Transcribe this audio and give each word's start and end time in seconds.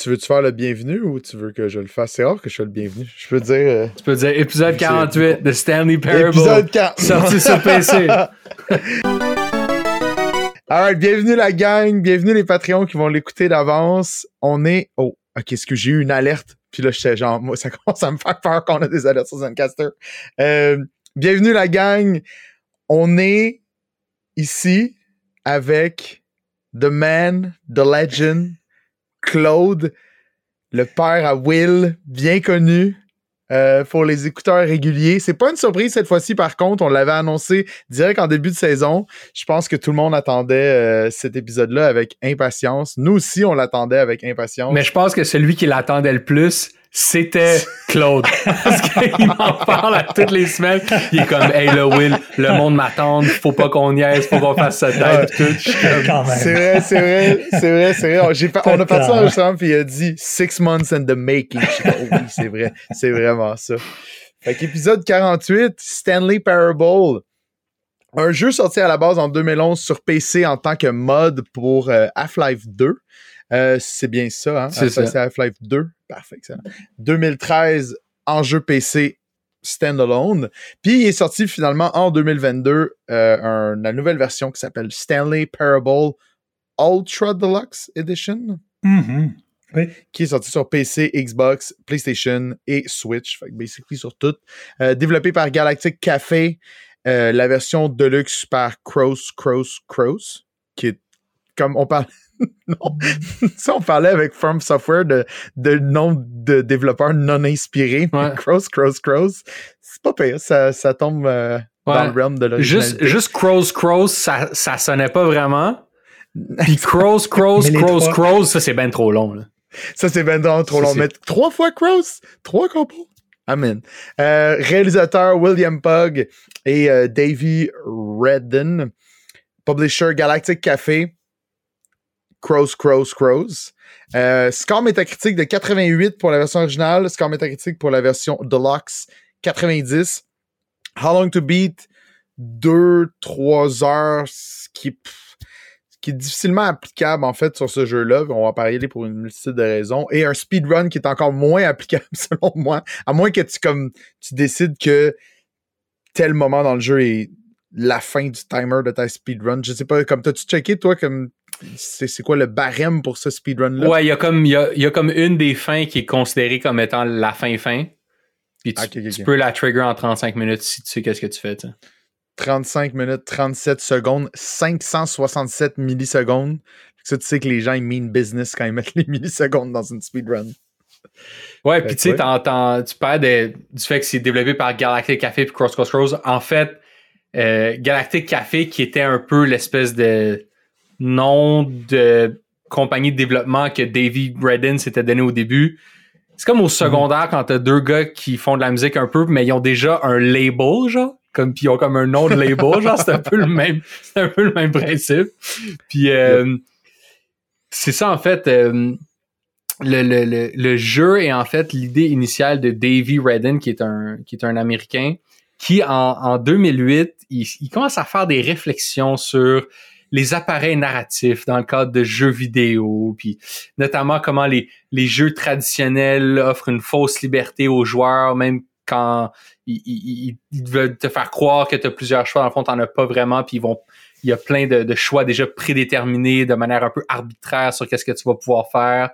tu 0.00 0.08
veux-tu 0.08 0.24
faire 0.26 0.40
le 0.40 0.50
bienvenu 0.50 1.00
ou 1.02 1.20
tu 1.20 1.36
veux 1.36 1.52
que 1.52 1.68
je 1.68 1.78
le 1.78 1.86
fasse? 1.86 2.12
C'est 2.12 2.24
rare 2.24 2.40
que 2.40 2.48
je 2.48 2.56
fasse 2.56 2.64
le 2.66 2.72
bienvenu. 2.72 3.06
Je 3.18 3.28
peux 3.28 3.40
dire. 3.40 3.54
euh, 3.54 3.86
Tu 3.96 4.02
peux 4.02 4.16
dire 4.16 4.30
épisode 4.30 4.76
48 4.78 5.42
de 5.42 5.52
Stanley 5.52 5.98
Parable. 5.98 6.28
épisode 6.28 6.70
4. 6.70 7.00
Sorti 7.00 7.38
sur 7.40 7.60
PC. 7.62 8.06
Alright, 10.68 10.98
bienvenue 10.98 11.34
la 11.36 11.52
gang, 11.52 12.00
bienvenue 12.00 12.32
les 12.32 12.44
Patreons 12.44 12.86
qui 12.86 12.96
vont 12.96 13.08
l'écouter 13.08 13.48
d'avance. 13.48 14.26
On 14.40 14.64
est. 14.64 14.88
Oh, 14.96 15.18
ok, 15.36 15.52
est-ce 15.52 15.66
que 15.66 15.74
j'ai 15.74 15.90
eu 15.90 16.00
une 16.00 16.10
alerte? 16.12 16.56
Puis 16.70 16.82
là, 16.82 16.92
j'étais 16.92 17.16
genre, 17.16 17.42
moi, 17.42 17.56
ça 17.56 17.68
commence 17.84 18.02
à 18.02 18.10
me 18.10 18.16
faire 18.16 18.40
peur 18.40 18.64
qu'on 18.64 18.76
a 18.80 18.88
des 18.88 19.06
alertes 19.06 19.26
sur 19.26 19.38
Zencaster. 19.38 19.88
Euh, 20.40 20.78
bienvenue 21.16 21.52
la 21.52 21.68
gang. 21.68 22.22
On 22.88 23.18
est 23.18 23.60
ici 24.36 24.96
avec 25.44 26.22
The 26.80 26.84
Man, 26.86 27.52
The 27.68 27.80
Legend, 27.80 28.52
Claude, 29.22 29.92
le 30.72 30.84
père 30.84 31.26
à 31.26 31.34
Will, 31.34 31.96
bien 32.06 32.40
connu. 32.40 32.96
euh, 33.52 33.84
pour 33.84 34.04
les 34.04 34.26
écouteurs 34.26 34.64
réguliers. 34.64 35.18
C'est 35.18 35.34
pas 35.34 35.50
une 35.50 35.56
surprise 35.56 35.92
cette 35.94 36.06
fois-ci, 36.06 36.34
par 36.34 36.56
contre. 36.56 36.84
On 36.84 36.88
l'avait 36.88 37.10
annoncé 37.10 37.66
direct 37.88 38.18
en 38.20 38.28
début 38.28 38.50
de 38.50 38.54
saison. 38.54 39.06
Je 39.34 39.44
pense 39.44 39.66
que 39.68 39.76
tout 39.76 39.90
le 39.90 39.96
monde 39.96 40.14
attendait 40.14 40.54
euh, 40.54 41.10
cet 41.10 41.34
épisode-là 41.36 41.86
avec 41.86 42.16
impatience. 42.22 42.94
Nous 42.96 43.12
aussi, 43.12 43.44
on 43.44 43.54
l'attendait 43.54 43.98
avec 43.98 44.22
impatience. 44.24 44.72
Mais 44.72 44.82
je 44.82 44.92
pense 44.92 45.14
que 45.14 45.24
celui 45.24 45.56
qui 45.56 45.66
l'attendait 45.66 46.12
le 46.12 46.24
plus, 46.24 46.70
c'était 46.90 47.58
Claude. 47.88 48.26
Parce 48.44 48.80
qu'il 48.82 49.26
m'en 49.26 49.52
parle 49.64 49.94
à 49.96 50.02
toutes 50.02 50.30
les 50.32 50.46
semaines. 50.46 50.80
Il 51.12 51.20
est 51.20 51.26
comme, 51.26 51.50
hey 51.54 51.66
là, 51.66 51.86
Will, 51.86 52.16
le 52.36 52.48
monde 52.52 52.74
m'attend, 52.74 53.22
faut 53.22 53.52
pas 53.52 53.68
qu'on 53.68 53.92
niaise, 53.92 54.26
faut 54.26 54.38
qu'on 54.40 54.54
fasse 54.54 54.78
ça 54.78 54.90
tête. 54.92 55.30
pis 55.30 55.36
tout. 55.36 55.70
C'est 56.36 56.52
vrai, 56.54 56.80
c'est 56.80 57.00
vrai, 57.00 57.40
c'est 57.50 57.70
vrai, 57.70 57.94
c'est 57.94 58.16
vrai. 58.18 58.34
J'ai 58.34 58.48
fait- 58.48 58.60
on 58.66 58.80
a 58.80 58.86
parti 58.86 59.10
ensemble 59.10 59.58
puis 59.58 59.68
il 59.68 59.74
a 59.74 59.84
dit 59.84 60.14
six 60.16 60.58
months 60.60 60.92
in 60.92 61.04
the 61.04 61.14
making. 61.16 61.60
Je 61.60 61.66
suis 61.70 61.82
comme, 61.84 61.92
oh 62.02 62.08
oui, 62.12 62.18
c'est 62.28 62.48
vrai, 62.48 62.72
c'est 62.90 63.10
vraiment 63.10 63.56
ça. 63.56 63.74
Fait 64.42 64.54
qu'épisode 64.54 65.04
48, 65.04 65.74
Stanley 65.78 66.40
Parable. 66.40 67.20
Un 68.16 68.32
jeu 68.32 68.50
sorti 68.50 68.80
à 68.80 68.88
la 68.88 68.96
base 68.96 69.18
en 69.20 69.28
2011 69.28 69.78
sur 69.78 70.00
PC 70.00 70.44
en 70.44 70.56
tant 70.56 70.74
que 70.74 70.88
mod 70.88 71.42
pour 71.52 71.90
euh, 71.90 72.08
Half-Life 72.16 72.62
2. 72.66 72.94
Euh, 73.52 73.78
c'est 73.80 74.08
bien 74.08 74.30
ça, 74.30 74.64
hein? 74.64 74.70
C'est 74.70 74.84
Half- 74.86 74.92
ça. 74.92 75.06
C'est 75.06 75.18
Half-Life 75.18 75.54
2. 75.60 75.88
Parfait, 76.08 76.36
excellent. 76.36 76.62
2013 76.98 77.96
en 78.26 78.42
jeu 78.42 78.60
PC 78.60 79.18
standalone. 79.62 80.48
Puis 80.82 81.02
il 81.02 81.06
est 81.06 81.12
sorti 81.12 81.46
finalement 81.48 81.90
en 81.96 82.10
2022 82.10 82.94
euh, 83.10 83.38
un- 83.42 83.76
la 83.76 83.92
nouvelle 83.92 84.16
version 84.18 84.50
qui 84.50 84.60
s'appelle 84.60 84.90
Stanley 84.90 85.46
Parable 85.46 86.12
Ultra 86.78 87.34
Deluxe 87.34 87.90
Edition, 87.94 88.58
Mhm. 88.82 89.34
Oui. 89.74 89.88
qui 90.12 90.22
est 90.22 90.26
sorti 90.28 90.50
sur 90.50 90.68
PC, 90.68 91.10
Xbox, 91.14 91.74
PlayStation 91.86 92.54
et 92.66 92.84
Switch. 92.86 93.38
Fait 93.38 93.46
que 93.50 93.54
basically 93.54 93.98
sur 93.98 94.16
tout. 94.16 94.34
Euh, 94.80 94.94
développé 94.94 95.30
par 95.32 95.50
Galactic 95.50 96.00
Café, 96.00 96.58
euh, 97.06 97.30
la 97.32 97.46
version 97.48 97.88
Deluxe 97.88 98.46
par 98.46 98.82
Cross, 98.82 99.30
Cross, 99.32 99.80
Cross, 99.86 100.46
qui 100.74 100.86
est 100.88 101.00
comme 101.56 101.76
on 101.76 101.86
parle. 101.86 102.06
non, 102.68 102.96
ça 103.56 103.74
on 103.74 103.80
parlait 103.80 104.08
avec 104.08 104.32
From 104.32 104.60
Software 104.60 105.04
de, 105.04 105.24
de 105.56 105.78
nom 105.78 106.16
de 106.18 106.60
développeurs 106.62 107.14
non 107.14 107.44
inspirés. 107.44 108.08
Ouais. 108.12 108.32
Cross, 108.36 108.68
Cross, 108.68 109.00
Cross, 109.00 109.42
c'est 109.80 110.02
pas 110.02 110.12
pire, 110.12 110.40
ça, 110.40 110.72
ça 110.72 110.94
tombe 110.94 111.26
euh, 111.26 111.58
dans 111.86 112.04
le 112.04 112.10
realm 112.10 112.38
de 112.38 112.46
l'originalité. 112.46 113.06
juste 113.06 113.32
Crows 113.32 113.72
Crows, 113.74 114.08
ça, 114.08 114.48
ça 114.52 114.78
sonnait 114.78 115.08
pas 115.08 115.24
vraiment. 115.24 115.86
Puis 116.60 116.76
Crows 116.76 117.26
Crows 117.30 117.62
Mais 117.64 117.70
les 117.70 117.76
Crows 117.82 118.00
trois- 118.00 118.12
Crows, 118.12 118.44
ça 118.44 118.60
c'est 118.60 118.74
ben 118.74 118.90
trop 118.90 119.12
long. 119.12 119.34
Là. 119.34 119.44
Ça, 119.94 120.08
c'est 120.08 120.24
ben 120.24 120.40
trop 120.64 120.80
long. 120.80 120.94
Mais 120.94 121.08
trois 121.08 121.50
fois 121.50 121.70
Cross, 121.72 122.20
trois 122.42 122.68
compos. 122.68 123.08
Amen. 123.46 123.80
Euh, 124.20 124.56
réalisateur 124.60 125.36
William 125.40 125.80
Pug 125.80 126.28
et 126.64 126.90
euh, 126.90 127.08
Davey 127.08 127.70
Redden. 127.84 128.90
Publisher 129.64 130.14
Galactic 130.14 130.60
Café. 130.60 131.14
Crows, 132.40 132.74
Crows, 132.78 133.12
Crows. 133.14 133.72
Euh, 134.14 134.50
score 134.50 134.82
métacritique 134.82 135.36
de 135.36 135.44
88 135.44 136.18
pour 136.18 136.30
la 136.30 136.38
version 136.38 136.60
originale. 136.60 137.08
Score 137.10 137.28
métacritique 137.28 137.78
pour 137.78 137.90
la 137.90 138.00
version 138.00 138.38
Deluxe, 138.42 139.06
90. 139.42 140.24
How 141.02 141.14
long 141.14 141.30
to 141.30 141.40
beat? 141.40 141.88
2-3 142.38 143.84
heures, 143.84 144.24
ce 144.26 144.68
qui 144.72 144.96
qui 146.00 146.10
est 146.10 146.14
difficilement 146.14 146.62
applicable 146.62 147.24
en 147.24 147.32
fait 147.32 147.56
sur 147.56 147.68
ce 147.68 147.84
jeu-là. 147.84 148.24
On 148.30 148.44
va 148.44 148.52
parler 148.52 148.88
pour 148.88 149.04
une 149.04 149.14
multitude 149.14 149.54
de 149.54 149.62
raisons. 149.62 150.06
Et 150.10 150.24
un 150.24 150.34
speedrun 150.34 150.88
qui 150.88 150.98
est 150.98 151.06
encore 151.06 151.32
moins 151.32 151.62
applicable 151.64 152.06
selon 152.14 152.52
moi. 152.54 152.82
À 153.06 153.12
moins 153.12 153.30
que 153.30 153.40
tu 153.42 153.58
comme 153.60 153.90
tu 154.20 154.34
décides 154.34 154.78
que 154.78 155.14
tel 156.14 156.34
moment 156.34 156.62
dans 156.62 156.74
le 156.74 156.80
jeu 156.80 157.02
est 157.02 157.30
la 157.72 158.00
fin 158.00 158.24
du 158.28 158.40
timer 158.48 158.82
de 158.84 158.90
ta 158.90 159.08
speedrun. 159.08 159.60
Je 159.62 159.72
sais 159.72 159.84
pas, 159.84 160.04
comme 160.04 160.22
t'as-tu 160.22 160.44
checké 160.44 160.78
toi 160.78 160.96
comme 160.96 161.30
c'est 161.76 162.22
quoi 162.22 162.36
le 162.36 162.46
barème 162.46 163.02
pour 163.02 163.18
ce 163.18 163.30
speedrun-là? 163.30 163.88
Ouais, 163.88 164.04
il 164.04 164.08
y, 164.08 164.10
a 164.12 164.16
comme- 164.16 164.46
y 164.46 164.56
a, 164.56 164.72
y 164.74 164.86
a 164.86 164.90
comme 164.90 165.10
une 165.10 165.36
des 165.36 165.54
fins 165.54 165.86
qui 165.86 166.00
est 166.00 166.06
considérée 166.06 166.58
comme 166.60 166.80
étant 166.80 167.04
la 167.04 167.32
fin-fin. 167.32 167.86
Puis 168.64 168.74
tu, 168.74 169.24
peux 169.24 169.36
la 169.36 169.52
trigger 169.52 169.80
en 169.82 169.94
35 169.94 170.36
minutes 170.36 170.62
si 170.62 170.82
tu 170.82 170.90
sais 170.90 171.02
qu'est-ce 171.02 171.20
que 171.20 171.26
tu 171.26 171.40
fais. 171.40 171.56
tu 171.56 171.66
sais. 171.68 171.74
35 172.36 172.94
minutes, 172.94 173.24
37 173.24 173.80
secondes, 173.80 174.30
567 174.34 175.78
millisecondes. 175.78 176.58
Ça, 177.02 177.16
tu 177.18 177.26
sais 177.26 177.40
que 177.40 177.48
les 177.48 177.60
gens, 177.60 177.72
ils 177.72 177.82
mean 177.82 178.08
business 178.10 178.54
quand 178.54 178.66
ils 178.66 178.72
mettent 178.72 178.94
les 178.94 179.04
millisecondes 179.08 179.72
dans 179.72 179.82
une 179.82 180.00
speedrun. 180.00 180.46
Ouais, 181.64 181.82
puis 181.82 181.96
tu 181.96 182.02
sais, 182.02 182.10
tu 182.10 182.16
parles 182.98 183.20
de- 183.20 183.52
du 183.72 183.82
fait 183.84 184.00
que 184.00 184.06
c'est 184.06 184.18
développé 184.20 184.54
par 184.54 184.76
Galactic 184.76 185.20
Café 185.20 185.44
puis 185.46 185.54
Cross 185.54 185.72
Cross 185.72 185.88
Cross. 185.90 186.14
En 186.24 186.40
fait, 186.40 186.70
euh, 187.36 187.76
Galactic 187.78 188.26
Café, 188.28 188.68
qui 188.68 188.82
était 188.82 189.00
un 189.02 189.18
peu 189.18 189.44
l'espèce 189.44 189.94
de 189.94 190.46
nom 191.00 191.64
de 191.64 192.40
compagnie 192.68 193.10
de 193.10 193.16
développement 193.16 193.68
que 193.70 193.82
Davey 193.82 194.32
Redden 194.40 194.78
s'était 194.78 195.02
donné 195.02 195.20
au 195.20 195.32
début. 195.32 195.80
C'est 196.36 196.46
comme 196.46 196.60
au 196.60 196.68
secondaire 196.68 197.28
quand 197.30 197.44
t'as 197.44 197.58
deux 197.58 197.80
gars 197.80 198.04
qui 198.06 198.36
font 198.36 198.56
de 198.56 198.60
la 198.62 198.70
musique 198.70 198.96
un 198.96 199.06
peu, 199.06 199.26
mais 199.26 199.44
ils 199.44 199.52
ont 199.52 199.60
déjà 199.60 200.00
un 200.02 200.18
label, 200.18 200.88
genre. 200.88 201.16
Comme, 201.32 201.54
puis 201.54 201.66
ils 201.66 201.68
ont 201.68 201.76
comme 201.76 201.96
un 201.96 202.06
nom 202.06 202.28
de 202.28 202.34
label, 202.34 202.80
genre, 202.82 202.98
c'est 202.98 203.12
un 203.12 203.18
peu 203.18 203.36
le 203.36 203.46
même, 203.46 203.82
c'est 204.02 204.20
un 204.20 204.28
peu 204.28 204.44
le 204.44 204.52
même 204.52 204.70
principe. 204.72 205.28
Puis, 205.88 206.10
euh, 206.10 206.56
c'est 207.70 207.92
ça, 207.92 208.10
en 208.10 208.18
fait, 208.18 208.48
euh, 208.48 208.94
le, 209.80 210.02
le, 210.02 210.24
le, 210.24 210.50
le 210.54 210.76
jeu 210.76 211.22
est 211.22 211.32
en 211.32 211.44
fait 211.44 211.72
l'idée 211.72 212.06
initiale 212.06 212.60
de 212.60 212.70
Davey 212.70 213.18
Redden, 213.22 213.58
qui 213.58 213.70
est 213.70 213.80
un, 213.80 214.18
qui 214.26 214.34
est 214.36 214.44
un 214.44 214.56
Américain, 214.56 215.14
qui 215.58 215.82
en, 215.84 215.90
en 215.90 216.38
2008, 216.38 217.12
il, 217.30 217.46
il 217.60 217.68
commence 217.68 217.98
à 217.98 218.04
faire 218.04 218.26
des 218.26 218.40
réflexions 218.40 219.16
sur 219.16 219.66
les 220.10 220.34
appareils 220.34 220.76
narratifs 220.76 221.46
dans 221.46 221.58
le 221.58 221.64
cadre 221.64 221.92
de 221.92 222.02
jeux 222.02 222.30
vidéo, 222.30 223.14
puis 223.18 223.38
notamment 223.78 224.20
comment 224.20 224.46
les, 224.46 224.68
les 224.90 225.06
jeux 225.06 225.34
traditionnels 225.34 226.38
offrent 226.38 226.68
une 226.68 226.80
fausse 226.80 227.22
liberté 227.22 227.68
aux 227.68 227.84
joueurs, 227.84 228.34
même 228.36 228.62
quand 228.86 229.30
ils, 229.66 230.36
ils, 230.50 230.64
veulent 230.68 230.98
te 230.98 231.08
faire 231.08 231.30
croire 231.30 231.68
que 231.68 231.76
tu 231.76 231.86
as 231.86 231.90
plusieurs 231.92 232.26
choix, 232.26 232.42
dans 232.42 232.48
le 232.48 232.52
fond, 232.52 232.64
tu 232.64 232.72
n'en 232.72 232.78
as 232.80 232.88
pas 232.88 233.06
vraiment, 233.06 233.44
puis 233.44 233.58
ils 233.58 233.60
vont 233.60 233.78
il 234.22 234.30
y 234.30 234.32
a 234.32 234.36
plein 234.36 234.66
de, 234.66 234.94
choix 234.94 235.24
déjà 235.24 235.46
prédéterminés 235.46 236.46
de 236.46 236.54
manière 236.54 236.84
un 236.84 236.90
peu 236.90 237.02
arbitraire 237.08 237.72
sur 237.72 237.88
qu'est-ce 237.88 238.04
que 238.04 238.12
tu 238.12 238.24
vas 238.26 238.34
pouvoir 238.34 238.70
faire. 238.70 239.10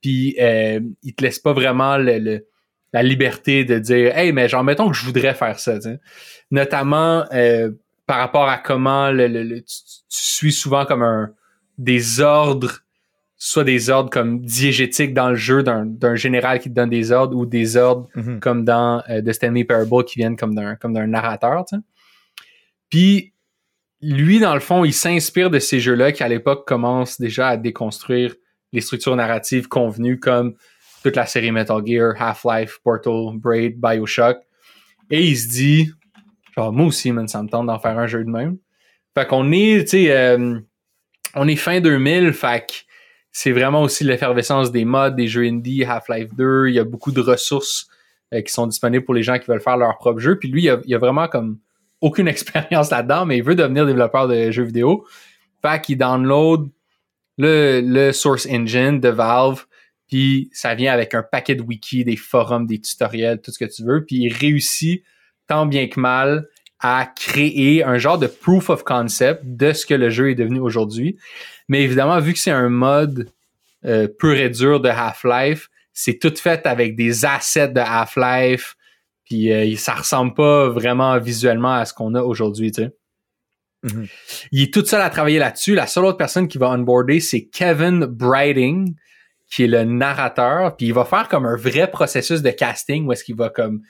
Puis 0.00 0.36
euh, 0.40 0.80
ils 1.02 1.14
te 1.14 1.22
laissent 1.22 1.38
pas 1.38 1.52
vraiment 1.52 1.96
la 1.96 3.02
liberté 3.02 3.64
de 3.64 3.78
dire 3.78 4.16
Hey, 4.16 4.32
mais 4.32 4.48
genre 4.48 4.64
mettons 4.64 4.88
que 4.90 4.96
je 4.96 5.04
voudrais 5.04 5.34
faire 5.34 5.58
ça. 5.58 5.78
Notamment 6.50 7.24
euh, 7.32 7.70
par 8.06 8.18
rapport 8.18 8.48
à 8.48 8.58
comment 8.58 9.10
le, 9.10 9.26
le- 9.28 9.42
le- 9.42 9.60
tu, 9.62 9.66
tu 9.66 9.98
suis 10.08 10.52
souvent 10.52 10.84
comme 10.84 11.02
un 11.02 11.30
des 11.78 12.20
ordres, 12.20 12.80
soit 13.36 13.64
des 13.64 13.90
ordres 13.90 14.10
comme 14.10 14.40
diégétiques 14.40 15.12
dans 15.14 15.30
le 15.30 15.34
jeu 15.36 15.62
d'un 15.62 16.14
général 16.14 16.60
qui 16.60 16.68
te 16.70 16.74
donne 16.74 16.90
des 16.90 17.12
ordres 17.12 17.36
ou 17.36 17.46
des 17.46 17.76
ordres 17.76 18.08
Mhm. 18.14 18.40
comme 18.40 18.64
dans 18.64 19.02
euh, 19.10 19.20
The 19.22 19.32
Stanley 19.32 19.64
Parable 19.64 20.04
qui 20.04 20.18
viennent 20.18 20.36
comme 20.36 20.54
d'un 20.54 20.76
comme 20.76 20.92
d'un 20.92 21.06
narrateur. 21.06 21.64
Puis 22.90 23.32
lui, 24.00 24.38
dans 24.38 24.54
le 24.54 24.60
fond, 24.60 24.84
il 24.84 24.92
s'inspire 24.92 25.50
de 25.50 25.58
ces 25.58 25.80
jeux-là 25.80 26.12
qui, 26.12 26.22
à 26.22 26.28
l'époque, 26.28 26.66
commencent 26.66 27.18
déjà 27.20 27.48
à 27.48 27.56
déconstruire 27.56 28.34
les 28.72 28.80
structures 28.82 29.16
narratives 29.16 29.66
convenues 29.68 30.18
comme 30.20 30.54
toute 31.02 31.16
la 31.16 31.26
série 31.26 31.52
Metal 31.52 31.80
Gear, 31.86 32.12
Half-Life, 32.18 32.80
Portal, 32.84 33.30
Braid, 33.36 33.80
Bioshock. 33.80 34.38
Et 35.10 35.22
il 35.26 35.36
se 35.36 35.48
dit, 35.48 35.90
genre, 36.56 36.72
moi 36.72 36.86
aussi, 36.86 37.12
man, 37.12 37.28
ça 37.28 37.42
me 37.42 37.48
tente 37.48 37.66
d'en 37.66 37.78
faire 37.78 37.98
un 37.98 38.06
jeu 38.06 38.24
de 38.24 38.30
même. 38.30 38.58
Fait 39.16 39.26
qu'on 39.26 39.52
est, 39.52 39.84
tu 39.84 40.04
sais, 40.04 40.10
euh, 40.10 40.58
on 41.34 41.48
est 41.48 41.56
fin 41.56 41.80
2000, 41.80 42.32
fait 42.32 42.66
que 42.66 42.74
c'est 43.32 43.52
vraiment 43.52 43.82
aussi 43.82 44.04
l'effervescence 44.04 44.70
des 44.70 44.84
mods, 44.84 45.10
des 45.10 45.26
jeux 45.26 45.44
indie, 45.44 45.84
Half-Life 45.84 46.34
2. 46.36 46.68
Il 46.68 46.74
y 46.74 46.78
a 46.78 46.84
beaucoup 46.84 47.10
de 47.10 47.20
ressources 47.20 47.88
euh, 48.32 48.42
qui 48.42 48.52
sont 48.52 48.66
disponibles 48.66 49.04
pour 49.04 49.14
les 49.14 49.24
gens 49.24 49.38
qui 49.38 49.46
veulent 49.46 49.60
faire 49.60 49.76
leur 49.76 49.98
propre 49.98 50.20
jeu. 50.20 50.38
Puis 50.38 50.48
lui, 50.48 50.64
il 50.64 50.70
a, 50.70 50.96
a 50.96 50.98
vraiment 50.98 51.26
comme 51.26 51.58
aucune 52.00 52.28
expérience 52.34 52.90
là-dedans, 52.90 53.26
mais 53.26 53.38
il 53.38 53.42
veut 53.42 53.56
devenir 53.56 53.86
développeur 53.86 54.28
de 54.28 54.50
jeux 54.50 54.64
vidéo. 54.64 55.04
Fait 55.62 55.80
qu'il 55.80 55.98
download 55.98 56.68
le, 57.38 57.80
le 57.80 58.12
Source 58.12 58.46
Engine 58.48 59.00
de 59.00 59.08
Valve, 59.08 59.64
puis 60.06 60.48
Puis 60.48 60.50
ça 60.52 60.74
vient 60.76 60.92
avec 60.92 61.14
un 61.14 61.22
paquet 61.22 61.56
de 61.56 61.62
wiki, 61.62 62.04
des 62.04 62.16
forums, 62.16 62.66
des 62.66 62.80
tutoriels, 62.80 63.40
tout 63.40 63.50
ce 63.50 63.58
que 63.58 63.64
tu 63.64 63.82
veux. 63.82 64.04
Puis 64.04 64.16
il 64.16 64.32
réussit 64.32 65.02
tant 65.46 65.66
bien 65.66 65.88
que 65.88 66.00
mal 66.00 66.48
à 66.80 67.06
créer 67.06 67.82
un 67.82 67.98
genre 67.98 68.18
de 68.18 68.26
proof 68.26 68.68
of 68.70 68.84
concept 68.84 69.42
de 69.44 69.72
ce 69.72 69.86
que 69.86 69.94
le 69.94 70.10
jeu 70.10 70.30
est 70.30 70.34
devenu 70.34 70.60
aujourd'hui. 70.60 71.16
Mais 71.68 71.82
évidemment, 71.82 72.20
vu 72.20 72.34
que 72.34 72.38
c'est 72.38 72.50
un 72.50 72.68
mode 72.68 73.30
euh, 73.84 74.06
pur 74.06 74.34
et 74.34 74.50
dur 74.50 74.80
de 74.80 74.88
Half-Life, 74.88 75.70
c'est 75.92 76.18
tout 76.18 76.34
fait 76.36 76.66
avec 76.66 76.96
des 76.96 77.24
assets 77.24 77.68
de 77.68 77.80
Half-Life, 77.80 78.76
puis 79.24 79.52
euh, 79.52 79.74
ça 79.76 79.94
ressemble 79.94 80.34
pas 80.34 80.68
vraiment 80.68 81.18
visuellement 81.18 81.74
à 81.74 81.84
ce 81.84 81.94
qu'on 81.94 82.14
a 82.14 82.22
aujourd'hui, 82.22 82.72
tu 82.72 82.82
sais. 82.82 82.90
Mhm. 83.84 84.06
Il 84.50 84.62
est 84.62 84.72
tout 84.72 84.84
seul 84.84 85.02
à 85.02 85.10
travailler 85.10 85.38
là-dessus. 85.38 85.74
La 85.74 85.86
seule 85.86 86.06
autre 86.06 86.16
personne 86.16 86.48
qui 86.48 86.58
va 86.58 86.70
onboarder, 86.70 87.20
c'est 87.20 87.44
Kevin 87.44 88.06
Brighting, 88.06 88.94
qui 89.50 89.64
est 89.64 89.68
le 89.68 89.84
narrateur. 89.84 90.76
Puis 90.76 90.86
il 90.86 90.94
va 90.94 91.04
faire 91.04 91.28
comme 91.28 91.46
un 91.46 91.56
vrai 91.56 91.90
processus 91.90 92.42
de 92.42 92.50
casting 92.50 93.06
où 93.06 93.12
est-ce 93.12 93.24
qu'il 93.24 93.36
va 93.36 93.50
comme 93.50 93.82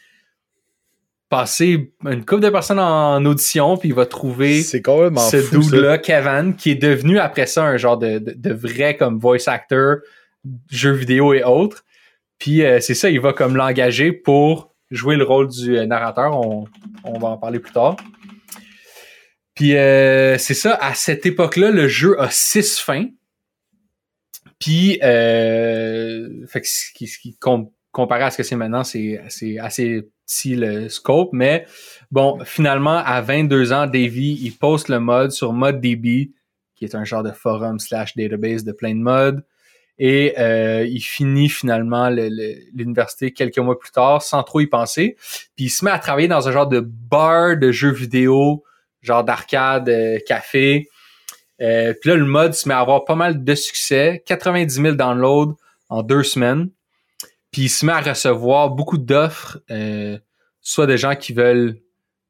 passer 1.34 1.92
une 2.04 2.24
couple 2.24 2.42
de 2.42 2.50
personnes 2.50 2.78
en 2.78 3.24
audition, 3.24 3.76
puis 3.76 3.88
il 3.88 3.94
va 3.94 4.06
trouver 4.06 4.62
ce 4.62 5.50
dude-là, 5.50 5.98
Kevin, 5.98 6.54
qui 6.54 6.70
est 6.70 6.80
devenu 6.90 7.18
après 7.18 7.46
ça 7.46 7.64
un 7.64 7.76
genre 7.76 7.98
de, 7.98 8.18
de, 8.18 8.34
de 8.36 8.52
vrai 8.52 8.96
comme 8.96 9.18
voice 9.18 9.48
actor, 9.48 9.96
jeux 10.70 10.92
vidéo 10.92 11.34
et 11.34 11.42
autres. 11.42 11.84
Puis 12.38 12.62
euh, 12.62 12.78
c'est 12.80 12.94
ça, 12.94 13.10
il 13.10 13.20
va 13.20 13.32
comme 13.32 13.56
l'engager 13.56 14.12
pour 14.12 14.74
jouer 14.92 15.16
le 15.16 15.24
rôle 15.24 15.48
du 15.48 15.76
euh, 15.76 15.86
narrateur. 15.86 16.38
On, 16.38 16.66
on 17.02 17.18
va 17.18 17.28
en 17.28 17.36
parler 17.36 17.58
plus 17.58 17.72
tard. 17.72 17.96
Puis 19.54 19.76
euh, 19.76 20.38
c'est 20.38 20.54
ça, 20.54 20.74
à 20.80 20.94
cette 20.94 21.26
époque-là, 21.26 21.72
le 21.72 21.88
jeu 21.88 22.20
a 22.20 22.28
six 22.30 22.78
fins. 22.78 23.08
Puis, 24.60 25.00
euh, 25.02 26.46
fait 26.46 26.60
que 26.60 26.68
ce 26.68 26.92
qui, 26.94 27.06
ce 27.08 27.18
qui 27.18 27.36
com- 27.36 27.68
comparé 27.90 28.22
à 28.22 28.30
ce 28.30 28.36
que 28.36 28.44
c'est 28.44 28.56
maintenant, 28.56 28.84
c'est 28.84 29.20
assez 29.58 30.08
petit 30.26 30.54
le 30.56 30.88
scope. 30.88 31.30
Mais 31.32 31.66
bon, 32.10 32.38
finalement, 32.44 32.98
à 32.98 33.20
22 33.20 33.72
ans, 33.72 33.86
Davey, 33.86 34.36
il 34.40 34.52
poste 34.58 34.88
le 34.88 35.00
mode 35.00 35.30
sur 35.32 35.52
ModDB, 35.52 36.30
qui 36.74 36.84
est 36.84 36.94
un 36.94 37.04
genre 37.04 37.22
de 37.22 37.30
forum 37.32 37.78
slash 37.78 38.16
database 38.16 38.64
de 38.64 38.72
plein 38.72 38.94
de 38.94 39.00
modes. 39.00 39.44
Et 39.98 40.34
euh, 40.40 40.84
il 40.84 41.00
finit 41.00 41.48
finalement 41.48 42.10
le- 42.10 42.28
le- 42.28 42.56
l'université 42.74 43.30
quelques 43.32 43.58
mois 43.58 43.78
plus 43.78 43.92
tard 43.92 44.22
sans 44.22 44.42
trop 44.42 44.58
y 44.60 44.66
penser. 44.66 45.16
Puis 45.54 45.66
il 45.66 45.70
se 45.70 45.84
met 45.84 45.92
à 45.92 46.00
travailler 46.00 46.26
dans 46.26 46.48
un 46.48 46.52
genre 46.52 46.66
de 46.66 46.80
bar 46.80 47.56
de 47.56 47.70
jeux 47.70 47.92
vidéo, 47.92 48.64
genre 49.02 49.22
d'arcade, 49.22 49.88
euh, 49.88 50.18
café. 50.26 50.88
Euh, 51.60 51.94
puis 52.00 52.10
là, 52.10 52.16
le 52.16 52.24
mode 52.24 52.54
se 52.54 52.66
met 52.68 52.74
à 52.74 52.80
avoir 52.80 53.04
pas 53.04 53.14
mal 53.14 53.44
de 53.44 53.54
succès. 53.54 54.20
90 54.26 54.74
000 54.82 54.94
downloads 54.96 55.56
en 55.88 56.02
deux 56.02 56.24
semaines. 56.24 56.70
Puis 57.54 57.62
il 57.62 57.68
se 57.68 57.86
met 57.86 57.92
à 57.92 58.00
recevoir 58.00 58.70
beaucoup 58.70 58.98
d'offres, 58.98 59.60
euh, 59.70 60.18
soit 60.60 60.88
des 60.88 60.98
gens 60.98 61.14
qui 61.14 61.32
veulent 61.32 61.78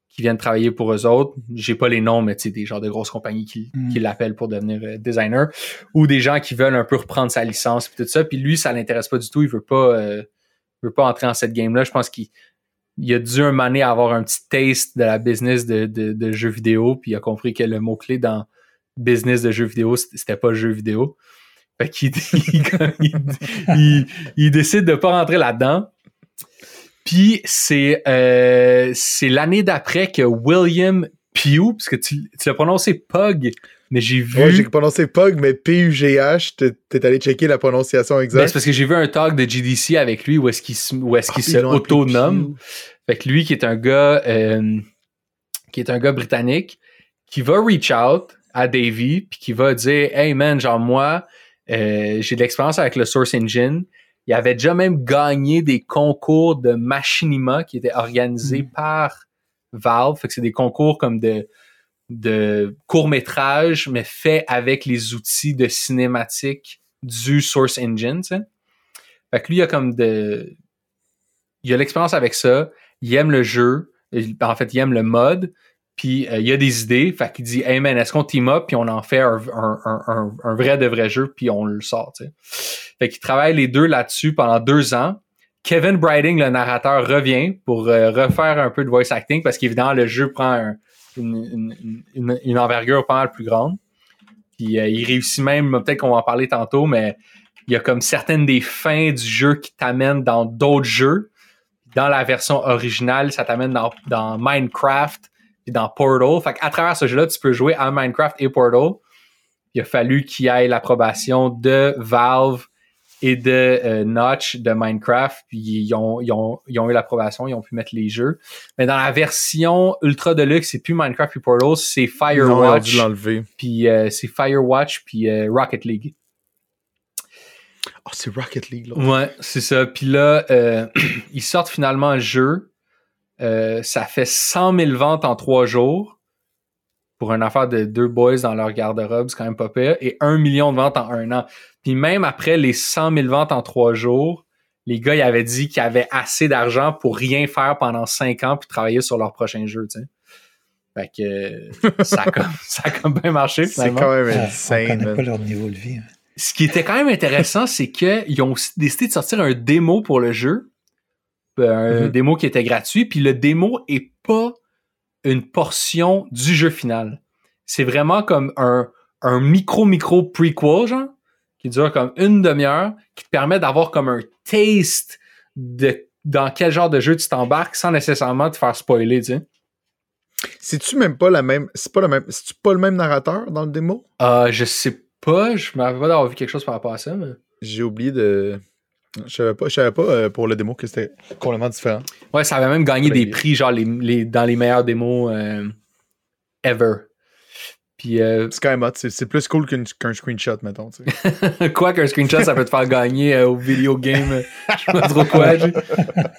qui 0.07 0.21
viennent 0.21 0.37
travailler 0.37 0.69
pour 0.69 0.93
eux 0.93 1.07
autres. 1.07 1.33
J'ai 1.55 1.73
pas 1.73 1.89
les 1.89 1.99
noms, 1.99 2.21
mais 2.21 2.35
tu 2.35 2.43
sais, 2.43 2.51
des 2.51 2.67
genres 2.67 2.79
de 2.79 2.89
grosses 2.89 3.09
compagnies 3.09 3.45
qui, 3.45 3.71
Mm. 3.73 3.89
qui 3.91 3.99
l'appellent 3.99 4.35
pour 4.35 4.47
devenir 4.47 4.79
euh, 4.83 4.97
designer. 4.99 5.47
Ou 5.95 6.05
des 6.05 6.19
gens 6.19 6.39
qui 6.39 6.53
veulent 6.53 6.75
un 6.75 6.83
peu 6.83 6.95
reprendre 6.95 7.31
sa 7.31 7.43
licence 7.43 7.87
puis 7.87 8.03
tout 8.03 8.07
ça. 8.07 8.23
Puis 8.23 8.37
lui, 8.37 8.55
ça 8.55 8.71
l'intéresse 8.71 9.07
pas 9.07 9.17
du 9.17 9.27
tout. 9.31 9.41
Il 9.41 9.49
veut 9.49 9.61
pas 9.61 9.97
euh, 9.97 10.21
il 10.83 10.87
veut 10.89 10.93
pas 10.93 11.07
entrer 11.09 11.25
dans 11.25 11.33
cette 11.33 11.53
game-là. 11.53 11.85
Je 11.85 11.91
pense 11.91 12.11
qu'il 12.11 12.27
il 12.97 13.11
a 13.15 13.17
dû 13.17 13.41
un 13.41 13.51
moment 13.51 13.65
donné 13.65 13.81
avoir 13.81 14.13
un 14.13 14.21
petit 14.21 14.47
taste 14.47 14.95
de 14.95 15.05
la 15.05 15.17
business 15.17 15.65
de, 15.65 15.87
de, 15.87 16.13
de 16.13 16.31
jeux 16.31 16.49
vidéo, 16.49 16.97
puis 16.97 17.11
il 17.11 17.15
a 17.15 17.19
compris 17.19 17.55
que 17.55 17.63
le 17.63 17.79
mot-clé 17.79 18.19
dans 18.19 18.45
business 18.95 19.41
de 19.41 19.49
jeux 19.49 19.65
vidéo, 19.65 19.95
c'était 19.95 20.37
pas 20.37 20.53
jeux 20.53 20.71
vidéo. 20.71 21.17
Fait 21.81 21.89
qu'il 21.89 22.11
il, 23.75 24.05
il, 24.37 24.51
décide 24.51 24.85
de 24.85 24.95
pas 24.95 25.09
rentrer 25.11 25.37
là-dedans. 25.37 25.89
Puis 27.03 27.41
c'est 27.45 28.01
euh, 28.07 28.91
c'est 28.95 29.29
l'année 29.29 29.61
d'après 29.61 30.11
que 30.11 30.21
William 30.23 31.07
Pugh, 31.33 31.73
parce 31.77 31.89
que 31.89 31.95
tu, 31.97 32.29
tu 32.39 32.49
l'as 32.49 32.55
prononcé 32.55 32.93
Pug, 32.93 33.51
mais 33.91 34.01
j'ai 34.01 34.21
vu. 34.21 34.39
Ouais, 34.41 34.51
j'ai 34.51 34.63
prononcé 34.63 35.05
PUG, 35.05 35.39
mais 35.39 35.53
P-U-G-H, 35.53 36.55
t'es- 36.55 36.71
t'es 36.89 37.05
allé 37.05 37.17
checker 37.19 37.47
la 37.47 37.57
prononciation 37.57 38.15
Ben, 38.15 38.21
exacte. 38.23 38.47
c'est 38.47 38.53
parce 38.53 38.65
que 38.65 38.71
j'ai 38.71 38.85
vu 38.85 38.95
un 38.95 39.07
talk 39.07 39.35
de 39.35 39.47
GDC 39.47 39.97
avec 39.97 40.25
lui 40.25 40.37
où 40.37 40.49
est-ce 40.49 40.61
qu'il 40.61 40.75
se, 40.75 40.95
où 40.95 41.15
est-ce 41.15 41.31
qu'il 41.31 41.43
Ah, 41.47 41.59
se 41.59 41.65
autonome. 41.65 42.55
Fait 43.07 43.17
que 43.17 43.29
lui 43.29 43.45
qui 43.45 43.53
est 43.53 43.63
un 43.63 43.75
gars 43.75 44.23
euh, 44.25 44.79
qui 45.71 45.79
est 45.81 45.89
un 45.91 45.99
gars 45.99 46.11
britannique 46.13 46.79
qui 47.29 47.41
va 47.41 47.61
reach 47.61 47.91
out 47.91 48.35
à 48.53 48.67
Davey 48.67 49.27
puis 49.29 49.39
qui 49.39 49.53
va 49.53 49.75
dire 49.75 50.09
Hey 50.13 50.33
man, 50.33 50.59
genre 50.59 50.79
moi, 50.79 51.27
euh, 51.69 52.21
j'ai 52.21 52.35
de 52.35 52.41
l'expérience 52.41 52.79
avec 52.79 52.95
le 52.95 53.05
Source 53.05 53.33
Engine. 53.33 53.85
Il 54.27 54.33
avait 54.33 54.53
déjà 54.53 54.73
même 54.73 55.03
gagné 55.03 55.61
des 55.61 55.81
concours 55.81 56.55
de 56.55 56.73
machinima 56.73 57.63
qui 57.63 57.77
étaient 57.77 57.93
organisés 57.93 58.63
Mm. 58.63 58.71
par 58.71 59.25
Valve. 59.71 60.17
Fait 60.17 60.27
que 60.27 60.33
c'est 60.33 60.41
des 60.41 60.51
concours 60.51 60.97
comme 60.97 61.19
de 61.19 61.47
de 62.09 62.77
court-métrage, 62.85 63.87
mais 63.87 64.03
fait 64.03 64.43
avec 64.47 64.85
les 64.85 65.13
outils 65.13 65.55
de 65.55 65.67
cinématique 65.67 66.81
du 67.01 67.41
Source 67.41 67.77
Engine. 67.77 68.21
Fait 68.23 69.41
que 69.41 69.47
lui, 69.47 69.57
il 69.57 69.61
a 69.61 69.67
comme 69.67 69.95
de... 69.95 70.55
Il 71.63 71.73
a 71.73 71.77
l'expérience 71.77 72.13
avec 72.13 72.35
ça, 72.35 72.69
il 73.01 73.15
aime 73.15 73.31
le 73.31 73.41
jeu, 73.41 73.91
en 74.39 74.55
fait, 74.55 74.73
il 74.73 74.77
aime 74.77 74.93
le 74.93 75.01
mode, 75.01 75.51
puis 75.95 76.27
euh, 76.27 76.39
il 76.39 76.51
a 76.51 76.57
des 76.57 76.83
idées, 76.83 77.13
fait 77.17 77.31
qu'il 77.33 77.45
dit 77.45 77.61
«Hey 77.65 77.79
man, 77.79 77.97
est-ce 77.97 78.11
qu'on 78.11 78.23
team 78.23 78.49
up, 78.49 78.65
puis 78.67 78.75
on 78.75 78.87
en 78.87 79.01
fait 79.01 79.19
un, 79.19 79.39
un, 79.53 79.79
un, 80.07 80.31
un- 80.43 80.55
vrai 80.55 80.77
de 80.77 80.85
vrai 80.85 81.09
jeu, 81.09 81.33
puis 81.35 81.49
on 81.49 81.65
le 81.65 81.81
sort, 81.81 82.13
tu 82.15 82.25
sais.» 82.25 82.31
Fait 82.99 83.09
qu'ils 83.09 83.19
travaillent 83.19 83.55
les 83.55 83.67
deux 83.67 83.85
là-dessus 83.85 84.33
pendant 84.33 84.59
deux 84.59 84.93
ans. 84.93 85.15
Kevin 85.63 85.97
Briding, 85.97 86.39
le 86.39 86.49
narrateur, 86.49 87.07
revient 87.07 87.53
pour 87.65 87.87
euh, 87.87 88.11
refaire 88.11 88.59
un 88.59 88.69
peu 88.69 88.83
de 88.83 88.89
voice 88.89 89.11
acting, 89.11 89.41
parce 89.41 89.57
qu'évidemment, 89.57 89.93
le 89.93 90.05
jeu 90.07 90.31
prend 90.31 90.51
un- 90.51 90.75
une, 91.17 91.35
une, 91.35 92.03
une, 92.13 92.39
une 92.43 92.59
envergure 92.59 93.05
pas 93.05 93.15
mal 93.15 93.31
plus 93.31 93.45
grande. 93.45 93.77
Puis 94.57 94.79
euh, 94.79 94.87
il 94.87 95.05
réussit 95.05 95.43
même, 95.43 95.71
peut-être 95.83 95.99
qu'on 95.99 96.09
va 96.11 96.17
en 96.17 96.23
parler 96.23 96.47
tantôt, 96.47 96.85
mais 96.85 97.15
il 97.67 97.73
y 97.73 97.75
a 97.75 97.79
comme 97.79 98.01
certaines 98.01 98.45
des 98.45 98.61
fins 98.61 99.11
du 99.11 99.25
jeu 99.25 99.55
qui 99.55 99.73
t'amènent 99.75 100.23
dans 100.23 100.45
d'autres 100.45 100.85
jeux. 100.85 101.31
Dans 101.95 102.09
la 102.09 102.23
version 102.25 102.57
originale, 102.57 103.31
ça 103.31 103.45
t'amène 103.45 103.71
dans, 103.71 103.91
dans 104.07 104.37
Minecraft 104.37 105.31
puis 105.65 105.73
dans 105.73 105.89
Portal. 105.89 106.41
Fait 106.41 106.57
qu'à 106.57 106.69
travers 106.69 106.95
ce 106.95 107.07
jeu-là, 107.07 107.27
tu 107.27 107.39
peux 107.39 107.51
jouer 107.51 107.73
à 107.73 107.91
Minecraft 107.91 108.35
et 108.39 108.49
Portal. 108.49 108.91
Il 109.73 109.81
a 109.81 109.83
fallu 109.83 110.23
qu'il 110.23 110.45
y 110.45 110.49
ait 110.49 110.67
l'approbation 110.67 111.49
de 111.49 111.95
Valve 111.97 112.67
et 113.21 113.35
de 113.35 113.51
euh, 113.83 114.03
Notch 114.05 114.57
de 114.57 114.71
Minecraft. 114.73 115.43
Puis 115.49 115.57
ils 115.57 115.93
ont, 115.93 116.21
ils 116.21 116.31
ont, 116.31 116.59
ils 116.67 116.79
ont 116.79 116.89
eu 116.89 116.93
l'approbation, 116.93 117.47
ils 117.47 117.53
ont 117.53 117.61
pu 117.61 117.75
mettre 117.75 117.93
les 117.93 118.07
jeux. 118.07 118.39
Mais 118.77 118.85
dans 118.85 118.97
la 118.97 119.11
version 119.11 119.95
Ultra 120.01 120.35
Deluxe, 120.35 120.69
c'est 120.71 120.79
plus 120.79 120.93
Minecraft 120.93 121.31
puis 121.31 121.39
Portal, 121.41 121.75
c'est 121.75 122.01
Non, 122.01 122.07
ils 122.07 122.41
ont 122.41 122.45
Firewatch 122.61 122.91
dû 122.91 122.97
l'enlever. 122.97 123.43
puis 123.57 123.87
euh, 123.87 124.09
c'est 124.09 124.27
Firewatch 124.27 125.03
puis 125.05 125.29
euh, 125.29 125.51
Rocket 125.51 125.83
League. 125.83 126.15
Oh, 128.05 128.11
c'est 128.13 128.33
Rocket 128.33 128.69
League, 128.69 128.87
là. 128.87 128.97
Ouais, 128.97 129.31
c'est 129.39 129.61
ça. 129.61 129.85
Puis 129.85 130.05
là, 130.05 130.45
euh, 130.51 130.87
ils 131.33 131.41
sortent 131.41 131.69
finalement 131.69 132.09
un 132.09 132.19
jeu. 132.19 132.71
Euh, 133.41 133.83
ça 133.83 134.05
fait 134.05 134.25
100 134.25 134.77
000 134.79 134.91
ventes 134.97 135.25
en 135.25 135.35
trois 135.35 135.65
jours 135.65 136.19
pour 137.17 137.33
une 137.33 137.43
affaire 137.43 137.67
de 137.67 137.85
deux 137.85 138.07
boys 138.07 138.37
dans 138.37 138.53
leur 138.55 138.71
garde-robe, 138.73 139.29
c'est 139.29 139.37
quand 139.37 139.45
même 139.45 139.55
pas 139.55 139.69
pire, 139.69 139.95
et 140.01 140.17
un 140.19 140.37
million 140.37 140.71
de 140.71 140.77
ventes 140.77 140.97
en 140.97 141.09
un 141.11 141.31
an. 141.31 141.45
Puis 141.83 141.95
même 141.95 142.23
après 142.25 142.57
les 142.57 142.73
100 142.73 143.13
000 143.15 143.27
ventes 143.29 143.51
en 143.53 143.61
trois 143.61 143.93
jours, 143.93 144.45
les 144.85 144.99
gars, 144.99 145.15
ils 145.15 145.21
avaient 145.21 145.43
dit 145.43 145.67
qu'ils 145.69 145.81
avaient 145.81 146.07
assez 146.11 146.47
d'argent 146.47 146.93
pour 146.93 147.17
rien 147.17 147.47
faire 147.47 147.77
pendant 147.79 148.05
cinq 148.05 148.43
ans 148.43 148.57
puis 148.57 148.67
travailler 148.67 149.01
sur 149.01 149.17
leur 149.17 149.33
prochain 149.33 149.65
jeu, 149.65 149.87
tu 149.89 149.99
sais. 149.99 150.05
Fait 150.93 151.09
que 151.17 152.03
ça, 152.03 152.21
a 152.23 152.31
comme, 152.31 152.51
ça 152.63 152.83
a 152.85 152.91
comme 152.91 153.13
bien 153.15 153.31
marché 153.31 153.65
C'est 153.65 153.89
quand 153.93 154.11
même 154.11 154.29
Ah, 154.33 154.41
on 154.41 154.45
insane. 154.45 155.15
pas 155.15 155.21
leur 155.23 155.39
niveau 155.39 155.67
de 155.69 155.75
vie. 155.75 155.97
hein. 155.97 156.03
Ce 156.37 156.53
qui 156.53 156.65
était 156.65 156.83
quand 156.83 156.95
même 156.95 157.07
intéressant, 157.07 157.65
c'est 157.65 157.91
qu'ils 157.91 158.41
ont 158.41 158.51
aussi 158.51 158.71
décidé 158.77 159.07
de 159.07 159.11
sortir 159.13 159.39
un 159.41 159.53
démo 159.53 160.01
pour 160.01 160.19
le 160.19 160.31
jeu. 160.33 160.69
Un 161.57 162.01
Mhm. 162.05 162.09
démo 162.09 162.35
qui 162.35 162.45
était 162.45 162.63
gratuit. 162.63 163.05
Puis 163.05 163.19
le 163.19 163.33
démo 163.33 163.79
est 163.87 164.11
pas 164.23 164.53
une 165.23 165.43
portion 165.49 166.27
du 166.31 166.53
jeu 166.53 166.69
final. 166.69 167.21
C'est 167.65 167.83
vraiment 167.83 168.21
comme 168.23 168.53
un, 168.57 168.89
un 169.21 169.39
micro-micro 169.39 170.23
prequel, 170.23 170.87
genre, 170.87 171.07
qui 171.57 171.69
dure 171.69 171.91
comme 171.91 172.11
une 172.17 172.41
demi-heure, 172.41 172.93
qui 173.15 173.23
te 173.23 173.29
permet 173.29 173.59
d'avoir 173.59 173.89
comme 173.91 174.09
un 174.09 174.19
taste 174.43 175.19
de 175.55 176.05
dans 176.25 176.49
quel 176.51 176.71
genre 176.71 176.89
de 176.89 176.99
jeu 176.99 177.15
tu 177.15 177.27
t'embarques 177.29 177.75
sans 177.75 177.91
nécessairement 177.91 178.49
te 178.49 178.57
faire 178.57 178.75
spoiler, 178.75 179.19
tu 179.19 179.33
sais. 179.33 179.41
C'est-tu 180.59 180.97
même 180.97 181.17
pas 181.17 181.29
la 181.29 181.41
même. 181.41 181.69
C'est 181.75 181.91
pas 181.93 182.01
le 182.01 182.07
même. 182.07 182.25
C'est-tu 182.29 182.53
pas 182.55 182.73
le 182.73 182.79
même 182.79 182.95
narrateur 182.95 183.49
dans 183.51 183.65
le 183.65 183.71
démo? 183.71 184.05
Euh, 184.21 184.51
je 184.51 184.65
sais 184.65 185.05
pas, 185.21 185.55
je 185.55 185.71
m'avais 185.75 185.99
pas 185.99 186.07
d'avoir 186.07 186.27
vu 186.27 186.35
quelque 186.35 186.49
chose 186.49 186.65
par 186.65 186.73
rapport 186.75 186.93
à 186.93 186.97
ça, 186.97 187.15
mais... 187.15 187.31
J'ai 187.61 187.83
oublié 187.83 188.11
de. 188.11 188.59
Je 189.25 189.33
savais 189.33 189.53
pas, 189.53 189.67
je 189.67 189.73
savais 189.73 189.91
pas 189.91 190.01
euh, 190.03 190.29
pour 190.29 190.47
le 190.47 190.55
démo 190.55 190.75
que 190.75 190.87
c'était 190.87 191.11
complètement 191.39 191.69
différent. 191.69 192.01
Ouais, 192.33 192.43
ça 192.43 192.57
avait 192.57 192.67
même 192.69 192.83
gagné 192.83 193.09
Très 193.09 193.19
des 193.19 193.25
prix, 193.27 193.55
genre 193.55 193.71
les, 193.71 193.85
les- 193.85 194.25
dans 194.25 194.43
les 194.45 194.55
meilleures 194.55 194.83
démos 194.83 195.31
euh, 195.33 195.67
ever. 196.63 196.93
Puis, 197.97 198.21
euh, 198.21 198.47
hot. 198.49 198.91
C'est 198.95 199.25
plus 199.25 199.47
cool 199.47 199.65
qu'un 199.65 200.13
screenshot, 200.13 200.57
mettons. 200.63 200.89
tu 200.89 201.03
sais. 201.09 201.69
quoi 201.73 201.93
qu'un 201.93 202.07
screenshot, 202.07 202.43
ça 202.43 202.53
peut 202.53 202.65
te 202.65 202.69
faire 202.69 202.85
gagner 202.87 203.33
euh, 203.35 203.47
au 203.47 203.55
video 203.55 203.97
game. 203.97 204.43
je 204.69 204.83
sais 204.83 204.91
pas 204.91 205.07
trop 205.07 205.23
quoi. 205.23 205.53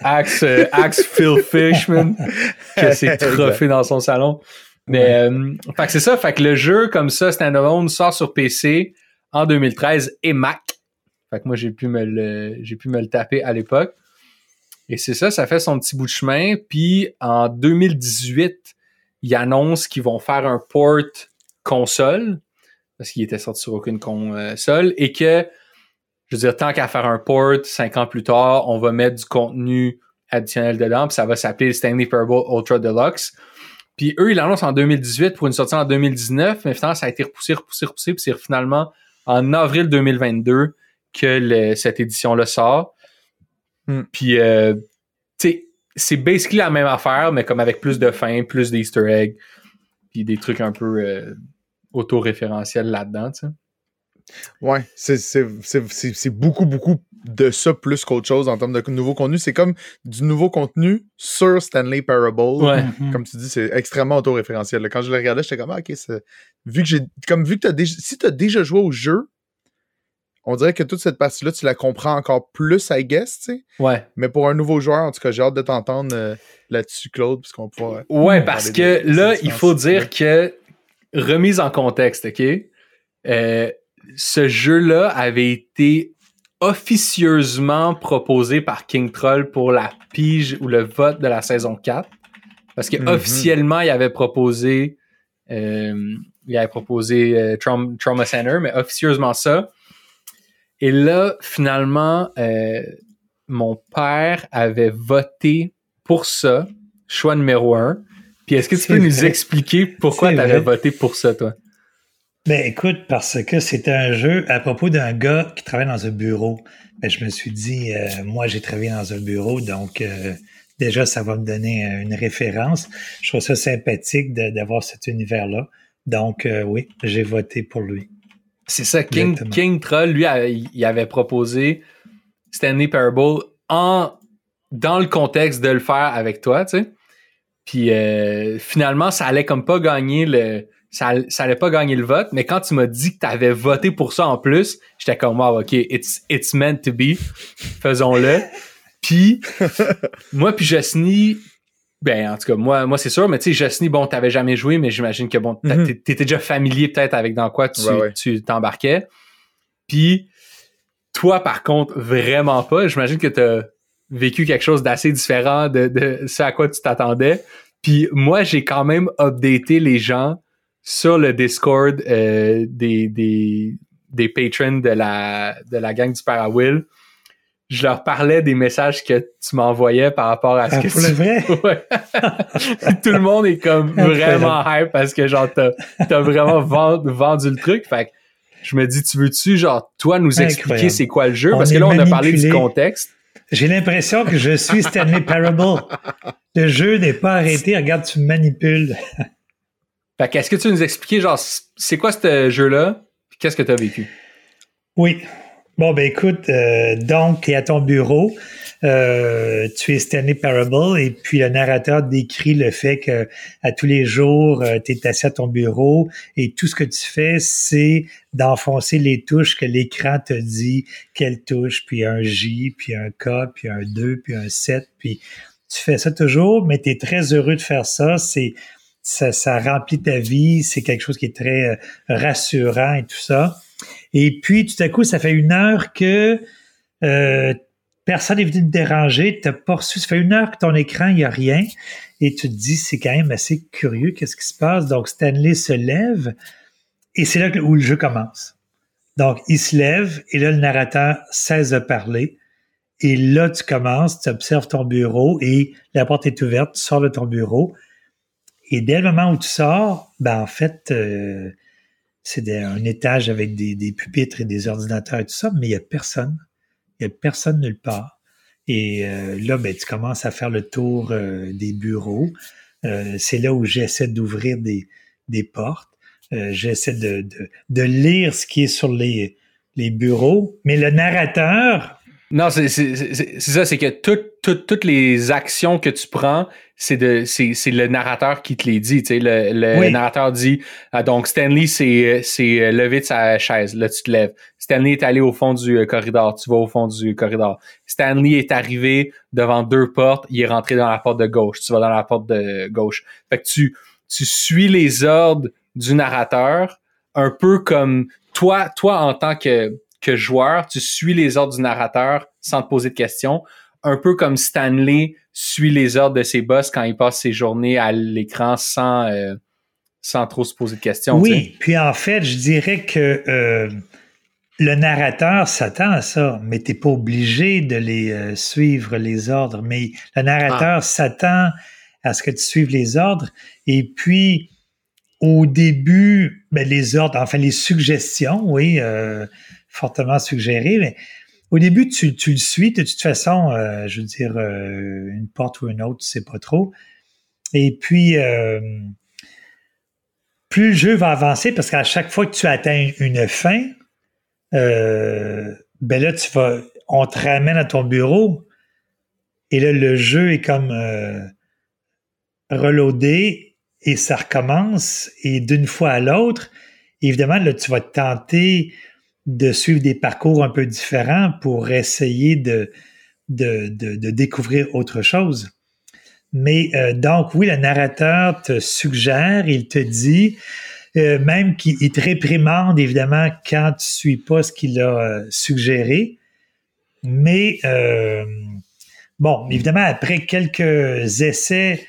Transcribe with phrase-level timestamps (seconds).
[0.02, 2.14] Axe, Axe Phil Fishman,
[2.76, 4.40] que c'est trophée dans son salon.
[4.86, 5.28] Mais,
[5.76, 6.16] fait que c'est ça.
[6.18, 8.92] Fait que le jeu, comme ça, standalone, sort sur PC
[9.32, 10.60] en 2013 et Mac.
[11.30, 13.94] Fait que moi, j'ai pu me le, j'ai pu me le taper à l'époque.
[14.88, 16.54] Et c'est ça, ça fait son petit bout de chemin.
[16.68, 18.74] Puis en 2018,
[19.22, 21.00] ils annoncent qu'ils vont faire un port
[21.64, 22.40] console
[22.98, 25.46] parce qu'il était sorti sur aucune console et que,
[26.28, 29.16] je veux dire, tant qu'à faire un port, cinq ans plus tard, on va mettre
[29.16, 33.36] du contenu additionnel dedans, puis ça va s'appeler Stanley Parable Ultra Deluxe.
[33.96, 37.08] Puis eux, ils l'annoncent en 2018 pour une sortie en 2019, mais finalement, ça a
[37.08, 38.92] été repoussé, repoussé, repoussé, puis c'est finalement
[39.24, 40.74] en avril 2022
[41.18, 42.94] que le- cette édition-là sort.
[43.86, 44.02] Hmm.
[44.12, 44.74] Puis, euh,
[45.38, 49.06] tu sais, c'est basically la même affaire, mais comme avec plus de fin, plus d'easter
[49.08, 49.36] eggs,
[50.10, 51.34] puis des trucs un peu euh,
[51.92, 53.52] autoréférentiels là-dedans, tu sais.
[54.60, 58.72] Ouais, c'est- c'est c'est- c'est- c'est beaucoup, beaucoup de ça plus qu'autre chose en termes
[58.72, 59.38] de nouveau contenu.
[59.38, 62.40] C'est comme du nouveau contenu sur Stanley Parable.
[62.40, 62.84] Ouais.
[63.00, 63.12] Mhm.
[63.12, 64.88] Comme tu dis, c'est extrêmement autoréférentiel.
[64.90, 66.24] Quand je le regardais, j'étais comme, ah, ok, c'est-
[66.66, 67.00] vu que j'ai.
[67.26, 67.94] Comme vu que t'as déjà.
[67.98, 69.28] Si tu as déjà joué au jeu,
[70.46, 73.64] on dirait que toute cette partie-là, tu la comprends encore plus, I guess, tu sais.
[73.78, 74.06] Ouais.
[74.16, 76.34] Mais pour un nouveau joueur, en tout cas, j'ai hâte de t'entendre euh,
[76.70, 78.02] là-dessus, Claude, puisqu'on pourra.
[78.08, 80.54] Ouais, parce que là, il faut dire que,
[81.14, 82.42] remise en contexte, OK?
[83.26, 83.70] Euh,
[84.16, 86.14] ce jeu-là avait été
[86.60, 92.08] officieusement proposé par King Troll pour la pige ou le vote de la saison 4.
[92.74, 93.08] Parce que Mhm.
[93.08, 94.96] officiellement, il avait proposé
[95.50, 96.14] euh,
[96.48, 99.68] il avait proposé Traum- Trauma Center, mais officieusement ça.
[100.80, 102.82] Et là, finalement, euh,
[103.48, 106.66] mon père avait voté pour ça,
[107.06, 108.02] choix numéro un.
[108.46, 110.60] Puis est-ce que tu peux nous expliquer pourquoi tu avais vrai.
[110.60, 111.54] voté pour ça, toi?
[112.46, 116.10] Ben écoute, parce que c'était un jeu à propos d'un gars qui travaille dans un
[116.10, 116.60] bureau.
[116.98, 120.32] Ben, je me suis dit, euh, moi j'ai travaillé dans un bureau, donc euh,
[120.78, 122.88] déjà ça va me donner une référence.
[123.20, 125.68] Je trouve ça sympathique d'avoir cet univers-là.
[126.06, 128.10] Donc euh, oui, j'ai voté pour lui.
[128.66, 129.54] C'est ça, King, Exactement.
[129.54, 130.24] King Troll, lui,
[130.74, 131.82] il avait proposé
[132.50, 134.12] Stanley Parable en,
[134.72, 136.92] dans le contexte de le faire avec toi, tu sais.
[137.64, 140.68] Puis euh, finalement, ça allait comme pas gagner le.
[140.90, 143.50] Ça, ça allait pas gagner le vote, mais quand tu m'as dit que tu avais
[143.50, 147.16] voté pour ça en plus, j'étais comme wow, ok, it's, it's meant to be.
[147.82, 148.40] Faisons-le.
[149.02, 149.40] Puis
[150.32, 151.36] moi puis Jessny,
[152.02, 154.56] ben en tout cas, moi, moi c'est sûr, mais tu sais, Jessny, bon, t'avais jamais
[154.56, 155.86] joué, mais j'imagine que bon, Mhm.
[155.86, 158.12] t'é- t'étais déjà familier peut-être avec dans quoi tu Ouais, ouais.
[158.12, 159.06] tu t'embarquais.
[159.88, 160.28] Puis
[161.12, 162.88] toi, par contre, vraiment pas.
[162.88, 163.62] J'imagine que t'as
[164.10, 167.42] vécu quelque chose d'assez différent de, de ce à quoi tu t'attendais.
[167.82, 170.42] Puis moi, j'ai quand même updaté les gens
[170.82, 173.74] sur le Discord euh, des, des,
[174.10, 176.84] des patrons de la, de la gang du Père à Will.
[177.68, 181.00] Je leur parlais des messages que tu m'envoyais par rapport à ce Ah, que pour
[181.00, 181.44] tu le vrai?
[181.64, 181.84] Ouais.
[183.02, 187.50] Tout le monde est comme vraiment hype parce que genre t'as as vraiment vendu, vendu
[187.50, 187.84] le truc.
[187.88, 188.10] Fait que
[188.62, 191.54] je me dis, tu veux-tu genre toi nous expliquer c'est quoi le jeu?
[191.54, 193.10] On parce que là, on a parlé du contexte.
[193.52, 195.82] J'ai l'impression que je suis Stanley Parable.
[196.54, 197.76] Le jeu n'est pas arrêté.
[197.76, 198.96] Regarde, tu me manipules.
[200.18, 201.38] Fait que est-ce que tu veux nous expliquer genre
[201.76, 203.02] c'est quoi ce jeu-là?
[203.38, 204.08] Qu'est-ce que tu as vécu?
[204.96, 205.22] Oui.
[205.78, 208.34] Bon, ben écoute, euh, donc, tu es à ton bureau,
[208.82, 213.28] euh, tu es Stanley Parable, et puis le narrateur décrit le fait que
[213.62, 217.06] à tous les jours, tu es assis à ton bureau, et tout ce que tu
[217.06, 222.94] fais, c'est d'enfoncer les touches que l'écran te dit, quelle touche, puis un J, puis
[222.94, 225.20] un K, puis un 2, puis un 7, puis
[225.68, 228.54] tu fais ça toujours, mais tu es très heureux de faire ça, c'est
[229.02, 231.76] ça, ça remplit ta vie, c'est quelque chose qui est très euh,
[232.08, 233.58] rassurant et tout ça.
[234.18, 236.40] Et puis, tout à coup, ça fait une heure que
[237.04, 237.52] euh,
[238.06, 240.00] personne n'est venu te déranger, t'as pas reçu.
[240.00, 241.62] Ça fait une heure que ton écran, il n'y a rien.
[242.22, 244.86] Et tu te dis, c'est quand même assez curieux, qu'est-ce qui se passe?
[244.86, 246.34] Donc, Stanley se lève
[247.14, 248.56] et c'est là où le jeu commence.
[249.18, 252.38] Donc, il se lève et là, le narrateur cesse de parler.
[253.00, 257.02] Et là, tu commences, tu observes ton bureau et la porte est ouverte, tu sors
[257.02, 257.74] de ton bureau.
[258.70, 261.52] Et dès le moment où tu sors, ben en fait, euh,
[262.28, 265.70] c'est un étage avec des, des pupitres et des ordinateurs et tout ça, mais il
[265.70, 266.36] n'y a personne.
[266.98, 268.18] Il n'y a personne nulle part.
[268.66, 272.32] Et euh, là, ben, tu commences à faire le tour euh, des bureaux.
[272.84, 274.88] Euh, c'est là où j'essaie d'ouvrir des,
[275.28, 275.88] des portes.
[276.32, 279.36] Euh, j'essaie de, de, de lire ce qui est sur les,
[279.76, 280.58] les bureaux.
[280.64, 281.95] Mais le narrateur,
[282.32, 287.86] Non, c'est ça, c'est que toutes les actions que tu prends, c'est de c'est le
[287.86, 289.02] narrateur qui te les dit.
[289.02, 293.74] Tu sais, le, le narrateur dit ah, donc Stanley c'est c'est levé de sa chaise,
[293.76, 294.32] là tu te lèves.
[294.58, 297.60] Stanley est allé au fond du euh, corridor, tu vas au fond du corridor.
[297.86, 301.72] Stanley est arrivé devant deux portes, il est rentré dans la porte de gauche, tu
[301.72, 303.04] vas dans la porte de gauche.
[303.30, 303.76] Fait que tu
[304.08, 306.80] tu suis les ordres du narrateur
[307.14, 311.60] un peu comme toi toi en tant que que joueur, tu suis les ordres du
[311.60, 313.42] narrateur sans te poser de questions,
[313.82, 317.76] un peu comme Stanley suit les ordres de ses boss quand il passe ses journées
[317.76, 319.34] à l'écran sans, euh,
[320.02, 321.18] sans trop se poser de questions.
[321.18, 323.68] Oui, puis en fait, je dirais que euh,
[324.60, 329.28] le narrateur s'attend à ça, mais tu n'es pas obligé de les euh, suivre les
[329.28, 329.60] ordres.
[329.60, 330.82] Mais le narrateur ah.
[330.82, 331.50] s'attend
[332.04, 333.30] à ce que tu suives les ordres.
[333.66, 334.50] Et puis,
[335.20, 338.78] au début, ben, les ordres, enfin les suggestions, oui,
[339.76, 340.96] fortement suggéré, mais
[341.50, 342.72] au début, tu, le suis.
[342.72, 346.24] De toute façon, euh, je veux dire, euh, une porte ou une autre, tu sais
[346.24, 346.72] pas trop.
[347.52, 348.60] Et puis, euh,
[350.48, 353.62] plus le jeu va avancer, parce qu'à chaque fois que tu atteins une fin,
[354.52, 358.42] ben là, tu vas, on te ramène à ton bureau.
[359.50, 360.72] Et là, le jeu est comme
[362.50, 365.10] reloadé et ça recommence.
[365.22, 366.50] Et d'une fois à l'autre,
[367.02, 368.72] évidemment, là, tu vas tenter
[369.26, 372.70] de suivre des parcours un peu différents pour essayer de,
[373.28, 375.50] découvrir autre chose.
[376.32, 380.36] Mais euh, donc, oui, le narrateur te suggère, il te dit,
[380.96, 385.26] euh, même qu'il te réprimande, évidemment, quand tu ne suis pas ce qu'il a euh,
[385.30, 386.18] suggéré.
[387.02, 387.60] Mais,
[389.18, 391.86] bon, évidemment, après quelques essais,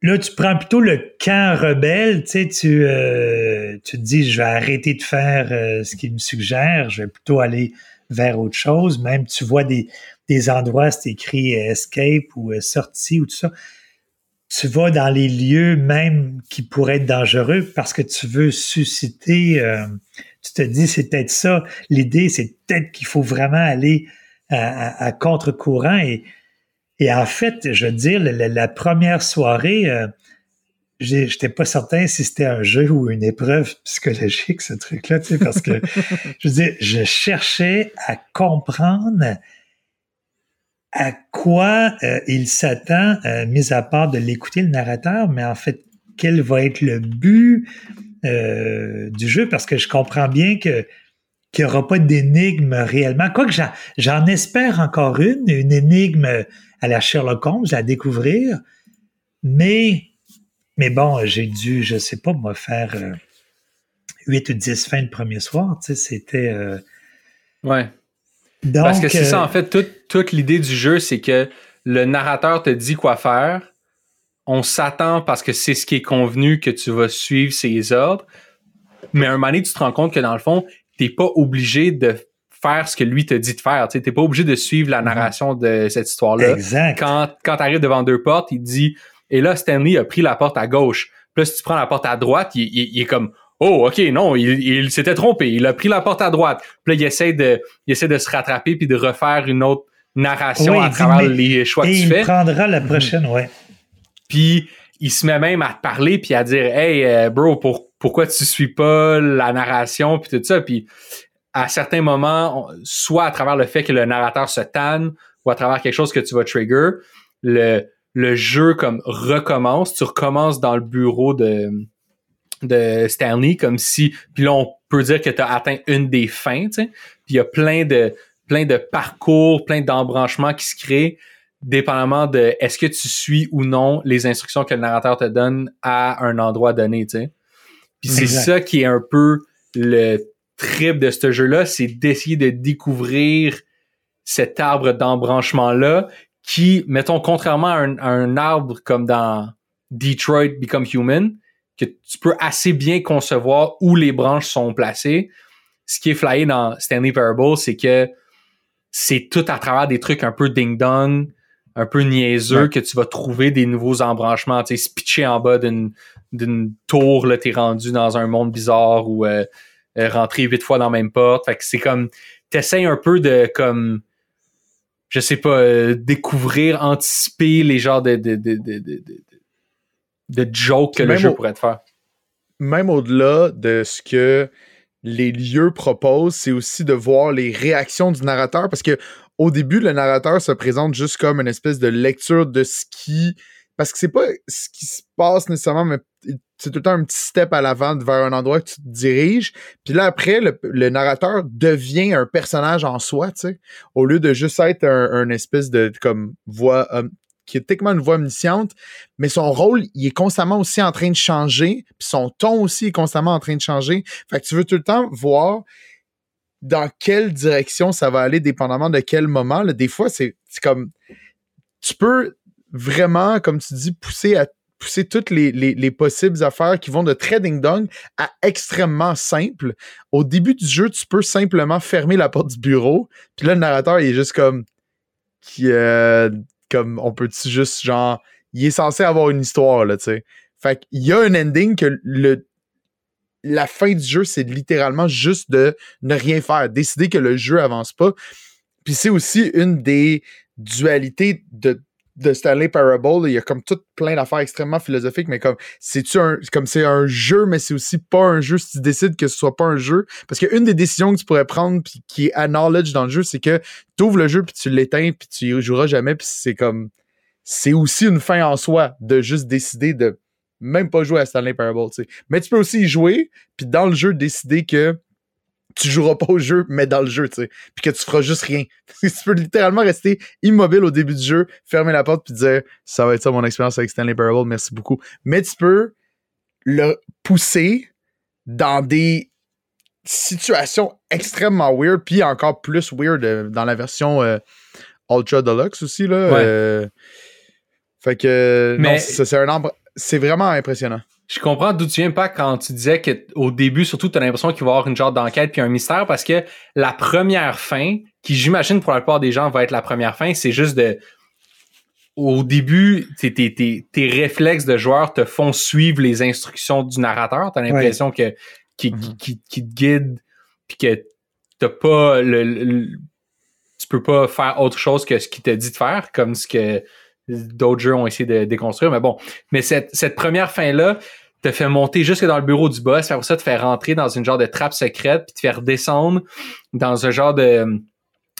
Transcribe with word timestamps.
Là, 0.00 0.16
tu 0.16 0.32
prends 0.36 0.56
plutôt 0.56 0.80
le 0.80 1.12
camp 1.18 1.58
rebelle, 1.60 2.22
tu 2.22 2.30
sais, 2.30 2.48
tu, 2.48 2.84
euh, 2.84 3.76
tu 3.82 3.98
te 3.98 4.02
dis, 4.02 4.30
je 4.30 4.36
vais 4.38 4.44
arrêter 4.44 4.94
de 4.94 5.02
faire 5.02 5.48
euh, 5.50 5.82
ce 5.82 5.96
qu'il 5.96 6.12
me 6.12 6.18
suggère, 6.18 6.88
je 6.88 7.02
vais 7.02 7.08
plutôt 7.08 7.40
aller 7.40 7.72
vers 8.08 8.38
autre 8.38 8.56
chose. 8.56 9.02
Même 9.02 9.26
tu 9.26 9.44
vois 9.44 9.64
des, 9.64 9.88
des 10.28 10.50
endroits, 10.50 10.92
c'est 10.92 11.10
écrit 11.10 11.52
escape 11.52 12.36
ou 12.36 12.52
euh, 12.52 12.60
sortie 12.60 13.20
ou 13.20 13.26
tout 13.26 13.34
ça. 13.34 13.50
Tu 14.48 14.68
vas 14.68 14.92
dans 14.92 15.12
les 15.12 15.28
lieux 15.28 15.76
même 15.76 16.42
qui 16.48 16.62
pourraient 16.62 16.96
être 16.96 17.06
dangereux 17.06 17.70
parce 17.74 17.92
que 17.92 18.02
tu 18.02 18.26
veux 18.28 18.50
susciter, 18.50 19.60
tu 20.42 20.52
te 20.54 20.62
dis, 20.62 20.86
c'est 20.86 21.10
peut-être 21.10 21.28
ça. 21.28 21.64
L'idée, 21.90 22.30
c'est 22.30 22.56
peut-être 22.66 22.90
qu'il 22.92 23.06
faut 23.06 23.20
vraiment 23.20 23.58
aller 23.58 24.06
à, 24.48 25.04
à 25.04 25.12
contre-courant 25.12 25.98
et 25.98 26.24
et 26.98 27.12
en 27.12 27.26
fait, 27.26 27.72
je 27.72 27.86
veux 27.86 27.92
dire, 27.92 28.20
la, 28.20 28.68
première 28.68 29.22
soirée, 29.22 29.88
euh, 29.88 30.08
j'étais 30.98 31.48
pas 31.48 31.64
certain 31.64 32.06
si 32.08 32.24
c'était 32.24 32.46
un 32.46 32.62
jeu 32.62 32.90
ou 32.90 33.10
une 33.10 33.22
épreuve 33.22 33.72
psychologique, 33.84 34.62
ce 34.62 34.74
truc-là, 34.74 35.20
tu 35.20 35.26
sais, 35.26 35.38
parce 35.38 35.60
que, 35.60 35.80
je 36.40 36.48
veux 36.48 36.54
dire, 36.54 36.74
je 36.80 37.04
cherchais 37.04 37.92
à 38.06 38.16
comprendre 38.32 39.36
à 40.92 41.12
quoi 41.30 41.94
euh, 42.02 42.20
il 42.26 42.48
s'attend, 42.48 43.16
euh, 43.24 43.46
mis 43.46 43.72
à 43.72 43.82
part 43.82 44.10
de 44.10 44.18
l'écouter 44.18 44.62
le 44.62 44.68
narrateur, 44.68 45.28
mais 45.28 45.44
en 45.44 45.54
fait, 45.54 45.84
quel 46.16 46.40
va 46.40 46.64
être 46.64 46.80
le 46.80 46.98
but 46.98 47.68
du 48.24 49.28
jeu, 49.28 49.48
parce 49.48 49.64
que 49.64 49.78
je 49.78 49.86
comprends 49.86 50.26
bien 50.26 50.58
que 50.58 50.84
qu'il 51.52 51.64
n'y 51.64 51.70
aura 51.70 51.86
pas 51.86 51.98
d'énigme 51.98 52.74
réellement. 52.74 53.30
Quoique 53.30 53.52
j'en 53.96 54.26
espère 54.26 54.80
encore 54.80 55.20
une, 55.20 55.48
une 55.48 55.72
énigme 55.72 56.44
à 56.80 56.88
la 56.88 57.00
Sherlock 57.00 57.44
Holmes 57.46 57.66
à 57.72 57.82
découvrir. 57.82 58.58
Mais, 59.42 60.04
mais 60.76 60.90
bon, 60.90 61.24
j'ai 61.24 61.46
dû, 61.46 61.82
je 61.82 61.98
sais 61.98 62.18
pas, 62.18 62.32
moi, 62.32 62.54
faire 62.54 62.94
euh, 62.94 63.14
8 64.26 64.50
ou 64.50 64.54
10 64.54 64.86
fins 64.88 65.02
le 65.02 65.10
premier 65.10 65.40
soir. 65.40 65.78
Tu 65.84 65.94
sais, 65.94 65.94
c'était. 65.94 66.48
Euh, 66.48 66.78
ouais. 67.64 67.88
Parce 68.72 69.00
que 69.00 69.08
c'est 69.08 69.24
ça, 69.24 69.42
en 69.42 69.48
fait, 69.48 69.70
toute, 69.70 70.08
toute 70.08 70.32
l'idée 70.32 70.58
du 70.58 70.74
jeu, 70.74 70.98
c'est 70.98 71.20
que 71.20 71.48
le 71.84 72.04
narrateur 72.04 72.62
te 72.62 72.70
dit 72.70 72.94
quoi 72.94 73.16
faire. 73.16 73.72
On 74.46 74.62
s'attend 74.62 75.20
parce 75.20 75.42
que 75.42 75.52
c'est 75.52 75.74
ce 75.74 75.86
qui 75.86 75.96
est 75.96 76.02
convenu 76.02 76.58
que 76.58 76.70
tu 76.70 76.90
vas 76.90 77.08
suivre 77.08 77.52
ses 77.52 77.92
ordres. 77.92 78.26
Mais 79.12 79.26
à 79.26 79.30
un 79.30 79.32
moment 79.32 79.48
donné, 79.48 79.62
tu 79.62 79.72
te 79.72 79.78
rends 79.78 79.92
compte 79.92 80.12
que 80.12 80.20
dans 80.20 80.32
le 80.32 80.38
fond, 80.38 80.64
tu 80.96 81.04
n'es 81.04 81.10
pas 81.10 81.28
obligé 81.34 81.92
de 81.92 82.16
faire 82.60 82.88
ce 82.88 82.96
que 82.96 83.04
lui 83.04 83.26
te 83.26 83.34
dit 83.34 83.54
de 83.54 83.60
faire. 83.60 83.88
Tu 83.88 83.98
n'es 83.98 84.12
pas 84.12 84.22
obligé 84.22 84.44
de 84.44 84.54
suivre 84.54 84.90
la 84.90 84.98
mhm. 84.98 85.04
narration 85.06 85.54
de 85.54 85.88
cette 85.88 86.08
histoire-là. 86.08 86.52
Exact. 86.52 86.98
Quand, 86.98 87.28
quand 87.44 87.56
tu 87.56 87.62
arrives 87.62 87.80
devant 87.80 88.02
deux 88.02 88.22
portes, 88.22 88.50
il 88.52 88.60
dit 88.60 88.96
Et 89.30 89.40
là, 89.40 89.56
Stanley 89.56 89.96
a 89.96 90.04
pris 90.04 90.22
la 90.22 90.36
porte 90.36 90.56
à 90.56 90.66
gauche. 90.66 91.10
Puis 91.34 91.42
là, 91.42 91.44
si 91.44 91.56
tu 91.56 91.62
prends 91.62 91.76
la 91.76 91.86
porte 91.86 92.06
à 92.06 92.16
droite, 92.16 92.52
il, 92.54 93.00
est 93.00 93.06
comme 93.06 93.32
Oh, 93.60 93.88
OK, 93.88 93.98
non, 94.12 94.36
il, 94.36 94.90
s'était 94.90 95.14
trompé. 95.14 95.50
Il 95.50 95.66
a 95.66 95.72
pris 95.72 95.88
la 95.88 96.00
porte 96.00 96.22
à 96.22 96.30
droite. 96.30 96.60
Puis 96.84 96.94
là, 96.94 97.00
il 97.00 97.04
essaie 97.04 97.32
de, 97.32 97.60
il 97.86 97.92
essaie 97.92 98.08
de 98.08 98.18
se 98.18 98.30
rattraper 98.30 98.76
puis 98.76 98.86
de 98.86 98.94
refaire 98.94 99.46
une 99.46 99.62
autre 99.62 99.82
narration 100.14 100.80
à 100.80 100.90
travers 100.90 101.28
les 101.28 101.64
choix 101.64 101.84
que 101.84 101.90
tu 101.90 102.06
fais. 102.06 102.20
Il 102.20 102.24
prendra 102.24 102.66
la 102.66 102.80
mhm. 102.80 102.86
prochaine, 102.86 103.26
ouais. 103.26 103.50
Puis 104.28 104.68
il 105.00 105.10
se 105.10 105.26
met 105.26 105.38
même 105.38 105.62
à 105.62 105.74
te 105.74 105.80
parler 105.80 106.18
puis 106.18 106.34
à 106.34 106.44
dire 106.44 106.64
Hey, 106.64 107.04
euh, 107.04 107.30
bro, 107.30 107.56
pourquoi 107.98 108.26
tu 108.26 108.44
suis 108.44 108.68
pas 108.68 109.20
la 109.20 109.52
narration 109.52 110.18
puis 110.18 110.30
tout 110.30 110.44
ça. 110.44 110.60
Puis 110.60 110.86
à 111.58 111.66
certains 111.66 112.02
moments, 112.02 112.68
soit 112.84 113.24
à 113.24 113.30
travers 113.32 113.56
le 113.56 113.64
fait 113.64 113.82
que 113.82 113.92
le 113.92 114.04
narrateur 114.04 114.48
se 114.48 114.60
tanne 114.60 115.14
ou 115.44 115.50
à 115.50 115.56
travers 115.56 115.82
quelque 115.82 115.94
chose 115.94 116.12
que 116.12 116.20
tu 116.20 116.36
vas 116.36 116.44
trigger, 116.44 116.90
le, 117.42 117.82
le 118.14 118.34
jeu 118.36 118.74
comme 118.74 119.02
recommence, 119.04 119.94
tu 119.94 120.04
recommences 120.04 120.60
dans 120.60 120.76
le 120.76 120.82
bureau 120.82 121.34
de, 121.34 121.70
de 122.62 123.08
Stanley 123.08 123.56
comme 123.56 123.76
si 123.76 124.14
puis 124.34 124.44
là 124.44 124.52
on 124.52 124.68
peut 124.88 125.02
dire 125.02 125.20
que 125.20 125.30
tu 125.30 125.42
as 125.42 125.52
atteint 125.52 125.78
une 125.88 126.08
des 126.08 126.28
fins, 126.28 126.66
tu 126.66 126.82
sais. 126.82 126.86
Puis 127.26 127.34
il 127.34 127.36
y 127.36 127.40
a 127.40 127.44
plein 127.44 127.84
de 127.84 128.14
plein 128.46 128.64
de 128.64 128.76
parcours, 128.76 129.64
plein 129.64 129.80
d'embranchements 129.80 130.54
qui 130.54 130.64
se 130.64 130.76
créent 130.76 131.18
dépendamment 131.60 132.28
de 132.28 132.54
est-ce 132.60 132.78
que 132.78 132.86
tu 132.86 133.08
suis 133.08 133.48
ou 133.50 133.64
non 133.64 134.00
les 134.04 134.26
instructions 134.26 134.64
que 134.64 134.74
le 134.74 134.80
narrateur 134.80 135.16
te 135.16 135.24
donne 135.24 135.72
à 135.82 136.24
un 136.24 136.38
endroit 136.38 136.72
donné, 136.72 137.04
tu 137.04 137.18
sais. 137.18 137.32
Puis 138.00 138.10
c'est 138.10 138.28
ça 138.28 138.60
qui 138.60 138.82
est 138.82 138.86
un 138.86 139.02
peu 139.10 139.40
le 139.74 140.18
trip 140.58 140.98
de 140.98 141.10
ce 141.10 141.32
jeu-là, 141.32 141.64
c'est 141.64 141.86
d'essayer 141.86 142.36
de 142.36 142.50
découvrir 142.50 143.58
cet 144.24 144.60
arbre 144.60 144.92
d'embranchement-là 144.92 146.08
qui, 146.42 146.84
mettons, 146.86 147.20
contrairement 147.20 147.68
à 147.68 147.78
un, 147.78 148.36
arbre 148.36 148.80
comme 148.84 149.06
dans 149.06 149.48
Detroit 149.90 150.48
Become 150.60 150.84
Human, 150.92 151.36
que 151.78 151.86
tu 151.86 152.18
peux 152.20 152.34
assez 152.40 152.72
bien 152.72 153.00
concevoir 153.00 153.76
où 153.80 153.96
les 153.96 154.12
branches 154.12 154.48
sont 154.48 154.74
placées. 154.74 155.30
Ce 155.86 156.00
qui 156.00 156.10
est 156.10 156.14
flyé 156.14 156.44
dans 156.44 156.78
Stanley 156.78 157.12
Parable, 157.12 157.56
c'est 157.56 157.76
que 157.76 158.08
c'est 158.90 159.28
tout 159.30 159.44
à 159.48 159.58
travers 159.58 159.86
des 159.86 160.00
trucs 160.00 160.24
un 160.24 160.32
peu 160.32 160.50
ding-dong, 160.50 161.28
un 161.76 161.86
peu 161.86 162.02
niaiseux, 162.02 162.68
que 162.68 162.80
tu 162.80 162.96
vas 162.96 163.06
trouver 163.06 163.50
des 163.50 163.64
nouveaux 163.64 164.02
embranchements. 164.02 164.62
Tu 164.64 164.76
sais, 164.76 164.90
pitché 164.94 165.26
en 165.26 165.38
bas 165.38 165.58
d'une 165.58 166.74
tour, 166.86 167.26
là, 167.26 167.38
t'es 167.38 167.52
rendu 167.52 167.92
dans 167.92 168.18
un 168.18 168.26
monde 168.26 168.50
bizarre 168.50 169.08
ou 169.08 169.24
euh, 169.24 169.44
euh, 169.98 170.08
rentrer 170.08 170.44
huit 170.44 170.62
fois 170.62 170.78
dans 170.78 170.86
la 170.86 170.90
même 170.90 171.10
porte. 171.10 171.46
Fait 171.46 171.56
que 171.56 171.64
c'est 171.64 171.78
comme, 171.78 172.08
t'essayes 172.50 172.86
un 172.86 172.96
peu 172.96 173.20
de, 173.20 173.50
comme, 173.54 174.02
je 175.08 175.20
sais 175.20 175.36
pas, 175.36 175.58
euh, 175.58 175.94
découvrir, 175.94 176.82
anticiper 176.82 177.62
les 177.62 177.78
genres 177.78 178.02
de, 178.02 178.16
de, 178.16 178.36
de, 178.36 178.54
de, 178.56 179.02
de 180.28 180.48
jokes 180.52 180.96
que 180.96 181.02
le 181.02 181.16
jeu 181.16 181.34
pourrait 181.34 181.54
te 181.54 181.58
faire. 181.58 181.80
Même 182.60 182.90
au-delà 182.90 183.50
de 183.50 183.82
ce 183.84 184.02
que 184.02 184.50
les 185.02 185.32
lieux 185.32 185.70
proposent, 185.70 186.34
c'est 186.34 186.50
aussi 186.50 186.84
de 186.84 186.92
voir 186.92 187.32
les 187.32 187.52
réactions 187.52 188.10
du 188.10 188.22
narrateur 188.22 188.68
parce 188.68 188.82
que 188.82 188.98
au 189.38 189.52
début, 189.52 189.78
le 189.78 189.92
narrateur 189.92 190.42
se 190.42 190.50
présente 190.50 190.94
juste 190.94 191.16
comme 191.16 191.40
une 191.40 191.46
espèce 191.46 191.78
de 191.78 191.86
lecture 191.86 192.44
de 192.44 192.64
ce 192.64 192.84
qui. 192.90 193.36
Parce 193.76 193.92
que 193.92 193.98
c'est 193.98 194.08
pas 194.08 194.26
ce 194.48 194.68
qui 194.70 194.84
se 194.84 195.02
passe 195.16 195.48
nécessairement, 195.48 195.84
mais 195.84 195.98
c'est 196.58 196.70
tout 196.70 196.78
le 196.78 196.82
temps 196.82 196.92
un 196.92 197.04
petit 197.04 197.18
step 197.18 197.52
à 197.52 197.60
l'avant 197.60 197.96
vers 197.96 198.24
un 198.24 198.32
endroit 198.32 198.60
que 198.60 198.70
tu 198.70 198.76
te 198.76 198.88
diriges. 198.88 199.52
Puis 199.84 199.94
là, 199.94 200.04
après, 200.04 200.40
le, 200.40 200.88
narrateur 200.90 201.44
devient 201.44 202.14
un 202.14 202.26
personnage 202.26 202.84
en 202.84 202.98
soi, 202.98 203.28
tu 203.28 203.40
sais. 203.40 203.60
Au 203.94 204.04
lieu 204.04 204.20
de 204.20 204.34
juste 204.34 204.58
être 204.60 204.84
un, 204.84 205.30
espèce 205.30 205.70
de 205.70 205.92
comme 206.00 206.34
voix 206.46 206.88
qui 207.48 207.56
est 207.56 207.62
techniquement 207.62 207.92
une 207.92 208.00
voix 208.00 208.16
omnisciente, 208.16 208.72
mais 209.16 209.28
son 209.28 209.50
rôle, 209.50 209.84
il 209.94 210.06
est 210.06 210.10
constamment 210.10 210.60
aussi 210.60 210.82
en 210.82 210.92
train 210.92 211.10
de 211.10 211.16
changer, 211.16 211.84
puis 211.98 212.08
son 212.08 212.30
ton 212.30 212.60
aussi 212.60 212.86
est 212.86 212.92
constamment 212.92 213.34
en 213.34 213.40
train 213.40 213.56
de 213.56 213.60
changer. 213.60 214.04
Fait 214.30 214.40
que 214.40 214.46
tu 214.46 214.54
veux 214.54 214.64
tout 214.64 214.76
le 214.76 214.82
temps 214.82 215.08
voir 215.10 215.62
dans 216.60 216.90
quelle 216.98 217.32
direction 217.32 217.90
ça 217.90 218.10
va 218.10 218.20
aller, 218.20 218.40
dépendamment 218.40 218.90
de 218.90 219.00
quel 219.00 219.28
moment. 219.28 219.62
Là. 219.62 219.72
Des 219.72 219.88
fois, 219.88 220.10
c'est 220.10 220.36
comme 220.62 220.90
tu 221.80 221.94
peux 221.94 222.36
vraiment, 222.72 223.40
comme 223.40 223.58
tu 223.58 223.74
dis, 223.74 223.92
pousser 223.92 224.36
à 224.36 224.46
pousser 224.78 225.06
toutes 225.06 225.30
les, 225.30 225.50
les, 225.52 225.90
possibles 225.90 226.42
affaires 226.44 226.78
qui 226.78 226.90
vont 226.90 227.02
de 227.02 227.12
trading 227.12 227.60
dong 227.60 227.88
à 228.16 228.30
extrêmement 228.42 229.14
simple. 229.14 229.74
Au 230.12 230.24
début 230.24 230.54
du 230.54 230.66
jeu, 230.66 230.88
tu 230.88 231.04
peux 231.06 231.22
simplement 231.22 231.80
fermer 231.80 232.16
la 232.16 232.28
porte 232.28 232.48
du 232.48 232.58
bureau, 232.58 233.08
puis 233.36 233.46
là, 233.46 233.54
le 233.54 233.60
narrateur, 233.60 234.00
il 234.00 234.10
est 234.10 234.14
juste 234.14 234.32
comme 234.32 234.64
qui 235.40 235.70
euh, 235.70 236.30
comme 236.70 236.98
on 236.98 237.12
peut-tu 237.12 237.48
juste 237.48 237.82
genre 237.82 238.20
il 238.52 238.64
est 238.64 238.70
censé 238.70 239.02
avoir 239.02 239.30
une 239.30 239.40
histoire 239.40 239.84
là, 239.84 239.96
tu 239.96 240.04
sais. 240.04 240.24
Fait 240.60 240.80
qu'il 240.80 241.02
y 241.02 241.12
a 241.12 241.20
un 241.20 241.34
ending 241.34 241.76
que 241.76 241.98
le 242.02 242.46
la 243.44 243.66
fin 243.66 243.92
du 243.92 244.04
jeu, 244.04 244.24
c'est 244.24 244.42
littéralement 244.42 245.08
juste 245.08 245.50
de 245.50 245.76
ne 246.02 246.14
rien 246.14 246.40
faire, 246.40 246.68
décider 246.68 247.08
que 247.08 247.18
le 247.18 247.36
jeu 247.36 247.60
avance 247.60 247.92
pas. 247.92 248.12
Puis 248.84 248.94
c'est 248.94 249.10
aussi 249.10 249.46
une 249.54 249.82
des 249.82 250.22
dualités 250.56 251.44
de, 251.52 251.80
de 252.18 252.32
Stanley 252.32 252.68
Parable. 252.68 253.28
Il 253.28 253.32
y 253.32 253.38
a 253.38 253.40
comme 253.40 253.62
tout 253.62 253.78
plein 253.96 254.16
d'affaires 254.16 254.40
extrêmement 254.40 254.80
philosophiques, 254.80 255.28
mais 255.28 255.38
comme 255.38 255.56
c'est 255.80 256.04
un 256.16 256.38
comme 256.52 256.66
c'est 256.66 256.84
un 256.84 257.06
jeu, 257.06 257.46
mais 257.46 257.58
c'est 257.58 257.74
aussi 257.74 257.98
pas 257.98 258.24
un 258.24 258.40
jeu 258.40 258.58
si 258.58 258.72
tu 258.72 258.80
décides 258.80 259.16
que 259.16 259.28
ce 259.28 259.36
soit 259.36 259.56
pas 259.56 259.64
un 259.64 259.76
jeu? 259.76 260.06
Parce 260.26 260.38
qu'une 260.40 260.64
des 260.64 260.74
décisions 260.74 261.12
que 261.12 261.18
tu 261.18 261.24
pourrais 261.24 261.46
prendre 261.46 261.82
puis 261.82 262.02
qui 262.06 262.26
est 262.26 262.32
à 262.34 262.48
knowledge 262.48 262.92
dans 262.92 263.04
le 263.04 263.10
jeu, 263.10 263.22
c'est 263.22 263.40
que 263.40 263.60
tu 263.96 264.04
ouvres 264.04 264.18
le 264.18 264.28
jeu 264.28 264.42
puis 264.42 264.54
tu 264.54 264.68
l'éteins 264.68 265.12
puis 265.12 265.28
tu 265.28 265.56
y 265.56 265.62
joueras 265.62 265.86
jamais 265.86 266.14
puis 266.14 266.26
c'est 266.28 266.54
comme 266.54 266.90
c'est 267.44 267.72
aussi 267.72 268.06
une 268.06 268.20
fin 268.20 268.44
en 268.44 268.56
soi 268.56 268.96
de 269.00 269.22
juste 269.22 269.46
décider 269.46 269.94
de 269.94 270.18
même 270.60 270.90
pas 270.90 271.04
jouer 271.04 271.20
à 271.20 271.26
Stanley 271.26 271.54
Parable, 271.54 271.90
tu 271.90 272.02
sais. 272.02 272.08
Mais 272.28 272.40
tu 272.40 272.50
peux 272.50 272.58
aussi 272.58 272.80
y 272.80 272.88
jouer, 272.88 273.30
puis 273.56 273.66
dans 273.66 273.86
le 273.86 273.94
jeu, 273.94 274.12
décider 274.12 274.64
que 274.66 274.98
tu 275.78 275.88
joueras 275.88 276.16
pas 276.16 276.26
au 276.28 276.38
jeu, 276.38 276.64
mais 276.68 276.86
dans 276.86 277.00
le 277.00 277.08
jeu, 277.08 277.28
tu 277.28 277.42
sais. 277.42 277.48
Puis 277.74 277.82
que 277.82 277.90
tu 277.90 278.04
feras 278.04 278.20
juste 278.20 278.42
rien. 278.42 278.64
tu 279.00 279.10
peux 279.24 279.32
littéralement 279.32 279.82
rester 279.82 280.18
immobile 280.42 280.84
au 280.84 280.90
début 280.90 281.14
du 281.14 281.22
jeu, 281.22 281.46
fermer 281.64 281.92
la 281.92 282.04
porte, 282.04 282.26
puis 282.26 282.34
dire 282.34 282.62
ça 282.84 283.06
va 283.06 283.14
être 283.14 283.22
ça 283.22 283.30
mon 283.30 283.44
expérience 283.44 283.78
avec 283.78 283.90
Stanley 283.90 284.14
Parable, 284.14 284.48
merci 284.48 284.74
beaucoup. 284.74 285.00
Mais 285.24 285.42
tu 285.42 285.54
peux 285.56 285.94
le 286.64 286.96
pousser 287.22 287.88
dans 288.46 288.84
des 288.84 289.30
situations 290.04 290.98
extrêmement 291.10 291.74
weird, 291.76 292.02
puis 292.04 292.22
encore 292.22 292.60
plus 292.60 292.92
weird 292.92 293.24
euh, 293.24 293.48
dans 293.48 293.64
la 293.64 293.74
version 293.74 294.22
euh, 294.22 294.38
Ultra 295.10 295.42
Deluxe 295.42 295.82
aussi, 295.82 296.06
là. 296.06 296.16
Euh, 296.16 296.88
fait 298.02 298.16
que, 298.16 298.76
mais... 298.78 298.98
c'est 298.98 299.32
un 299.36 299.62
c'est 299.96 300.18
vraiment 300.18 300.48
impressionnant. 300.48 301.00
Je 301.28 301.40
comprends 301.40 301.74
d'où 301.74 301.86
tu 301.86 302.00
viens 302.00 302.10
pas 302.10 302.30
quand 302.30 302.56
tu 302.56 302.72
disais 302.72 303.02
qu'au 303.02 303.50
début, 303.50 303.84
surtout, 303.84 304.08
tu 304.08 304.16
as 304.16 304.20
l'impression 304.20 304.50
qu'il 304.52 304.64
va 304.64 304.70
y 304.70 304.72
avoir 304.72 304.88
une 304.88 304.96
genre 304.96 305.12
d'enquête 305.12 305.52
puis 305.52 305.60
un 305.60 305.68
mystère 305.68 306.06
parce 306.06 306.24
que 306.24 306.42
la 306.74 306.94
première 306.94 307.60
fin, 307.60 307.98
qui 308.22 308.34
j'imagine 308.34 308.80
pour 308.80 308.94
la 308.94 309.00
plupart 309.00 309.20
des 309.20 309.30
gens 309.30 309.50
va 309.50 309.62
être 309.62 309.70
la 309.70 309.82
première 309.82 310.16
fin, 310.16 310.32
c'est 310.32 310.52
juste 310.52 310.74
de. 310.76 310.98
Au 312.16 312.42
début, 312.42 313.06
tes, 313.20 313.32
tes, 313.32 314.08
réflexes 314.08 314.64
de 314.64 314.76
joueur 314.76 315.12
te 315.12 315.24
font 315.24 315.52
suivre 315.52 316.00
les 316.00 316.20
instructions 316.20 316.82
du 316.82 316.98
narrateur. 316.98 317.52
Tu 317.52 317.60
as 317.60 317.62
l'impression 317.62 318.10
que 318.10 318.34
qui, 318.76 318.90
mm-hmm. 318.90 319.16
qui, 319.18 319.40
qui, 319.48 319.68
te 319.68 319.72
guide 319.72 320.18
puis 320.66 320.78
que 320.78 321.04
t'as 321.60 321.68
pas 321.68 322.22
le, 322.22 322.88
tu 323.78 323.86
peux 323.88 324.02
pas 324.02 324.26
faire 324.26 324.60
autre 324.60 324.78
chose 324.78 325.04
que 325.04 325.18
ce 325.18 325.28
qu'il 325.28 325.42
t'a 325.42 325.54
dit 325.54 325.70
de 325.70 325.76
faire, 325.76 326.10
comme 326.12 326.34
ce 326.34 326.48
que 326.48 326.82
d'autres 327.28 327.80
jeux 327.80 327.94
ont 327.94 328.06
essayé 328.06 328.26
de 328.26 328.44
déconstruire, 328.44 328.90
mais 328.90 329.00
bon. 329.00 329.16
Mais 329.52 329.62
cette, 329.62 329.90
cette 329.92 330.14
première 330.14 330.50
fin-là 330.50 330.98
te 331.42 331.52
fait 331.52 331.68
monter 331.68 332.02
jusque 332.02 332.24
dans 332.24 332.38
le 332.38 332.44
bureau 332.44 332.68
du 332.68 332.80
boss, 332.80 333.10
après 333.10 333.24
ça 333.24 333.36
te 333.36 333.42
fait 333.42 333.56
rentrer 333.56 333.94
dans 333.94 334.08
une 334.08 334.24
genre 334.24 334.38
de 334.38 334.46
trappe 334.46 334.72
secrète, 334.74 335.24
puis 335.26 335.34
te 335.34 335.40
faire 335.40 335.62
descendre 335.62 336.22
dans 336.72 337.06
un 337.06 337.10
genre 337.10 337.34
de 337.34 337.66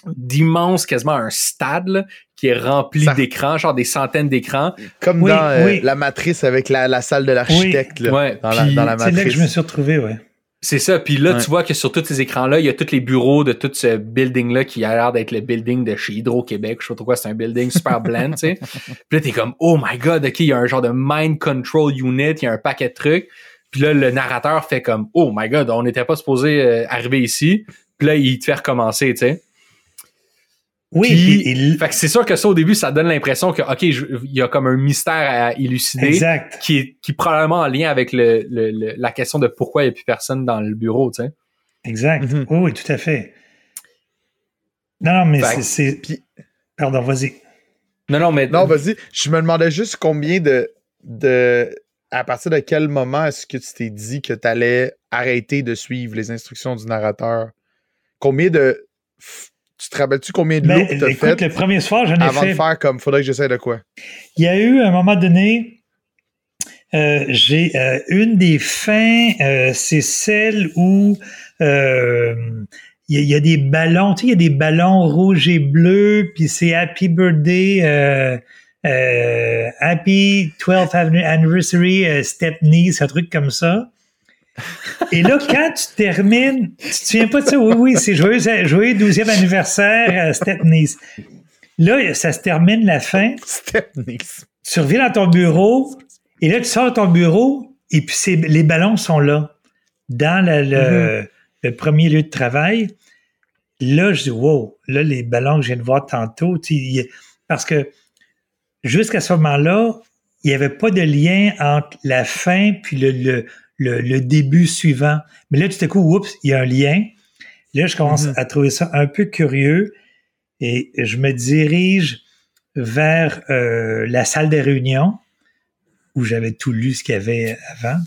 d'immense, 0.06 0.86
quasiment 0.86 1.14
un 1.14 1.30
stade 1.30 2.06
qui 2.36 2.46
est 2.46 2.58
rempli 2.58 3.06
d'écrans, 3.16 3.58
genre 3.58 3.74
des 3.74 3.84
centaines 3.84 4.28
d'écrans. 4.28 4.72
Comme 5.00 5.20
dans 5.20 5.48
euh, 5.50 5.80
la 5.82 5.94
matrice 5.96 6.44
avec 6.44 6.68
la, 6.68 6.86
la 6.86 7.02
salle 7.02 7.26
de 7.26 7.32
l'architecte. 7.32 8.00
Ouais, 8.00 8.38
dans, 8.40 8.50
la, 8.50 8.64
dans 8.70 8.84
la 8.84 8.96
matrice. 8.96 9.06
C'est 9.06 9.10
là 9.12 9.24
que 9.24 9.30
je 9.30 9.42
me 9.42 9.46
suis 9.48 9.60
retrouvé, 9.60 9.98
ouais. 9.98 10.16
C'est 10.60 10.80
ça. 10.80 10.98
Puis 10.98 11.18
là, 11.18 11.34
tu 11.34 11.48
vois 11.48 11.62
que 11.62 11.72
sur 11.72 11.92
tous 11.92 12.04
ces 12.04 12.20
écrans-là, 12.20 12.58
il 12.58 12.66
y 12.66 12.68
a 12.68 12.72
tous 12.72 12.90
les 12.90 12.98
bureaux 12.98 13.44
de 13.44 13.52
tout 13.52 13.70
ce 13.72 13.96
building-là 13.96 14.64
qui 14.64 14.84
a 14.84 14.94
l'air 14.94 15.12
d'être 15.12 15.30
le 15.30 15.40
building 15.40 15.84
de 15.84 15.94
chez 15.94 16.14
Hydro-Québec. 16.14 16.78
Je 16.80 16.86
sais 16.86 16.92
pas 16.92 16.96
trop 16.96 17.04
quoi, 17.04 17.16
c'est 17.16 17.28
un 17.28 17.34
building 17.34 17.70
super 17.70 18.00
bland, 18.00 18.32
tu 18.32 18.38
sais. 18.38 18.58
Puis 18.84 18.94
là, 19.12 19.20
t'es 19.20 19.30
comme, 19.30 19.54
oh 19.60 19.78
my 19.80 19.96
god, 19.98 20.24
ok, 20.24 20.40
il 20.40 20.46
y 20.46 20.52
a 20.52 20.58
un 20.58 20.66
genre 20.66 20.82
de 20.82 20.90
mind 20.92 21.38
control 21.38 21.92
unit, 21.96 22.30
il 22.30 22.42
y 22.42 22.46
a 22.46 22.52
un 22.52 22.58
paquet 22.58 22.88
de 22.88 22.94
trucs. 22.94 23.28
Puis 23.70 23.82
là, 23.82 23.92
le 23.92 24.10
narrateur 24.10 24.64
fait 24.64 24.82
comme, 24.82 25.08
oh 25.14 25.30
my 25.34 25.48
god, 25.48 25.70
on 25.70 25.84
n'était 25.84 26.04
pas 26.04 26.16
supposé 26.16 26.60
euh, 26.60 26.86
arriver 26.88 27.20
ici. 27.20 27.64
Puis 27.98 28.08
là, 28.08 28.16
il 28.16 28.38
te 28.40 28.46
fait 28.46 28.54
recommencer, 28.54 29.14
tu 29.14 29.18
sais. 29.18 29.42
Oui, 30.92 31.76
fait 31.78 31.88
que 31.88 31.94
c'est 31.94 32.08
sûr 32.08 32.24
que 32.24 32.34
ça 32.34 32.48
au 32.48 32.54
début, 32.54 32.74
ça 32.74 32.90
donne 32.90 33.08
l'impression 33.08 33.52
que 33.52 33.60
ok, 33.60 33.82
il 33.82 34.32
y 34.32 34.40
a 34.40 34.48
comme 34.48 34.66
un 34.66 34.76
mystère 34.76 35.48
à 35.48 35.52
élucider, 35.52 36.18
qui 36.62 36.78
est 36.78 36.96
qui 37.02 37.12
probablement 37.12 37.60
en 37.60 37.68
lien 37.68 37.90
avec 37.90 38.12
le, 38.12 38.46
la 38.96 39.12
question 39.12 39.38
de 39.38 39.48
pourquoi 39.48 39.82
il 39.82 39.86
n'y 39.86 39.90
a 39.90 39.92
plus 39.92 40.04
personne 40.04 40.46
dans 40.46 40.60
le 40.60 40.74
bureau, 40.74 41.10
tu 41.10 41.22
sais. 41.22 41.32
Exact. 41.84 42.24
Mhm. 42.24 42.46
oui, 42.48 42.58
oui, 42.58 42.72
tout 42.72 42.90
à 42.90 42.96
fait. 42.96 43.34
Non, 45.00 45.12
non, 45.12 45.24
mais 45.26 45.42
c'est. 45.62 46.00
Pardon, 46.76 47.02
vas-y. 47.02 47.34
Non, 48.08 48.18
non, 48.18 48.32
mais. 48.32 48.46
Non, 48.46 48.64
vas-y. 48.64 48.96
Je 49.12 49.30
me 49.30 49.36
demandais 49.36 49.70
juste 49.70 49.96
combien 49.96 50.40
de. 50.40 50.72
de 51.04 51.74
à 52.10 52.24
partir 52.24 52.50
de 52.50 52.58
quel 52.60 52.88
moment 52.88 53.26
est-ce 53.26 53.46
que 53.46 53.58
tu 53.58 53.72
t'es 53.74 53.90
dit 53.90 54.22
que 54.22 54.32
tu 54.32 54.48
allais 54.48 54.94
arrêter 55.10 55.62
de 55.62 55.74
suivre 55.74 56.16
les 56.16 56.30
instructions 56.30 56.74
du 56.74 56.86
narrateur? 56.86 57.50
Combien 58.18 58.48
de 58.48 58.88
tu 59.78 59.90
te 59.90 59.96
rappelles-tu 59.96 60.32
combien 60.32 60.60
de 60.60 60.66
ben, 60.66 60.80
loops 60.80 60.98
t'as 60.98 61.14
fait 61.14 61.40
le 61.40 61.48
premier 61.50 61.80
soir, 61.80 62.04
j'en 62.06 62.16
ai 62.16 62.22
avant 62.22 62.44
de 62.44 62.52
faire 62.52 62.78
comme 62.78 62.98
faudrait 62.98 63.20
que 63.20 63.26
j'essaie 63.26 63.48
de 63.48 63.56
quoi? 63.56 63.80
Il 64.36 64.44
y 64.44 64.48
a 64.48 64.58
eu 64.58 64.80
à 64.80 64.88
un 64.88 64.90
moment 64.90 65.14
donné, 65.14 65.78
euh, 66.94 67.24
j'ai 67.28 67.70
euh, 67.76 68.00
une 68.08 68.36
des 68.36 68.58
fins, 68.58 69.30
euh, 69.40 69.72
c'est 69.74 70.00
celle 70.00 70.70
où 70.74 71.16
il 71.60 72.66
y, 73.08 73.34
a 73.34 73.40
des 73.40 73.56
ballons, 73.56 74.14
tu 74.14 74.20
sais, 74.20 74.26
il 74.26 74.30
y 74.30 74.32
a 74.32 74.36
des 74.36 74.54
ballons 74.54 75.06
rouges 75.06 75.48
et 75.48 75.58
bleus, 75.58 76.30
puis 76.34 76.48
c'est 76.48 76.74
Happy 76.74 77.08
Birthday, 77.08 77.82
Happy 79.80 80.52
12th 80.60 80.94
Anniversary 80.94 82.24
Stepney, 82.24 82.92
c'est 82.92 83.04
un 83.04 83.08
truc 83.08 83.30
comme 83.30 83.50
ça. 83.50 83.90
Et 85.12 85.22
là, 85.22 85.38
quand 85.38 85.72
tu 85.74 85.84
termines, 85.96 86.72
tu 86.76 86.88
te 86.88 86.94
souviens 86.94 87.28
pas 87.28 87.40
de 87.40 87.48
ça? 87.48 87.58
Oui, 87.58 87.74
oui, 87.76 87.96
c'est 87.96 88.14
joyeux, 88.14 88.38
joyeux 88.66 88.94
12e 88.94 89.28
anniversaire 89.28 90.28
à 90.28 90.32
Stepney. 90.32 90.86
Là, 91.78 92.14
ça 92.14 92.32
se 92.32 92.40
termine 92.40 92.84
la 92.84 93.00
fin. 93.00 93.34
Stepney. 93.44 94.18
Tu 94.64 94.80
reviens 94.80 95.06
dans 95.06 95.12
ton 95.12 95.26
bureau, 95.28 95.96
et 96.40 96.48
là, 96.48 96.58
tu 96.58 96.64
sors 96.64 96.90
de 96.90 96.94
ton 96.94 97.06
bureau, 97.06 97.74
et 97.90 98.02
puis 98.02 98.36
les 98.36 98.62
ballons 98.62 98.96
sont 98.96 99.20
là, 99.20 99.56
dans 100.08 100.44
mm-hmm. 100.44 101.28
le, 101.62 101.76
premier 101.76 102.08
lieu 102.08 102.22
de 102.22 102.28
travail. 102.28 102.88
Là, 103.80 104.12
je 104.12 104.24
dis, 104.24 104.30
wow, 104.30 104.76
là, 104.88 105.02
les 105.02 105.22
ballons 105.22 105.56
que 105.56 105.62
je 105.62 105.68
viens 105.68 105.76
de 105.76 105.82
voir 105.82 106.04
tantôt, 106.06 106.56
parce 107.46 107.64
que 107.64 107.88
jusqu'à 108.82 109.20
ce 109.20 109.32
moment-là, 109.34 109.94
il 110.44 110.48
n'y 110.48 110.54
avait 110.54 110.68
pas 110.68 110.90
de 110.90 111.00
lien 111.00 111.52
entre 111.58 111.96
la 112.04 112.24
fin 112.24 112.72
puis 112.82 112.96
le, 112.96 113.10
le, 113.10 113.46
début 113.78 114.66
suivant. 114.66 115.18
Mais 115.50 115.58
là, 115.58 115.68
tout 115.68 115.84
à 115.84 115.88
coup, 115.88 116.00
oups, 116.14 116.34
il 116.42 116.50
y 116.50 116.54
a 116.54 116.60
un 116.60 116.64
lien. 116.64 117.04
Là, 117.74 117.86
je 117.86 117.96
commence 117.96 118.26
mm-hmm. 118.26 118.40
à 118.40 118.44
trouver 118.44 118.70
ça 118.70 118.90
un 118.92 119.06
peu 119.06 119.26
curieux 119.26 119.92
et 120.60 120.90
je 120.96 121.16
me 121.16 121.32
dirige 121.32 122.22
vers 122.74 123.42
euh, 123.50 124.06
la 124.08 124.24
salle 124.24 124.48
des 124.48 124.60
réunions 124.60 125.14
où 126.14 126.24
j'avais 126.24 126.52
tout 126.52 126.72
lu 126.72 126.92
ce 126.94 127.04
qu'il 127.04 127.14
y 127.14 127.16
avait 127.16 127.56
avant. 127.70 127.98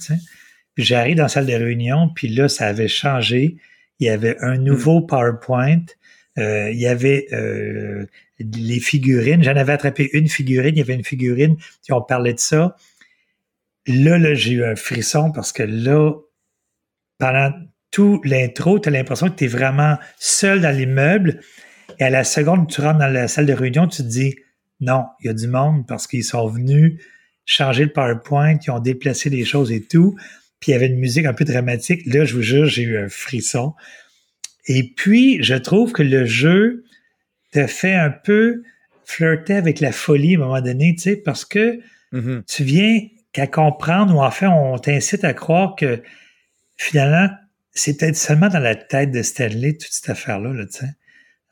J'arrive 0.78 1.16
dans 1.16 1.24
la 1.24 1.30
salle 1.30 1.46
des 1.46 1.58
réunions, 1.58 2.10
puis 2.14 2.28
là, 2.28 2.50
ça 2.50 2.68
avait 2.68 2.88
changé. 2.88 3.58
Il 4.00 4.08
y 4.08 4.10
avait 4.10 4.38
un 4.42 4.58
mm. 4.58 4.64
nouveau 4.64 5.02
PowerPoint. 5.02 5.86
Euh, 6.38 6.72
il 6.72 6.80
y 6.80 6.88
avait 6.88 7.28
euh, 7.34 8.06
les 8.40 8.80
figurines. 8.80 9.44
J'en 9.44 9.56
avais 9.56 9.74
attrapé 9.74 10.10
une 10.14 10.28
figurine. 10.28 10.76
Il 10.76 10.80
y 10.80 10.82
avait 10.82 10.96
une 10.96 11.04
figurine 11.04 11.58
qui 11.82 11.94
on 11.94 12.02
parlait 12.02 12.34
de 12.34 12.40
ça. 12.40 12.76
Là, 13.88 14.18
là 14.18 14.34
j'ai 14.34 14.52
eu 14.52 14.64
un 14.64 14.76
frisson 14.76 15.32
parce 15.32 15.52
que 15.52 15.64
là, 15.64 16.14
pendant 17.18 17.52
tout 17.92 18.22
l'intro, 18.24 18.80
tu 18.80 18.90
as 18.90 18.92
l'impression 18.92 19.30
que 19.30 19.36
tu 19.36 19.46
es 19.46 19.48
vraiment 19.48 19.98
seul 20.18 20.62
dans 20.62 20.76
l'immeuble. 20.76 21.42
Et 22.00 22.04
à 22.04 22.10
la 22.10 22.24
seconde 22.24 22.62
où 22.62 22.68
tu 22.68 22.82
rentres 22.82 23.00
dans 23.00 23.08
la 23.12 23.28
salle 23.28 23.46
de 23.46 23.54
réunion, 23.54 23.88
tu 23.88 24.02
te 24.04 24.08
dis 24.08 24.36
non, 24.80 25.06
il 25.20 25.28
y 25.28 25.30
a 25.30 25.34
du 25.34 25.48
monde 25.48 25.86
parce 25.88 26.08
qu'ils 26.08 26.24
sont 26.24 26.48
venus 26.48 27.00
changer 27.46 27.86
le 27.86 27.92
PowerPoint, 27.92 28.58
ils 28.66 28.72
ont 28.72 28.80
déplacé 28.80 29.30
les 29.30 29.46
choses 29.46 29.72
et 29.72 29.82
tout. 29.82 30.16
Puis 30.60 30.72
il 30.72 30.74
y 30.74 30.76
avait 30.76 30.88
une 30.88 31.00
musique 31.00 31.26
un 31.26 31.34
peu 31.34 31.44
dramatique. 31.44 32.02
Là, 32.06 32.24
je 32.24 32.36
vous 32.36 32.42
jure, 32.42 32.66
j'ai 32.66 32.84
eu 32.84 32.98
un 32.98 33.10
frisson. 33.10 33.74
Et 34.68 34.94
puis, 34.96 35.44
je 35.44 35.56
trouve 35.56 35.92
que 35.92 36.04
le 36.04 36.26
jeu 36.26 36.84
te 37.52 37.66
fait 37.68 37.96
un 37.96 38.12
peu 38.12 38.62
flirter 39.06 39.56
avec 39.56 39.80
la 39.80 39.92
folie 39.92 40.36
à 40.36 40.38
un 40.38 40.42
moment 40.42 40.62
donné, 40.62 40.96
tu 40.96 41.02
sais, 41.02 41.16
parce 41.16 41.46
que 41.46 41.80
Mhm. 42.12 42.44
tu 42.48 42.64
viens 42.64 43.02
qu'à 43.34 43.48
comprendre, 43.48 44.16
ou 44.16 44.22
en 44.22 44.32
fait, 44.32 44.48
on 44.48 44.78
t'incite 44.78 45.24
à 45.24 45.34
croire 45.34 45.76
que 45.76 46.02
finalement, 46.78 47.30
c'est 47.74 47.98
peut-être 47.98 48.18
seulement 48.18 48.50
dans 48.50 48.60
la 48.60 48.76
tête 48.76 49.12
de 49.12 49.22
Stanley, 49.22 49.74
toute 49.74 49.92
cette 49.92 50.10
affaire-là, 50.10 50.52
là, 50.54 50.66
tu 50.66 50.80
sais. 50.80 50.92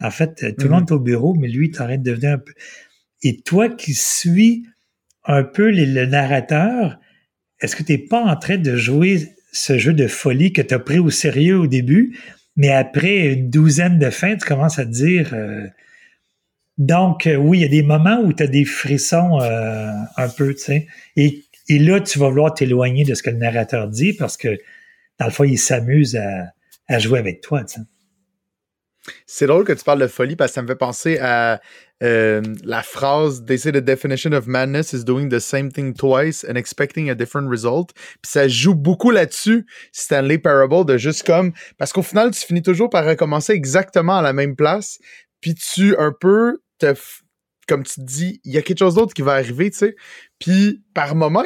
En 0.01 0.11
fait, 0.11 0.43
euh, 0.43 0.51
tout 0.51 0.63
le 0.65 0.69
Mhm. 0.69 0.75
monde 0.75 0.89
est 0.89 0.93
au 0.93 0.99
bureau, 0.99 1.33
mais 1.35 1.47
lui, 1.47 1.67
il 1.67 1.75
est 1.75 1.81
en 1.81 1.85
train 1.85 1.97
de 1.97 2.03
devenir 2.03 2.31
un 2.31 2.37
peu... 2.39 2.53
Et 3.23 3.41
toi 3.41 3.69
qui 3.69 3.93
suis 3.93 4.65
un 5.25 5.43
peu 5.43 5.67
les- 5.69 5.85
le 5.85 6.05
narrateur, 6.05 6.99
est-ce 7.61 7.75
que 7.75 7.83
tu 7.83 7.91
n'es 7.93 7.97
pas 7.97 8.21
en 8.23 8.35
train 8.37 8.57
de 8.57 8.75
jouer 8.77 9.27
ce 9.51 9.77
jeu 9.77 9.93
de 9.93 10.07
folie 10.07 10.53
que 10.53 10.61
tu 10.61 10.73
as 10.73 10.79
pris 10.79 10.99
au 10.99 11.09
sérieux 11.09 11.57
au 11.59 11.67
début, 11.67 12.17
mais 12.55 12.69
après 12.69 13.33
une 13.33 13.49
douzaine 13.49 13.99
de 13.99 14.09
fins, 14.09 14.35
tu 14.35 14.45
commences 14.45 14.79
à 14.79 14.85
te 14.85 14.91
dire... 14.91 15.33
euh, 15.33 15.67
donc, 16.77 17.27
euh, 17.27 17.35
oui, 17.35 17.57
il 17.59 17.61
y 17.61 17.65
a 17.65 17.67
des 17.67 17.83
moments 17.83 18.21
où 18.21 18.31
tu 18.31 18.41
as 18.43 18.47
des 18.47 18.63
frissons 18.63 19.41
euh, 19.41 19.91
un 20.15 20.29
peu, 20.29 20.53
tu 20.53 20.61
sais. 20.61 20.87
Et, 21.17 21.43
et 21.69 21.77
là, 21.77 22.01
tu 22.01 22.17
vas 22.17 22.29
vouloir 22.29 22.53
t'éloigner 22.53 23.05
de 23.05 23.13
ce 23.13 23.21
que 23.21 23.29
le 23.29 23.37
narrateur 23.37 23.87
dit 23.87 24.13
parce 24.13 24.35
que, 24.35 24.57
dans 25.19 25.25
le 25.25 25.31
fond, 25.31 25.43
il 25.43 25.57
s'amuse 25.57 26.17
à, 26.17 26.99
jouer 26.99 27.19
avec 27.19 27.41
toi. 27.41 27.63
C'est 29.27 29.45
drôle 29.45 29.63
que 29.63 29.73
tu 29.73 29.83
parles 29.83 30.01
de 30.01 30.07
folie 30.07 30.35
parce 30.35 30.51
que 30.51 30.55
ça 30.55 30.61
me 30.63 30.67
fait 30.67 30.75
penser 30.75 31.19
à 31.19 31.61
euh, 32.01 32.41
la 32.63 32.81
phrase 32.81 33.45
They 33.45 33.59
say 33.59 33.71
the 33.71 33.77
definition 33.77 34.31
of 34.31 34.47
madness 34.47 34.93
is 34.93 35.03
doing 35.03 35.29
the 35.29 35.39
same 35.39 35.71
thing 35.71 35.93
twice 35.93 36.43
and 36.43 36.55
expecting 36.55 37.09
a 37.11 37.15
different 37.15 37.49
result. 37.49 37.91
Puis 37.93 38.31
ça 38.31 38.47
joue 38.47 38.73
beaucoup 38.73 39.11
là-dessus, 39.11 39.67
Stanley 39.91 40.39
Parable, 40.39 40.85
de 40.85 40.97
juste 40.97 41.23
comme. 41.23 41.53
Parce 41.77 41.93
qu'au 41.93 42.01
final, 42.01 42.31
tu 42.31 42.43
finis 42.43 42.63
toujours 42.63 42.89
par 42.89 43.05
recommencer 43.05 43.53
exactement 43.53 44.17
à 44.17 44.21
la 44.23 44.33
même 44.33 44.55
place. 44.55 44.97
Puis 45.39 45.53
tu 45.53 45.95
un 45.97 46.13
peu 46.19 46.59
te. 46.79 46.95
Comme 47.69 47.83
tu 47.83 48.01
dis, 48.01 48.41
il 48.43 48.51
y 48.51 48.57
a 48.57 48.63
quelque 48.63 48.79
chose 48.79 48.95
d'autre 48.95 49.13
qui 49.13 49.21
va 49.21 49.33
arriver, 49.33 49.69
tu 49.69 49.77
sais. 49.77 49.95
Puis 50.39 50.83
par 50.93 51.15
moment, 51.15 51.45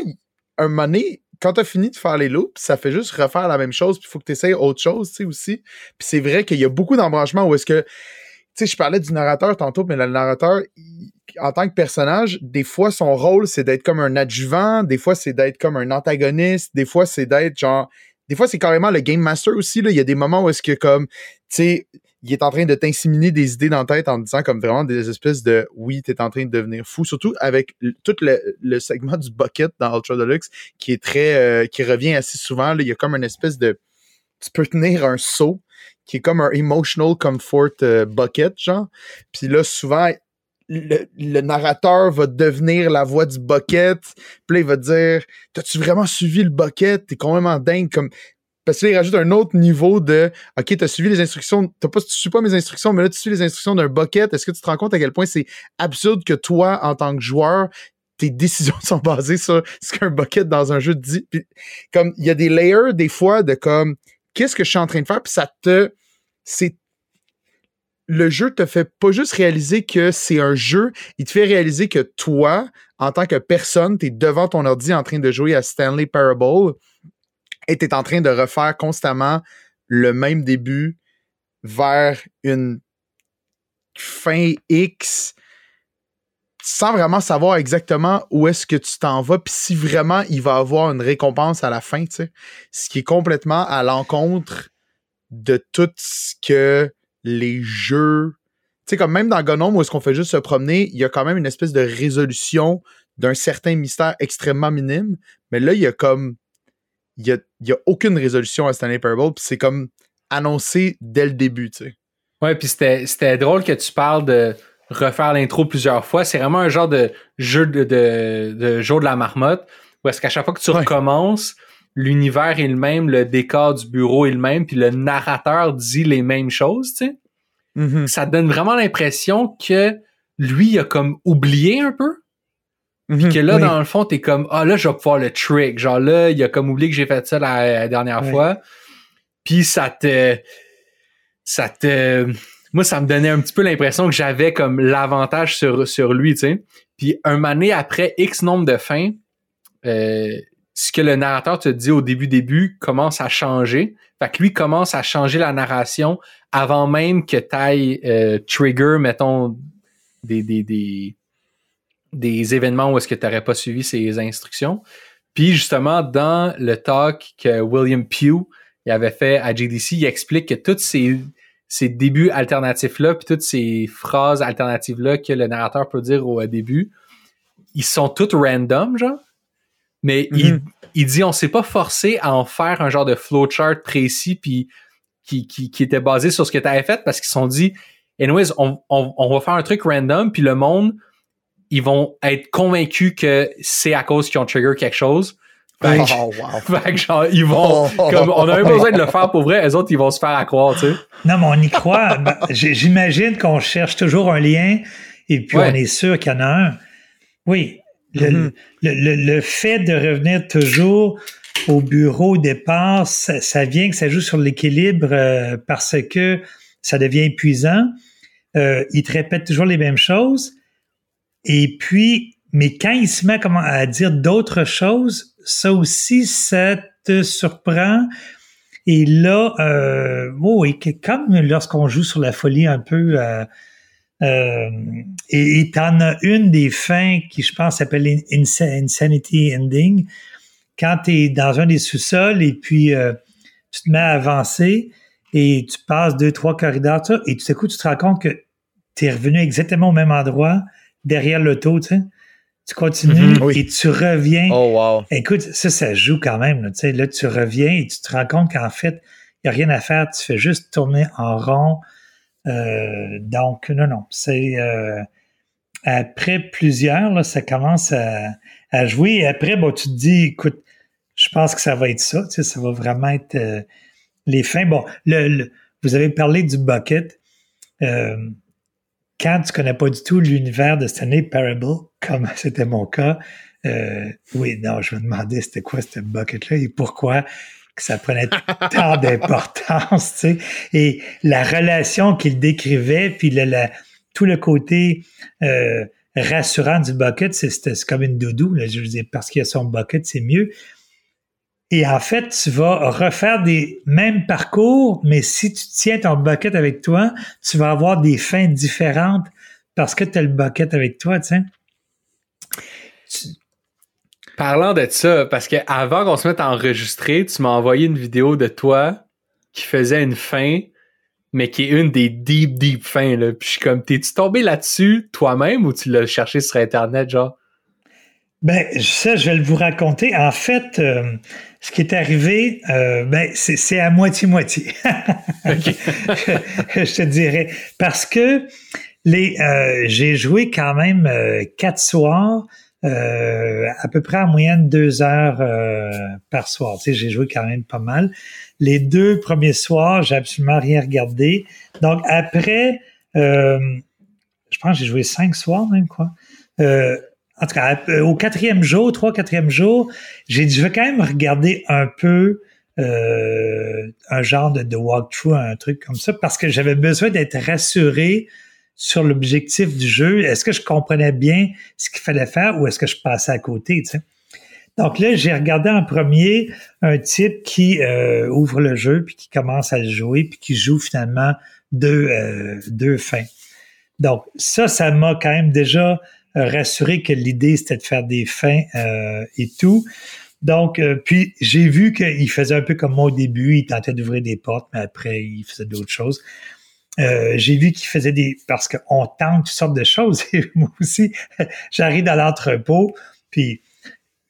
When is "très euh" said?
31.03-31.65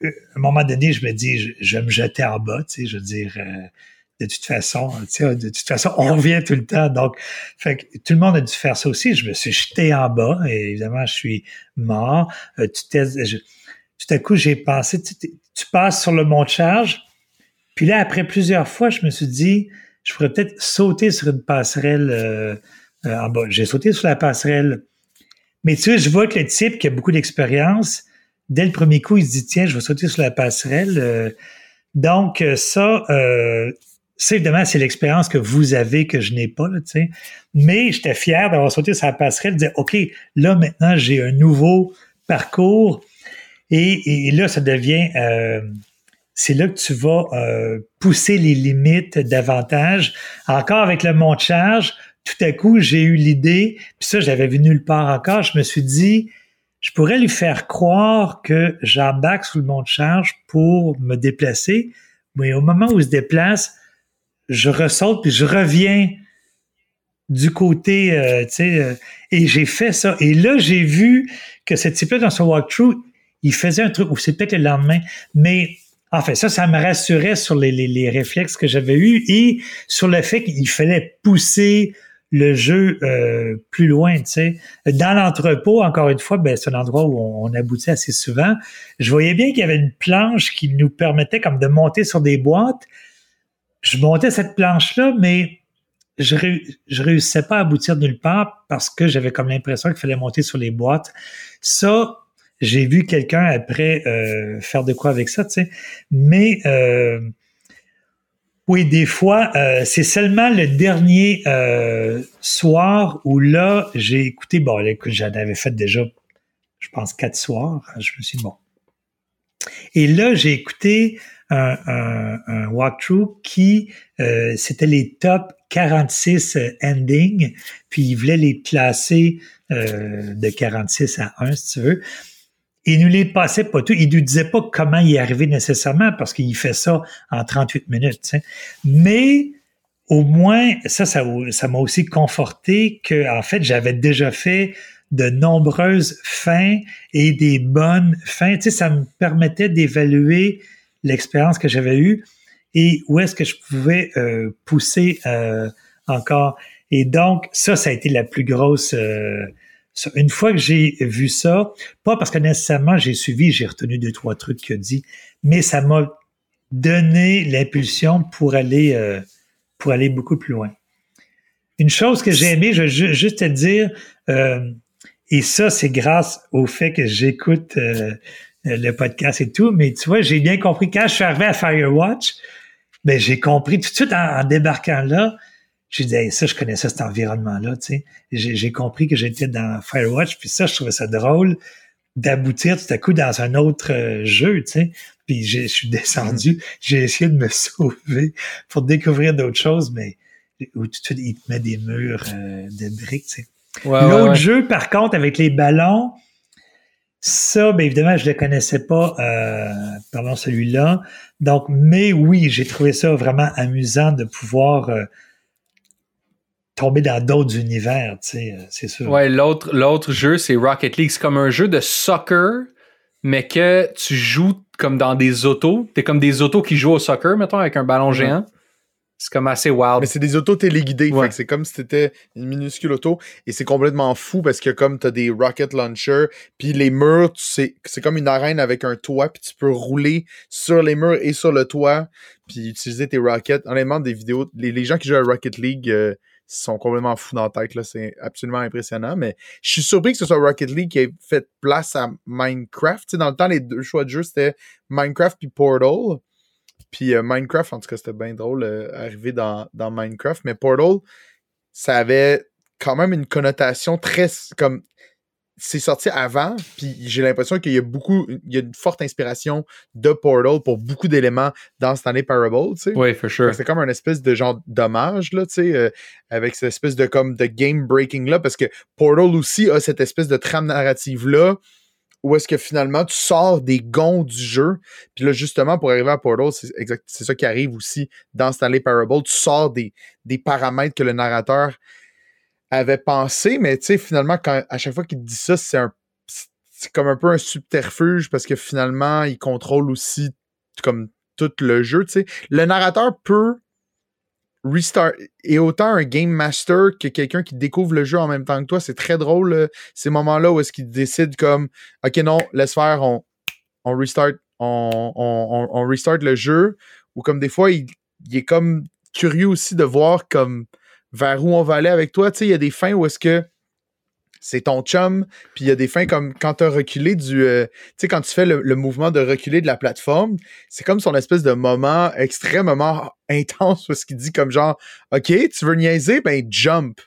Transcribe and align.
à 0.02 0.06
un 0.06 0.40
moment 0.40 0.64
donné, 0.64 0.92
je 0.92 1.04
me 1.04 1.12
dis, 1.12 1.54
je, 1.60 1.78
me 1.78 1.90
jeter 1.90 2.24
en 2.24 2.38
bas, 2.38 2.62
tu 2.68 2.82
sais, 2.82 2.86
je 2.86 2.98
veux 2.98 3.02
dire, 3.02 3.36
de 4.20 4.26
toute 4.26 4.44
façon, 4.44 4.88
de 4.88 5.48
toute 5.48 5.66
façon, 5.66 5.92
on 5.96 6.14
revient 6.14 6.40
tout 6.44 6.54
le 6.54 6.64
temps. 6.64 6.88
Donc, 6.88 7.16
fait 7.58 7.76
que, 7.76 7.98
tout 7.98 8.12
le 8.12 8.18
monde 8.18 8.36
a 8.36 8.40
dû 8.40 8.52
faire 8.52 8.76
ça 8.76 8.88
aussi. 8.88 9.14
Je 9.14 9.28
me 9.28 9.34
suis 9.34 9.52
jeté 9.52 9.92
en 9.92 10.08
bas 10.08 10.38
et 10.48 10.70
évidemment, 10.70 11.04
je 11.04 11.12
suis 11.12 11.44
mort. 11.76 12.32
Euh, 12.58 12.68
tout 12.68 14.14
à 14.14 14.18
coup, 14.18 14.36
j'ai 14.36 14.56
pensé, 14.56 15.02
tu, 15.02 15.66
passes 15.72 16.00
sur 16.00 16.12
le 16.12 16.24
mont 16.24 16.44
de 16.44 16.48
charge. 16.48 17.02
Puis 17.74 17.86
là, 17.86 17.98
après 17.98 18.24
plusieurs 18.24 18.68
fois, 18.68 18.88
je 18.90 19.04
me 19.04 19.10
suis 19.10 19.26
dit, 19.26 19.68
je 20.04 20.14
pourrais 20.14 20.32
peut-être 20.32 20.62
sauter 20.62 21.10
sur 21.10 21.28
une 21.28 21.42
passerelle 21.42 22.10
euh, 22.10 22.54
euh, 23.06 23.18
en 23.18 23.28
bas. 23.30 23.46
J'ai 23.48 23.66
sauté 23.66 23.92
sur 23.92 24.06
la 24.06 24.14
passerelle. 24.14 24.84
Mais 25.64 25.74
tu 25.74 25.82
sais, 25.82 25.98
je 25.98 26.08
vois 26.08 26.28
que 26.28 26.38
le 26.38 26.46
type 26.46 26.78
qui 26.78 26.86
a 26.86 26.90
beaucoup 26.90 27.10
d'expérience, 27.10 28.04
dès 28.48 28.64
le 28.64 28.70
premier 28.70 29.00
coup, 29.00 29.16
il 29.16 29.26
se 29.26 29.32
dit, 29.32 29.46
tiens, 29.46 29.66
je 29.66 29.74
vais 29.74 29.80
sauter 29.80 30.06
sur 30.06 30.22
la 30.22 30.30
passerelle. 30.30 31.34
donc, 31.94 32.44
ça, 32.56 33.02
c'est 34.16 34.36
évidemment, 34.36 34.64
c'est 34.64 34.78
l'expérience 34.78 35.28
que 35.28 35.38
vous 35.38 35.74
avez 35.74 36.06
que 36.06 36.20
je 36.20 36.34
n'ai 36.34 36.48
pas, 36.48 36.68
là, 36.68 36.78
sais. 36.84 37.10
mais 37.52 37.90
j'étais 37.90 38.14
fier 38.14 38.50
d'avoir 38.50 38.70
sauté 38.70 38.92
la 39.02 39.12
passerelle, 39.12 39.54
de 39.54 39.58
dire, 39.58 39.72
OK, 39.76 39.96
là, 40.36 40.54
maintenant, 40.54 40.96
j'ai 40.96 41.22
un 41.22 41.32
nouveau 41.32 41.92
parcours. 42.26 43.04
Et, 43.70 44.30
là, 44.32 44.46
ça 44.46 44.60
devient, 44.60 45.10
euh, 45.16 45.62
c'est 46.34 46.54
là 46.54 46.68
que 46.68 46.74
tu 46.74 46.94
vas 46.94 47.24
euh, 47.32 47.80
pousser 47.98 48.38
les 48.38 48.54
limites 48.54 49.18
davantage. 49.18 50.14
Encore 50.46 50.82
avec 50.82 51.02
le 51.02 51.12
mont 51.12 51.34
de 51.34 51.40
charge, 51.40 51.94
tout 52.24 52.42
à 52.44 52.52
coup, 52.52 52.78
j'ai 52.78 53.02
eu 53.02 53.16
l'idée, 53.16 53.76
puis 53.98 54.08
ça, 54.08 54.20
j'avais 54.20 54.46
vu 54.46 54.58
nulle 54.58 54.84
part 54.84 55.12
encore, 55.12 55.42
je 55.42 55.58
me 55.58 55.62
suis 55.62 55.82
dit, 55.82 56.30
je 56.80 56.90
pourrais 56.92 57.18
lui 57.18 57.28
faire 57.28 57.66
croire 57.66 58.42
que 58.42 58.78
j'embarque 58.82 59.44
sous 59.44 59.58
le 59.58 59.64
mont 59.64 59.82
de 59.82 59.88
charge 59.88 60.34
pour 60.46 60.98
me 61.00 61.16
déplacer, 61.16 61.92
mais 62.36 62.52
au 62.52 62.60
moment 62.60 62.86
où 62.92 62.98
il 62.98 63.04
se 63.04 63.10
déplace, 63.10 63.74
je 64.48 64.70
ressaute 64.70 65.22
puis 65.22 65.30
je 65.30 65.44
reviens 65.44 66.08
du 67.28 67.50
côté, 67.50 68.12
euh, 68.12 68.44
tu 68.44 68.50
sais, 68.50 68.78
euh, 68.82 68.94
et 69.30 69.46
j'ai 69.46 69.66
fait 69.66 69.92
ça. 69.92 70.16
Et 70.20 70.34
là, 70.34 70.58
j'ai 70.58 70.82
vu 70.82 71.30
que 71.64 71.76
ce 71.76 71.88
type-là, 71.88 72.18
dans 72.18 72.30
son 72.30 72.44
walkthrough, 72.44 72.96
il 73.42 73.54
faisait 73.54 73.82
un 73.82 73.90
truc, 73.90 74.10
ou 74.10 74.16
c'est 74.16 74.36
peut-être 74.36 74.52
le 74.52 74.58
lendemain, 74.58 75.00
mais 75.34 75.76
en 76.12 76.22
fait, 76.22 76.34
ça, 76.34 76.48
ça 76.48 76.66
me 76.66 76.80
rassurait 76.80 77.34
sur 77.34 77.56
les, 77.56 77.72
les, 77.72 78.10
réflexes 78.10 78.56
que 78.56 78.66
j'avais 78.66 78.94
eus 78.94 79.24
et 79.28 79.60
sur 79.88 80.06
le 80.06 80.22
fait 80.22 80.44
qu'il 80.44 80.68
fallait 80.68 81.18
pousser 81.22 81.94
le 82.30 82.54
jeu 82.54 82.98
euh, 83.02 83.56
plus 83.70 83.86
loin, 83.86 84.18
tu 84.18 84.24
sais. 84.26 84.56
Dans 84.86 85.14
l'entrepôt, 85.14 85.82
encore 85.82 86.08
une 86.08 86.18
fois, 86.18 86.36
ben, 86.36 86.56
c'est 86.56 86.70
un 86.70 86.78
endroit 86.78 87.04
où 87.04 87.18
on, 87.18 87.48
on, 87.48 87.54
aboutit 87.54 87.90
assez 87.90 88.12
souvent. 88.12 88.54
Je 88.98 89.10
voyais 89.10 89.34
bien 89.34 89.48
qu'il 89.48 89.58
y 89.58 89.62
avait 89.62 89.76
une 89.76 89.92
planche 89.92 90.52
qui 90.52 90.68
nous 90.68 90.90
permettait 90.90 91.40
comme 91.40 91.58
de 91.58 91.66
monter 91.66 92.04
sur 92.04 92.20
des 92.20 92.36
boîtes, 92.36 92.82
je 93.84 93.98
montais 93.98 94.30
cette 94.30 94.56
planche-là, 94.56 95.14
mais 95.20 95.60
je, 96.18 96.36
je 96.86 97.02
réussissais 97.02 97.42
pas 97.42 97.58
à 97.58 97.60
aboutir 97.60 97.96
nulle 97.96 98.18
part 98.18 98.64
parce 98.68 98.88
que 98.88 99.06
j'avais 99.06 99.30
comme 99.30 99.48
l'impression 99.48 99.90
qu'il 99.90 99.98
fallait 99.98 100.16
monter 100.16 100.42
sur 100.42 100.58
les 100.58 100.70
boîtes. 100.70 101.12
Ça, 101.60 102.18
j'ai 102.60 102.86
vu 102.86 103.04
quelqu'un 103.04 103.44
après 103.44 104.02
euh, 104.06 104.60
faire 104.60 104.84
de 104.84 104.94
quoi 104.94 105.10
avec 105.10 105.28
ça, 105.28 105.44
tu 105.44 105.50
sais. 105.50 105.70
Mais 106.10 106.60
euh, 106.64 107.20
oui, 108.68 108.86
des 108.86 109.04
fois, 109.04 109.50
euh, 109.54 109.84
c'est 109.84 110.02
seulement 110.02 110.48
le 110.48 110.66
dernier 110.66 111.44
soir 112.40 113.20
où 113.24 113.38
là, 113.38 113.90
j'ai 113.94 114.22
écouté, 114.22 114.60
bon, 114.60 114.80
écoute, 114.86 115.12
j'en 115.12 115.32
avais 115.32 115.54
fait 115.54 115.74
déjà, 115.74 116.04
je 116.78 116.88
pense, 116.88 117.12
quatre 117.12 117.36
soirs. 117.36 117.82
Je 117.98 118.12
me 118.16 118.22
suis 118.22 118.38
dit, 118.38 118.44
bon. 118.44 118.54
Et 119.94 120.06
là, 120.06 120.34
j'ai 120.34 120.52
écouté 120.52 121.18
un, 121.50 121.76
un, 121.86 122.40
un 122.46 122.66
walkthrough 122.68 123.40
qui, 123.42 123.92
c'était 124.56 124.86
les 124.86 125.16
top 125.20 125.52
46 125.70 126.58
endings, 126.82 127.54
puis 127.90 128.02
il 128.02 128.14
voulait 128.14 128.36
les 128.36 128.62
classer 128.62 129.38
de 129.70 130.50
46 130.50 131.18
à 131.18 131.34
1, 131.38 131.52
si 131.52 131.72
tu 131.72 131.80
veux. 131.80 132.02
Il 132.86 133.00
nous 133.00 133.08
les 133.08 133.24
passait 133.24 133.64
pas 133.64 133.82
tout. 133.82 133.94
Il 133.94 134.10
nous 134.10 134.20
disait 134.20 134.50
pas 134.50 134.60
comment 134.72 135.00
y 135.00 135.16
arriver 135.18 135.46
nécessairement 135.46 136.12
parce 136.12 136.34
qu'il 136.34 136.54
fait 136.54 136.74
ça 136.74 137.02
en 137.30 137.44
38 137.44 137.88
minutes. 137.88 138.36
Mais 138.84 139.52
au 140.08 140.22
moins, 140.22 140.74
ça, 140.84 141.06
ça, 141.06 141.24
ça 141.50 141.68
m'a 141.68 141.78
aussi 141.78 142.04
conforté 142.04 143.00
que, 143.02 143.28
en 143.30 143.42
fait, 143.42 143.62
j'avais 143.62 143.94
déjà 143.94 144.30
fait 144.30 144.74
de 145.12 145.30
nombreuses 145.30 146.20
fins 146.24 146.78
et 147.12 147.32
des 147.32 147.58
bonnes 147.58 148.16
fins. 148.24 148.56
Tu 148.56 148.64
sais, 148.64 148.70
ça 148.70 148.90
me 148.90 149.04
permettait 149.18 149.68
d'évaluer 149.68 150.60
l'expérience 151.04 151.58
que 151.58 151.68
j'avais 151.68 151.98
eue 151.98 152.24
et 152.74 153.02
où 153.06 153.20
est-ce 153.20 153.34
que 153.34 153.44
je 153.44 153.54
pouvais 153.68 154.10
euh, 154.16 154.50
pousser 154.64 155.20
euh, 155.26 155.70
encore. 156.08 156.58
Et 156.90 157.04
donc, 157.04 157.48
ça, 157.52 157.76
ça 157.76 157.90
a 157.90 157.92
été 157.92 158.08
la 158.08 158.24
plus 158.24 158.44
grosse 158.44 158.94
euh, 158.94 159.46
une 160.16 160.28
fois 160.28 160.50
que 160.50 160.58
j'ai 160.58 160.96
vu 161.00 161.28
ça, 161.28 161.72
pas 162.02 162.16
parce 162.16 162.32
que 162.32 162.38
nécessairement 162.38 162.98
j'ai 162.98 163.14
suivi, 163.14 163.52
j'ai 163.52 163.66
retenu 163.66 163.96
deux, 163.96 164.10
trois 164.10 164.34
trucs 164.34 164.58
qu'il 164.58 164.74
a 164.74 164.78
dit, 164.78 165.04
mais 165.44 165.62
ça 165.62 165.82
m'a 165.82 166.18
donné 166.72 167.44
l'impulsion 167.44 168.24
pour 168.24 168.56
aller, 168.56 169.28
beaucoup 170.08 170.36
plus 170.36 170.54
loin. 170.54 170.72
Une 171.78 171.90
chose 171.90 172.24
que 172.24 172.32
j'ai 172.32 172.46
aimé, 172.46 172.72
je 172.72 172.82
veux 172.82 173.12
juste 173.12 173.38
te 173.38 173.44
dire, 173.44 173.88
et 174.26 175.42
ça, 175.42 175.70
c'est 175.70 175.90
grâce 175.90 176.40
au 176.50 176.66
fait 176.66 176.92
que 176.92 177.06
j'écoute 177.06 177.78
le 178.64 178.90
podcast 178.92 179.40
et 179.40 179.52
tout, 179.52 179.70
mais 179.72 179.92
tu 179.92 180.08
vois, 180.08 180.22
j'ai 180.22 180.40
bien 180.40 180.58
compris, 180.58 180.90
quand 180.90 181.06
je 181.06 181.14
suis 181.14 181.24
arrivé 181.24 181.44
à 181.44 181.52
Firewatch, 181.52 182.34
ben, 183.04 183.18
j'ai 183.18 183.38
compris 183.38 183.78
tout 183.80 183.90
de 183.90 183.94
suite 183.94 184.12
en 184.12 184.44
débarquant 184.44 185.02
là, 185.02 185.36
j'ai 185.90 186.04
dit, 186.06 186.30
ça, 186.32 186.46
je 186.46 186.56
connaissais 186.56 186.88
cet 186.88 187.02
environnement-là, 187.02 187.76
tu 187.76 187.86
sais. 187.86 188.04
J'ai 188.32 188.72
compris 188.72 189.06
que 189.06 189.14
j'étais 189.14 189.46
dans 189.46 189.80
Firewatch, 189.80 190.38
puis 190.38 190.48
ça, 190.48 190.66
je 190.66 190.74
trouvais 190.74 190.90
ça 190.90 191.06
drôle 191.06 191.56
d'aboutir 192.16 192.76
tout 192.76 192.92
à 192.92 192.98
coup 192.98 193.12
dans 193.12 193.40
un 193.40 193.54
autre 193.54 193.92
euh, 193.92 194.24
jeu, 194.24 194.64
tu 194.64 194.72
sais. 194.72 194.92
Puis 195.26 195.44
je 195.44 195.66
suis 195.68 195.88
descendu, 195.88 196.54
mm-hmm. 196.54 196.76
j'ai 196.80 197.04
essayé 197.04 197.30
de 197.30 197.36
me 197.36 197.48
sauver 197.50 198.34
pour 198.68 198.82
découvrir 198.82 199.34
d'autres 199.34 199.60
choses, 199.60 199.92
mais 199.92 200.16
où 200.74 200.86
tout 200.86 201.00
de 201.00 201.04
suite, 201.04 201.18
il 201.20 201.34
te 201.34 201.52
met 201.52 201.60
des 201.60 201.76
murs 201.76 202.24
euh, 202.32 202.66
de 202.70 203.04
briques, 203.04 203.26
tu 203.26 203.42
sais. 203.42 203.46
L'autre 203.84 204.34
jeu, 204.34 204.66
par 204.66 204.90
contre, 204.90 205.14
avec 205.14 205.38
les 205.38 205.50
ballons, 205.50 206.12
ça, 207.26 207.72
bien 207.72 207.86
évidemment, 207.86 208.18
je 208.18 208.26
le 208.26 208.34
connaissais 208.34 208.86
pas, 208.86 209.16
euh, 209.18 209.72
pardon, 210.12 210.36
celui-là. 210.36 211.00
Donc, 211.40 211.64
mais 211.70 212.12
oui, 212.12 212.50
j'ai 212.50 212.66
trouvé 212.66 212.92
ça 212.92 213.14
vraiment 213.14 213.48
amusant 213.56 214.12
de 214.12 214.24
pouvoir 214.24 214.90
euh, 214.90 215.04
tomber 216.74 217.00
dans 217.00 217.24
d'autres 217.24 217.56
univers, 217.56 218.18
tu 218.22 218.28
sais, 218.28 218.52
euh, 218.52 218.62
c'est 218.68 218.88
sûr. 218.88 219.08
Ouais, 219.08 219.30
l'autre, 219.30 219.74
l'autre 219.74 220.12
jeu, 220.12 220.36
c'est 220.36 220.54
Rocket 220.54 220.98
League. 220.98 221.10
C'est 221.10 221.20
comme 221.22 221.38
un 221.38 221.48
jeu 221.48 221.66
de 221.66 221.80
soccer, 221.80 222.64
mais 223.22 223.48
que 223.48 223.88
tu 223.96 224.14
joues 224.14 224.60
comme 224.76 224.98
dans 224.98 225.14
des 225.14 225.46
autos. 225.46 225.88
T'es 225.94 226.02
comme 226.02 226.20
des 226.20 226.42
autos 226.42 226.60
qui 226.60 226.76
jouent 226.76 226.92
au 226.92 226.98
soccer, 226.98 227.38
mettons, 227.38 227.56
avec 227.56 227.78
un 227.78 227.84
ballon 227.84 228.12
géant. 228.12 228.44
C'est 229.24 229.32
comme 229.32 229.46
assez 229.46 229.70
wild. 229.70 230.00
Mais 230.02 230.06
c'est 230.06 230.18
des 230.18 230.36
autos 230.36 230.54
téléguidées. 230.54 231.10
c'est 231.30 231.46
comme 231.46 231.64
si 231.64 231.72
c'était 231.72 232.12
une 232.36 232.46
minuscule 232.46 232.92
auto. 232.92 233.18
Et 233.46 233.52
c'est 233.52 233.64
complètement 233.64 234.14
fou 234.14 234.42
parce 234.42 234.60
que 234.60 234.68
comme 234.68 234.98
t'as 234.98 235.12
des 235.12 235.30
rocket 235.30 235.72
launchers, 235.72 236.26
puis 236.58 236.74
les 236.74 236.90
murs, 236.90 237.32
c'est 237.34 237.74
comme 238.02 238.18
une 238.18 238.28
arène 238.28 238.60
avec 238.60 238.84
un 238.84 238.96
toit, 238.96 239.30
puis 239.30 239.40
tu 239.40 239.54
peux 239.54 239.70
rouler 239.70 240.26
sur 240.50 240.82
les 240.82 240.94
murs 240.94 241.16
et 241.22 241.32
sur 241.32 241.52
le 241.52 241.64
toit, 241.64 242.08
puis 242.46 242.68
utiliser 242.68 243.08
tes 243.08 243.16
rockets. 243.16 243.62
Honnêtement, 243.64 243.98
des 243.98 244.12
vidéos, 244.12 244.50
les, 244.54 244.84
gens 244.84 244.98
qui 244.98 245.08
jouent 245.08 245.16
à 245.16 245.22
Rocket 245.22 245.56
League, 245.56 245.88
euh, 245.88 246.14
sont 246.46 246.76
complètement 246.76 247.16
fous 247.16 247.34
dans 247.34 247.44
la 247.44 247.48
tête. 247.48 247.82
C'est 247.82 248.14
absolument 248.20 248.58
impressionnant. 248.58 249.16
Mais 249.16 249.36
je 249.62 249.72
suis 249.72 249.82
surpris 249.82 250.12
que 250.12 250.18
ce 250.18 250.26
soit 250.26 250.36
Rocket 250.36 250.70
League 250.70 250.90
qui 250.90 250.98
ait 250.98 251.14
fait 251.26 251.48
place 251.62 251.96
à 251.96 252.10
Minecraft. 252.26 253.16
dans 253.16 253.30
le 253.30 253.36
temps, 253.36 253.48
les 253.48 253.60
deux 253.60 253.80
choix 253.80 254.04
de 254.04 254.10
jeu, 254.10 254.22
c'était 254.22 254.54
Minecraft 254.90 255.38
puis 255.38 255.48
Portal. 255.48 256.20
Puis 256.94 257.12
euh, 257.12 257.22
Minecraft, 257.24 257.72
en 257.72 257.80
tout 257.80 257.88
cas, 257.88 257.96
c'était 257.96 258.12
bien 258.12 258.34
drôle 258.34 258.62
euh, 258.62 259.32
dans, 259.32 259.68
dans 259.74 259.90
Minecraft. 259.90 260.42
Mais 260.44 260.54
Portal, 260.54 260.98
ça 261.72 261.96
avait 261.96 262.44
quand 262.78 262.94
même 262.94 263.12
une 263.12 263.26
connotation 263.26 263.98
très 263.98 264.30
comme 264.56 264.82
c'est 265.56 265.78
sorti 265.78 266.08
avant, 266.08 266.56
puis 266.76 266.96
j'ai 267.00 267.22
l'impression 267.22 267.60
qu'il 267.60 267.72
y 267.72 267.78
a 267.78 267.82
beaucoup, 267.82 268.26
il 268.28 268.52
y 268.52 268.56
a 268.56 268.60
une 268.60 268.74
forte 268.74 269.02
inspiration 269.02 269.64
de 269.94 270.12
Portal 270.12 270.60
pour 270.64 270.78
beaucoup 270.78 271.06
d'éléments 271.06 271.52
dans 271.78 271.94
Stanley 271.94 272.24
Parable, 272.24 272.74
tu 272.74 272.82
sais. 272.82 272.92
Oui, 272.96 273.14
for 273.14 273.30
sure. 273.30 273.54
C'est 273.54 273.64
comme 273.64 273.78
un 273.78 273.88
espèce 273.88 274.20
de 274.20 274.34
genre 274.34 274.60
d'hommage, 274.66 275.32
là, 275.32 275.46
tu 275.46 275.54
sais, 275.54 275.76
euh, 275.76 275.90
avec 276.28 276.56
cette 276.56 276.68
espèce 276.68 276.96
de 276.96 277.06
comme 277.06 277.36
de 277.36 277.46
game 277.46 277.86
breaking 277.86 278.28
là, 278.28 278.40
parce 278.40 278.56
que 278.56 278.64
Portal 278.96 279.36
aussi 279.36 279.70
a 279.70 279.78
cette 279.78 280.00
espèce 280.00 280.26
de 280.26 280.36
trame 280.36 280.66
narrative 280.66 281.28
où 282.24 282.34
est-ce 282.34 282.48
que 282.48 282.56
finalement 282.56 283.04
tu 283.04 283.14
sors 283.14 283.60
des 283.60 283.80
gonds 283.80 284.24
du 284.24 284.36
jeu, 284.36 284.78
puis 285.14 285.24
là 285.24 285.32
justement 285.32 285.78
pour 285.78 285.90
arriver 285.90 286.10
à 286.10 286.18
Portal, 286.18 286.50
c'est 286.52 286.72
c'est 287.06 287.24
ça 287.24 287.34
qui 287.34 287.44
arrive 287.44 287.76
aussi 287.76 288.08
dans 288.32 288.50
Stanley 288.50 288.80
Parable, 288.80 289.22
tu 289.22 289.32
sors 289.32 289.70
des, 289.70 289.92
des 290.24 290.38
paramètres 290.38 290.94
que 290.94 291.02
le 291.02 291.12
narrateur 291.12 291.78
avait 292.70 292.98
pensé, 292.98 293.58
mais 293.58 293.78
tu 293.78 293.86
sais, 293.86 293.98
finalement, 293.98 294.38
quand, 294.42 294.64
à 294.68 294.78
chaque 294.78 294.94
fois 294.94 295.04
qu'il 295.04 295.22
dit 295.22 295.36
ça, 295.36 295.56
c'est 295.56 295.76
un 295.76 295.92
c'est 296.76 296.90
comme 296.92 297.06
un 297.06 297.16
peu 297.16 297.28
un 297.28 297.38
subterfuge 297.38 298.30
parce 298.30 298.46
que 298.46 298.56
finalement, 298.56 299.22
il 299.22 299.38
contrôle 299.38 299.90
aussi 299.90 300.30
comme 300.82 301.08
tout 301.36 301.52
le 301.60 301.82
jeu, 301.82 302.04
tu 302.04 302.12
sais. 302.12 302.26
Le 302.50 302.64
narrateur 302.64 303.18
peut 303.22 303.56
restart 304.64 305.12
et 305.44 305.58
autant 305.58 305.94
un 305.94 306.02
game 306.04 306.30
master 306.30 306.90
que 306.98 307.08
quelqu'un 307.08 307.42
qui 307.42 307.54
découvre 307.54 307.94
le 307.94 308.04
jeu 308.04 308.18
en 308.18 308.26
même 308.26 308.44
temps 308.44 308.60
que 308.60 308.66
toi, 308.66 308.80
c'est 308.80 308.94
très 308.94 309.18
drôle 309.18 309.68
ces 309.94 310.10
moments-là 310.10 310.50
où 310.52 310.60
est-ce 310.60 310.72
qu'il 310.72 310.90
décide 310.90 311.36
comme 311.36 311.68
OK 312.04 312.16
non, 312.18 312.38
laisse 312.52 312.74
faire, 312.74 313.02
on, 313.02 313.24
on 313.84 313.96
restart 313.96 314.32
on, 314.58 315.12
on, 315.14 315.68
on, 315.70 315.86
restart 315.86 316.18
le 316.18 316.34
jeu 316.34 316.76
ou 317.14 317.22
comme 317.22 317.40
des 317.40 317.48
fois 317.48 317.70
il, 317.70 317.86
il 318.26 318.36
est 318.36 318.44
comme 318.44 318.84
curieux 319.12 319.48
aussi 319.48 319.74
de 319.74 319.84
voir 319.84 320.28
comme 320.28 320.66
vers 321.12 321.44
où 321.44 321.54
on 321.54 321.62
va 321.62 321.76
aller 321.76 321.88
avec 321.88 322.12
toi. 322.12 322.30
Tu 322.30 322.38
sais, 322.38 322.46
il 322.46 322.50
y 322.50 322.54
a 322.54 322.58
des 322.58 322.70
fins 322.70 322.92
où 322.92 323.06
est-ce 323.06 323.18
que 323.18 323.44
c'est 324.46 324.60
ton 324.60 324.82
chum, 324.82 325.24
puis 325.54 325.64
il 325.64 325.68
y 325.68 325.70
a 325.70 325.74
des 325.74 325.88
fins 325.88 326.04
comme 326.04 326.34
quand 326.34 326.54
tu 326.54 326.64
as 326.64 326.68
reculé 326.68 327.16
du. 327.16 327.44
Euh, 327.44 327.66
tu 327.66 327.92
sais, 327.96 328.08
quand 328.08 328.20
tu 328.20 328.30
fais 328.30 328.44
le, 328.44 328.76
mouvement 328.76 329.10
de 329.10 329.18
reculer 329.18 329.62
de 329.62 329.66
la 329.66 329.78
plateforme, 329.78 330.36
c'est 330.68 330.84
comme 330.84 331.00
son 331.00 331.14
espèce 331.14 331.42
de 331.42 331.52
moment 331.52 332.12
extrêmement 332.14 333.10
intense 333.30 333.88
où 333.88 333.92
est-ce 333.92 334.04
qu'il 334.04 334.18
dit 334.18 334.32
comme 334.32 334.50
genre 334.50 334.78
OK, 335.12 335.32
tu 335.32 335.64
veux 335.64 335.74
niaiser? 335.74 336.20
Ben 336.20 336.46
jump. 336.50 337.00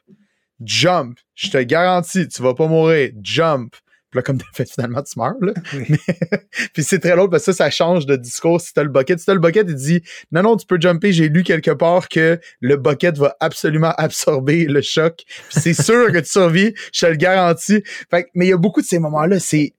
Jump. 0.63 1.19
Je 1.35 1.51
te 1.51 1.59
garantis, 1.59 2.27
tu 2.27 2.41
vas 2.41 2.55
pas 2.55 2.65
mourir. 2.65 3.11
Jump. 3.21 3.75
Puis 4.17 4.33
là, 4.33 4.39
comme 4.39 4.39
fait, 4.53 4.69
finalement, 4.69 5.03
tu 5.03 5.19
meurs, 5.19 5.35
là. 5.41 5.53
puis 6.73 6.83
c'est 6.83 6.99
très 6.99 7.15
long 7.15 7.29
parce 7.29 7.45
que 7.45 7.51
ça, 7.51 7.65
ça 7.65 7.69
change 7.69 8.05
de 8.05 8.15
discours 8.15 8.59
si 8.59 8.73
t'as 8.73 8.83
le 8.83 8.89
bucket. 8.89 9.19
Si 9.19 9.25
t'as 9.25 9.33
le 9.33 9.39
bucket, 9.39 9.65
il 9.69 9.75
dit 9.75 10.01
Non, 10.31 10.43
non, 10.43 10.57
tu 10.57 10.65
peux 10.65 10.79
jumper, 10.79 11.11
j'ai 11.11 11.29
lu 11.29 11.43
quelque 11.43 11.71
part 11.71 12.09
que 12.09 12.39
le 12.61 12.77
bucket 12.77 13.17
va 13.17 13.35
absolument 13.39 13.93
absorber 13.97 14.65
le 14.65 14.81
choc. 14.81 15.23
C'est 15.49 15.73
sûr 15.73 16.11
que 16.11 16.19
tu 16.19 16.29
survis, 16.29 16.73
je 16.93 17.05
te 17.05 17.11
le 17.11 17.17
garantis. 17.17 17.83
Fait 18.09 18.27
mais 18.33 18.47
il 18.47 18.49
y 18.49 18.53
a 18.53 18.57
beaucoup 18.57 18.81
de 18.81 18.87
ces 18.87 18.99
moments-là, 18.99 19.39
c'est. 19.39 19.73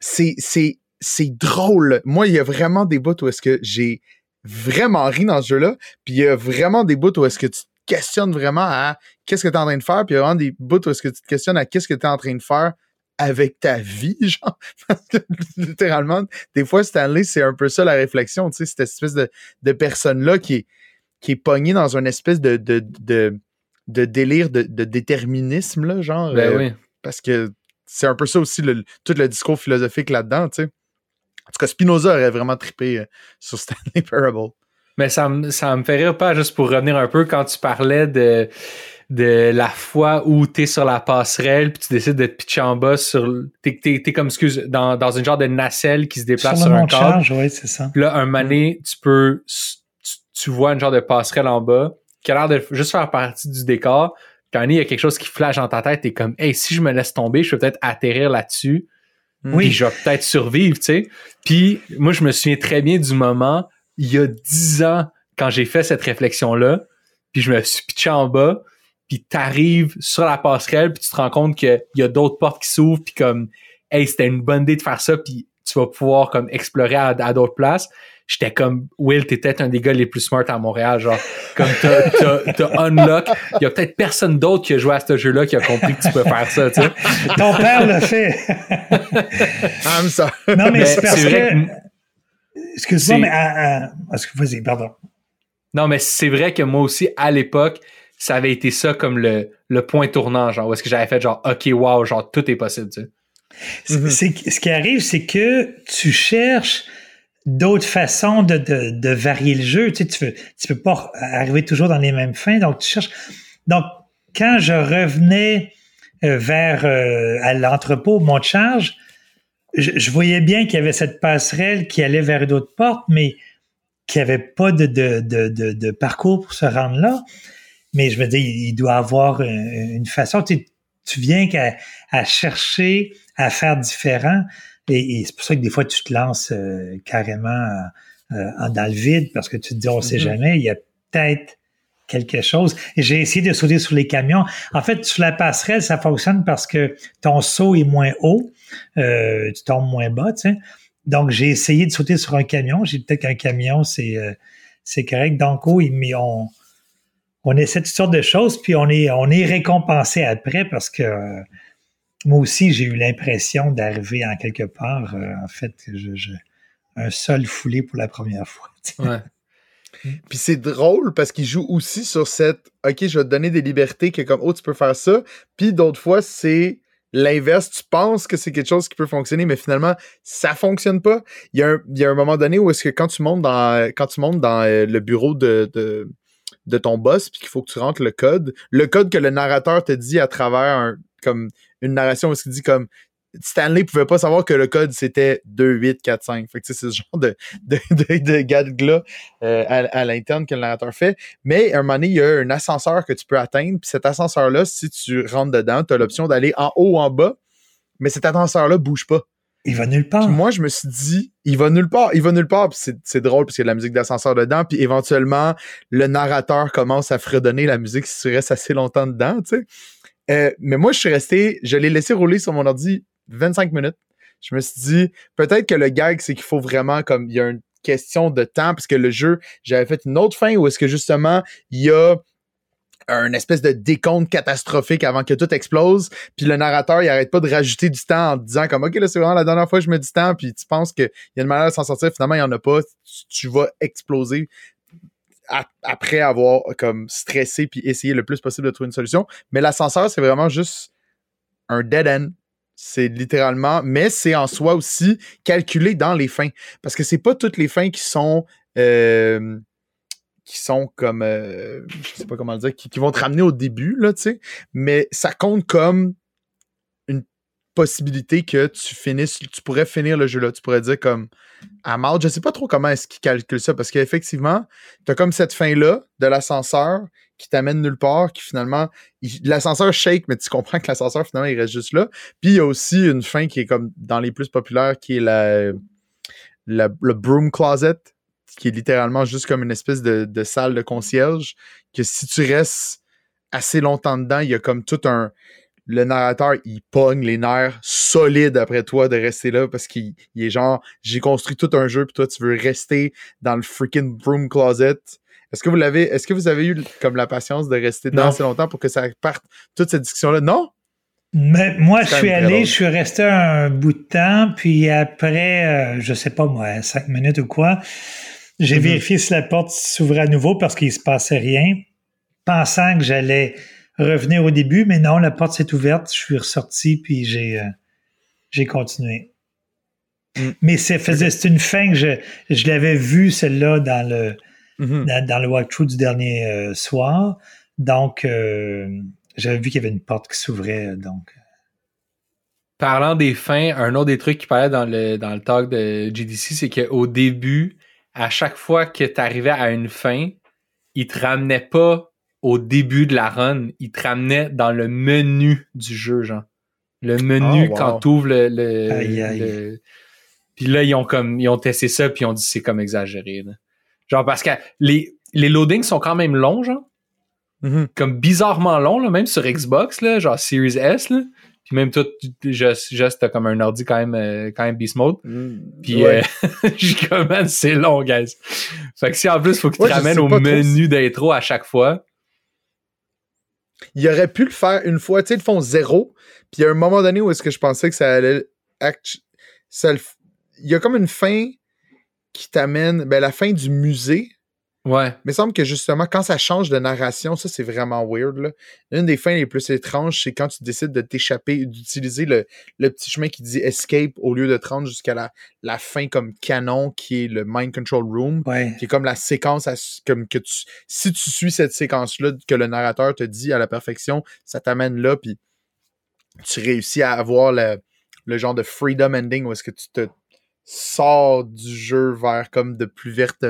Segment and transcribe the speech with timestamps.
[0.00, 0.34] C'est.
[0.38, 0.78] C'est.
[0.98, 2.00] C'est drôle.
[2.04, 4.00] Moi, il y a vraiment des bouts où est-ce que j'ai
[4.44, 5.76] vraiment ri dans ce jeu-là.
[6.04, 8.96] Puis il y a vraiment des bouts où est-ce que tu te questionnes vraiment à
[9.26, 10.06] qu'est-ce que tu es en train de faire.
[10.06, 11.86] Puis il y a vraiment des bouts où est-ce que tu te questionnes à qu'est-ce
[11.86, 12.72] que tu es en train de faire
[13.18, 14.58] avec ta vie, genre.
[14.88, 15.18] Parce que
[15.56, 19.30] littéralement, des fois, Stanley, c'est un peu ça la réflexion, tu sais, cette espèce de,
[19.62, 20.66] de personne-là qui est,
[21.20, 23.38] qui est pognée dans une espèce de, de, de,
[23.88, 26.32] de délire de, de, déterminisme, là, genre.
[26.34, 26.72] Ben euh, oui.
[27.02, 27.52] Parce que
[27.86, 30.70] c'est un peu ça aussi, le, tout le discours philosophique là-dedans, tu sais.
[31.48, 33.04] En tout cas, Spinoza aurait vraiment trippé euh,
[33.38, 34.50] sur Stanley Parable.
[34.98, 38.06] Mais ça, ça me fait rire pas juste pour revenir un peu quand tu parlais
[38.06, 38.48] de
[39.08, 42.74] de la fois où t'es sur la passerelle puis tu décides de te pitcher en
[42.74, 43.24] bas sur
[43.62, 46.70] t'es, t'es, t'es comme excuse dans, dans une genre de nacelle qui se déplace sur,
[46.70, 47.88] le un oui, c'est ça.
[47.92, 51.92] Puis là un mané tu peux tu, tu vois une genre de passerelle en bas
[52.22, 54.16] qui a l'air de juste faire partie du décor
[54.50, 56.74] puis il y a quelque chose qui flash dans ta tête t'es comme hey si
[56.74, 58.88] je me laisse tomber je peux peut-être atterrir là-dessus
[59.44, 59.66] Oui.
[59.66, 61.08] puis je vais peut-être survivre tu sais
[61.44, 65.06] puis moi je me souviens très bien du moment il y a dix ans
[65.38, 66.80] quand j'ai fait cette réflexion là
[67.32, 68.62] puis je me suis pitché en bas
[69.08, 72.62] puis t'arrives sur la passerelle puis tu te rends compte qu'il y a d'autres portes
[72.62, 73.48] qui s'ouvrent puis comme
[73.90, 77.08] hey c'était une bonne idée de faire ça puis tu vas pouvoir comme explorer à,
[77.08, 77.88] à d'autres places
[78.28, 81.18] j'étais comme Will t'es peut-être un des gars les plus smart à Montréal genre
[81.56, 83.28] comme t'as t'as t'as unlock
[83.60, 85.60] il y a peut-être personne d'autre qui a joué à ce jeu là qui a
[85.60, 86.90] compris que tu peux faire ça tu sais
[87.36, 88.34] Ton père l'a fait.
[89.86, 90.32] I'm sorry.
[90.48, 91.66] Non, mais, Mais c'est parce vrai que.
[91.66, 91.70] que-
[92.74, 93.28] Excuse-moi, c'est- mais.
[93.28, 94.90] à- à- Est-ce que vas-y, pardon.
[95.74, 97.80] non mais c'est vrai que moi aussi à l'époque
[98.16, 101.20] ça avait été ça comme le, le point tournant genre où est-ce que j'avais fait
[101.20, 103.08] genre ok wow genre tout est possible tu sais
[103.88, 104.10] Mhm.
[104.10, 106.84] ce qui arrive, c'est que tu cherches
[107.46, 109.92] d'autres façons de, de, de varier le jeu.
[109.92, 112.90] Tu sais, tu, veux, tu peux pas arriver toujours dans les mêmes fins, donc tu
[112.90, 113.10] cherches.
[113.66, 113.84] Donc,
[114.36, 115.72] quand je revenais
[116.24, 118.94] euh, vers euh, à l'entrepôt, mon charge,
[119.74, 123.36] je, je voyais bien qu'il y avait cette passerelle qui allait vers d'autres portes, mais
[124.06, 127.22] qu'il n'y avait pas de, de, de, de, de parcours pour se rendre là.
[127.94, 130.42] Mais je me dis, il doit avoir une, une façon.
[130.42, 130.66] Tu,
[131.04, 131.76] tu viens qu'à
[132.10, 134.42] à chercher à faire différent.
[134.88, 137.68] Et, et c'est pour ça que des fois, tu te lances euh, carrément
[138.32, 140.22] euh, dans le vide parce que tu te dis, on sait Mhm.
[140.22, 140.74] jamais, il y a
[141.10, 141.58] peut-être
[142.08, 142.76] quelque chose.
[142.96, 144.44] J'ai essayé de sauter sur les camions.
[144.72, 148.52] En fait, sur la passerelle, ça fonctionne parce que ton saut est moins haut,
[148.96, 150.56] euh, tu tombes moins bas, tu sais.
[151.04, 152.84] Donc, j'ai essayé de sauter sur un camion.
[152.84, 154.32] J'ai peut-être qu'un camion, c'est euh,
[154.84, 155.36] c'est correct.
[155.36, 156.48] Donc, oui, mais on,
[157.46, 161.02] on essaie toutes sortes de choses, puis on est, on est récompensé après parce que
[161.04, 161.40] euh,
[162.24, 166.32] moi aussi, j'ai eu l'impression d'arriver en quelque part, euh, en fait, je, je-
[166.96, 168.68] un sol foulé pour la première fois.
[168.98, 169.20] ouais
[170.02, 173.62] Puis c'est drôle parce qu'il joue aussi sur cette OK, je vais te donner des
[173.62, 175.22] libertés que comme oh, tu peux faire ça.
[175.56, 176.80] Puis d'autres fois, c'est
[177.12, 177.70] l'inverse.
[177.70, 181.22] Tu penses que c'est quelque chose qui peut fonctionner, mais finalement, ça fonctionne pas.
[181.52, 183.22] Il y a un, il y a un moment donné où est-ce que quand tu
[183.22, 186.10] montes dans quand tu montes dans euh, le bureau de, de,
[186.66, 189.30] de ton boss, puis qu'il faut que tu rentres le code, le code que le
[189.30, 191.48] narrateur te dit à travers un, comme
[191.80, 192.88] une narration où il dit comme
[193.42, 196.50] Stanley pouvait pas savoir que le code c'était 2, 8, 4, 5.
[196.50, 199.02] Fait que c'est ce genre de, de, de, de gag-là
[199.42, 201.16] euh, à, à l'interne que le narrateur fait.
[201.44, 203.78] Mais à un moment donné, il y a un ascenseur que tu peux atteindre.
[203.80, 207.10] Puis cet ascenseur-là, si tu rentres dedans, tu as l'option d'aller en haut ou en
[207.10, 207.34] bas.
[207.98, 209.22] Mais cet ascenseur-là bouge pas.
[209.66, 210.28] Il va nulle part.
[210.28, 212.70] Moi, je me suis dit, il va nulle part, il va nulle part.
[212.72, 214.64] C'est drôle parce qu'il y a de la musique d'ascenseur dedans.
[214.64, 215.54] Puis éventuellement,
[215.90, 219.66] le narrateur commence à fredonner la musique si tu restes assez longtemps dedans, tu sais.
[220.30, 223.96] Euh, mais moi, je suis resté, je l'ai laissé rouler sur mon ordi 25 minutes.
[224.40, 227.40] Je me suis dit, peut-être que le gag, c'est qu'il faut vraiment, comme, il y
[227.40, 230.66] a une question de temps, parce que le jeu, j'avais fait une autre fin où
[230.66, 232.16] est-ce que justement, il y a
[233.08, 236.10] un espèce de décompte catastrophique avant que tout explose.
[236.36, 239.08] Puis le narrateur, il arrête pas de rajouter du temps en disant comme OK, là,
[239.08, 241.40] c'est vraiment la dernière fois que je mets du temps, puis tu penses qu'il y
[241.40, 242.80] a une manière de s'en sortir, finalement, il y en a pas.
[243.28, 244.48] Tu, vas exploser
[245.82, 249.26] après avoir comme stressé puis essayé le plus possible de trouver une solution.
[249.52, 250.90] Mais l'ascenseur, c'est vraiment juste
[251.68, 252.28] un dead end.
[252.74, 256.50] C'est littéralement, mais c'est en soi aussi calculé dans les fins.
[256.82, 258.44] Parce que c'est pas toutes les fins qui sont
[258.76, 259.58] euh,
[260.46, 263.42] qui sont comme euh, je sais pas comment le dire, qui, qui vont te ramener
[263.42, 264.40] au début, là, tu sais.
[264.72, 266.14] Mais ça compte comme
[267.08, 267.24] une
[267.74, 270.50] possibilité que tu finisses, tu pourrais finir le jeu là.
[270.52, 271.28] Tu pourrais dire comme
[271.82, 272.20] à mort.
[272.20, 274.64] Je sais pas trop comment est-ce qu'ils calculent ça, parce qu'effectivement,
[275.04, 277.00] tu as comme cette fin-là de l'ascenseur
[277.38, 278.88] qui t'amène nulle part, qui finalement.
[279.42, 282.08] L'ascenseur shake, mais tu comprends que l'ascenseur, finalement, il reste juste là.
[282.40, 285.16] Puis il y a aussi une fin qui est comme dans les plus populaires, qui
[285.16, 285.72] est la-
[286.66, 287.98] le broom closet,
[288.58, 291.54] qui est littéralement juste comme une espèce de, de salle de concierge,
[291.94, 293.00] que si tu restes
[293.52, 295.32] assez longtemps dedans, il y a comme tout un.
[295.88, 300.44] Le narrateur, il pogne les nerfs solides après toi de rester là parce qu'il il
[300.44, 304.16] est genre, j'ai construit tout un jeu, puis toi, tu veux rester dans le freaking
[304.16, 304.98] broom closet.
[305.52, 308.24] Est-ce que vous l'avez, est-ce que vous avez eu comme la patience de rester dedans
[308.24, 308.28] Non.
[308.30, 309.44] assez longtemps pour que ça parte
[309.76, 310.40] toute cette discussion-là?
[310.40, 310.70] Non?
[311.32, 316.00] Mais moi, je suis allé, je suis resté un bout de temps, puis après, euh,
[316.00, 317.78] je sais pas moi, cinq minutes ou quoi,
[318.58, 318.82] j'ai Mhm.
[318.82, 321.74] vérifié si la porte s'ouvrait à nouveau parce qu'il se passait rien,
[322.44, 323.54] pensant que j'allais
[323.98, 327.64] revenir au début, mais non, la porte s'est ouverte, je suis ressorti, puis j'ai euh,
[328.50, 329.32] j'ai continué.
[330.38, 330.50] Mm.
[330.62, 332.16] Mais c'est une fin que je,
[332.50, 334.36] je l'avais vue, celle-là, dans le,
[334.78, 335.06] Mhm.
[335.06, 337.38] dans, dans le walkthrough du dernier euh, soir.
[337.78, 339.00] Donc, euh,
[339.36, 340.96] j'avais vu qu'il y avait une porte qui s'ouvrait.
[340.96, 341.34] Donc,
[342.78, 346.10] Parlant des fins, un autre des trucs qui parlait dans le, dans le talk de
[346.14, 347.75] GDC, c'est qu'au début,
[348.18, 350.28] à chaque fois que tu arrivais à une fin,
[350.94, 352.10] il te ramenait pas
[352.42, 356.42] au début de la run, il te ramenait dans le menu du jeu, genre.
[357.02, 357.76] Le menu Oh, wow.
[357.76, 359.38] quand tu ouvres le, le- Aïe, aïe.
[359.38, 359.80] le-
[360.54, 362.80] Puis là, ils ont comme ils ont testé ça, puis ils ont dit c'est comme
[362.80, 363.42] exagéré.
[363.44, 363.52] là.
[364.08, 364.50] Genre parce que
[364.80, 366.82] les, les loadings sont quand même longs, genre.
[367.62, 367.88] Mhm.
[367.94, 371.22] Comme bizarrement longs, là, même sur Xbox, là, genre Series S, là.
[371.66, 371.90] Puis même
[372.44, 375.16] juste, juste t'as comme un ordi quand même, euh, quand même beast mode.
[375.82, 376.22] Puis Ouais.
[376.44, 378.36] euh, je man, c'est long, guys.
[378.98, 381.64] Fait que si en plus, faut que tu Ouais, ramènes au menu d'intro à chaque
[381.64, 382.04] fois.
[383.94, 386.14] Il aurait pu le faire une fois, tu sais, ils le font zéro.
[386.52, 388.44] Puis il y a un moment donné où est-ce que je pensais que ça allait.
[388.80, 389.18] act-
[389.68, 389.98] ça le
[390.62, 391.50] Il y a comme une fin
[392.32, 393.04] qui t'amène.
[393.04, 394.30] Ben, la fin du musée.
[394.86, 395.12] Ouais.
[395.24, 398.38] Mais il semble que justement, quand ça change de narration, ça c'est vraiment weird.
[398.38, 398.50] Là.
[398.92, 402.46] Une des fins les plus étranges, c'est quand tu décides de t'échapper, d'utiliser le,
[402.78, 405.32] le petit chemin qui dit escape au lieu de te rendre jusqu'à la,
[405.62, 408.74] la fin comme canon qui est le mind control room ouais.
[408.78, 409.74] qui est comme la séquence à
[410.06, 413.58] comme que tu si tu suis cette séquence là que le narrateur te dit à
[413.58, 415.38] la perfection ça t'amène là puis
[416.44, 417.78] tu réussis à avoir le,
[418.24, 420.06] le genre de freedom ending où est-ce que tu te
[420.66, 423.44] sors du jeu vers comme de plus verte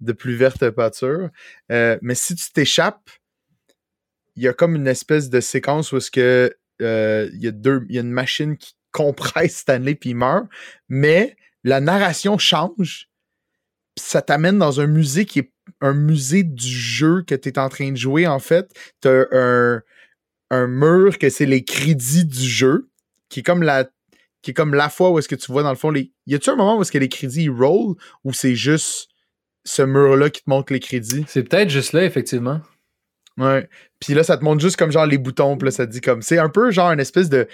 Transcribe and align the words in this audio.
de 0.00 0.12
plus 0.12 0.36
verte 0.36 0.70
pâture 0.70 1.30
Euh, 1.72 1.98
mais 2.02 2.14
si 2.14 2.34
tu 2.36 2.52
t'échappes 2.52 3.10
il 4.36 4.44
y 4.44 4.48
a 4.48 4.52
comme 4.52 4.76
une 4.76 4.86
espèce 4.86 5.30
de 5.30 5.40
séquence 5.40 5.90
où 5.90 5.96
est-ce 5.96 6.12
que 6.12 6.54
euh, 6.80 7.28
il 7.32 7.42
y 7.42 7.48
a 7.48 7.52
y 7.88 7.98
a 7.98 8.00
une 8.02 8.12
machine 8.12 8.56
qui 8.56 8.74
compresse 8.92 9.56
Stanley 9.56 9.94
puis 9.96 10.10
il 10.10 10.16
meurt 10.16 10.46
mais 10.88 11.36
la 11.64 11.80
narration 11.80 12.38
change 12.38 13.08
ça 13.96 14.22
t'amène 14.22 14.58
dans 14.58 14.80
un 14.80 14.86
musée 14.86 15.24
qui 15.24 15.40
est 15.40 15.52
un 15.80 15.94
musée 15.94 16.42
du 16.42 16.68
jeu 16.68 17.22
que 17.22 17.34
tu 17.34 17.48
es 17.48 17.58
en 17.58 17.68
train 17.68 17.92
de 17.92 17.96
jouer, 17.96 18.26
en 18.26 18.38
fait. 18.38 18.70
Tu 19.00 19.08
un, 19.08 19.82
un 20.50 20.66
mur 20.66 21.18
que 21.18 21.28
c'est 21.30 21.46
les 21.46 21.64
crédits 21.64 22.24
du 22.24 22.48
jeu, 22.48 22.88
qui 23.28 23.40
est 23.40 23.42
comme 23.42 23.62
la 23.62 23.88
qui 24.42 24.52
est 24.52 24.54
comme 24.54 24.74
la 24.74 24.88
fois 24.88 25.10
où 25.10 25.18
est-ce 25.18 25.28
que 25.28 25.34
tu 25.34 25.50
vois 25.50 25.62
dans 25.62 25.70
le 25.70 25.76
fond 25.76 25.90
les. 25.90 26.12
Y 26.26 26.34
a-tu 26.34 26.50
un 26.50 26.56
moment 26.56 26.78
où 26.78 26.82
est-ce 26.82 26.92
que 26.92 26.98
les 26.98 27.08
crédits 27.08 27.48
roll 27.48 27.96
ou 28.24 28.32
c'est 28.32 28.54
juste 28.54 29.08
ce 29.64 29.82
mur-là 29.82 30.30
qui 30.30 30.42
te 30.42 30.50
montre 30.50 30.72
les 30.72 30.80
crédits? 30.80 31.24
C'est 31.28 31.42
peut-être 31.42 31.70
juste 31.70 31.92
là, 31.92 32.04
effectivement. 32.04 32.60
Ouais. 33.36 33.68
Puis 34.00 34.14
là, 34.14 34.22
ça 34.22 34.36
te 34.36 34.44
montre 34.44 34.60
juste 34.60 34.76
comme 34.76 34.90
genre 34.90 35.06
les 35.06 35.18
boutons, 35.18 35.56
puis 35.56 35.66
là, 35.66 35.70
ça 35.70 35.86
te 35.86 35.92
dit 35.92 36.00
comme. 36.00 36.22
C'est 36.22 36.38
un 36.38 36.48
peu 36.48 36.70
genre 36.70 36.90
une 36.90 37.00
espèce 37.00 37.28
de. 37.28 37.46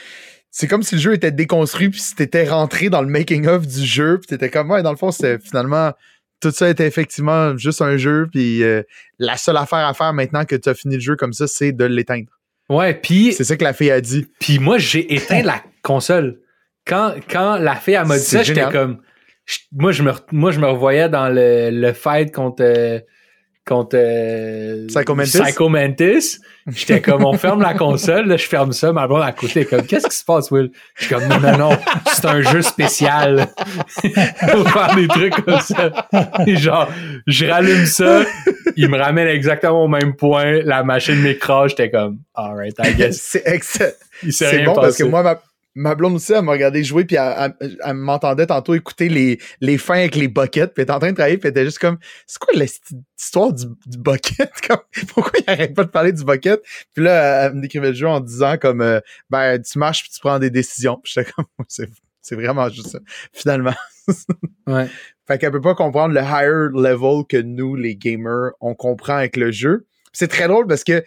C'est 0.51 0.69
comme 0.69 0.83
si 0.83 0.95
le 0.95 1.01
jeu 1.01 1.15
était 1.15 1.33
déconstruit, 1.33 1.91
puis 1.91 2.01
si 2.01 2.15
t'étais 2.15 2.49
rentré 2.49 2.89
dans 2.89 3.03
le 3.03 3.09
making-of 3.09 3.67
du 3.67 3.85
jeu, 3.85 4.19
puis 4.19 4.29
t'étais 4.29 4.51
comme, 4.51 4.71
ouais, 4.71 4.83
dans 4.83 4.93
le 4.93 4.97
fond, 4.97 5.11
c'était 5.11 5.39
finalement. 5.39 5.93
Tout 6.41 6.51
ça 6.51 6.69
était 6.69 6.87
effectivement 6.87 7.57
juste 7.57 7.81
un 7.81 7.97
jeu, 7.97 8.29
puis 8.31 8.63
euh, 8.63 8.83
la 9.19 9.37
seule 9.39 9.57
affaire 9.57 9.87
à 9.87 9.95
faire 9.95 10.13
maintenant 10.13 10.45
que 10.45 10.57
tu 10.57 10.69
as 10.69 10.75
fini 10.75 10.97
le 10.97 11.01
jeu 11.01 11.17
comme 11.17 11.33
ça, 11.33 11.47
c'est 11.47 11.73
de 11.73 11.85
l'éteindre. 11.85 12.29
Ouais, 12.69 12.95
puis 12.95 13.33
C'est 13.33 13.45
ça 13.45 13.57
que 13.57 13.65
la 13.65 13.73
fille 13.73 13.91
a 13.91 14.01
dit. 14.01 14.27
Puis 14.41 14.59
moi, 14.59 14.79
j'ai 14.79 15.15
éteint 15.15 15.43
la 15.43 15.63
console. 15.83 16.41
Quand, 16.87 17.15
quand 17.31 17.57
la 17.57 17.75
fille 17.77 17.95
elle 17.95 18.07
m'a 18.07 18.17
dit 18.19 18.23
ça, 18.25 18.43
j'étais 18.43 18.61
comme. 18.73 18.99
je- 19.47 19.59
moi, 19.73 19.93
je 19.93 20.03
me, 20.03 20.13
moi, 20.33 20.51
je 20.53 20.61
me 20.61 20.67
revoyais 20.67 21.09
dans 21.09 21.29
le, 21.29 21.71
le 21.71 21.93
fight 21.93 22.33
contre. 22.35 22.63
euh, 22.63 23.01
contre 23.67 23.97
euh, 23.97 24.87
Psycho 24.89 25.15
Mantis? 25.15 25.41
Psycho 25.41 25.69
Mantis. 25.71 26.39
J'étais 26.67 27.01
comme, 27.01 27.25
on 27.25 27.33
ferme 27.33 27.63
la 27.63 27.73
console, 27.87 28.27
là, 28.27 28.37
je 28.37 28.47
ferme 28.47 28.73
ça, 28.73 28.93
ma 28.93 29.07
blonde 29.07 29.23
à 29.23 29.33
côté 29.33 29.61
est 29.61 29.65
comme, 29.65 29.87
qu'est-ce 29.87 30.07
qui 30.07 30.17
se 30.19 30.25
passe, 30.25 30.51
Will? 30.51 30.71
Je 30.97 31.07
suis 31.07 31.15
comme, 31.15 31.27
non, 31.29 31.41
non, 31.41 31.57
non, 31.57 31.71
c'est 32.13 32.27
un 32.27 32.43
jeu 32.43 32.61
spécial. 32.61 33.47
Pour 34.53 34.69
faire 34.71 34.95
des 34.95 35.09
trucs 35.09 35.43
comme 35.47 35.61
ça. 35.61 35.91
Et 36.47 36.57
genre, 36.57 36.91
je 37.27 37.47
rallume 37.47 37.87
ça, 37.87 38.25
il 38.77 38.91
me 38.91 38.99
ramène 38.99 39.29
exactement 39.29 39.83
au 39.85 39.89
même 39.89 40.15
point, 40.15 40.61
la 40.63 40.83
machine 40.83 41.21
m'écrase, 41.23 41.71
j'étais 41.71 41.91
comme, 41.91 42.19
alright, 42.35 42.77
I 42.85 42.93
guess. 42.95 43.19
C'est 43.19 43.45
excellent. 43.47 43.93
Il 44.23 44.33
s'est 44.35 44.45
C'est 44.45 44.57
rien 44.59 44.67
bon 44.67 44.75
parce 44.75 44.99
que 44.99 45.05
moi, 45.05 45.23
ma, 45.23 45.41
ma 45.75 45.95
blonde 45.95 46.15
aussi, 46.15 46.33
elle 46.33 46.43
m'a 46.43 46.53
regardé 46.53 46.85
jouer, 46.85 47.05
puis 47.05 47.17
elle, 47.17 47.55
elle- 47.61 47.79
elle 47.85 47.95
m'entendait 47.95 48.47
tantôt 48.47 48.75
écouter 48.75 49.09
les, 49.09 49.41
les 49.61 49.77
fins 49.79 49.95
avec 49.99 50.15
les 50.15 50.29
buckets, 50.29 50.73
puis 50.73 50.81
elle 50.81 50.83
était 50.85 50.93
en 50.93 50.99
train 51.01 51.11
de 51.11 51.17
travailler, 51.17 51.39
puis 51.39 51.49
elle 51.49 51.53
était 51.53 51.65
juste 51.65 51.79
comme, 51.79 51.99
c'est 52.27 52.39
quoi 52.39 52.53
l'histoire 52.55 53.53
du, 53.53 53.65
du 53.87 53.99
bucket? 53.99 54.51
Comme, 54.69 54.79
pourquoi 55.09 55.33
il 55.47 55.51
arrête 55.51 55.75
pas 55.75 55.85
de 55.85 55.91
parler 55.91 56.13
du 56.13 56.25
bucket? 56.25 56.61
Puis 56.95 57.05
là, 57.05 57.47
elle 57.47 57.55
me 57.55 57.61
décrivait 57.63 57.89
le 57.89 57.95
jeu 57.95 58.07
en 58.09 58.21
disant 58.21 58.57
comme, 58.59 58.81
euh, 58.81 59.01
ben, 59.31 59.61
tu 59.61 59.79
marches 59.79 60.03
puis 60.03 60.11
tu 60.13 60.21
prends 60.21 60.39
des 60.39 60.51
décisions. 60.51 61.01
J'étais 61.05 61.31
comme, 61.33 61.47
c'est, 61.69 61.89
c'est 62.23 62.35
vraiment 62.37 62.69
juste 62.69 62.89
ça, 62.89 62.99
finalement. 63.33 63.75
Ouais. 64.67 64.87
Fait 65.27 65.39
qu'elle 65.39 65.51
peut 65.51 65.61
pas 65.63 65.75
comprendre 65.75 66.13
le 66.15 66.21
higher 66.21 66.69
level 66.75 67.25
que 67.27 67.39
nous, 67.39 67.75
les 67.75 67.97
gamers, 67.97 68.51
on 68.61 68.75
comprend 68.75 69.15
avec 69.17 69.37
le 69.39 69.51
jeu. 69.51 69.87
C'est 70.13 70.29
très 70.29 70.47
drôle 70.47 70.67
parce 70.67 70.85
que 70.85 71.03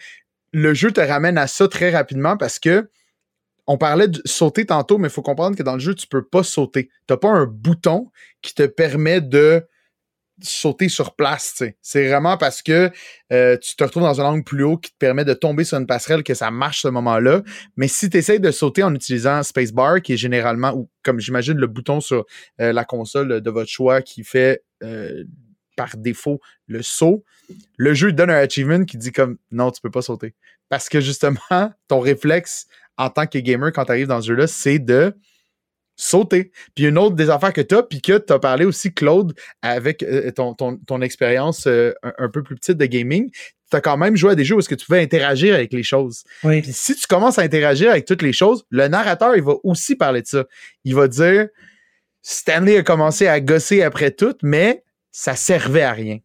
le 0.52 0.74
jeu 0.74 0.90
te 0.90 1.00
ramène 1.00 1.38
à 1.38 1.46
ça 1.46 1.68
très 1.68 1.90
rapidement 1.90 2.36
parce 2.36 2.58
que 2.58 2.88
on 3.68 3.76
parlait 3.76 4.08
de 4.08 4.20
sauter 4.24 4.64
tantôt, 4.64 4.96
mais 4.98 5.08
il 5.08 5.10
faut 5.10 5.22
comprendre 5.22 5.56
que 5.56 5.62
dans 5.62 5.74
le 5.74 5.78
jeu, 5.78 5.94
tu 5.94 6.06
peux 6.06 6.24
pas 6.24 6.42
sauter. 6.42 6.88
T'as 7.06 7.18
pas 7.18 7.28
un 7.28 7.44
bouton 7.44 8.10
qui 8.40 8.54
te 8.54 8.66
permet 8.66 9.20
de 9.20 9.62
sauter 10.42 10.88
sur 10.88 11.14
place. 11.14 11.54
tu. 11.58 11.76
C'est 11.82 12.08
vraiment 12.08 12.38
parce 12.38 12.62
que 12.62 12.90
euh, 13.30 13.58
tu 13.58 13.76
te 13.76 13.84
retrouves 13.84 14.04
dans 14.04 14.20
un 14.22 14.24
angle 14.24 14.44
plus 14.44 14.64
haut 14.64 14.78
qui 14.78 14.90
te 14.90 14.96
permet 14.96 15.24
de 15.24 15.34
tomber 15.34 15.64
sur 15.64 15.76
une 15.76 15.86
passerelle 15.86 16.22
que 16.22 16.32
ça 16.32 16.50
marche 16.50 16.82
ce 16.82 16.88
moment-là. 16.88 17.42
Mais 17.76 17.88
si 17.88 18.08
tu 18.08 18.16
essaies 18.16 18.38
de 18.38 18.50
sauter 18.50 18.82
en 18.82 18.94
utilisant 18.94 19.42
Spacebar, 19.42 20.00
qui 20.00 20.14
est 20.14 20.16
généralement, 20.16 20.72
ou 20.74 20.88
comme 21.02 21.20
j'imagine 21.20 21.58
le 21.58 21.66
bouton 21.66 22.00
sur 22.00 22.24
euh, 22.60 22.72
la 22.72 22.84
console 22.84 23.42
de 23.42 23.50
votre 23.50 23.70
choix 23.70 24.00
qui 24.00 24.24
fait 24.24 24.62
euh, 24.82 25.24
par 25.76 25.96
défaut 25.96 26.40
le 26.66 26.82
saut, 26.82 27.22
le 27.76 27.92
jeu 27.92 28.12
donne 28.12 28.30
un 28.30 28.38
achievement 28.38 28.84
qui 28.84 28.96
dit 28.96 29.12
comme 29.12 29.36
non, 29.50 29.70
tu 29.70 29.82
peux 29.82 29.90
pas 29.90 30.02
sauter. 30.02 30.34
Parce 30.68 30.88
que 30.88 31.00
justement, 31.00 31.72
ton 31.88 32.00
réflexe 32.00 32.66
en 32.98 33.08
tant 33.10 33.26
que 33.26 33.38
gamer 33.38 33.72
quand 33.72 33.86
tu 33.86 33.92
arrives 33.92 34.08
dans 34.08 34.20
ce 34.20 34.26
jeu-là, 34.26 34.46
c'est 34.46 34.78
de 34.78 35.14
sauter. 35.96 36.52
Puis 36.74 36.86
une 36.86 36.98
autre 36.98 37.16
des 37.16 37.30
affaires 37.30 37.52
que 37.52 37.60
tu 37.60 37.74
as, 37.74 37.82
puis 37.82 38.00
que 38.00 38.18
tu 38.18 38.32
as 38.32 38.38
parlé 38.38 38.64
aussi, 38.64 38.92
Claude, 38.92 39.34
avec 39.62 40.02
euh, 40.02 40.30
ton, 40.30 40.54
ton, 40.54 40.76
ton 40.76 41.00
expérience 41.00 41.66
euh, 41.66 41.92
un, 42.02 42.12
un 42.18 42.28
peu 42.28 42.42
plus 42.42 42.54
petite 42.54 42.78
de 42.78 42.86
gaming, 42.86 43.30
tu 43.70 43.76
as 43.76 43.80
quand 43.80 43.96
même 43.96 44.16
joué 44.16 44.32
à 44.32 44.34
des 44.34 44.44
jeux 44.44 44.54
où 44.54 44.58
est-ce 44.60 44.68
que 44.68 44.74
tu 44.74 44.86
pouvais 44.86 45.02
interagir 45.02 45.54
avec 45.54 45.72
les 45.72 45.82
choses. 45.82 46.24
Oui. 46.44 46.62
Puis 46.62 46.72
si 46.72 46.94
tu 46.94 47.06
commences 47.06 47.38
à 47.38 47.42
interagir 47.42 47.90
avec 47.90 48.04
toutes 48.04 48.22
les 48.22 48.32
choses, 48.32 48.64
le 48.70 48.88
narrateur, 48.88 49.36
il 49.36 49.42
va 49.42 49.54
aussi 49.64 49.96
parler 49.96 50.22
de 50.22 50.26
ça. 50.26 50.44
Il 50.84 50.94
va 50.94 51.08
dire 51.08 51.48
Stanley 52.22 52.78
a 52.78 52.82
commencé 52.82 53.26
à 53.26 53.40
gosser 53.40 53.82
après 53.82 54.10
tout, 54.10 54.34
mais 54.42 54.84
ça 55.10 55.34
servait 55.34 55.82
à 55.82 55.92
rien. 55.92 56.18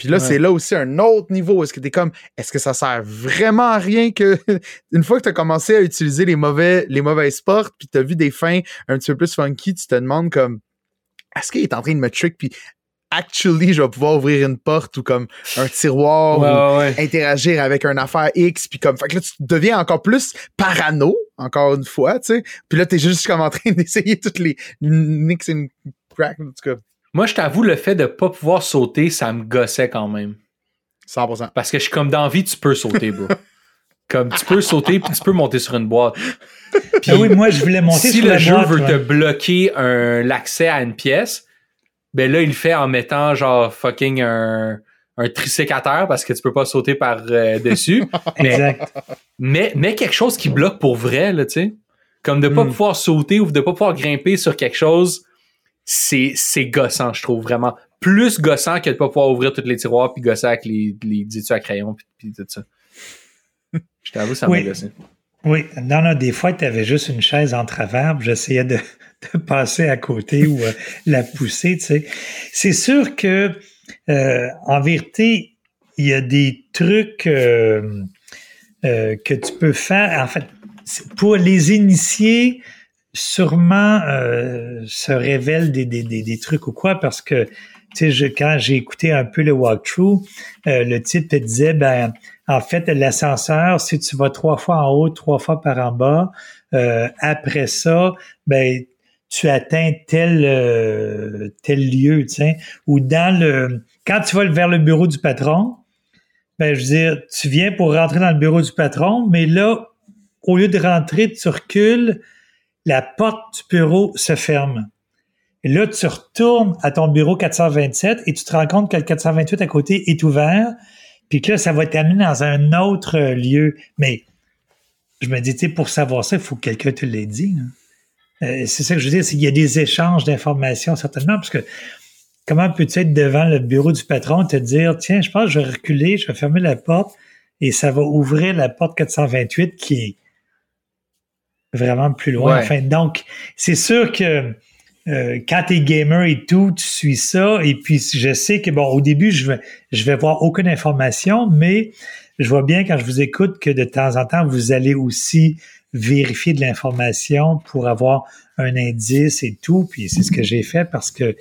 Puis 0.00 0.08
là, 0.08 0.16
Ouais. 0.16 0.24
c'est 0.26 0.38
là 0.38 0.50
aussi 0.50 0.74
un 0.74 0.98
autre 0.98 1.30
niveau. 1.30 1.62
Est-ce 1.62 1.74
que 1.74 1.80
t'es 1.80 1.90
comme, 1.90 2.10
est-ce 2.38 2.50
que 2.52 2.58
ça 2.58 2.72
sert 2.72 3.02
vraiment 3.04 3.68
à 3.68 3.76
rien 3.76 4.12
que, 4.12 4.38
une 4.92 5.04
fois 5.04 5.18
que 5.18 5.24
t'as 5.24 5.32
commencé 5.32 5.76
à 5.76 5.82
utiliser 5.82 6.24
les 6.24 6.36
mauvais, 6.36 6.86
les 6.88 7.02
mauvaises 7.02 7.42
portes, 7.42 7.74
puis 7.78 7.86
t'as 7.86 8.00
vu 8.02 8.16
des 8.16 8.30
fins 8.30 8.60
un 8.88 8.96
petit 8.96 9.10
peu 9.10 9.18
plus 9.18 9.34
funky, 9.34 9.74
tu 9.74 9.86
te 9.86 9.94
demandes 9.94 10.30
comme, 10.30 10.60
est-ce 11.36 11.52
qu'il 11.52 11.60
est 11.62 11.74
en 11.74 11.82
train 11.82 11.92
de 11.94 11.98
me 12.00 12.08
trick, 12.08 12.38
puis 12.38 12.48
actually, 13.10 13.74
je 13.74 13.82
vais 13.82 13.90
pouvoir 13.90 14.16
ouvrir 14.16 14.48
une 14.48 14.56
porte 14.56 14.96
ou 14.96 15.02
comme 15.02 15.26
un 15.58 15.68
tiroir 15.68 16.38
ou 16.38 16.42
Ouais, 16.44 16.48
ouais, 16.88 16.94
ouais. 16.96 17.04
interagir 17.04 17.62
avec 17.62 17.84
une 17.84 17.98
affaire 17.98 18.30
X, 18.34 18.68
puis 18.68 18.78
comme, 18.78 18.96
fait 18.96 19.08
que 19.08 19.16
là, 19.16 19.20
tu 19.20 19.32
deviens 19.40 19.78
encore 19.80 20.00
plus 20.00 20.32
parano, 20.56 21.14
encore 21.36 21.74
une 21.74 21.84
fois, 21.84 22.18
tu 22.20 22.36
sais. 22.36 22.42
Puis 22.70 22.78
là, 22.78 22.86
t'es 22.86 22.98
juste 22.98 23.26
comme 23.26 23.42
en 23.42 23.50
train 23.50 23.70
d'essayer 23.72 24.18
toutes 24.18 24.38
les 24.38 24.56
nicks 24.80 25.50
and 25.50 25.66
crack, 26.16 26.40
en 26.40 26.46
tout 26.46 26.52
cas, 26.74 26.76
Moi, 27.12 27.26
je 27.26 27.34
t'avoue, 27.34 27.62
le 27.62 27.76
fait 27.76 27.94
de 27.94 28.06
pas 28.06 28.30
pouvoir 28.30 28.62
sauter, 28.62 29.10
ça 29.10 29.32
me 29.32 29.42
gossait 29.44 29.88
quand 29.90 30.08
même. 30.08 30.36
100%. 31.08 31.50
Parce 31.54 31.70
que 31.70 31.78
je 31.78 31.82
suis 31.84 31.90
comme 31.92 32.08
dans 32.10 32.28
vie, 32.28 32.44
tu 32.44 32.56
peux 32.56 32.74
sauter, 32.74 33.10
bro. 33.10 33.26
comme 34.08 34.28
tu 34.30 34.44
peux 34.44 34.60
sauter 34.60 35.00
puis 35.00 35.12
tu 35.14 35.22
peux 35.22 35.32
monter 35.32 35.58
sur 35.58 35.74
une 35.76 35.86
boîte. 35.88 36.14
Puis 37.02 37.10
Ah 37.10 37.16
oui, 37.16 37.28
moi, 37.30 37.50
je 37.50 37.60
voulais 37.60 37.80
monter 37.80 38.08
si 38.10 38.12
sur 38.18 38.24
le 38.24 38.30
la 38.30 38.38
jeu 38.38 38.54
boîte, 38.54 38.68
veut 38.68 38.80
ouais. 38.80 38.86
te 38.92 38.96
bloquer 38.96 39.72
un- 39.74 40.22
l'accès 40.22 40.68
à 40.68 40.82
une 40.82 40.94
pièce, 40.94 41.46
ben 42.14 42.30
là, 42.30 42.42
il 42.42 42.48
le 42.48 42.52
fait 42.54 42.74
en 42.74 42.86
mettant 42.88 43.34
genre 43.34 43.72
fucking 43.74 44.20
un, 44.20 44.78
un 45.16 45.28
trisécateur 45.28 46.06
parce 46.08 46.24
que 46.24 46.32
tu 46.32 46.42
peux 46.42 46.52
pas 46.52 46.64
sauter 46.64 46.94
par 46.94 47.22
euh, 47.30 47.58
dessus. 47.58 48.04
Exact. 48.36 48.92
mais, 49.38 49.72
mais 49.74 49.94
quelque 49.96 50.14
chose 50.14 50.36
qui 50.36 50.48
bloque 50.48 50.78
pour 50.78 50.94
vrai, 50.96 51.32
là, 51.32 51.44
tu 51.44 51.52
sais. 51.54 51.74
Comme 52.22 52.40
de 52.40 52.48
pas 52.48 52.64
Mm. 52.64 52.68
pouvoir 52.68 52.94
sauter 52.96 53.40
ou 53.40 53.50
de 53.50 53.60
pas 53.60 53.72
pouvoir 53.72 53.94
grimper 53.94 54.36
sur 54.36 54.54
quelque 54.54 54.76
chose, 54.76 55.24
c'est, 55.92 56.34
c'est 56.36 56.66
gossant, 56.66 57.12
je 57.12 57.20
trouve, 57.20 57.42
vraiment. 57.42 57.74
Plus 57.98 58.40
gossant 58.40 58.80
que 58.80 58.90
de 58.90 58.94
pas 58.94 59.08
pouvoir 59.08 59.28
ouvrir 59.30 59.52
tous 59.52 59.64
les 59.64 59.74
tiroirs 59.74 60.12
puis 60.14 60.22
gosser 60.22 60.46
avec 60.46 60.64
les, 60.64 60.96
les 61.02 61.26
étuis 61.36 61.52
à 61.52 61.58
crayon 61.58 61.94
puis, 61.94 62.06
puis 62.16 62.32
tout 62.32 62.44
ça. 62.46 62.62
Je 64.02 64.12
t'avoue, 64.12 64.36
ça 64.36 64.48
Oui. 64.48 64.62
m'a 64.62 64.68
gossé. 64.68 64.92
Oui, 65.44 65.64
non, 65.82 66.00
non, 66.02 66.14
des 66.14 66.30
fois, 66.30 66.52
tu 66.52 66.64
avais 66.64 66.84
juste 66.84 67.08
une 67.08 67.20
chaise 67.20 67.54
en 67.54 67.64
travers, 67.64 68.16
puis 68.16 68.26
j'essayais 68.26 68.62
de, 68.62 68.76
de 69.34 69.38
passer 69.38 69.88
à 69.88 69.96
côté 69.96 70.46
ou 70.46 70.62
euh, 70.62 70.70
la 71.06 71.24
pousser, 71.24 71.76
tu 71.78 71.84
sais. 71.86 72.06
C'est 72.52 72.72
sûr 72.72 73.16
que, 73.16 73.50
euh, 74.08 74.48
en 74.66 74.80
vérité, 74.80 75.56
il 75.98 76.06
y 76.06 76.14
a 76.14 76.20
des 76.20 76.66
trucs 76.72 77.26
euh, 77.26 78.04
que 78.82 79.34
tu 79.34 79.52
peux 79.58 79.72
faire. 79.72 80.22
En 80.22 80.28
fait, 80.28 80.44
pour 81.16 81.34
les 81.36 81.72
initiés, 81.72 82.62
sûrement 83.12 84.00
euh, 84.06 84.82
se 84.86 85.12
révèlent 85.12 85.72
des, 85.72 85.84
des, 85.84 86.02
des, 86.02 86.38
trucs 86.38 86.66
ou 86.66 86.72
quoi, 86.72 87.00
parce 87.00 87.20
que, 87.22 87.46
tu 87.96 88.12
sais, 88.12 88.32
quand 88.32 88.56
j'ai 88.58 88.76
écouté 88.76 89.12
un 89.12 89.24
peu 89.24 89.42
le 89.42 89.52
walkthrough, 89.52 90.24
euh, 90.66 90.84
le 90.84 91.02
type 91.02 91.28
te 91.28 91.36
disait, 91.36 91.74
ben, 91.74 92.12
en 92.46 92.60
fait, 92.60 92.88
l'ascenseur, 92.88 93.80
si 93.80 93.98
tu 93.98 94.16
vas 94.16 94.30
trois 94.30 94.56
fois 94.56 94.78
en 94.78 94.90
haut, 94.90 95.08
trois 95.08 95.38
fois 95.38 95.60
par 95.60 95.78
en 95.78 95.92
bas, 95.92 96.32
euh, 96.74 97.08
après 97.20 97.66
ça, 97.66 98.12
ben 98.46 98.82
tu 99.28 99.48
atteins 99.48 99.92
tel 100.08 100.44
euh, 100.44 101.50
tel 101.62 101.88
lieu, 101.88 102.22
tu 102.22 102.34
sais. 102.34 102.56
Ou 102.86 103.00
dans 103.00 103.38
le 103.38 103.84
quand 104.04 104.20
tu 104.20 104.34
vas 104.34 104.44
vers 104.46 104.68
le 104.68 104.78
bureau 104.78 105.06
du 105.06 105.18
patron, 105.18 105.76
ben 106.58 106.74
je 106.74 106.80
veux 106.80 106.86
dire, 106.86 107.22
tu 107.32 107.48
viens 107.48 107.72
pour 107.72 107.94
rentrer 107.94 108.18
dans 108.18 108.30
le 108.30 108.38
bureau 108.38 108.62
du 108.62 108.72
patron, 108.72 109.28
mais 109.28 109.46
là, 109.46 109.88
au 110.42 110.56
lieu 110.56 110.68
de 110.68 110.78
rentrer, 110.78 111.30
tu 111.32 111.48
recules, 111.48 112.20
la 112.86 113.02
porte 113.02 113.54
du 113.54 113.76
bureau 113.76 114.12
se 114.16 114.36
ferme. 114.36 114.88
Là, 115.62 115.86
tu 115.86 116.06
retournes 116.06 116.76
à 116.82 116.90
ton 116.90 117.08
bureau 117.08 117.36
427 117.36 118.22
et 118.26 118.32
tu 118.32 118.44
te 118.44 118.52
rends 118.52 118.66
compte 118.66 118.90
que 118.90 118.96
le 118.96 119.02
428 119.02 119.60
à 119.60 119.66
côté 119.66 120.10
est 120.10 120.22
ouvert 120.22 120.74
puis 121.30 121.40
que 121.40 121.52
là, 121.52 121.58
ça 121.58 121.72
va 121.72 121.86
t'amener 121.86 122.24
dans 122.24 122.42
un 122.42 122.72
autre 122.72 123.18
lieu. 123.18 123.76
Mais 123.98 124.24
je 125.22 125.28
me 125.28 125.40
dis, 125.40 125.52
tu 125.52 125.60
sais, 125.60 125.68
pour 125.68 125.88
savoir 125.88 126.24
ça, 126.24 126.36
il 126.36 126.42
faut 126.42 126.56
que 126.56 126.62
quelqu'un 126.62 126.92
te 126.92 127.06
l'ait 127.06 127.26
dit. 127.26 127.56
hein. 127.58 127.68
Euh, 128.42 128.64
c'est 128.66 128.82
ça 128.82 128.94
que 128.94 129.00
je 129.00 129.04
veux 129.04 129.10
dire, 129.10 129.24
c'est 129.24 129.32
qu'il 129.32 129.42
y 129.42 129.46
a 129.46 129.52
des 129.52 129.78
échanges 129.78 130.24
d'informations, 130.24 130.96
certainement, 130.96 131.34
parce 131.34 131.50
que 131.50 131.64
comment 132.46 132.70
peux-tu 132.70 132.98
être 132.98 133.12
devant 133.12 133.44
le 133.44 133.58
bureau 133.58 133.92
du 133.92 134.02
patron 134.04 134.44
et 134.44 134.48
te 134.48 134.56
dire, 134.56 134.96
tiens, 134.96 135.20
je 135.20 135.30
pense 135.30 135.44
que 135.44 135.50
je 135.50 135.60
vais 135.60 135.66
reculer, 135.66 136.16
je 136.16 136.26
vais 136.26 136.34
fermer 136.34 136.60
la 136.60 136.74
porte 136.74 137.14
et 137.60 137.70
ça 137.70 137.90
va 137.90 138.00
ouvrir 138.02 138.54
la 138.54 138.68
porte 138.70 138.96
428 138.96 139.76
qui 139.76 139.94
est 139.94 140.16
vraiment 141.72 142.12
plus 142.12 142.32
loin. 142.32 142.56
Ouais. 142.56 142.62
Enfin, 142.62 142.80
donc, 142.80 143.24
c'est 143.56 143.74
sûr 143.74 144.12
que 144.12 144.54
euh, 145.08 145.38
quand 145.48 145.64
tu 145.66 145.74
es 145.74 145.80
gamer 145.80 146.24
et 146.24 146.44
tout, 146.44 146.72
tu 146.76 146.84
suis 146.84 147.16
ça. 147.16 147.60
Et 147.62 147.74
puis, 147.74 147.98
je 147.98 148.32
sais 148.32 148.60
que, 148.60 148.70
bon, 148.70 148.86
au 148.86 149.00
début, 149.00 149.30
je 149.30 149.46
vais, 149.46 149.60
je 149.92 150.04
vais 150.04 150.16
voir 150.16 150.42
aucune 150.42 150.68
information, 150.68 151.48
mais 151.48 151.92
je 152.38 152.48
vois 152.48 152.62
bien 152.62 152.84
quand 152.84 152.98
je 152.98 153.04
vous 153.04 153.20
écoute 153.20 153.58
que 153.60 153.70
de 153.70 153.84
temps 153.84 154.16
en 154.16 154.26
temps, 154.26 154.46
vous 154.46 154.72
allez 154.72 154.94
aussi 154.94 155.56
vérifier 155.92 156.52
de 156.52 156.60
l'information 156.60 157.58
pour 157.58 157.88
avoir 157.88 158.24
un 158.58 158.76
indice 158.76 159.42
et 159.42 159.58
tout. 159.60 159.88
Puis, 159.90 160.08
c'est 160.08 160.22
ce 160.22 160.32
que 160.32 160.42
j'ai 160.42 160.62
fait 160.62 160.84
parce 160.84 161.10
que 161.10 161.36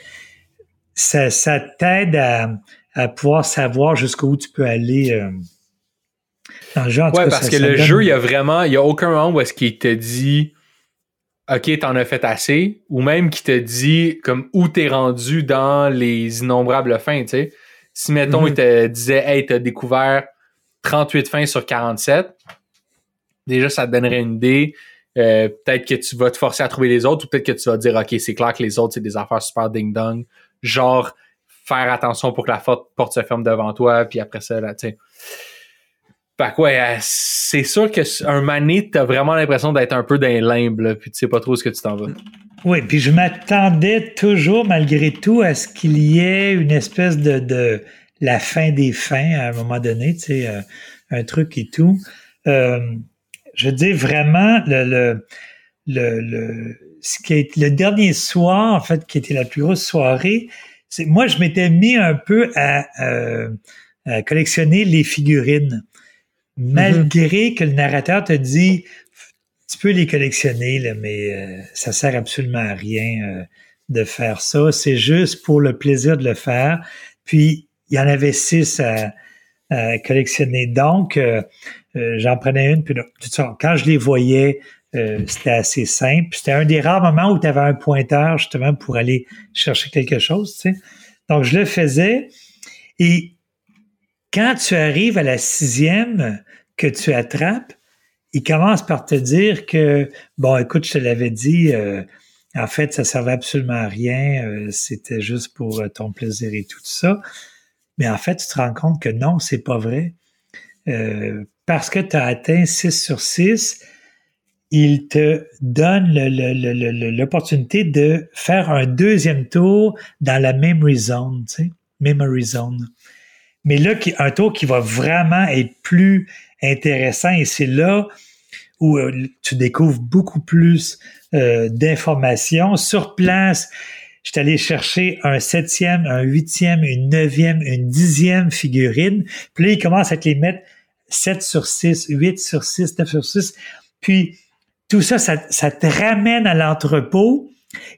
ça, 0.96 1.30
ça 1.30 1.60
t'aide 1.60 2.16
à, 2.16 2.60
à 2.94 3.08
pouvoir 3.08 3.46
savoir 3.46 3.96
jusqu'où 3.96 4.36
tu 4.38 4.50
peux 4.50 4.66
aller 4.66 5.12
euh, 5.12 5.32
dans 6.76 6.86
le 6.86 6.90
jeu. 6.90 7.02
En 7.04 7.12
tout 7.12 7.18
Ouais, 7.18 7.24
cas, 7.26 7.30
parce 7.32 7.44
ça- 7.46 7.50
que 7.52 7.58
ça 7.58 7.68
le 7.68 7.76
donne- 7.78 7.86
jeu, 7.86 8.04
il 8.04 8.08
y 8.08 8.12
a 8.12 8.18
vraiment, 8.20 8.64
il 8.64 8.74
y 8.74 8.78
a 8.78 8.84
aucun 8.84 9.10
moment 9.10 9.32
où 9.32 9.42
est-ce 9.42 9.54
qu'il 9.54 9.78
te 9.78 9.94
dit, 9.94 10.54
OK, 11.52 11.80
t'en 11.80 11.96
as 11.96 12.06
fait 12.06 12.24
assez, 12.26 12.84
ou 12.90 13.02
même 13.02 13.30
qu'il 13.30 13.44
te 13.44 13.58
dit 13.58 14.20
comme 14.24 14.50
où 14.54 14.68
t'es 14.68 14.88
rendu 14.88 15.44
dans 15.44 15.90
les 15.90 16.40
innombrables 16.42 17.00
fins, 17.00 17.22
tu 17.24 17.30
sais. 17.30 17.52
Si, 17.94 18.12
mettons, 18.12 18.42
Mhm. 18.42 18.48
il 18.50 18.54
te 18.54 18.88
disait, 18.88 19.24
hey, 19.26 19.46
t'as 19.46 19.60
découvert 19.60 20.26
38 20.84 21.28
fins 21.28 21.46
sur 21.46 21.66
47, 21.66 22.30
déjà, 23.48 23.70
ça 23.70 23.88
te 23.88 23.92
donnerait 23.92 24.20
une 24.20 24.36
idée. 24.36 24.74
Euh, 25.18 25.50
peut-être 25.50 25.86
que 25.88 25.96
tu 25.96 26.16
vas 26.16 26.30
te 26.32 26.38
forcer 26.38 26.62
à 26.64 26.68
trouver 26.68 26.88
les 26.88 27.06
autres, 27.06 27.26
ou 27.26 27.30
peut-être 27.30 27.46
que 27.48 27.52
tu 27.52 27.68
vas 27.70 27.78
dire, 27.78 27.96
OK, 27.96 28.16
c'est 28.20 28.36
clair 28.36 28.54
que 28.54 28.62
les 28.64 28.78
autres, 28.78 28.94
c'est 28.94 29.02
des 29.02 29.18
affaires 29.18 29.42
super 29.42 29.70
ding-dong. 29.70 30.26
Genre, 30.62 31.14
faire 31.66 31.92
attention 31.92 32.32
pour 32.32 32.46
que 32.46 32.52
la 32.52 32.58
porte 32.58 32.90
porte 32.96 33.14
se 33.14 33.22
ferme 33.24 33.44
devant 33.44 33.74
toi, 33.74 34.06
puis 34.06 34.20
après 34.20 34.40
ça, 34.42 34.62
là, 34.62 34.76
tu 34.76 34.88
sais. 34.90 34.98
Fait 36.40 36.54
que 36.56 36.62
ouais, 36.62 36.80
euh, 36.80 36.96
c'est 37.02 37.66
sûr 37.66 37.92
que 37.92 38.02
un 38.26 38.40
mané, 38.40 38.90
t'as 38.90 39.04
vraiment 39.04 39.36
l'impression 39.36 39.74
d'être 39.74 39.92
un 39.92 40.04
peu 40.04 40.18
dans 40.18 40.28
les 40.28 40.40
limbes, 40.40 40.80
là, 40.80 40.96
puis 40.96 41.12
tu 41.12 41.20
sais 41.20 41.28
pas 41.28 41.42
trop 41.42 41.56
est-ce 41.56 41.66
que 41.66 41.70
tu 41.70 41.82
t'en 41.82 41.98
vas. 41.98 42.08
Oui, 42.64 42.82
puis 42.82 43.00
je 43.00 43.12
m'attendais 43.12 44.14
toujours, 44.16 44.66
malgré 44.66 45.12
tout, 45.12 45.42
à 45.42 45.54
ce 45.54 45.68
qu'il 45.68 45.98
y 45.98 46.20
ait 46.20 46.54
une 46.54 46.72
espèce 46.72 47.18
de, 47.18 47.40
de 47.40 47.84
la 48.22 48.40
fin 48.40 48.72
des 48.72 48.94
fins 48.94 49.38
à 49.38 49.50
un 49.50 49.52
moment 49.52 49.82
donné, 49.82 50.14
tu 50.14 50.22
sais, 50.22 50.48
euh, 50.48 50.62
un 51.12 51.26
truc 51.26 51.58
et 51.58 51.68
tout. 51.68 52.00
Euh, 52.48 52.80
je 53.54 53.70
dis 53.70 53.92
vraiment, 53.92 54.62
le, 54.66 54.86
le, 54.86 55.28
le, 55.88 56.22
le, 56.22 56.78
ce 57.02 57.22
qui 57.22 57.34
est 57.34 57.58
le 57.58 57.70
dernier 57.70 58.14
soir, 58.14 58.76
en 58.76 58.80
fait, 58.80 59.06
qui 59.06 59.18
était 59.18 59.34
la 59.34 59.44
plus 59.44 59.64
grosse 59.64 59.86
soirée, 59.86 60.48
c'est 60.88 61.06
moi, 61.06 61.28
je 61.28 61.38
m'étais 61.40 61.70
mis 61.70 61.98
un 61.98 62.14
peu 62.14 62.50
à, 62.56 62.88
euh, 63.04 63.50
à 64.06 64.22
collectionner 64.22 64.86
les 64.86 65.04
figurines, 65.04 65.84
malgré 66.60 67.54
que 67.56 67.64
le 67.64 67.72
narrateur 67.72 68.24
te 68.24 68.34
dit 68.34 68.84
tu 69.70 69.78
peux 69.78 69.92
les 69.92 70.08
collectionner, 70.08 70.94
mais 71.00 71.34
euh, 71.34 71.62
ça 71.74 71.92
sert 71.94 72.16
absolument 72.16 72.60
à 72.60 72.74
rien 72.74 73.24
euh, 73.24 73.44
de 73.88 74.04
faire 74.04 74.42
ça. 74.42 74.72
C'est 74.72 74.98
juste 74.98 75.46
pour 75.46 75.62
le 75.62 75.78
plaisir 75.78 76.18
de 76.18 76.24
le 76.24 76.34
faire. 76.34 76.86
Puis, 77.24 77.70
il 77.90 77.96
y 77.96 78.00
en 78.00 78.08
avait 78.08 78.34
six 78.34 78.80
à, 78.80 79.14
collectionner. 80.04 80.66
Donc, 80.66 81.16
euh, 81.16 81.44
j'en 81.94 82.38
prenais 82.38 82.74
une. 82.74 82.84
Puis, 82.84 82.96
quand 83.60 83.76
je 83.76 83.86
les 83.86 83.98
voyais, 83.98 84.60
c'était 85.28 85.52
assez 85.52 85.86
simple. 85.86 86.30
C'était 86.32 86.54
un 86.54 86.66
des 86.66 86.82
rares 86.82 87.04
moments 87.04 87.32
où 87.32 87.40
tu 87.40 87.46
avais 87.46 87.60
un 87.60 87.76
pointeur, 87.76 88.40
justement, 88.40 88.74
pour 88.74 88.98
aller 88.98 89.28
chercher 89.54 89.92
quelque 89.92 90.18
chose. 90.18 90.58
Tu. 90.58 90.76
Donc, 91.30 91.44
je 91.44 91.60
le 91.60 91.66
faisais. 91.66 92.30
Et 92.98 93.36
quand 94.34 94.56
tu 94.56 94.74
arrives 94.76 95.20
à 95.20 95.24
la 95.24 95.38
sixième 95.38 96.42
que 96.80 96.88
tu 96.88 97.14
attrapes, 97.14 97.74
il 98.34 98.42
commence 98.42 98.84
par 98.86 99.06
te 99.06 99.16
dire 99.16 99.66
que, 99.66 100.10
bon, 100.38 100.58
écoute, 100.58 100.86
je 100.86 100.94
te 100.94 100.98
l'avais 100.98 101.30
dit, 101.30 101.74
euh, 101.74 102.04
en 102.56 102.68
fait, 102.68 102.94
ça 102.94 103.04
servait 103.04 103.34
absolument 103.34 103.74
à 103.74 103.88
rien, 103.88 104.48
euh, 104.48 104.72
c'était 104.72 105.22
juste 105.22 105.54
pour 105.54 105.82
euh, 105.82 105.90
ton 105.90 106.12
plaisir 106.12 106.52
et 106.54 106.64
tout 106.64 106.80
ça. 106.84 107.22
Mais 107.98 108.08
en 108.08 108.18
fait, 108.18 108.38
tu 108.38 108.48
te 108.48 108.56
rends 108.56 108.74
compte 108.74 109.02
que 109.02 109.10
non, 109.10 109.40
c'est 109.40 109.64
pas 109.64 109.78
vrai. 109.78 110.16
Parce 111.68 111.92
que 111.92 112.00
tu 112.00 112.16
as 112.16 112.26
atteint 112.26 112.66
6 112.66 113.04
sur 113.04 113.22
6, 113.22 113.86
il 114.72 115.08
te 115.08 115.46
donne 115.62 116.12
l'opportunité 117.16 117.84
de 117.84 118.28
faire 118.34 118.72
un 118.72 118.88
deuxième 118.88 119.48
tour 119.48 120.00
dans 120.20 120.42
la 120.42 120.54
memory 120.54 120.96
zone, 120.96 121.46
tu 121.48 121.66
sais, 121.66 121.72
memory 122.00 122.44
zone. 122.44 122.88
Mais 123.66 123.78
là, 123.78 123.94
un 124.18 124.32
tour 124.32 124.52
qui 124.54 124.66
va 124.66 124.80
vraiment 124.80 125.46
être 125.48 125.76
plus 125.84 126.28
intéressant 126.62 127.32
et 127.32 127.46
c'est 127.46 127.66
là 127.66 128.08
où 128.80 128.98
euh, 128.98 129.28
tu 129.42 129.56
découvres 129.56 130.00
beaucoup 130.00 130.40
plus 130.40 131.00
euh, 131.34 131.70
d'informations. 131.70 132.78
Sur 132.78 133.16
place, 133.16 133.70
je 134.24 134.32
suis 134.32 134.40
allé 134.40 134.58
chercher 134.58 135.20
un 135.24 135.40
septième, 135.40 136.06
un 136.06 136.22
huitième, 136.22 136.84
une 136.84 137.10
neuvième, 137.10 137.62
une 137.62 137.90
dixième 137.90 138.52
figurine. 138.52 139.26
Puis 139.54 139.66
là, 139.66 139.72
ils 139.72 139.82
commencent 139.82 140.12
à 140.12 140.18
te 140.18 140.30
les 140.30 140.36
mettre 140.36 140.60
7 141.08 141.42
sur 141.42 141.66
6, 141.66 142.08
8 142.10 142.40
sur 142.40 142.64
6, 142.64 142.98
9 143.00 143.10
sur 143.10 143.26
6. 143.26 143.54
Puis 144.02 144.38
tout 144.88 145.02
ça, 145.02 145.18
ça, 145.18 145.38
ça 145.50 145.72
te 145.72 145.88
ramène 145.88 146.48
à 146.48 146.54
l'entrepôt. 146.54 147.50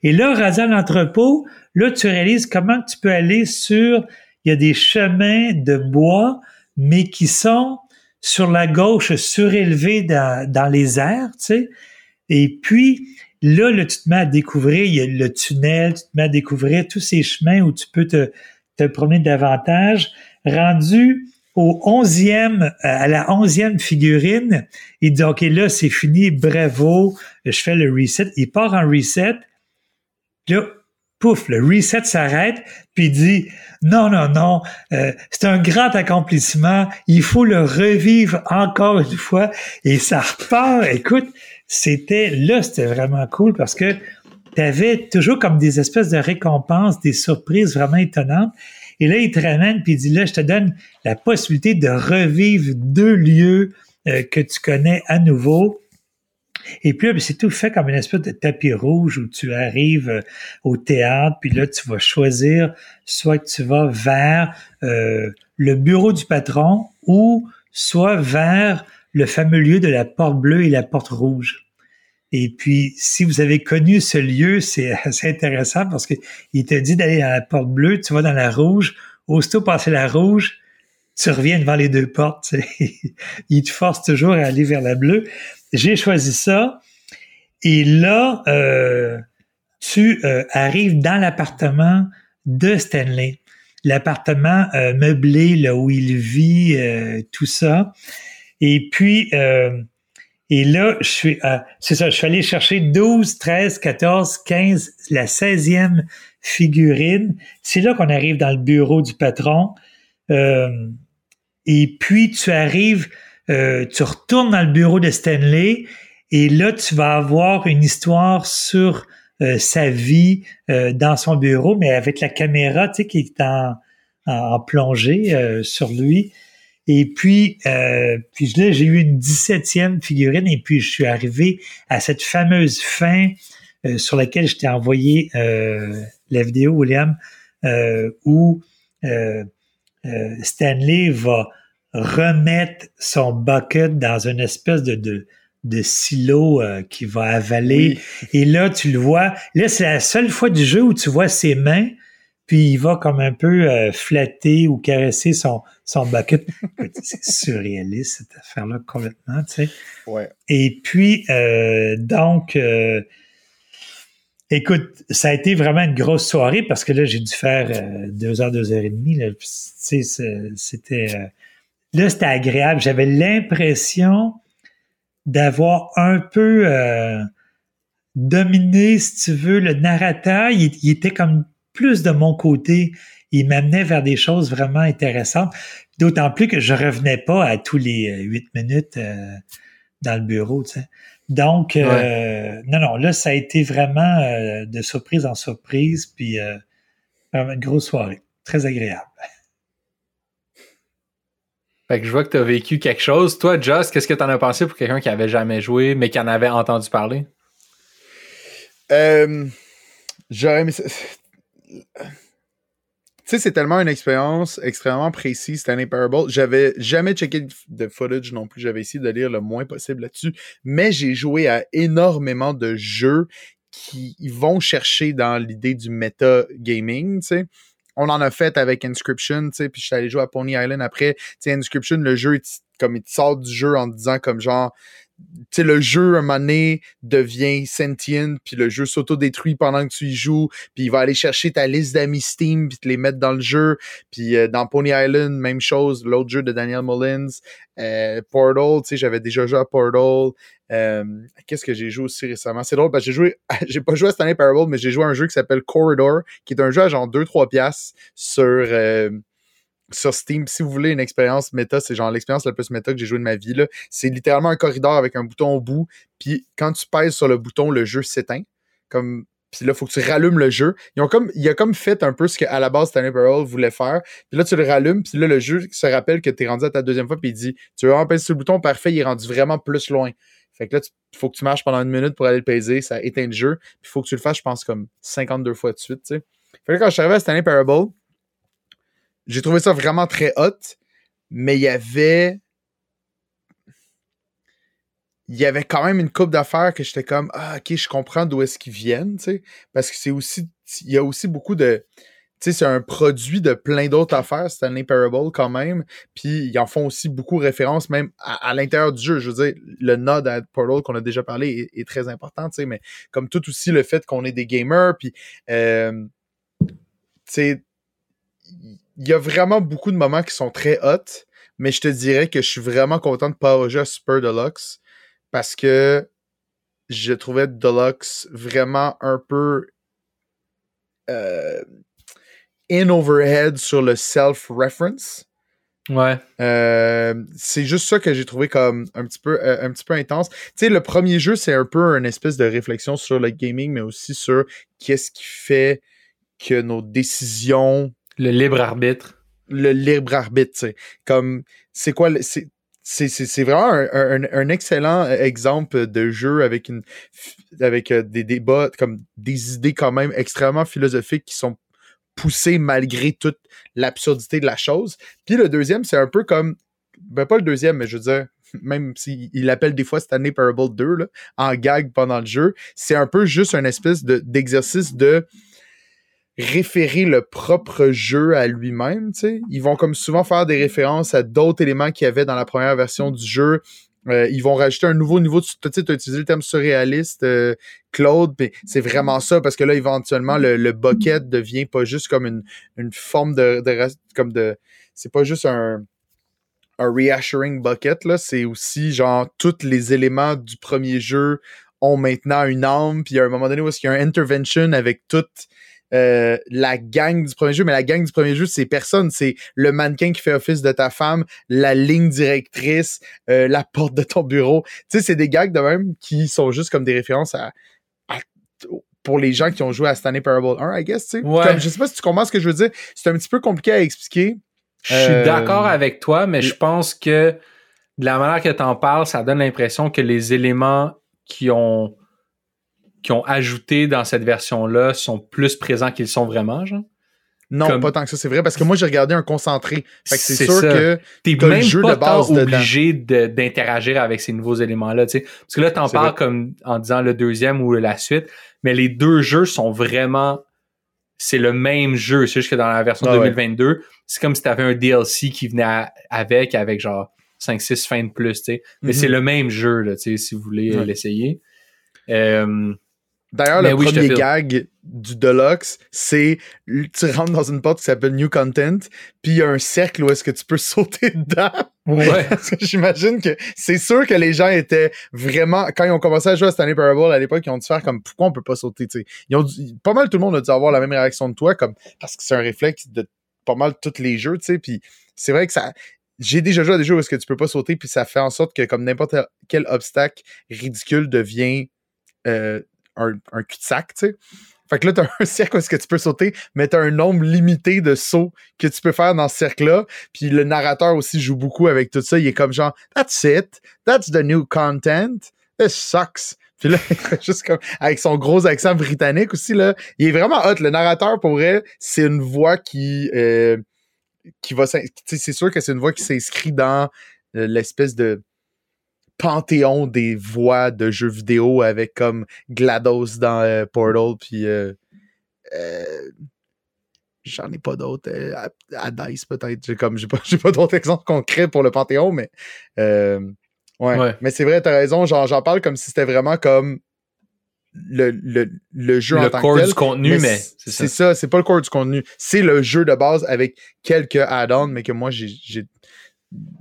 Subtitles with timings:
[0.03, 1.45] Et là, à l'entrepôt,
[1.76, 4.05] là, tu réalises comment tu peux aller sur,
[4.43, 6.41] il y a des chemins de bois,
[6.76, 7.80] mais qui sont
[8.22, 11.69] sur la gauche surélevés dans, les airs, tu sais.
[12.30, 13.07] Et puis,
[13.41, 16.24] là, là, tu te mets à découvrir, il y a le tunnel, tu te mets
[16.24, 18.32] à découvrir tous ces chemins où tu peux te,
[18.93, 20.11] promener davantage.
[20.43, 24.65] Rendu au onzième, à la onzième figurine,
[25.01, 27.15] il dit, OK, là, c'est fini, bravo,
[27.45, 28.32] je fais le reset.
[28.38, 29.36] Il part en reset.
[30.47, 30.67] Là,
[31.22, 32.61] pouf, le reset s'arrête,
[32.93, 33.47] puis dit
[33.82, 34.61] non, non, non,
[34.91, 39.49] euh, c'est un grand accomplissement, il faut le revivre encore une fois,
[39.86, 40.86] et ça repart.
[40.91, 41.28] Écoute,
[41.67, 43.95] c'était là, c'était vraiment cool parce que
[44.55, 48.51] tu avais toujours comme des espèces de récompenses, des surprises vraiment étonnantes.
[48.99, 51.88] Et là, il te ramène puis il dit là, je te donne la possibilité de
[51.88, 53.74] revivre deux lieux
[54.07, 55.80] euh, que tu connais à nouveau.
[56.84, 60.22] Et puis, c'est tout fait comme une espèce de tapis rouge où tu arrives euh,
[60.64, 62.74] au théâtre, puis là, tu vas choisir
[63.05, 69.80] soit tu vas vers euh, le bureau du patron ou soit vers le fameux lieu
[69.80, 71.66] de la porte bleue et la porte rouge.
[72.32, 76.95] Et puis, si vous avez connu ce lieu, c'est assez intéressant parce qu'il te dit
[76.95, 78.95] d'aller à la porte bleue, tu vas dans la rouge,
[79.28, 80.59] aussitôt passer la rouge,
[81.16, 82.55] tu reviens devant les deux portes.
[83.49, 85.26] Il te force toujours à aller vers la bleue.
[85.74, 86.80] J'ai choisi ça.
[87.63, 89.19] Et là, euh,
[89.80, 92.07] tu euh, arrives dans l'appartement
[92.45, 93.39] de Stanley.
[93.84, 96.78] L'appartement euh, meublé, là où il vit,
[97.32, 97.93] tout ça.
[98.59, 99.32] Et puis,
[100.49, 101.39] et là, je suis,
[101.80, 106.03] c'est ça, je suis allé chercher 12, 13, 14, 15, la 16e
[106.41, 107.36] figurine.
[107.63, 109.74] C'est là qu'on arrive dans le bureau du patron.
[110.30, 113.09] et puis, tu arrives
[113.50, 115.86] euh, tu retournes dans le bureau de Stanley
[116.32, 119.06] et là, tu vas avoir une histoire sur
[119.42, 123.42] euh, sa vie euh, dans son bureau, mais avec la caméra, tu sais, qui est
[123.42, 123.74] en,
[124.28, 126.32] en plongée sur lui.
[126.88, 127.58] Et puis,
[128.34, 132.82] puis là, j'ai eu une 17e figurine et puis je suis arrivé à cette fameuse
[132.82, 133.30] fin
[133.98, 137.18] sur laquelle je t'ai envoyé la vidéo, William,
[138.26, 138.62] où
[140.44, 141.50] Stanley va
[141.94, 145.28] remettre son bucket dans une espèce de, de,
[145.64, 148.00] de silo euh, qui va avaler.
[148.34, 149.34] Et là, tu le vois.
[149.56, 151.89] Là, c'est la seule fois du jeu où tu vois ses mains,
[152.48, 156.48] puis il va comme un peu euh, flatter ou caresser son, son bucket.
[157.02, 159.70] c'est surréaliste, cette affaire-là, complètement, tu sais.
[160.08, 160.30] Ouais.
[160.48, 162.58] Et puis, euh, donc...
[164.54, 168.42] Écoute, ça a été vraiment une grosse soirée parce que là, j'ai dû faire deux
[168.42, 169.18] heures, deux heures et demie.
[169.39, 170.02] C'était
[171.94, 172.82] Là, c'était agréable.
[172.82, 174.34] J'avais l'impression
[175.26, 177.22] d'avoir un peu euh,
[178.16, 180.52] dominé, si tu veux, le narrateur.
[180.52, 182.94] Il, était comme plus de mon côté.
[183.32, 185.54] Il m'amenait vers des choses vraiment intéressantes.
[186.00, 189.36] D'autant plus que je revenais pas à tous les euh, huit minutes euh,
[190.02, 190.64] dans le bureau.
[190.64, 190.88] Tu sais.
[191.30, 194.20] Donc, non, non, là, ça a été vraiment
[194.66, 196.38] de surprise en surprise, puis
[197.32, 198.22] vraiment une grosse soirée.
[198.44, 199.06] Très agréable.
[201.92, 203.38] Fait que je vois que tu as vécu quelque chose.
[203.38, 206.10] Toi, Joss, qu'est-ce que tu en as pensé pour quelqu'un qui avait jamais joué, mais
[206.10, 207.28] qui en avait entendu parler?
[208.94, 209.46] Euh,
[210.30, 211.84] J'aurais Tu
[213.26, 216.30] sais, c'est tellement une expérience extrêmement précise, Stanley Parable.
[216.30, 218.62] J'avais jamais checké de footage non plus.
[218.62, 220.34] J'avais essayé de lire le moins possible là-dessus.
[220.64, 223.28] Mais j'ai joué à énormément de jeux
[223.70, 227.48] qui vont chercher dans l'idée du meta gaming, tu sais
[227.96, 230.54] on en a fait avec Inscription, tu sais, puis je suis allé jouer à Pony
[230.54, 231.16] Island après.
[231.16, 232.39] Tu sais, Inscription, le jeu,
[232.80, 234.74] comme il te sort du jeu en te disant comme genre,
[235.51, 240.05] sais, le jeu, un moment donné, devient sentient, puis le jeu s'auto-détruit pendant que tu
[240.05, 243.19] y joues, puis il va aller chercher ta liste d'amis Steam, puis te les mettre
[243.19, 243.78] dans le jeu.
[244.11, 247.28] Puis euh, dans Pony Island, même chose, l'autre jeu de Daniel Mullins.
[247.80, 250.32] Euh, Portal, tu sais, j'avais déjà joué à Portal.
[250.72, 251.03] Euh,
[251.47, 252.63] qu'est-ce que j'ai joué aussi récemment?
[252.63, 253.36] C'est drôle parce que j'ai joué,
[253.67, 256.22] j'ai pas joué à Stanley Parable, mais j'ai joué à un jeu qui s'appelle Corridor,
[256.45, 259.09] qui est un jeu à genre 2-3 piastres sur, euh,
[259.94, 260.48] sur Steam.
[260.48, 263.18] Si vous voulez une expérience méta, c'est genre l'expérience la plus méta que j'ai joué
[263.18, 263.54] de ma vie.
[263.89, 265.88] C'est littéralement un corridor avec un bouton au bout.
[266.20, 268.44] Puis quand tu pèses sur le bouton, le jeu s'éteint.
[268.89, 270.76] Comme puis là, faut que tu rallumes le jeu.
[270.96, 273.46] Ils ont comme, il a comme fait un peu ce qu'à la base Stanley Parable
[273.46, 274.02] voulait faire.
[274.30, 276.64] Puis là, tu le rallumes, puis là, le jeu se rappelle que tu es rendu
[276.64, 279.00] à ta deuxième fois, puis il dit Tu veux empêcher sur le bouton, parfait, il
[279.00, 280.12] est rendu vraiment plus loin.
[280.54, 280.82] Fait que là,
[281.14, 283.32] il faut que tu marches pendant une minute pour aller le peser, ça éteint le
[283.34, 283.58] jeu.
[283.82, 286.24] Puis faut que tu le fasses, je pense, comme 52 fois de suite, tu sais.
[286.66, 287.92] Fait que quand je suis arrivé à Stanley Parable,
[289.32, 290.57] j'ai trouvé ça vraiment très hot,
[291.29, 292.39] mais il y avait.
[295.27, 298.25] Il y avait quand même une coupe d'affaires que j'étais comme Ah, ok, je comprends
[298.25, 299.43] d'où est-ce qu'ils viennent, tu sais.
[299.73, 300.49] Parce que c'est aussi.
[300.82, 301.86] Il y a aussi beaucoup de
[302.41, 305.86] sais, c'est un produit de plein d'autres affaires, Stanley Parable quand même.
[306.15, 309.19] Puis ils en font aussi beaucoup référence même à, l'intérieur du jeu.
[309.19, 312.55] Je veux dire, le nod à Portal qu'on a déjà parlé est, très important, tu
[312.55, 315.13] sais, mais comme tout aussi le fait qu'on est des gamers, puis
[315.49, 316.05] euh,
[316.61, 316.73] tu
[317.25, 317.63] sais,
[318.98, 321.26] il y a vraiment beaucoup de moments qui sont très hot,
[321.58, 324.80] mais je te dirais que je suis vraiment content de pas à Super Deluxe
[325.32, 326.10] parce que
[326.89, 329.68] je trouvais Deluxe vraiment un peu
[331.10, 331.64] euh,
[332.70, 335.26] in overhead sur le self-reference.
[335.89, 336.18] Ouais.
[336.39, 339.94] Euh, c'est juste ça que j'ai trouvé comme un petit peu, euh, un petit peu
[339.94, 340.30] intense.
[340.30, 343.72] Tu sais, le premier jeu, c'est un peu une espèce de réflexion sur le gaming,
[343.72, 344.46] mais aussi sur
[344.80, 345.82] qu'est-ce qui fait
[346.39, 347.94] que nos décisions.
[348.22, 349.15] Le libre arbitre.
[349.49, 350.76] Le libre arbitre, tu sais.
[351.05, 351.43] Comme,
[351.74, 352.49] c'est quoi, c'est.
[352.84, 356.82] C'est vraiment un, un, excellent exemple de jeu avec une
[357.59, 361.57] avec des débats comme des idées quand même extrêmement philosophiques qui sont
[362.15, 363.38] poussées malgré toute
[363.76, 364.97] l'absurdité de la chose.
[365.26, 366.55] Puis le deuxième, c'est un peu comme
[366.99, 368.28] ben pas le deuxième, mais je veux dire,
[368.61, 371.05] même s'il appelle des fois Stanley Parable 2 là,
[371.38, 375.28] en gag pendant le jeu, c'est un peu juste un espèce d'exercice de,
[376.42, 379.12] référer le propre jeu à lui-même.
[379.50, 382.46] Ils vont comme souvent faire des références à d'autres éléments qu'il y avait dans la
[382.46, 383.62] première version du jeu.
[384.08, 385.46] Euh, ils vont rajouter un nouveau niveau de.
[385.46, 387.54] Tu as utilisé le terme surréaliste, euh,
[387.92, 392.26] Claude, mais c'est vraiment ça, parce que là, éventuellement, le, bucket devient pas juste comme
[392.26, 392.44] une,
[392.78, 394.58] une forme de, de comme de.
[394.96, 395.86] C'est pas juste un,
[396.80, 398.18] un reassuring bucket, là.
[398.18, 401.39] C'est aussi genre tous les éléments du premier jeu
[401.80, 404.74] ont maintenant une âme, puis à un moment donné où il y a un intervention
[404.74, 405.48] avec toutes
[405.94, 409.12] euh, la gang du premier jeu, mais la gang du premier jeu, c'est personne.
[409.12, 413.94] C'est le mannequin qui fait office de ta femme, la ligne directrice, euh, la porte
[413.94, 414.64] de ton bureau.
[414.89, 417.52] Tu sais, c'est des gags de même qui sont juste comme des références à,
[419.04, 421.60] pour les gens qui ont joué à Stanley Parable 1, I guess, tu sais.
[421.60, 422.70] je sais pas si tu comprends ce que je veux dire.
[422.96, 424.38] C'est un petit peu compliqué à expliquer.
[424.84, 427.36] Je suis euh, d'accord avec toi, mais je pense que
[427.98, 430.94] de la manière que tu en parles, ça donne l'impression que les éléments
[431.26, 431.96] qui ont
[433.04, 436.84] qui ont ajouté dans cette version-là sont plus présents qu'ils sont vraiment, genre?
[437.52, 439.84] Non, pas tant que ça, c'est vrai, parce que moi, j'ai regardé un concentré.
[440.08, 444.22] Fait que c'est sûr que t'es même le jeu pas de base obligé d'interagir avec
[444.22, 445.22] ces nouveaux éléments-là, tu sais.
[445.22, 448.32] Parce que là, t'en parles comme en disant le deuxième ou la suite,
[448.64, 450.39] mais les deux jeux sont vraiment...
[451.18, 454.64] C'est le même jeu, c'est juste que dans la version 2022, c'est comme si t'avais
[454.64, 458.64] un DLC qui venait avec, avec genre 5-6 fins de plus, tu sais.
[458.82, 459.14] Mais c'est mhm.
[459.14, 461.41] le même jeu, là, tu sais, si vous voulez l'essayer.
[462.10, 462.74] Euh,
[463.34, 468.29] D'ailleurs, le premier gag du Deluxe, c'est tu rentres dans une porte qui s'appelle New
[468.29, 468.79] Content,
[469.21, 471.51] puis il y a un cercle où est-ce que tu peux sauter dedans.
[471.86, 472.27] Ouais.
[472.59, 476.49] J'imagine que c'est sûr que les gens étaient vraiment quand ils ont commencé à jouer
[476.49, 478.88] à Stanley Parable à l'époque, ils ont dû faire comme pourquoi on peut pas sauter,
[478.88, 479.05] tu sais?
[479.29, 479.45] Ils ont
[479.82, 482.17] pas mal tout le monde a dû avoir la même réaction de toi comme parce
[482.17, 483.07] que c'est un réflexe de
[483.45, 484.82] pas mal tous les jeux, tu sais, puis
[485.15, 485.73] c'est vrai que ça
[486.19, 488.03] j'ai déjà joué à des jeux où est-ce que tu peux pas sauter puis ça
[488.03, 489.15] fait en sorte que comme n'importe
[489.47, 491.69] quel obstacle ridicule devient
[492.27, 492.61] euh,
[492.96, 493.14] un,
[493.44, 494.16] cul-de-sac, tu sais.
[494.70, 496.92] Fait que là, t'as un cercle où est-ce que tu peux sauter, mais t'as un
[496.92, 499.86] nombre limité de sauts que tu peux faire dans ce cercle-là.
[500.14, 502.18] Puis le narrateur aussi joue beaucoup avec tout ça.
[502.20, 505.18] Il est comme genre, that's it, that's the new content,
[505.60, 506.38] this sucks.
[506.60, 506.78] Puis là,
[507.22, 510.56] juste comme, avec son gros accent britannique aussi, là, il est vraiment hot.
[510.60, 513.58] Le narrateur, pour vrai, c'est une voix qui, euh,
[514.42, 516.89] qui va, c'est sûr que c'est une voix qui s'inscrit dans
[517.36, 518.22] euh, l'espèce de,
[519.22, 524.74] panthéon des voix de jeux vidéo avec comme GLaDOS dans euh, Portal, puis euh,
[525.53, 526.11] euh,
[527.24, 528.11] j'en ai pas d'autres.
[528.76, 529.63] à, Dice, peut-être.
[529.63, 532.32] J'ai comme j'ai pas, pas d'autres exemples concrets pour le Panthéon, mais
[532.78, 534.15] ouais.
[534.22, 536.80] Mais c'est vrai, t'as raison, j'en parle comme si c'était vraiment comme
[537.74, 539.67] le, le, le jeu le en tant que tel.
[539.67, 541.13] du contenu, mais, c'est ça.
[541.13, 542.03] c'est pas le core du contenu.
[542.17, 545.67] C'est le jeu de base avec quelques add-ons, mais que moi, j'ai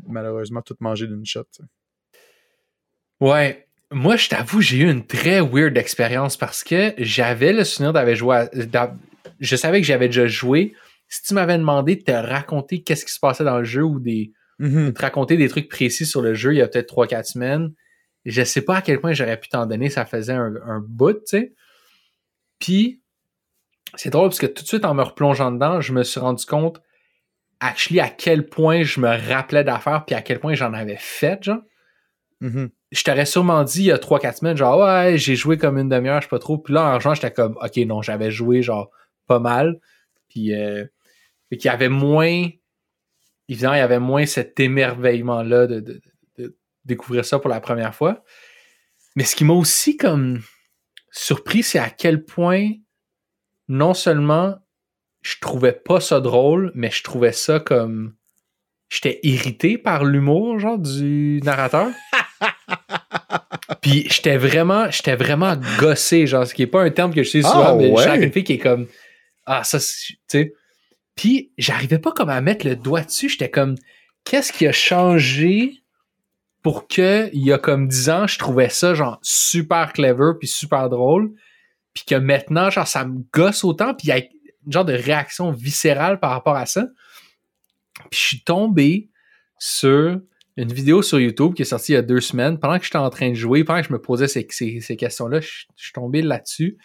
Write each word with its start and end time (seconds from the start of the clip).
malheureusement 0.06 0.60
tout 0.60 0.76
mangé 0.80 1.06
d'une 1.06 1.24
shot. 1.24 1.46
Ouais. 3.20 3.66
Moi, 3.92 4.16
je 4.16 4.28
t'avoue, 4.28 4.60
j'ai 4.60 4.78
eu 4.78 4.90
une 4.90 5.06
très 5.06 5.40
weird 5.40 5.76
expérience 5.76 6.36
parce 6.36 6.62
que 6.62 6.94
j'avais 6.96 7.52
le 7.52 7.64
souvenir 7.64 7.92
d'avoir 7.92 8.14
joué 8.14 8.48
à, 8.72 8.96
Je 9.40 9.56
savais 9.56 9.80
que 9.80 9.86
j'avais 9.86 10.06
déjà 10.06 10.26
joué. 10.26 10.74
Si 11.08 11.24
tu 11.24 11.34
m'avais 11.34 11.58
demandé 11.58 11.96
de 11.96 12.02
te 12.02 12.12
raconter 12.12 12.82
qu'est-ce 12.82 13.04
qui 13.04 13.12
se 13.12 13.18
passait 13.18 13.42
dans 13.42 13.58
le 13.58 13.64
jeu 13.64 13.82
ou 13.82 13.98
des, 13.98 14.32
mm-hmm. 14.60 14.86
de 14.86 14.90
te 14.92 15.00
raconter 15.00 15.36
des 15.36 15.48
trucs 15.48 15.68
précis 15.68 16.06
sur 16.06 16.22
le 16.22 16.34
jeu 16.34 16.52
il 16.52 16.58
y 16.58 16.62
a 16.62 16.68
peut-être 16.68 16.94
3-4 16.94 17.32
semaines, 17.32 17.72
je 18.24 18.44
sais 18.44 18.62
pas 18.62 18.76
à 18.76 18.82
quel 18.82 19.00
point 19.00 19.12
j'aurais 19.12 19.38
pu 19.38 19.48
t'en 19.48 19.66
donner. 19.66 19.90
Ça 19.90 20.06
faisait 20.06 20.34
un, 20.34 20.54
un 20.64 20.80
bout, 20.80 21.14
tu 21.14 21.22
sais. 21.26 21.54
Puis, 22.60 23.02
c'est 23.96 24.10
drôle 24.10 24.28
parce 24.28 24.38
que 24.38 24.46
tout 24.46 24.62
de 24.62 24.68
suite, 24.68 24.84
en 24.84 24.94
me 24.94 25.02
replongeant 25.02 25.50
dedans, 25.50 25.80
je 25.80 25.92
me 25.92 26.04
suis 26.04 26.20
rendu 26.20 26.46
compte, 26.46 26.80
actually, 27.58 27.98
à 27.98 28.08
quel 28.08 28.46
point 28.46 28.84
je 28.84 29.00
me 29.00 29.08
rappelais 29.08 29.64
d'affaires 29.64 30.04
puis 30.04 30.14
à 30.14 30.22
quel 30.22 30.38
point 30.38 30.54
j'en 30.54 30.72
avais 30.74 30.98
fait, 30.98 31.42
genre. 31.42 31.62
Mm-hmm 32.40 32.70
je 32.90 33.04
t'aurais 33.04 33.26
sûrement 33.26 33.62
dit 33.64 33.82
il 33.82 33.86
y 33.86 33.92
a 33.92 33.98
3-4 33.98 34.38
semaines, 34.38 34.56
genre, 34.56 34.80
ouais, 34.80 35.16
j'ai 35.16 35.36
joué 35.36 35.56
comme 35.58 35.78
une 35.78 35.88
demi-heure, 35.88 36.20
je 36.20 36.26
sais 36.26 36.30
pas 36.30 36.38
trop. 36.38 36.58
Puis 36.58 36.74
là, 36.74 36.90
en 36.90 36.94
rejoint, 36.96 37.14
j'étais 37.14 37.32
comme, 37.32 37.56
ok, 37.62 37.76
non, 37.86 38.02
j'avais 38.02 38.30
joué, 38.30 38.62
genre, 38.62 38.90
pas 39.26 39.38
mal. 39.38 39.80
Puis, 40.28 40.54
euh, 40.54 40.84
qu'il 41.50 41.66
y 41.66 41.68
avait 41.68 41.88
moins, 41.88 42.48
évidemment, 43.48 43.74
il 43.74 43.78
y 43.78 43.82
avait 43.82 44.00
moins 44.00 44.26
cet 44.26 44.58
émerveillement-là 44.58 45.66
de, 45.66 45.80
de, 45.80 46.00
de, 46.38 46.56
découvrir 46.84 47.24
ça 47.24 47.38
pour 47.38 47.50
la 47.50 47.60
première 47.60 47.94
fois. 47.94 48.24
Mais 49.14 49.24
ce 49.24 49.36
qui 49.36 49.44
m'a 49.44 49.54
aussi, 49.54 49.96
comme, 49.96 50.40
surpris, 51.12 51.62
c'est 51.62 51.78
à 51.78 51.90
quel 51.90 52.24
point, 52.24 52.70
non 53.68 53.94
seulement 53.94 54.56
je 55.22 55.36
trouvais 55.40 55.72
pas 55.72 56.00
ça 56.00 56.20
drôle, 56.20 56.72
mais 56.74 56.90
je 56.90 57.02
trouvais 57.02 57.32
ça 57.32 57.60
comme, 57.60 58.14
j'étais 58.88 59.20
irrité 59.22 59.78
par 59.78 60.04
l'humour, 60.04 60.58
genre, 60.58 60.78
du 60.78 61.40
narrateur. 61.44 61.90
Puis 63.80 64.06
j'étais 64.10 64.36
vraiment, 64.36 64.90
j'étais 64.90 65.16
vraiment 65.16 65.54
gossé, 65.78 66.26
genre, 66.26 66.46
ce 66.46 66.54
qui 66.54 66.62
est 66.62 66.66
pas 66.66 66.82
un 66.82 66.90
terme 66.90 67.14
que 67.14 67.22
je 67.22 67.30
sais 67.30 67.42
souvent, 67.42 67.72
ah, 67.72 67.74
mais 67.74 67.90
ouais. 67.90 68.24
une 68.24 68.32
fille 68.32 68.44
qui 68.44 68.54
est 68.54 68.58
comme, 68.58 68.86
ah, 69.46 69.64
ça, 69.64 69.78
tu 69.78 70.16
sais. 70.28 70.54
Puis 71.14 71.52
j'arrivais 71.58 71.98
pas 71.98 72.12
comme 72.12 72.30
à 72.30 72.40
mettre 72.40 72.66
le 72.66 72.76
doigt 72.76 73.02
dessus, 73.02 73.28
j'étais 73.28 73.50
comme, 73.50 73.76
qu'est-ce 74.24 74.52
qui 74.52 74.66
a 74.66 74.72
changé 74.72 75.82
pour 76.62 76.88
que, 76.88 77.30
il 77.32 77.44
y 77.44 77.52
a 77.52 77.58
comme 77.58 77.88
10 77.88 78.10
ans, 78.10 78.26
je 78.26 78.38
trouvais 78.38 78.68
ça, 78.68 78.94
genre, 78.94 79.18
super 79.22 79.92
clever 79.92 80.32
puis 80.38 80.48
super 80.48 80.88
drôle. 80.88 81.32
puis 81.94 82.04
que 82.06 82.14
maintenant, 82.14 82.70
genre, 82.70 82.86
ça 82.86 83.04
me 83.04 83.22
gosse 83.32 83.64
autant, 83.64 83.94
puis 83.94 84.08
il 84.08 84.10
y 84.10 84.12
a 84.12 84.18
une 84.18 84.72
genre 84.72 84.84
de 84.84 84.92
réaction 84.92 85.50
viscérale 85.50 86.20
par 86.20 86.30
rapport 86.30 86.56
à 86.56 86.66
ça. 86.66 86.86
Puis 88.10 88.20
je 88.20 88.26
suis 88.26 88.42
tombé 88.42 89.10
sur 89.58 90.20
une 90.60 90.72
vidéo 90.72 91.02
sur 91.02 91.18
YouTube 91.18 91.54
qui 91.54 91.62
est 91.62 91.66
sortie 91.66 91.92
il 91.92 91.94
y 91.94 91.98
a 91.98 92.02
deux 92.02 92.20
semaines. 92.20 92.58
Pendant 92.58 92.78
que 92.78 92.84
j'étais 92.84 92.96
en 92.96 93.10
train 93.10 93.30
de 93.30 93.34
jouer, 93.34 93.64
pendant 93.64 93.80
que 93.80 93.88
je 93.88 93.92
me 93.92 94.00
posais 94.00 94.28
ces, 94.28 94.46
ces, 94.50 94.96
questions-là, 94.96 95.40
je, 95.40 95.64
suis 95.76 95.92
tombé 95.92 96.22
là-dessus. 96.22 96.76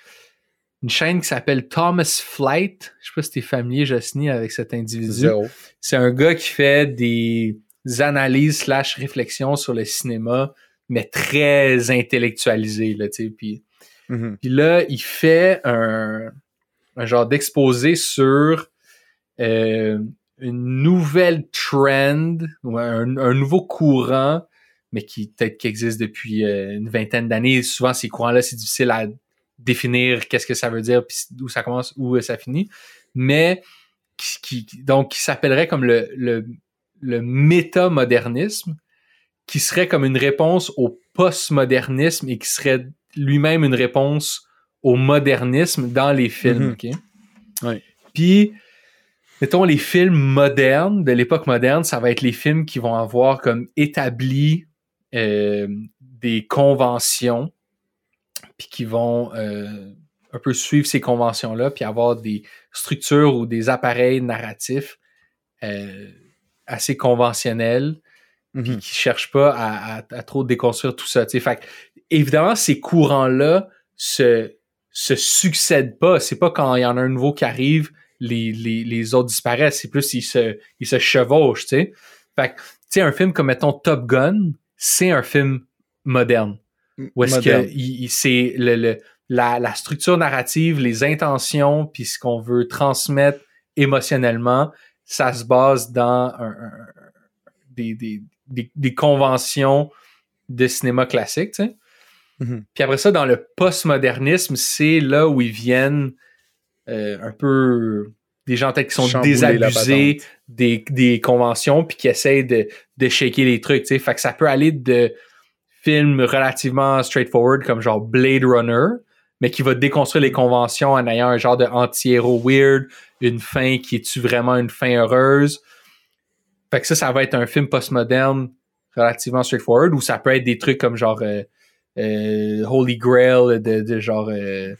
Une 0.82 0.90
chaîne 0.90 1.22
qui 1.22 1.28
s'appelle 1.28 1.68
Thomas 1.68 2.22
Flight. 2.24 2.94
Je 3.02 3.08
sais 3.08 3.12
pas 3.16 3.22
si 3.22 3.32
tu 3.32 3.40
es 3.40 3.42
familier, 3.42 3.86
Jocelyne, 3.86 4.30
avec 4.30 4.52
cet 4.52 4.74
individu. 4.74 5.28
C'est 5.82 5.96
un 5.96 6.12
gars 6.12 6.36
qui 6.36 6.48
fait 6.48 6.86
des 6.88 7.58
analyses 8.00 8.60
slash 8.60 8.96
réflexions 8.96 9.56
sur 9.56 9.74
le 9.74 9.84
cinéma, 9.84 10.54
mais 10.88 11.04
très 11.06 11.92
intellectualisé, 11.92 12.94
là, 12.94 13.10
tu 13.10 13.24
sais. 13.24 13.30
Puis, 13.30 13.64
mm-hmm. 14.10 14.38
puis 14.38 14.50
là, 14.50 14.84
il 14.88 15.02
fait 15.02 15.62
un, 15.64 16.32
un 16.96 17.06
genre 17.06 17.28
d'exposé 17.28 17.96
sur 17.96 18.70
euh, 19.40 20.00
une 20.40 20.84
nouvelle 20.84 21.48
trend 21.50 22.38
ou 22.64 22.78
un, 22.78 23.34
nouveau 23.34 23.62
courant, 23.62 24.46
mais 24.92 25.04
qui 25.04 25.32
peut-être 25.36 25.58
qui 25.58 25.68
existe 25.68 26.00
depuis 26.00 26.46
euh, 26.46 26.76
une 26.76 26.90
vingtaine 26.90 27.28
d'années. 27.28 27.64
Souvent, 27.64 27.94
ces 27.94 28.10
courants-là, 28.10 28.42
c'est 28.42 28.56
difficile 28.56 28.92
à 28.92 29.08
définir 29.58 30.28
qu'est-ce 30.28 30.46
que 30.46 30.54
ça 30.54 30.70
veut 30.70 30.82
dire, 30.82 31.06
puis 31.06 31.18
où 31.42 31.48
ça 31.48 31.64
commence, 31.64 31.94
où 31.98 32.20
ça 32.22 32.38
finit. 32.38 32.70
Mais 33.14 33.62
qui, 34.18 34.66
donc 34.84 35.12
qui 35.12 35.22
s'appellerait 35.22 35.68
comme 35.68 35.84
le, 35.84 36.10
le, 36.16 36.46
le 37.02 37.22
métamodernisme, 37.22 38.76
qui 39.48 39.60
serait 39.60 39.88
comme 39.88 40.06
une 40.06 40.18
réponse 40.18 40.72
au 40.78 41.00
postmodernisme 41.14 42.30
et 42.30 42.38
qui 42.38 42.50
serait 42.50 42.88
lui-même 43.16 43.64
une 43.64 43.76
réponse 43.76 44.48
au 44.84 44.96
modernisme 44.96 45.92
dans 45.92 46.12
les 46.12 46.30
films. 46.30 46.76
Mm-hmm. 46.76 47.82
Puis 48.14 48.54
mettons, 49.42 49.64
les 49.64 49.78
films 49.78 50.14
modernes, 50.16 51.04
de 51.04 51.12
l'époque 51.12 51.48
moderne, 51.48 51.84
ça 51.84 52.00
va 52.00 52.12
être 52.12 52.22
les 52.22 52.32
films 52.32 52.66
qui 52.66 52.80
vont 52.80 52.96
avoir 52.96 53.42
comme 53.42 53.68
établi 53.76 54.66
euh, 55.14 55.68
des 56.00 56.46
conventions, 56.48 57.52
puis 58.58 58.68
qui 58.70 58.86
vont 58.86 59.34
euh, 59.36 59.92
un 60.34 60.40
peu 60.40 60.54
suivre 60.54 60.88
ces 60.88 61.02
conventions-là, 61.02 61.72
puis 61.72 61.86
avoir 61.86 62.16
des 62.16 62.44
structures 62.72 63.36
ou 63.36 63.46
des 63.46 63.70
appareils 63.70 64.22
narratifs 64.22 64.98
euh, 65.64 66.10
assez 66.68 66.98
conventionnels, 66.98 68.00
puis 68.54 68.72
Mhm. 68.72 68.78
qui 68.80 68.94
cherchent 68.96 69.32
pas 69.32 69.52
à, 69.54 69.98
à- 69.98 70.04
à 70.12 70.24
trop 70.24 70.44
déconstruire 70.46 70.96
tout 70.96 71.08
ça. 71.08 71.26
tu 71.26 71.32
sais. 71.32 71.40
Fait 71.42 71.58
que, 71.58 71.66
évidemment, 72.10 72.56
ces 72.56 72.80
courants-là 72.80 73.68
se, 73.98 74.56
se 74.92 75.16
succèdent 75.16 76.00
pas. 76.00 76.20
C'est 76.22 76.40
pas 76.40 76.52
quand 76.52 76.76
il 76.76 76.82
y 76.82 76.86
en 76.86 76.96
a 76.98 77.02
un 77.02 77.10
nouveau 77.10 77.34
qui 77.34 77.44
arrive, 77.44 77.92
les, 78.20 78.52
les, 78.52 78.84
les 78.84 79.14
autres 79.14 79.28
disparaissent. 79.30 79.80
C'est 79.82 79.90
plus 79.90 80.14
ils 80.14 80.22
se, 80.22 80.58
ils 80.80 80.88
se 80.88 81.00
chevauchent, 81.00 81.64
tu 81.66 81.76
sais. 81.76 81.94
Fait 82.38 82.50
que, 82.50 82.56
tu 82.62 82.62
sais, 82.90 83.02
un 83.02 83.12
film 83.12 83.34
comme, 83.34 83.48
mettons, 83.48 83.74
Top 83.74 84.06
Gun, 84.06 84.52
c'est 84.78 85.12
un 85.12 85.24
film 85.24 85.66
moderne. 86.04 86.58
Où 87.16 87.24
est-ce 87.24 87.40
que 87.40 87.70
il- 87.72 88.04
il- 88.04 88.10
c'est 88.10 88.56
le, 88.58 88.76
le- 88.76 88.98
la, 89.30 89.60
la 89.60 89.74
structure 89.74 90.18
narrative, 90.18 90.80
les 90.80 91.04
intentions, 91.04 91.86
puis 91.88 92.06
ce 92.06 92.20
qu'on 92.20 92.40
veut 92.40 92.68
transmettre 92.68 93.40
émotionnellement, 93.76 94.72
ça 95.04 95.34
se 95.34 95.44
base 95.46 95.92
dans 95.92 96.34
un- 96.38 96.52
un- 96.52 96.72
des, 97.72 97.94
des, 97.96 98.22
des, 98.48 98.72
des 98.76 98.94
conventions 98.94 99.90
de 100.50 100.68
cinéma 100.68 101.06
classique, 101.06 101.52
tu 101.52 101.64
sais. 101.64 101.76
Mhm. 102.40 102.66
Puis 102.74 102.84
après 102.84 102.98
ça, 102.98 103.12
dans 103.12 103.26
le 103.26 103.48
postmodernisme, 103.56 104.56
c'est 104.56 105.00
là 105.00 105.28
où 105.28 105.42
ils 105.42 105.52
viennent 105.52 106.14
euh, 106.90 107.18
un 107.22 107.32
peu 107.32 108.12
des 108.48 108.56
gens 108.56 108.72
peut-être 108.72 108.90
qui 108.90 108.96
sont 108.96 109.08
Chambouler 109.08 109.32
désabusés 109.32 110.22
des, 110.48 110.86
des 110.90 111.20
conventions 111.20 111.84
puis 111.84 111.98
qui 111.98 112.08
essayent 112.08 112.46
de, 112.46 112.68
de 112.98 113.10
shaker 113.10 113.46
les 113.46 113.60
trucs, 113.60 113.84
tu 113.84 113.88
sais. 113.88 114.00
Fait 114.00 114.14
que 114.14 114.22
ça 114.22 114.34
peut 114.34 114.48
aller 114.48 114.72
de 114.72 115.14
films 115.82 116.22
relativement 116.22 117.02
straightforward 117.04 117.64
comme 117.64 117.82
genre 117.82 118.02
Blade 118.02 118.44
Runner, 118.44 118.98
mais 119.42 119.50
qui 119.50 119.62
va 119.62 119.74
déconstruire 119.74 120.22
les 120.22 120.32
conventions 120.32 120.94
en 120.94 121.06
ayant 121.08 121.28
un 121.28 121.38
genre 121.38 121.58
de 121.58 121.66
anti-héros 121.66 122.42
weird, 122.44 122.86
une 123.22 123.40
fin 123.40 123.78
qui 123.78 123.98
est-tu 123.98 124.20
vraiment 124.20 124.56
une 124.56 124.70
fin 124.70 124.96
heureuse. 124.96 125.62
Fait 126.72 126.82
que 126.82 126.88
ça, 126.88 126.96
ça 126.96 127.12
va 127.12 127.24
être 127.24 127.34
un 127.34 127.46
film 127.46 127.68
postmoderne 127.68 128.50
relativement 128.96 129.44
straightforward, 129.44 129.94
ou 129.94 130.02
ça 130.02 130.18
peut 130.18 130.36
être 130.36 130.44
des 130.44 130.58
trucs 130.58 130.80
comme 130.80 130.96
genre 130.96 131.22
euh, 131.22 131.44
euh, 131.98 132.64
Holy 132.66 132.98
Grail 132.98 133.60
de, 133.60 133.82
de 133.82 134.00
genre 134.00 134.30
euh, 134.30 134.74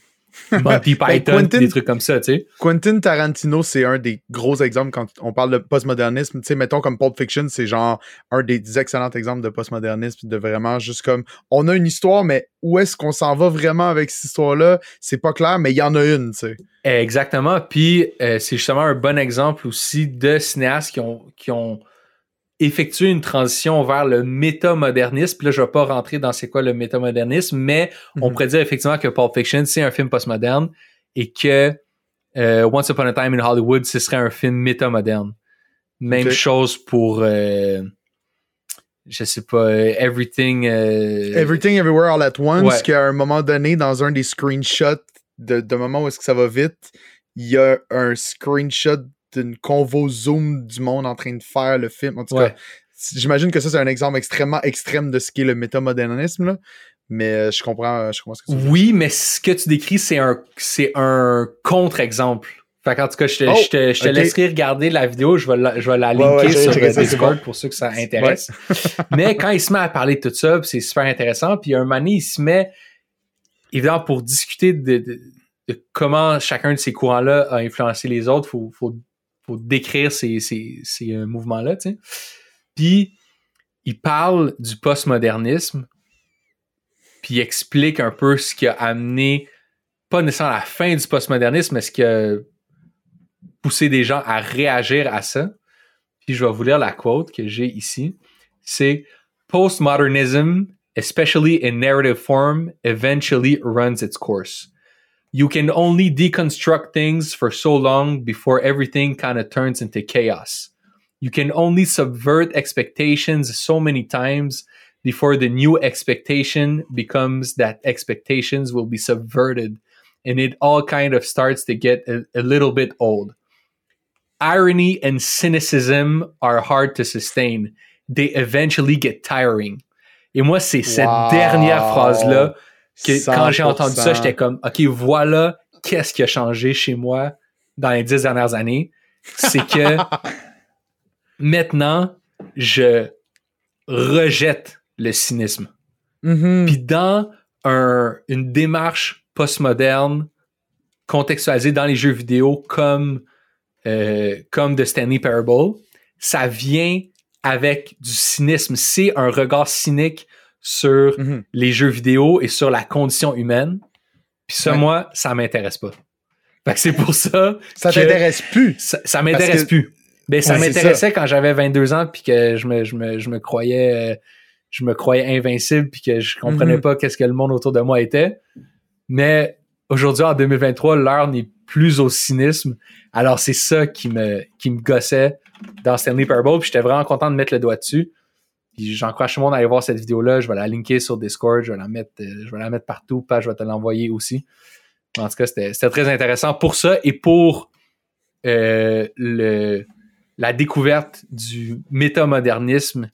Monty 0.52 0.94
Python, 0.96 1.06
Ben, 1.06 1.22
Quentin- 1.42 1.58
des 1.58 1.68
trucs 1.68 1.84
comme 1.84 2.00
ça, 2.00 2.18
tu 2.20 2.32
sais. 2.34 2.46
Quentin 2.58 2.98
Tarantino, 3.00 3.62
c'est 3.62 3.84
un 3.84 3.98
des 3.98 4.22
gros 4.30 4.56
exemples 4.62 4.90
quand 4.90 5.06
on 5.20 5.32
parle 5.32 5.50
de 5.50 5.58
postmodernisme. 5.58 6.40
Tu 6.40 6.46
sais, 6.48 6.54
mettons 6.54 6.80
comme 6.80 6.98
Pulp 6.98 7.16
Fiction, 7.18 7.46
c'est 7.48 7.66
genre 7.66 8.00
un 8.30 8.42
des 8.42 8.78
excellents 8.78 9.10
exemples 9.10 9.42
de 9.42 9.48
postmodernisme, 9.48 10.28
de 10.28 10.36
vraiment 10.36 10.78
juste 10.78 11.02
comme 11.02 11.24
on 11.50 11.68
a 11.68 11.74
une 11.74 11.86
histoire, 11.86 12.24
mais 12.24 12.48
où 12.62 12.78
est-ce 12.78 12.96
qu'on 12.96 13.12
s'en 13.12 13.34
va 13.36 13.48
vraiment 13.48 13.88
avec 13.88 14.10
cette 14.10 14.24
histoire-là? 14.24 14.80
C'est 15.00 15.18
pas 15.18 15.32
clair, 15.32 15.58
mais 15.58 15.72
il 15.72 15.76
y 15.76 15.82
en 15.82 15.94
a 15.94 16.04
une, 16.04 16.32
tu 16.32 16.38
sais. 16.38 16.56
Exactement. 16.84 17.60
Puis 17.60 18.12
euh, 18.22 18.38
c'est 18.38 18.56
justement 18.56 18.82
un 18.82 18.94
bon 18.94 19.18
exemple 19.18 19.66
aussi 19.66 20.06
de 20.08 20.38
cinéastes 20.38 20.92
qui 20.92 21.00
ont, 21.00 21.22
qui 21.36 21.50
ont 21.50 21.80
effectué 22.58 23.08
une 23.10 23.20
transition 23.20 23.82
vers 23.84 24.04
le 24.06 24.22
métamodernisme. 24.22 25.36
Puis 25.38 25.44
là, 25.46 25.50
je 25.50 25.60
vais 25.60 25.68
pas 25.68 25.84
rentrer 25.84 26.18
dans 26.18 26.32
c'est 26.32 26.48
quoi 26.48 26.62
le 26.62 26.72
métamodernisme, 26.72 27.58
mais 27.58 27.90
on 28.20 28.26
Mhm. 28.28 28.32
pourrait 28.32 28.46
dire 28.48 28.60
effectivement 28.60 28.96
que 28.98 29.08
Pulp 29.08 29.32
Fiction, 29.34 29.64
c'est 29.66 29.82
un 29.82 29.90
film 29.90 30.08
postmoderne 30.08 30.70
et 31.14 31.32
que 31.32 31.74
euh, 32.36 32.68
Once 32.70 32.88
Upon 32.90 33.06
a 33.06 33.12
Time 33.14 33.32
in 33.34 33.38
Hollywood, 33.44 33.84
ce 33.86 33.98
serait 33.98 34.16
un 34.18 34.28
film 34.30 34.54
métamoderne. 34.56 35.32
Même 36.00 36.30
chose 36.30 36.76
pour, 36.76 37.20
euh, 37.22 37.82
je 39.08 39.24
sais 39.24 39.42
pas, 39.42 39.68
euh, 39.68 39.94
Everything... 39.98 40.66
euh, 40.66 41.32
Everything 41.34 41.76
Everywhere 41.78 42.12
All 42.12 42.22
at 42.22 42.38
Once, 42.38 42.62
Ouais. 42.64 42.82
qu'à 42.84 43.06
un 43.06 43.12
moment 43.12 43.42
donné, 43.42 43.76
dans 43.76 44.04
un 44.04 44.12
des 44.12 44.22
screenshots 44.22 45.00
de, 45.38 45.60
de 45.60 45.76
moment 45.76 46.02
où 46.04 46.08
est-ce 46.08 46.18
que 46.18 46.24
ça 46.24 46.34
va 46.34 46.46
vite, 46.48 46.92
il 47.36 47.46
y 47.48 47.56
a 47.56 47.78
un 47.90 48.14
screenshot 48.14 49.04
d'une 49.36 49.56
convo 49.56 50.08
Zoom 50.08 50.66
du 50.66 50.80
monde 50.80 51.06
en 51.06 51.14
train 51.14 51.34
de 51.34 51.42
faire 51.42 51.78
le 51.78 51.88
film. 51.88 52.18
En 52.18 52.24
tout 52.24 52.34
Ouais. 52.36 52.50
cas, 52.50 52.56
j'imagine 53.14 53.50
que 53.50 53.60
ça, 53.60 53.70
c'est 53.70 53.78
un 53.78 53.86
exemple 53.86 54.18
extrêmement 54.18 54.60
extrême 54.62 55.10
de 55.10 55.18
ce 55.18 55.30
qu'est 55.32 55.44
le 55.44 55.54
métamodernisme, 55.54 56.44
là. 56.46 56.56
Mais 57.08 57.30
euh, 57.32 57.50
je 57.52 57.62
comprends, 57.62 58.10
je 58.10 58.20
comprends 58.20 58.34
ce 58.34 58.42
que 58.42 58.50
tu 58.52 58.58
veux. 58.58 58.68
Oui, 58.70 58.92
mais 58.92 59.08
ce 59.08 59.40
que 59.40 59.52
tu 59.52 59.68
décris, 59.68 59.98
c'est 60.00 60.18
un, 60.18 60.42
c'est 60.56 60.90
un 60.96 61.46
contre-exemple. 61.62 62.48
Fait 62.82 62.96
qu'en 62.96 63.06
tout 63.08 63.16
cas, 63.16 63.26
je 63.28 63.36
te, 63.38 63.44
Oh, 63.44 63.54
je 63.62 63.68
te, 63.68 63.92
je 63.92 64.00
te 64.00 64.08
ok. 64.08 64.14
laisserai 64.14 64.46
regarder 64.48 64.90
la 64.90 65.06
vidéo. 65.06 65.38
Je 65.38 65.46
vais 65.48 65.56
la, 65.56 65.78
je 65.78 65.88
vais 65.90 65.98
la 65.98 66.14
linker 66.14 66.46
ouais, 66.46 66.52
sur 66.52 66.72
le 66.72 66.92
Discord 67.02 67.36
bon. 67.36 67.42
pour 67.42 67.54
ceux 67.56 67.68
que 67.68 67.74
ça 67.76 67.90
intéresse. 67.96 68.50
mais 69.16 69.36
quand 69.36 69.50
il 69.50 69.60
se 69.60 69.72
met 69.72 69.78
à 69.80 69.88
parler 69.88 70.16
de 70.16 70.28
tout 70.28 70.34
ça, 70.34 70.60
c'est 70.64 70.80
super 70.80 71.04
intéressant. 71.04 71.56
Puis 71.58 71.74
un 71.74 71.80
moment 71.84 71.98
donné, 71.98 72.12
il 72.14 72.20
se 72.20 72.40
met, 72.40 72.70
évidemment, 73.72 74.00
pour 74.00 74.22
discuter 74.22 74.72
de, 74.72 74.98
de, 74.98 75.18
de 75.68 75.84
comment 75.92 76.38
chacun 76.40 76.72
de 76.74 76.78
ces 76.78 76.92
courants-là 76.92 77.46
a 77.50 77.56
influencé 77.58 78.06
les 78.08 78.28
autres, 78.28 78.48
faut, 78.48 78.70
faut, 78.76 78.96
faut 79.46 79.56
décrire 79.56 80.10
ces, 80.10 80.40
ces, 80.40 80.80
ces 80.82 81.12
euh, 81.12 81.26
mouvements-là. 81.26 81.76
Puis, 82.74 83.16
il 83.84 84.00
parle 84.00 84.54
du 84.58 84.76
postmodernisme, 84.76 85.86
puis 87.22 87.36
il 87.36 87.40
explique 87.40 88.00
un 88.00 88.10
peu 88.10 88.36
ce 88.36 88.54
qui 88.54 88.66
a 88.66 88.72
amené, 88.72 89.48
pas 90.08 90.22
nécessairement 90.22 90.54
la 90.54 90.60
fin 90.62 90.94
du 90.94 91.06
postmodernisme, 91.06 91.74
mais 91.74 91.80
ce 91.80 91.90
qui 91.90 92.02
a 92.02 92.36
poussé 93.62 93.88
des 93.88 94.04
gens 94.04 94.22
à 94.24 94.40
réagir 94.40 95.12
à 95.12 95.22
ça. 95.22 95.50
Puis 96.24 96.34
je 96.34 96.44
vais 96.44 96.52
vous 96.52 96.62
lire 96.62 96.78
la 96.78 96.92
quote 96.92 97.32
que 97.32 97.46
j'ai 97.46 97.66
ici. 97.66 98.16
C'est 98.62 99.04
Postmodernism, 99.48 100.66
especially 100.96 101.62
in 101.62 101.78
narrative 101.78 102.16
form, 102.16 102.72
eventually 102.84 103.60
runs 103.62 104.02
its 104.02 104.16
course. 104.16 104.68
You 105.36 105.50
can 105.50 105.70
only 105.70 106.10
deconstruct 106.10 106.94
things 106.94 107.34
for 107.34 107.50
so 107.50 107.76
long 107.76 108.22
before 108.22 108.58
everything 108.62 109.14
kind 109.14 109.38
of 109.38 109.50
turns 109.50 109.82
into 109.82 110.00
chaos. 110.00 110.70
You 111.20 111.30
can 111.30 111.52
only 111.52 111.84
subvert 111.84 112.54
expectations 112.54 113.54
so 113.54 113.78
many 113.78 114.02
times 114.02 114.64
before 115.02 115.36
the 115.36 115.50
new 115.50 115.78
expectation 115.78 116.86
becomes 116.94 117.56
that 117.56 117.80
expectations 117.84 118.72
will 118.72 118.86
be 118.86 118.96
subverted 118.96 119.78
and 120.24 120.40
it 120.40 120.56
all 120.62 120.82
kind 120.82 121.12
of 121.12 121.22
starts 121.22 121.64
to 121.64 121.74
get 121.74 122.02
a, 122.08 122.24
a 122.34 122.40
little 122.40 122.72
bit 122.72 122.92
old. 122.98 123.34
Irony 124.40 125.02
and 125.02 125.20
cynicism 125.20 126.32
are 126.40 126.62
hard 126.62 126.96
to 126.96 127.04
sustain. 127.04 127.74
They 128.08 128.30
eventually 128.30 128.96
get 128.96 129.22
tiring. 129.22 129.82
Et 130.34 130.42
moi, 130.42 130.60
c'est 130.60 130.82
cette 130.82 131.30
dernière 131.30 131.92
phrase-là 131.92 132.54
que 133.04 133.24
quand 133.26 133.50
j'ai 133.50 133.62
100%. 133.62 133.66
entendu 133.66 133.94
ça, 133.96 134.14
j'étais 134.14 134.34
comme, 134.34 134.58
OK, 134.64 134.80
voilà 134.82 135.58
qu'est-ce 135.82 136.12
qui 136.14 136.22
a 136.22 136.26
changé 136.26 136.72
chez 136.74 136.94
moi 136.94 137.32
dans 137.76 137.90
les 137.90 138.02
dix 138.02 138.22
dernières 138.22 138.54
années. 138.54 138.90
C'est 139.22 139.66
que 139.66 139.96
maintenant, 141.38 142.16
je 142.56 143.08
rejette 143.86 144.80
le 144.98 145.12
cynisme. 145.12 145.68
Mhm. 146.22 146.64
Puis 146.66 146.78
dans 146.78 147.30
un- 147.64 148.16
une 148.28 148.52
démarche 148.52 149.26
postmoderne 149.34 150.28
contextualisé 151.06 151.72
dans 151.72 151.84
les 151.84 151.94
jeux 151.96 152.10
vidéo 152.12 152.64
comme, 152.68 153.22
euh, 153.86 154.42
comme 154.50 154.74
de 154.74 154.84
Stanley 154.84 155.18
Parable, 155.20 155.74
ça 156.18 156.48
vient 156.48 157.00
avec 157.42 157.96
du 158.00 158.10
cynisme. 158.10 158.74
C'est 158.74 159.12
un 159.16 159.30
regard 159.30 159.68
cynique 159.68 160.26
sur 160.68 161.14
Mhm. 161.16 161.44
les 161.52 161.70
jeux 161.70 161.86
vidéo 161.88 162.40
et 162.40 162.48
sur 162.48 162.70
la 162.70 162.82
condition 162.82 163.36
humaine. 163.36 163.78
Puis 164.48 164.56
ça, 164.56 164.72
Ouais. 164.72 164.78
moi, 164.78 165.08
ça 165.12 165.32
m'intéresse 165.32 165.78
pas. 165.78 165.92
Fait 166.66 166.74
que 166.74 166.80
c'est 166.80 166.92
pour 166.92 167.14
ça 167.14 167.56
Ça 167.76 167.92
t'intéresse 167.92 168.42
plus. 168.50 168.74
ça, 168.78 168.98
ça 169.04 169.22
m'intéresse 169.22 169.62
que- 169.62 169.68
plus. 169.68 169.94
Ben, 170.28 170.42
ça 170.42 170.54
Ouais, 170.54 170.66
m'intéressait 170.66 171.12
quand 171.12 171.24
j'avais 171.26 171.52
22 171.52 171.92
ans 171.92 172.08
puis 172.12 172.22
que 172.22 172.56
je 172.56 172.66
me, 172.66 172.82
je 172.82 172.96
me, 172.96 173.18
je 173.20 173.30
me 173.30 173.38
croyais 173.38 173.92
euh, 174.12 174.16
je 174.70 174.84
me 174.84 174.92
croyais 174.94 175.36
invincible 175.38 175.88
puis 175.88 176.00
que 176.00 176.18
je 176.18 176.36
comprenais 176.40 176.74
Mhm. 176.74 176.80
pas 176.80 176.96
qu'est-ce 176.96 177.16
que 177.16 177.22
le 177.22 177.32
monde 177.32 177.52
autour 177.52 177.70
de 177.70 177.80
moi 177.80 178.00
était. 178.00 178.40
Mais 179.08 179.58
aujourd'hui 179.88 180.24
en 180.24 180.34
2023, 180.34 180.96
l'heure 180.96 181.28
n'est 181.28 181.48
plus 181.66 182.00
au 182.00 182.08
cynisme. 182.08 182.76
Alors 183.12 183.38
c'est 183.38 183.52
ça 183.52 183.86
qui 183.86 184.08
me 184.08 184.42
qui 184.58 184.70
me 184.70 184.80
gossait 184.80 185.38
dans 185.84 185.96
Stanley 185.96 186.26
Parable, 186.26 186.58
puis 186.58 186.66
j'étais 186.66 186.80
vraiment 186.82 187.04
content 187.04 187.30
de 187.30 187.36
mettre 187.36 187.54
le 187.54 187.60
doigt 187.60 187.76
dessus. 187.76 188.10
Puis 188.76 188.94
j'encourage 188.94 189.34
tout 189.34 189.40
le 189.40 189.44
monde 189.44 189.54
à 189.54 189.58
aller 189.58 189.66
voir 189.66 189.82
cette 189.82 189.98
vidéo 189.98 190.20
là, 190.20 190.40
je 190.40 190.48
vais 190.48 190.54
la 190.54 190.68
linker 190.68 191.00
sur 191.00 191.16
Discord, 191.16 191.62
je 191.62 191.72
vais 191.72 191.78
la 191.78 191.88
mettre 191.88 192.10
euh, 192.20 192.44
je 192.44 192.50
vais 192.50 192.58
la 192.58 192.70
mettre 192.70 192.84
partout, 192.84 193.22
pas 193.22 193.40
je 193.40 193.48
vais 193.48 193.56
te 193.56 193.62
l'envoyer 193.62 194.10
aussi. 194.10 194.44
En 195.18 195.28
tout 195.28 195.36
cas, 195.36 195.46
c'était 195.46 195.72
très 195.72 196.08
intéressant 196.08 196.54
pour 196.54 196.74
ça 196.74 196.98
et 197.02 197.14
pour 197.14 197.70
euh, 198.44 199.08
le, 199.16 199.86
la 200.38 200.52
découverte 200.52 201.24
du 201.30 201.82
métamodernisme 201.90 203.10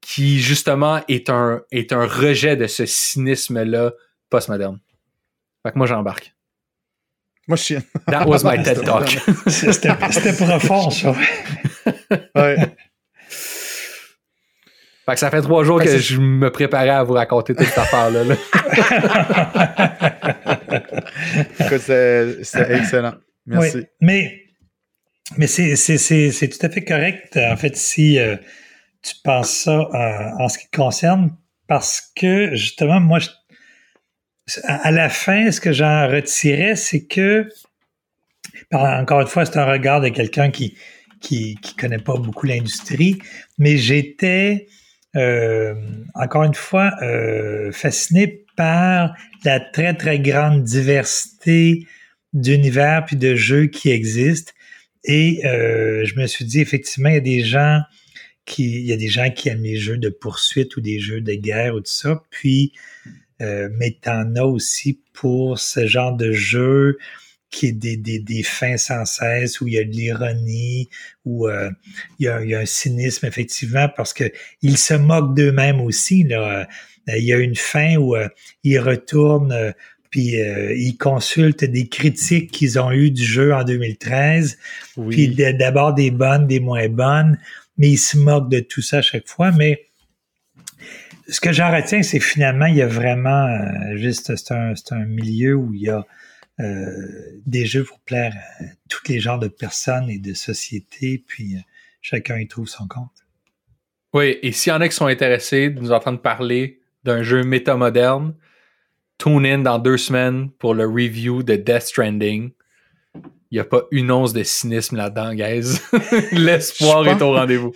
qui, 0.00 0.38
justement, 0.38 1.00
est 1.08 1.30
un, 1.30 1.62
est 1.70 1.92
un 1.92 2.06
rejet 2.06 2.56
de 2.56 2.66
ce 2.66 2.86
cynisme-là 2.86 3.92
postmoderne. 4.28 4.80
Fait 5.62 5.72
que 5.72 5.78
moi, 5.78 5.86
j'embarque. 5.86 6.34
Moi, 7.48 7.56
je 7.56 7.62
suis. 7.62 7.76
That 8.06 8.26
was 8.26 8.44
my 8.44 8.62
TED 8.62 8.84
Talk. 8.84 9.08
C'était 9.46 9.90
c'était 10.10 10.32
profond, 10.32 10.90
ça. 10.90 11.14
Ouais. 12.34 12.76
Fait 15.10 15.14
que 15.14 15.20
ça 15.20 15.30
fait 15.30 15.42
trois 15.42 15.64
jours 15.64 15.80
Fait 15.82 15.86
que 15.86 15.98
je 15.98 16.18
me 16.20 16.52
préparais 16.52 16.90
à 16.90 17.02
vous 17.02 17.14
raconter 17.14 17.52
toute 17.52 17.66
cette 17.66 17.78
affaire-là. 17.78 18.22
là. 18.22 18.36
Écoute, 21.58 21.80
c'est 21.80 22.36
excellent. 22.70 23.14
Merci. 23.46 23.78
Oui, 23.78 23.84
mais 24.00 24.42
mais 25.36 25.48
c'est 25.48 25.74
c'est- 25.74 25.98
c'est- 25.98 26.30
c'est 26.30 26.48
tout 26.48 26.64
à 26.64 26.68
fait 26.70 26.84
correct, 26.84 27.36
en 27.36 27.56
fait, 27.56 27.76
si 27.76 28.20
euh, 28.20 28.36
tu 29.02 29.14
penses 29.24 29.50
ça 29.50 29.80
euh, 29.80 30.30
en 30.38 30.48
ce 30.48 30.58
qui 30.58 30.68
te 30.70 30.76
concerne, 30.76 31.36
parce 31.66 32.00
que, 32.14 32.54
justement, 32.54 33.00
moi, 33.00 33.18
je- 33.18 33.30
à, 34.64 34.92
la 34.92 35.08
fin, 35.08 35.50
ce 35.50 35.60
que 35.60 35.72
j'en 35.72 36.06
retirais, 36.08 36.76
c'est 36.76 37.04
que, 37.06 37.48
encore 38.72 39.22
une 39.22 39.26
fois, 39.26 39.44
c'est 39.44 39.58
un 39.58 39.66
regard 39.66 40.00
de 40.00 40.08
quelqu'un 40.08 40.52
qui 40.52 40.76
qui 41.20 41.56
qui 41.60 41.74
connaît 41.74 41.98
pas 41.98 42.16
beaucoup 42.16 42.46
l'industrie, 42.46 43.18
mais 43.58 43.76
j'étais, 43.76 44.68
euh, 45.16 45.74
encore 46.14 46.44
une 46.44 46.54
fois, 46.54 46.92
euh, 47.02 47.72
fasciné 47.72 48.44
par 48.56 49.14
la 49.44 49.58
très, 49.58 49.94
très 49.94 50.20
grande 50.20 50.62
diversité 50.62 51.86
d'univers 52.32 53.04
puis 53.06 53.16
de 53.16 53.34
jeux 53.34 53.66
qui 53.66 53.90
existent. 53.90 54.52
Et 55.04 55.44
euh, 55.46 56.04
je 56.04 56.18
me 56.18 56.26
suis 56.26 56.44
dit, 56.44 56.60
effectivement, 56.60 57.08
il 57.08 57.14
y 57.14 57.18
a 57.18 57.20
des 57.20 57.40
gens 57.42 57.80
qui, 58.44 58.64
il 58.64 58.86
y 58.86 58.92
a 58.92 58.96
des 58.96 59.08
gens 59.08 59.30
qui 59.30 59.48
aiment 59.48 59.62
les 59.62 59.76
jeux 59.76 59.98
de 59.98 60.10
poursuite 60.10 60.76
ou 60.76 60.80
des 60.80 61.00
jeux 61.00 61.20
de 61.20 61.34
guerre 61.34 61.74
ou 61.74 61.80
tout 61.80 61.92
ça. 61.92 62.22
Puis, 62.30 62.72
mais 63.40 63.96
t'en 64.02 64.34
as 64.36 64.44
aussi 64.44 65.00
pour 65.14 65.58
ce 65.58 65.86
genre 65.86 66.14
de 66.14 66.30
jeu 66.30 66.98
qui 67.50 67.66
est 67.66 67.72
des, 67.72 67.96
des, 67.96 68.18
des 68.20 68.42
fins 68.42 68.76
sans 68.76 69.04
cesse, 69.04 69.60
où 69.60 69.68
il 69.68 69.74
y 69.74 69.78
a 69.78 69.84
de 69.84 69.90
l'ironie, 69.90 70.88
où 71.24 71.48
euh, 71.48 71.70
il, 72.18 72.26
y 72.26 72.28
a, 72.28 72.42
il 72.42 72.50
y 72.50 72.54
a 72.54 72.60
un 72.60 72.66
cynisme, 72.66 73.26
effectivement, 73.26 73.88
parce 73.96 74.12
que 74.12 74.24
ils 74.62 74.78
se 74.78 74.94
moquent 74.94 75.34
d'eux-mêmes 75.34 75.80
aussi. 75.80 76.22
Là. 76.24 76.60
Euh, 77.08 77.16
Il 77.16 77.24
y 77.24 77.32
a 77.32 77.38
une 77.38 77.56
fin 77.56 77.96
où 77.96 78.14
euh, 78.14 78.28
ils 78.62 78.78
retournent 78.78 79.52
euh, 79.52 79.72
puis 80.10 80.40
euh, 80.40 80.74
ils 80.76 80.96
consultent 80.96 81.64
des 81.64 81.88
critiques 81.88 82.50
qu'ils 82.50 82.78
ont 82.80 82.90
eues 82.90 83.10
du 83.12 83.24
jeu 83.24 83.54
en 83.54 83.62
2013, 83.62 84.58
Oui. 84.96 85.14
puis 85.34 85.54
d'abord 85.54 85.94
des 85.94 86.10
bonnes, 86.10 86.46
des 86.48 86.58
moins 86.60 86.88
bonnes, 86.88 87.38
mais 87.78 87.90
ils 87.90 87.98
se 87.98 88.18
moquent 88.18 88.50
de 88.50 88.58
tout 88.60 88.82
ça 88.82 88.98
à 88.98 89.02
chaque 89.02 89.28
fois. 89.28 89.52
Mais 89.52 89.86
ce 91.28 91.40
que 91.40 91.52
j'en 91.52 91.70
retiens, 91.70 92.02
c'est 92.02 92.18
finalement, 92.18 92.66
il 92.66 92.76
y 92.76 92.82
a 92.82 92.88
vraiment 92.88 93.46
euh, 93.46 93.96
juste, 93.96 94.34
c'est 94.34 94.52
un, 94.52 94.74
c'est 94.74 94.92
un 94.94 95.04
milieu 95.04 95.54
où 95.54 95.72
il 95.74 95.82
y 95.82 95.88
a 95.88 96.04
euh, 96.60 97.40
des 97.46 97.66
jeux 97.66 97.84
pour 97.84 98.00
plaire 98.00 98.34
à 98.60 98.64
tous 98.88 99.02
les 99.08 99.20
genres 99.20 99.38
de 99.38 99.48
personnes 99.48 100.10
et 100.10 100.18
de 100.18 100.34
sociétés, 100.34 101.22
puis 101.26 101.56
euh, 101.56 101.60
chacun 102.02 102.38
y 102.38 102.46
trouve 102.46 102.68
son 102.68 102.86
compte. 102.86 103.10
Oui, 104.12 104.38
et 104.42 104.52
s'il 104.52 104.72
y 104.72 104.76
en 104.76 104.80
a 104.80 104.88
qui 104.88 104.94
sont 104.94 105.06
intéressés 105.06 105.70
de 105.70 105.80
nous 105.80 105.92
entendre 105.92 106.20
parler 106.20 106.80
d'un 107.04 107.22
jeu 107.22 107.44
métamoderne, 107.44 108.34
tune 109.18 109.46
in 109.46 109.58
dans 109.58 109.78
deux 109.78 109.96
semaines 109.96 110.50
pour 110.58 110.74
le 110.74 110.86
review 110.86 111.42
de 111.42 111.56
Death 111.56 111.82
Stranding. 111.82 112.50
Il 113.14 113.54
n'y 113.54 113.58
a 113.58 113.64
pas 113.64 113.82
une 113.90 114.10
once 114.10 114.32
de 114.32 114.42
cynisme 114.42 114.96
là-dedans, 114.96 115.34
guys. 115.34 115.80
L'espoir 116.32 117.06
est 117.08 117.20
au 117.22 117.32
rendez-vous. 117.32 117.72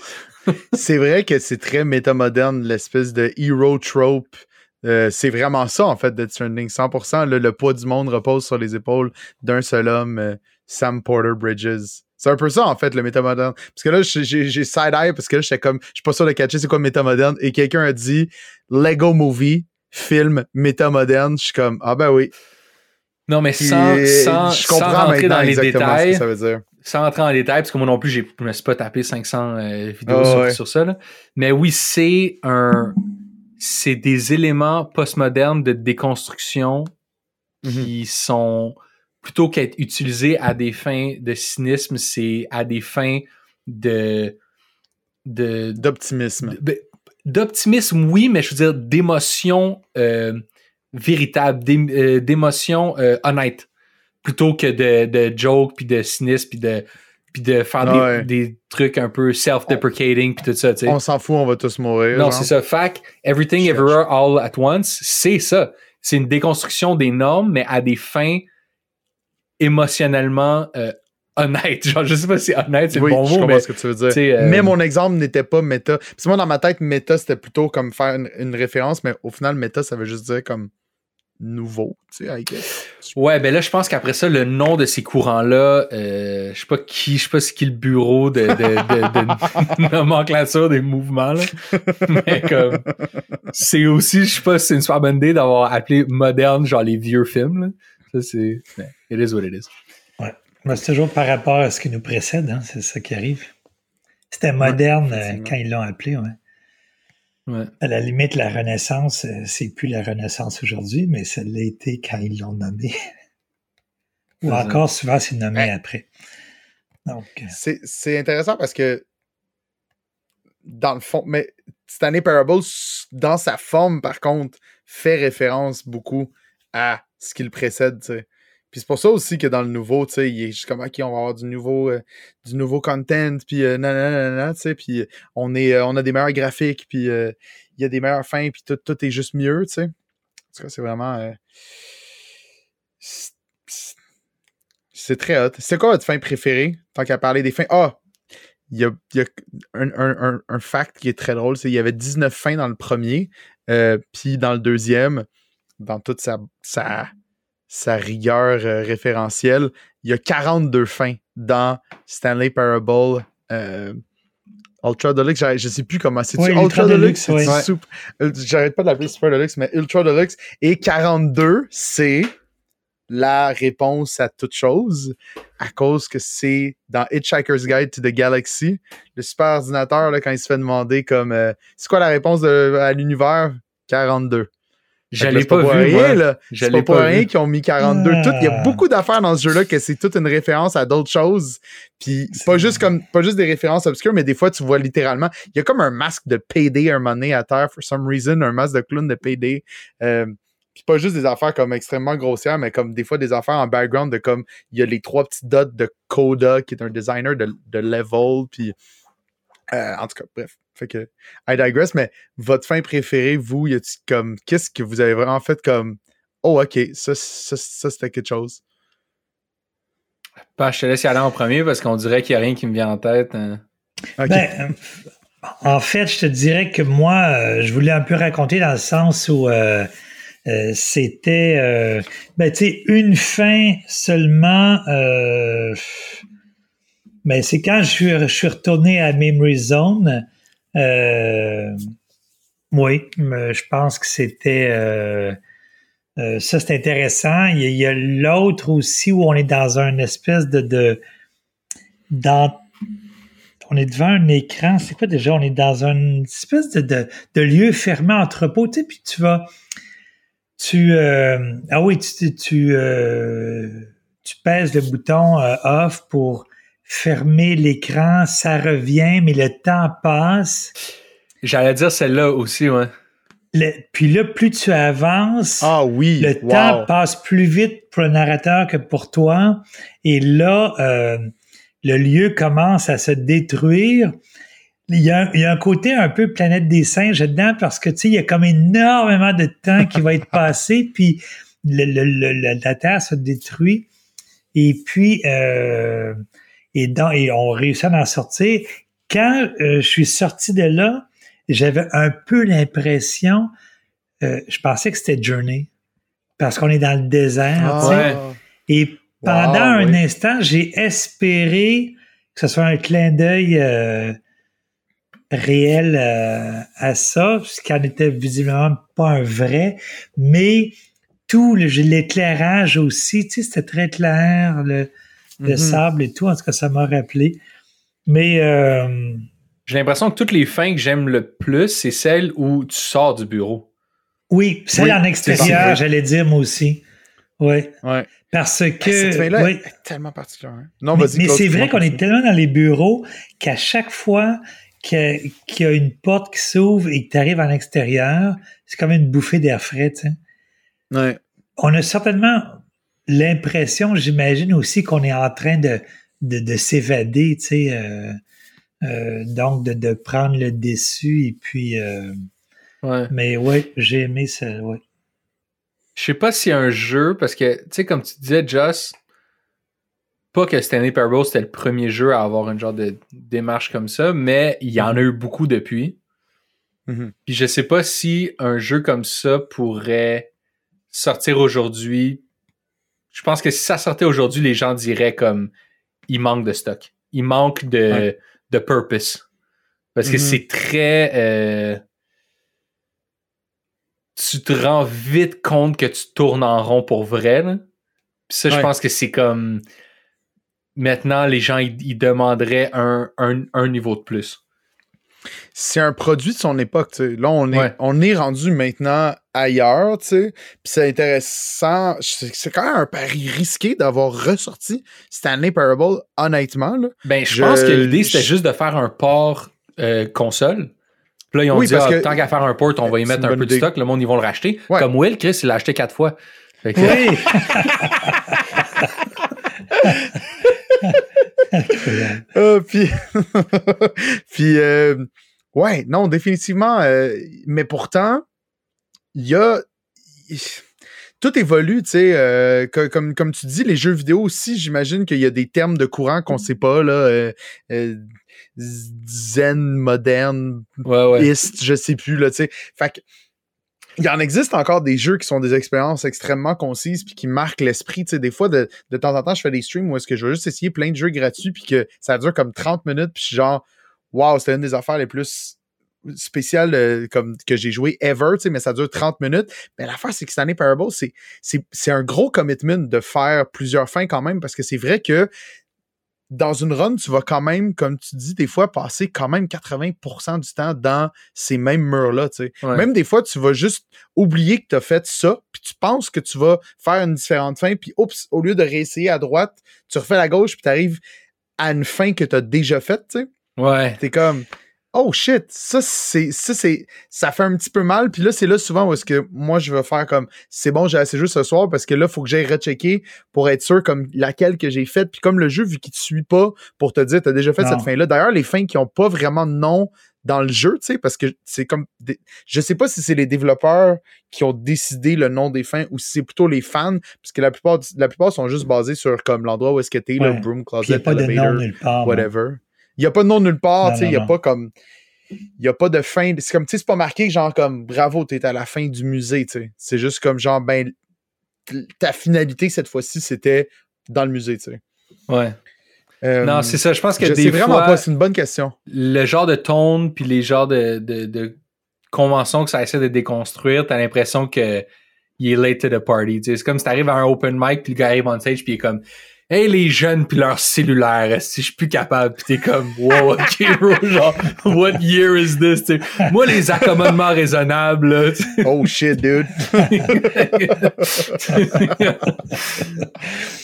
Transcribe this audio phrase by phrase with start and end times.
[0.72, 4.36] C'est vrai que c'est très métamoderne, l'espèce de hero trope.
[4.84, 6.68] Euh, c'est vraiment ça, en fait, Death Stranding.
[6.68, 9.10] 100%, là, le poids du monde repose sur les épaules
[9.42, 10.34] d'un seul homme, euh,
[10.66, 12.02] Sam Porter Bridges.
[12.16, 13.52] C'est un peu ça, en fait, le métamoderne.
[13.54, 16.32] Parce que là, j'ai side-eye, parce que là, j'étais comme, je suis pas sûr de
[16.32, 17.36] catcher c'est quoi métamoderne.
[17.40, 18.28] Et quelqu'un a dit
[18.70, 21.36] Lego Movie, film métamoderne.
[21.38, 22.30] Je suis comme, ah ben oui.
[23.28, 26.18] Non, mais sans, sans, je sans comprends rentrer maintenant dans les exactement ce détails, que
[26.18, 26.60] ça veut dire.
[26.82, 29.02] sans rentrer en détail, parce que moi non plus, j'ai- je me suis pas tapé
[29.02, 30.50] 500 euh, vidéos sur, ouais.
[30.50, 30.84] sur ça.
[30.84, 30.98] là.
[31.36, 32.94] Mais oui, c'est un,
[33.58, 36.84] c'est des éléments postmodernes de déconstruction
[37.64, 37.84] Mhm.
[37.84, 38.74] qui sont
[39.22, 43.20] plutôt qu'être utilisés à des fins de cynisme, c'est à des fins
[43.66, 44.36] de
[45.26, 46.50] D'optimisme.
[46.50, 46.76] de- ben,
[47.24, 50.38] d'optimisme, oui, mais je veux dire d'émotion euh,
[50.92, 53.68] véritable, euh, d'émotion euh, honnête,
[54.22, 56.84] plutôt que de, de joke, puis de cynisme, puis de,
[57.34, 58.22] puis de faire des, Ouais.
[58.24, 60.88] des trucs un peu self-deprecating, puis tout ça, tu sais.
[60.88, 62.16] On s'en fout, on va tous mourir.
[62.16, 62.62] Non, c'est ça.
[62.62, 65.72] Fact, Everything Everywhere All at Once, c'est ça.
[66.00, 68.38] C'est une déconstruction des normes, mais à des fins
[69.60, 70.92] émotionnellement euh,
[71.36, 71.88] honnêtes.
[71.88, 73.68] Genre, je sais pas si honnête, c'est oui, le bon je mot, comprends mais ce
[73.68, 74.38] que tu veux dire.
[74.38, 75.98] euh, Mais mon exemple n'était pas méta.
[75.98, 79.14] Parce que moi, dans ma tête, méta, c'était plutôt comme faire une, une référence, mais
[79.22, 80.68] au final, méta, ça veut juste dire comme
[81.40, 82.86] nouveau, tu sais, I guess.
[83.16, 86.66] Ouais, ben là, je pense qu'après ça, le nom de ces courants-là, euh, je sais
[86.66, 90.80] pas qui, je sais pas c'est qui le bureau de, de, de, de nomenclature des
[90.80, 91.44] mouvements, là.
[92.26, 92.78] Mais comme,
[93.52, 96.82] c'est aussi, je sais pas si c'est une super bonne idée d'avoir appelé moderne, genre
[96.82, 97.68] les vieux films, là.
[98.12, 99.68] Ça, c'est, mais it is what it is.
[100.64, 103.44] Mais c'est toujours par rapport à ce qui nous précède, hein, c'est ça qui arrive.
[104.30, 106.30] C'était moderne euh, quand ils l'ont appelé, ouais.
[107.46, 107.66] Ouais.
[107.80, 112.00] À la limite, la Renaissance, euh, c'est plus la Renaissance aujourd'hui, mais ça l'a été
[112.00, 112.94] quand ils l'ont nommé.
[114.42, 115.70] Ou encore, souvent, c'est nommé Ouais.
[115.70, 116.08] après.
[117.06, 119.06] Donc, euh, C'est c'est intéressant parce que,
[120.64, 121.54] dans le fond, mais
[121.86, 122.62] Stanley Parable,
[123.12, 126.32] dans sa forme, par contre, fait référence beaucoup
[126.72, 128.26] à ce qui le précède, tu sais.
[128.74, 130.80] Puis c'est pour ça aussi que dans le nouveau, tu sais, il est juste comme,
[130.80, 132.00] OK, on va avoir du nouveau, euh,
[132.44, 135.06] du nouveau content, puis euh, nanana, tu sais, puis
[135.36, 137.30] on, est, euh, on a des meilleurs graphiques, puis euh,
[137.78, 139.84] il y a des meilleures fins, puis tout, tout est juste mieux, tu sais.
[139.84, 139.86] En
[140.56, 141.14] tout cas, c'est vraiment...
[141.14, 141.30] euh,
[142.98, 143.36] c'est-
[145.18, 145.52] très hot.
[145.60, 147.66] C'est quoi votre fin préférée, tant qu'à parler des fins?
[147.70, 148.00] Ah!
[148.72, 149.24] Il y a, y a
[149.74, 152.56] un, un, un, un fact qui est très drôle, c'est qu'il y avait 19 fins
[152.56, 153.30] dans le premier,
[153.70, 155.26] euh, puis dans le deuxième,
[155.78, 157.08] dans toute sa, sa,
[157.68, 159.70] sa rigueur euh, référentielle,
[160.02, 163.92] il y a 42 fins dans Stanley Parable euh,
[164.84, 165.40] Ultra Deluxe.
[165.40, 166.38] Je, je sais plus comment c'est.
[166.38, 167.62] Oui, Ultra, Ultra Deluxe, Deluxe, ouais.
[167.62, 167.86] Sup-
[168.22, 170.36] euh, J'arrête pas de l'appeler Super Deluxe, mais Ultra Deluxe.
[170.60, 172.22] Et 42, c'est
[173.10, 175.14] la réponse à toute chose
[175.58, 178.80] à cause que c'est dans Hitchhiker's Guide to the Galaxy,
[179.14, 182.40] le super ordinateur, là, quand il se fait demander comme euh, c'est quoi la réponse
[182.40, 183.54] de- à l'univers?
[183.88, 184.48] 42.
[185.16, 186.38] C'est pas pour vu, rien, là.
[186.50, 188.10] Je C'est l'ai pas pour pas rien qu'ils ont mis 42.
[188.14, 188.22] Ah.
[188.22, 190.86] Tout- Il y a beaucoup d'affaires dans ce jeu-là que c'est toute une référence à
[190.86, 191.58] d'autres choses.
[192.00, 194.78] Puis c'est pas juste comme pas juste des références obscures, mais des fois tu vois
[194.78, 195.30] littéralement.
[195.46, 198.06] Il y a comme un masque de Payday un moment donné à terre, for some
[198.06, 199.64] reason, un masque de clown de Payday.
[200.02, 200.26] Euh,
[200.74, 203.68] puis pas juste des affaires comme extrêmement grossières, mais comme des fois des affaires en
[203.68, 204.42] background de comme
[204.72, 207.78] il y a les trois petits dots de Coda, qui est un designer de, de
[207.78, 208.46] level.
[208.50, 208.72] Puis
[209.72, 210.56] euh, en tout cas, bref.
[210.74, 211.08] Fait que
[211.48, 215.38] I digress, mais votre fin préférée, vous, y a-t-il comme qu'est-ce que vous avez vraiment
[215.38, 215.98] fait comme
[216.42, 218.62] Oh ok, ça, ça, ça c'était quelque chose?
[220.58, 222.54] Bah, je te laisse y aller en premier parce qu'on dirait qu'il n'y a rien
[222.54, 223.34] qui me vient en tête.
[223.34, 223.60] hein.
[224.18, 224.28] Ok.
[224.28, 224.68] Ben, euh,
[225.62, 228.78] en fait, je te dirais que moi, euh, je voulais un peu raconter dans le
[228.78, 229.84] sens où euh,
[230.46, 232.02] euh, c'était, euh,
[232.36, 234.80] ben, tu sais, une fin seulement.
[237.24, 240.28] Ben, c'est quand je suis, retourné à Memory Zone.
[240.76, 241.70] Euh,
[242.72, 244.68] oui, je pense que c'était.
[244.70, 245.34] euh,
[246.18, 247.46] euh, ça, c'est intéressant.
[247.46, 250.60] Il y a, l'autre aussi où on est dans un espèce de.
[250.60, 251.00] de
[252.10, 252.54] dans,
[253.70, 254.78] on est devant un écran.
[254.78, 255.32] C'est quoi déjà?
[255.32, 258.68] On est dans une espèce de, de, de lieu fermé entrepôt.
[258.68, 259.46] Tu sais, puis tu vas.
[260.58, 260.92] Tu.
[260.92, 263.80] euh, ah oui, tu, tu, euh,
[264.24, 266.46] tu pèses le bouton off pour
[266.84, 268.24] fermer l'écran.
[268.26, 270.72] Ça revient, mais le temps passe.
[271.42, 272.86] J'allais dire celle-là aussi, ouais.
[273.52, 276.20] Le- puis là, plus tu avances, Ah oui.
[276.20, 276.50] le wow.
[276.50, 279.62] temps passe plus vite pour le narrateur que pour toi.
[280.02, 281.18] Et là, euh,
[281.84, 284.12] le lieu commence à se détruire.
[284.88, 287.78] Il y, a, il y a un côté un peu planète des singes dedans parce
[287.78, 291.22] que tu sais, il y a comme énormément de temps qui va être passé, puis
[291.64, 293.86] le, le- le- le- la Terre se détruit.
[294.56, 296.14] Et puis, euh,
[296.74, 298.60] et, dans, et on réussit à en sortir.
[299.10, 301.06] Quand euh, je suis sorti de là,
[301.48, 303.48] j'avais un peu l'impression,
[304.22, 305.68] euh, je pensais que c'était Journey,
[306.38, 307.62] parce qu'on est dans le désert.
[307.64, 308.16] Ah, ouais.
[308.68, 309.96] Et pendant Wow, un oui.
[309.96, 311.94] instant, j'ai espéré
[312.34, 314.12] que ce soit un clin d'œil euh,
[315.30, 319.76] réel euh, à ça, ce qui n'était visiblement pas un vrai,
[320.16, 320.72] mais
[321.28, 324.90] tout l'éclairage aussi, tu sais, c'était très clair, le,
[325.40, 325.56] le Mhm.
[325.56, 327.40] sable et tout, en tout cas, ça m'a rappelé.
[328.06, 329.14] Mais euh,
[329.66, 333.14] J'ai l'impression que toutes les fins que j'aime le plus, c'est celles où tu sors
[333.14, 333.72] du bureau.
[334.30, 336.82] oui, celle Oui, en extérieur, j'allais dire moi aussi.
[337.40, 338.06] Oui, Ouais.
[338.30, 338.90] parce Hey, que...
[338.92, 339.52] cette fin-là oui.
[339.64, 340.54] est tellement particulière.
[340.54, 340.66] hein.
[340.82, 341.18] Non, Mais, vas-y.
[341.18, 343.04] mais Claude, c'est vrai qu'on est tellement dans les bureaux
[343.38, 344.38] qu'à chaque fois
[344.82, 347.48] qu'il y, a- qu'il y a une porte qui s'ouvre et que tu arrives en
[347.50, 348.36] extérieur,
[348.66, 349.92] c'est comme une bouffée d'air frais.
[349.92, 350.12] tu sais.
[350.92, 351.18] Ouais.
[351.56, 352.42] On a certainement
[353.06, 355.80] l'impression, j'imagine aussi, qu'on est en train de,
[356.22, 358.12] de, de s'évader, tu sais, euh,
[358.82, 361.26] euh, donc de, de prendre le dessus.
[361.26, 362.12] Et puis, euh,
[362.82, 363.06] Ouais.
[363.10, 364.46] mais ouais, j'ai aimé ça.
[364.60, 364.80] Ouais.
[365.94, 368.46] Je sais pas s'il y a un jeu, parce que, tu sais, comme tu disais,
[368.46, 368.92] Joss,
[370.32, 373.88] pas que Stanley Parable c'était le premier jeu à avoir une genre de démarche comme
[373.88, 375.96] ça, mais il y en a eu beaucoup depuis.
[376.88, 377.12] Mhm.
[377.24, 380.32] Puis je sais pas si un jeu comme ça pourrait
[380.90, 382.23] sortir aujourd'hui.
[383.14, 385.50] Je pense que si ça sortait aujourd'hui, les gens diraient comme
[386.08, 386.92] il manque de stock.
[387.12, 388.18] Il manque de, Ouais.
[388.50, 389.30] de purpose.
[389.94, 390.18] Parce que Mhm.
[390.18, 391.12] c'est très.
[391.14, 391.78] euh,
[394.16, 397.42] tu te rends vite compte que tu tournes en rond pour vrai.
[397.42, 397.56] là.
[398.28, 398.62] Puis ça, je Ouais.
[398.62, 399.60] pense que c'est comme.
[400.76, 404.43] Maintenant, les gens, ils, ils demanderaient un, un, un niveau de plus.
[405.52, 406.90] C'est un produit de son époque.
[406.98, 407.74] Là, on est, Ouais.
[407.78, 410.32] on est rendu maintenant ailleurs, tu.
[410.32, 411.96] Puis c'est intéressant.
[412.00, 416.88] C'est quand même un pari risqué d'avoir ressorti Stanley Parable, honnêtement, là.
[417.04, 419.48] Ben, je, pense que l'idée, c'était juste de faire un port
[419.80, 420.70] euh, console.
[421.30, 422.88] Puis là, ils ont Oui, dit, parce ah, que- tant qu'à faire un port, on
[422.90, 424.60] va y mettre un peu de stock, le monde, ils vont le racheter.
[424.70, 424.78] Ouais.
[424.78, 426.16] Comme Will, Chris, il l'a acheté quatre fois.
[426.62, 427.18] Que- Oui!
[432.34, 432.88] Ah, puis,
[434.32, 434.96] puis euh,
[435.54, 436.80] ouais, non, définitivement.
[436.80, 437.14] euh,
[437.46, 438.22] mais pourtant,
[439.14, 439.60] il y a.
[441.20, 442.16] Tout évolue, tu sais.
[442.16, 445.48] euh, co- comme, comme tu dis, les jeux vidéo aussi, j'imagine qu'il y a des
[445.48, 446.92] termes de courant qu'on sait pas, là.
[446.92, 447.32] euh,
[447.72, 447.94] euh,
[448.58, 451.26] zen, moderne, Ouais, ouais.
[451.26, 452.50] ist, je sais plus, là, tu sais.
[452.78, 453.00] Fait que,
[453.98, 457.60] il en existe encore des jeux qui sont des expériences extrêmement concises puis qui marquent
[457.60, 458.04] l'esprit.
[458.04, 458.68] Tu sais, des fois, de,
[459.00, 460.90] temps en temps, je fais des streams où est-ce que je vais juste essayer plein
[460.90, 463.64] de jeux gratuits puis que ça dure comme 30 minutes puis genre,
[464.12, 465.58] wow, c'était une des affaires les plus
[466.16, 469.50] spéciales euh, comme que j'ai joué ever, tu sais, mais ça dure 30 minutes.
[469.78, 474.06] Mais l'affaire, c'est que Stanley Parable, c'est, c'est un gros commitment de faire plusieurs fins
[474.06, 475.28] quand même parce que c'est vrai que
[476.30, 479.46] dans une run, tu vas quand même, comme tu dis, des fois, passer quand même
[479.46, 482.28] 80% du temps dans ces mêmes murs-là.
[482.38, 482.76] Ouais.
[482.76, 483.86] Même des fois, tu vas juste
[484.16, 487.58] oublier que tu as fait ça, puis tu penses que tu vas faire une différente
[487.58, 490.68] fin, puis oups, au lieu de réessayer à droite, tu refais la gauche, puis tu
[490.68, 490.98] arrives
[491.58, 493.26] à une fin que tu as déjà faite, tu sais.
[493.56, 493.96] Ouais.
[493.98, 494.44] T'es comme
[494.96, 498.46] Oh shit, ça c'est ça c'est ça fait un petit peu mal puis là c'est
[498.46, 501.26] là souvent où est-ce que moi je vais faire comme c'est bon, j'ai assez joué
[501.26, 503.02] ce soir parce que là faut que j'aille rechecker
[503.32, 505.98] pour être sûr comme laquelle que j'ai faite puis comme le jeu vu qu'il te
[505.98, 507.70] suit pas pour te dire t'as déjà fait Non.
[507.70, 508.06] cette fin là.
[508.06, 509.90] D'ailleurs les fins qui ont pas vraiment de nom
[510.22, 513.14] dans le jeu, tu sais parce que c'est comme des- je sais pas si c'est
[513.16, 513.96] les développeurs
[514.30, 517.40] qui ont décidé le nom des fins ou si c'est plutôt les fans parce que
[517.42, 520.40] la plupart la plupart sont juste basés sur comme l'endroit où est-ce que t'es, le
[520.40, 522.02] broom Puis closet, a pas de elevator nom nulle part.
[522.02, 522.04] hein.
[522.96, 524.26] Il n'y a pas de nom nulle part, tu sais, il n'y a non.
[524.26, 524.70] pas comme.
[525.30, 526.32] Il n'y a pas de fin.
[526.38, 529.04] C'est comme, tu sais, c'est pas marqué genre comme bravo, t'es à la fin du
[529.04, 529.72] musée, tu sais.
[529.76, 530.92] C'est juste comme genre, ben,
[531.98, 533.68] ta finalité cette fois-ci, c'était
[534.08, 534.80] dans le musée, tu sais.
[535.28, 535.52] Ouais.
[536.22, 536.92] Euh, Non, c'est ça.
[536.92, 538.72] Je pense que Je des sais vraiment pas, c'est une bonne question.
[538.86, 541.56] le genre de tone puis les genres de, de, de
[542.10, 544.84] conventions que ça essaie de déconstruire, t'as l'impression que
[545.40, 546.40] il est late to the party.
[546.40, 546.56] tu sais.
[546.58, 548.72] C'est comme si t'arrives à un open mic puis le gars arrive on stage puis
[548.72, 549.00] il est comme
[549.54, 553.34] Hey les jeunes puis leur cellulaire, si je suis plus capable puis t'es comme Wow,
[553.34, 555.84] ok bro, genre What year is this?
[556.32, 558.32] Moi les accommodements raisonnables là.
[558.66, 559.46] Oh shit, dude.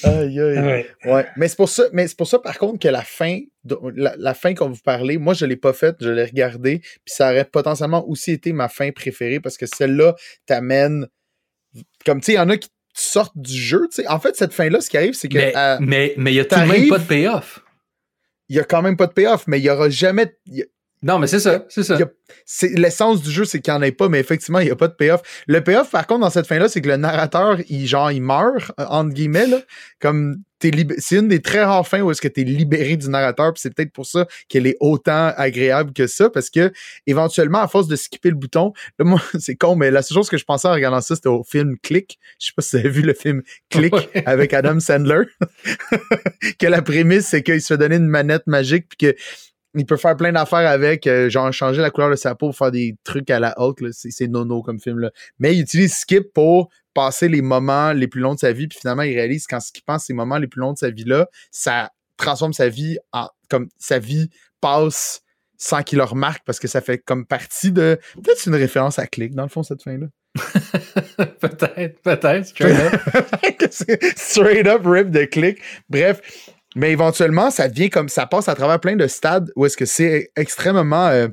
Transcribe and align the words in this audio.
aïe, 0.04 0.40
aïe. 0.40 0.58
Ouais. 0.60 0.86
Ouais, 1.06 1.26
mais 1.36 1.48
c'est 1.48 1.56
pour 1.56 1.68
ça, 1.68 1.82
mais 1.92 2.06
c'est 2.06 2.16
pour 2.16 2.28
ça 2.28 2.38
par 2.38 2.56
contre 2.56 2.78
que 2.78 2.86
la 2.86 3.02
fin, 3.02 3.40
la, 3.96 4.14
la 4.16 4.34
fin 4.34 4.54
qu'on 4.54 4.68
vous 4.68 4.82
parlez, 4.84 5.18
moi 5.18 5.34
je 5.34 5.44
l'ai 5.44 5.56
pas 5.56 5.72
faite, 5.72 5.96
je 6.00 6.10
l'ai 6.10 6.24
regardée, 6.24 6.78
puis 6.78 7.00
ça 7.06 7.32
aurait 7.32 7.44
potentiellement 7.44 8.08
aussi 8.08 8.30
été 8.30 8.52
ma 8.52 8.68
fin 8.68 8.92
préférée 8.92 9.40
parce 9.40 9.56
que 9.56 9.66
celle-là 9.66 10.14
t'amène, 10.46 11.08
comme 12.06 12.20
tu 12.20 12.26
sais, 12.26 12.32
il 12.34 12.36
y 12.36 12.38
en 12.38 12.48
a 12.48 12.56
qui 12.56 12.68
sortent 13.00 13.36
du 13.36 13.52
jeu, 13.54 13.88
tu 13.90 14.02
sais. 14.02 14.08
En 14.08 14.20
fait, 14.20 14.36
cette 14.36 14.52
fin-là, 14.52 14.80
ce 14.80 14.90
qui 14.90 14.96
arrive, 14.96 15.14
c'est 15.14 15.28
que 15.28 15.38
mais 15.38 15.52
euh, 15.56 15.78
mais 15.80 16.14
mais 16.16 16.32
il 16.32 16.36
y 16.36 16.40
a 16.40 16.44
tout 16.44 16.54
de 16.58 16.64
même 16.64 16.88
pas 16.88 16.98
de 16.98 17.04
payoff? 17.04 17.60
il 18.48 18.56
y 18.56 18.60
a 18.60 18.64
quand 18.64 18.82
même 18.82 18.96
pas 18.96 19.06
de 19.06 19.12
payoff, 19.12 19.44
mais 19.46 19.58
il 19.60 19.64
y 19.64 19.70
aura 19.70 19.88
jamais, 19.90 20.34
il 20.46 20.56
y 20.58 20.62
a- 20.62 20.66
Non, 21.02 21.18
mais 21.18 21.26
c'est 21.26 21.40
ça, 21.40 21.64
c'est 21.68 21.82
ça. 21.82 21.98
l'essence 22.74 23.22
du 23.22 23.30
jeu, 23.30 23.44
c'est 23.44 23.60
qu'il 23.60 23.72
n'y 23.72 23.78
en 23.78 23.82
ait 23.82 23.92
pas, 23.92 24.08
mais 24.08 24.20
effectivement, 24.20 24.58
il 24.58 24.66
n'y 24.66 24.70
a 24.70 24.76
pas 24.76 24.88
de 24.88 24.92
payoff. 24.92 25.22
Le 25.46 25.62
payoff, 25.62 25.90
par 25.90 26.06
contre, 26.06 26.20
dans 26.20 26.30
cette 26.30 26.46
fin-là, 26.46 26.68
c'est 26.68 26.82
que 26.82 26.88
le 26.88 26.96
narrateur, 26.96 27.58
il, 27.68 27.86
genre, 27.86 28.12
il 28.12 28.20
meurt, 28.20 28.70
euh, 28.78 28.84
entre 28.88 29.14
guillemets, 29.14 29.46
là, 29.46 29.60
comme 29.98 30.42
c'est 30.98 31.16
une 31.16 31.28
des 31.28 31.40
très 31.40 31.64
rares 31.64 31.86
fins 31.88 32.02
où 32.02 32.10
est-ce 32.10 32.20
que 32.20 32.28
tu 32.28 32.42
es 32.42 32.44
libéré 32.44 32.96
du 32.96 33.08
narrateur, 33.08 33.52
puis 33.52 33.62
c'est 33.62 33.74
peut-être 33.74 33.92
pour 33.92 34.04
ça 34.04 34.26
qu'elle 34.48 34.66
est 34.66 34.76
autant 34.80 35.32
agréable 35.36 35.92
que 35.92 36.06
ça, 36.06 36.28
parce 36.28 36.50
que 36.50 36.72
éventuellement, 37.06 37.60
à 37.60 37.68
force 37.68 37.88
de 37.88 37.96
skipper 37.96 38.30
le 38.30 38.36
bouton, 38.36 38.72
là, 38.98 39.04
moi, 39.04 39.22
c'est 39.38 39.56
con, 39.56 39.76
mais 39.76 39.90
la 39.90 40.02
seule 40.02 40.16
chose 40.16 40.28
que 40.28 40.36
je 40.36 40.44
pensais 40.44 40.68
en 40.68 40.72
regardant 40.72 41.00
ça, 41.00 41.14
c'était 41.14 41.28
au 41.28 41.44
film 41.44 41.76
Click. 41.82 42.18
Je 42.38 42.48
sais 42.48 42.52
pas 42.54 42.62
si 42.62 42.76
vous 42.76 42.80
avez 42.80 42.90
vu 42.90 43.02
le 43.02 43.14
film 43.14 43.42
Click 43.70 43.94
Ouais. 43.94 44.08
avec 44.26 44.52
Adam 44.52 44.78
Sandler. 44.78 45.22
que 46.58 46.66
la 46.66 46.82
prémisse, 46.82 47.28
c'est 47.28 47.42
qu'il 47.42 47.60
se 47.60 47.68
fait 47.68 47.78
donner 47.78 47.96
une 47.96 48.06
manette 48.06 48.46
magique, 48.46 48.86
puis 48.88 49.08
que 49.08 49.16
il 49.74 49.86
peut 49.86 49.96
faire 49.96 50.16
plein 50.16 50.32
d'affaires 50.32 50.68
avec, 50.68 51.06
euh, 51.06 51.30
genre 51.30 51.52
changer 51.52 51.80
la 51.80 51.90
couleur 51.90 52.10
de 52.10 52.16
sa 52.16 52.34
peau 52.34 52.48
pour 52.48 52.56
faire 52.56 52.70
des 52.70 52.96
trucs 53.04 53.30
à 53.30 53.38
la 53.38 53.54
Hulk. 53.58 53.80
là. 53.80 53.88
C'est 53.92 54.26
nono 54.28 54.62
comme 54.62 54.80
film. 54.80 54.98
Là. 54.98 55.10
Mais 55.38 55.54
il 55.54 55.60
utilise 55.60 55.94
Skip 55.94 56.32
pour 56.32 56.70
passer 56.94 57.28
les 57.28 57.42
moments 57.42 57.92
les 57.92 58.08
plus 58.08 58.20
longs 58.20 58.34
de 58.34 58.40
sa 58.40 58.52
vie. 58.52 58.66
Puis 58.66 58.78
finalement, 58.80 59.02
il 59.02 59.14
réalise 59.14 59.46
qu'en 59.46 59.60
skippant 59.60 59.98
ces 59.98 60.12
moments 60.12 60.38
les 60.38 60.48
plus 60.48 60.60
longs 60.60 60.72
de 60.72 60.78
sa 60.78 60.90
vie-là, 60.90 61.28
ça 61.50 61.90
transforme 62.16 62.52
sa 62.52 62.68
vie 62.68 62.98
en. 63.12 63.28
comme 63.48 63.68
sa 63.78 63.98
vie 63.98 64.28
passe 64.60 65.22
sans 65.56 65.82
qu'il 65.82 65.98
le 65.98 66.04
remarque 66.04 66.42
parce 66.44 66.58
que 66.58 66.68
ça 66.68 66.80
fait 66.80 66.98
comme 66.98 67.26
partie 67.26 67.70
de. 67.70 67.98
Peut-être 68.14 68.38
c'est 68.38 68.50
une 68.50 68.56
référence 68.56 68.98
à 68.98 69.06
Click, 69.06 69.34
dans 69.34 69.44
le 69.44 69.48
fond, 69.48 69.62
cette 69.62 69.82
fin-là. 69.82 70.06
peut-être, 71.40 72.00
peut-être. 72.02 72.46
straight 72.46 72.78
up. 72.78 73.00
Que 73.58 73.66
c'est 73.70 74.18
straight 74.18 74.66
up 74.66 74.82
rip 74.84 75.10
de 75.10 75.24
clic. 75.24 75.58
Bref, 75.88 76.20
mais 76.76 76.92
éventuellement, 76.92 77.50
ça 77.50 77.68
devient 77.68 77.90
comme 77.90 78.08
ça 78.08 78.26
passe 78.26 78.48
à 78.48 78.54
travers 78.54 78.80
plein 78.80 78.96
de 78.96 79.06
stades 79.06 79.50
où 79.56 79.66
est-ce 79.66 79.76
que 79.76 79.86
c'est 79.86 80.30
extrêmement. 80.36 81.08
euh, 81.08 81.28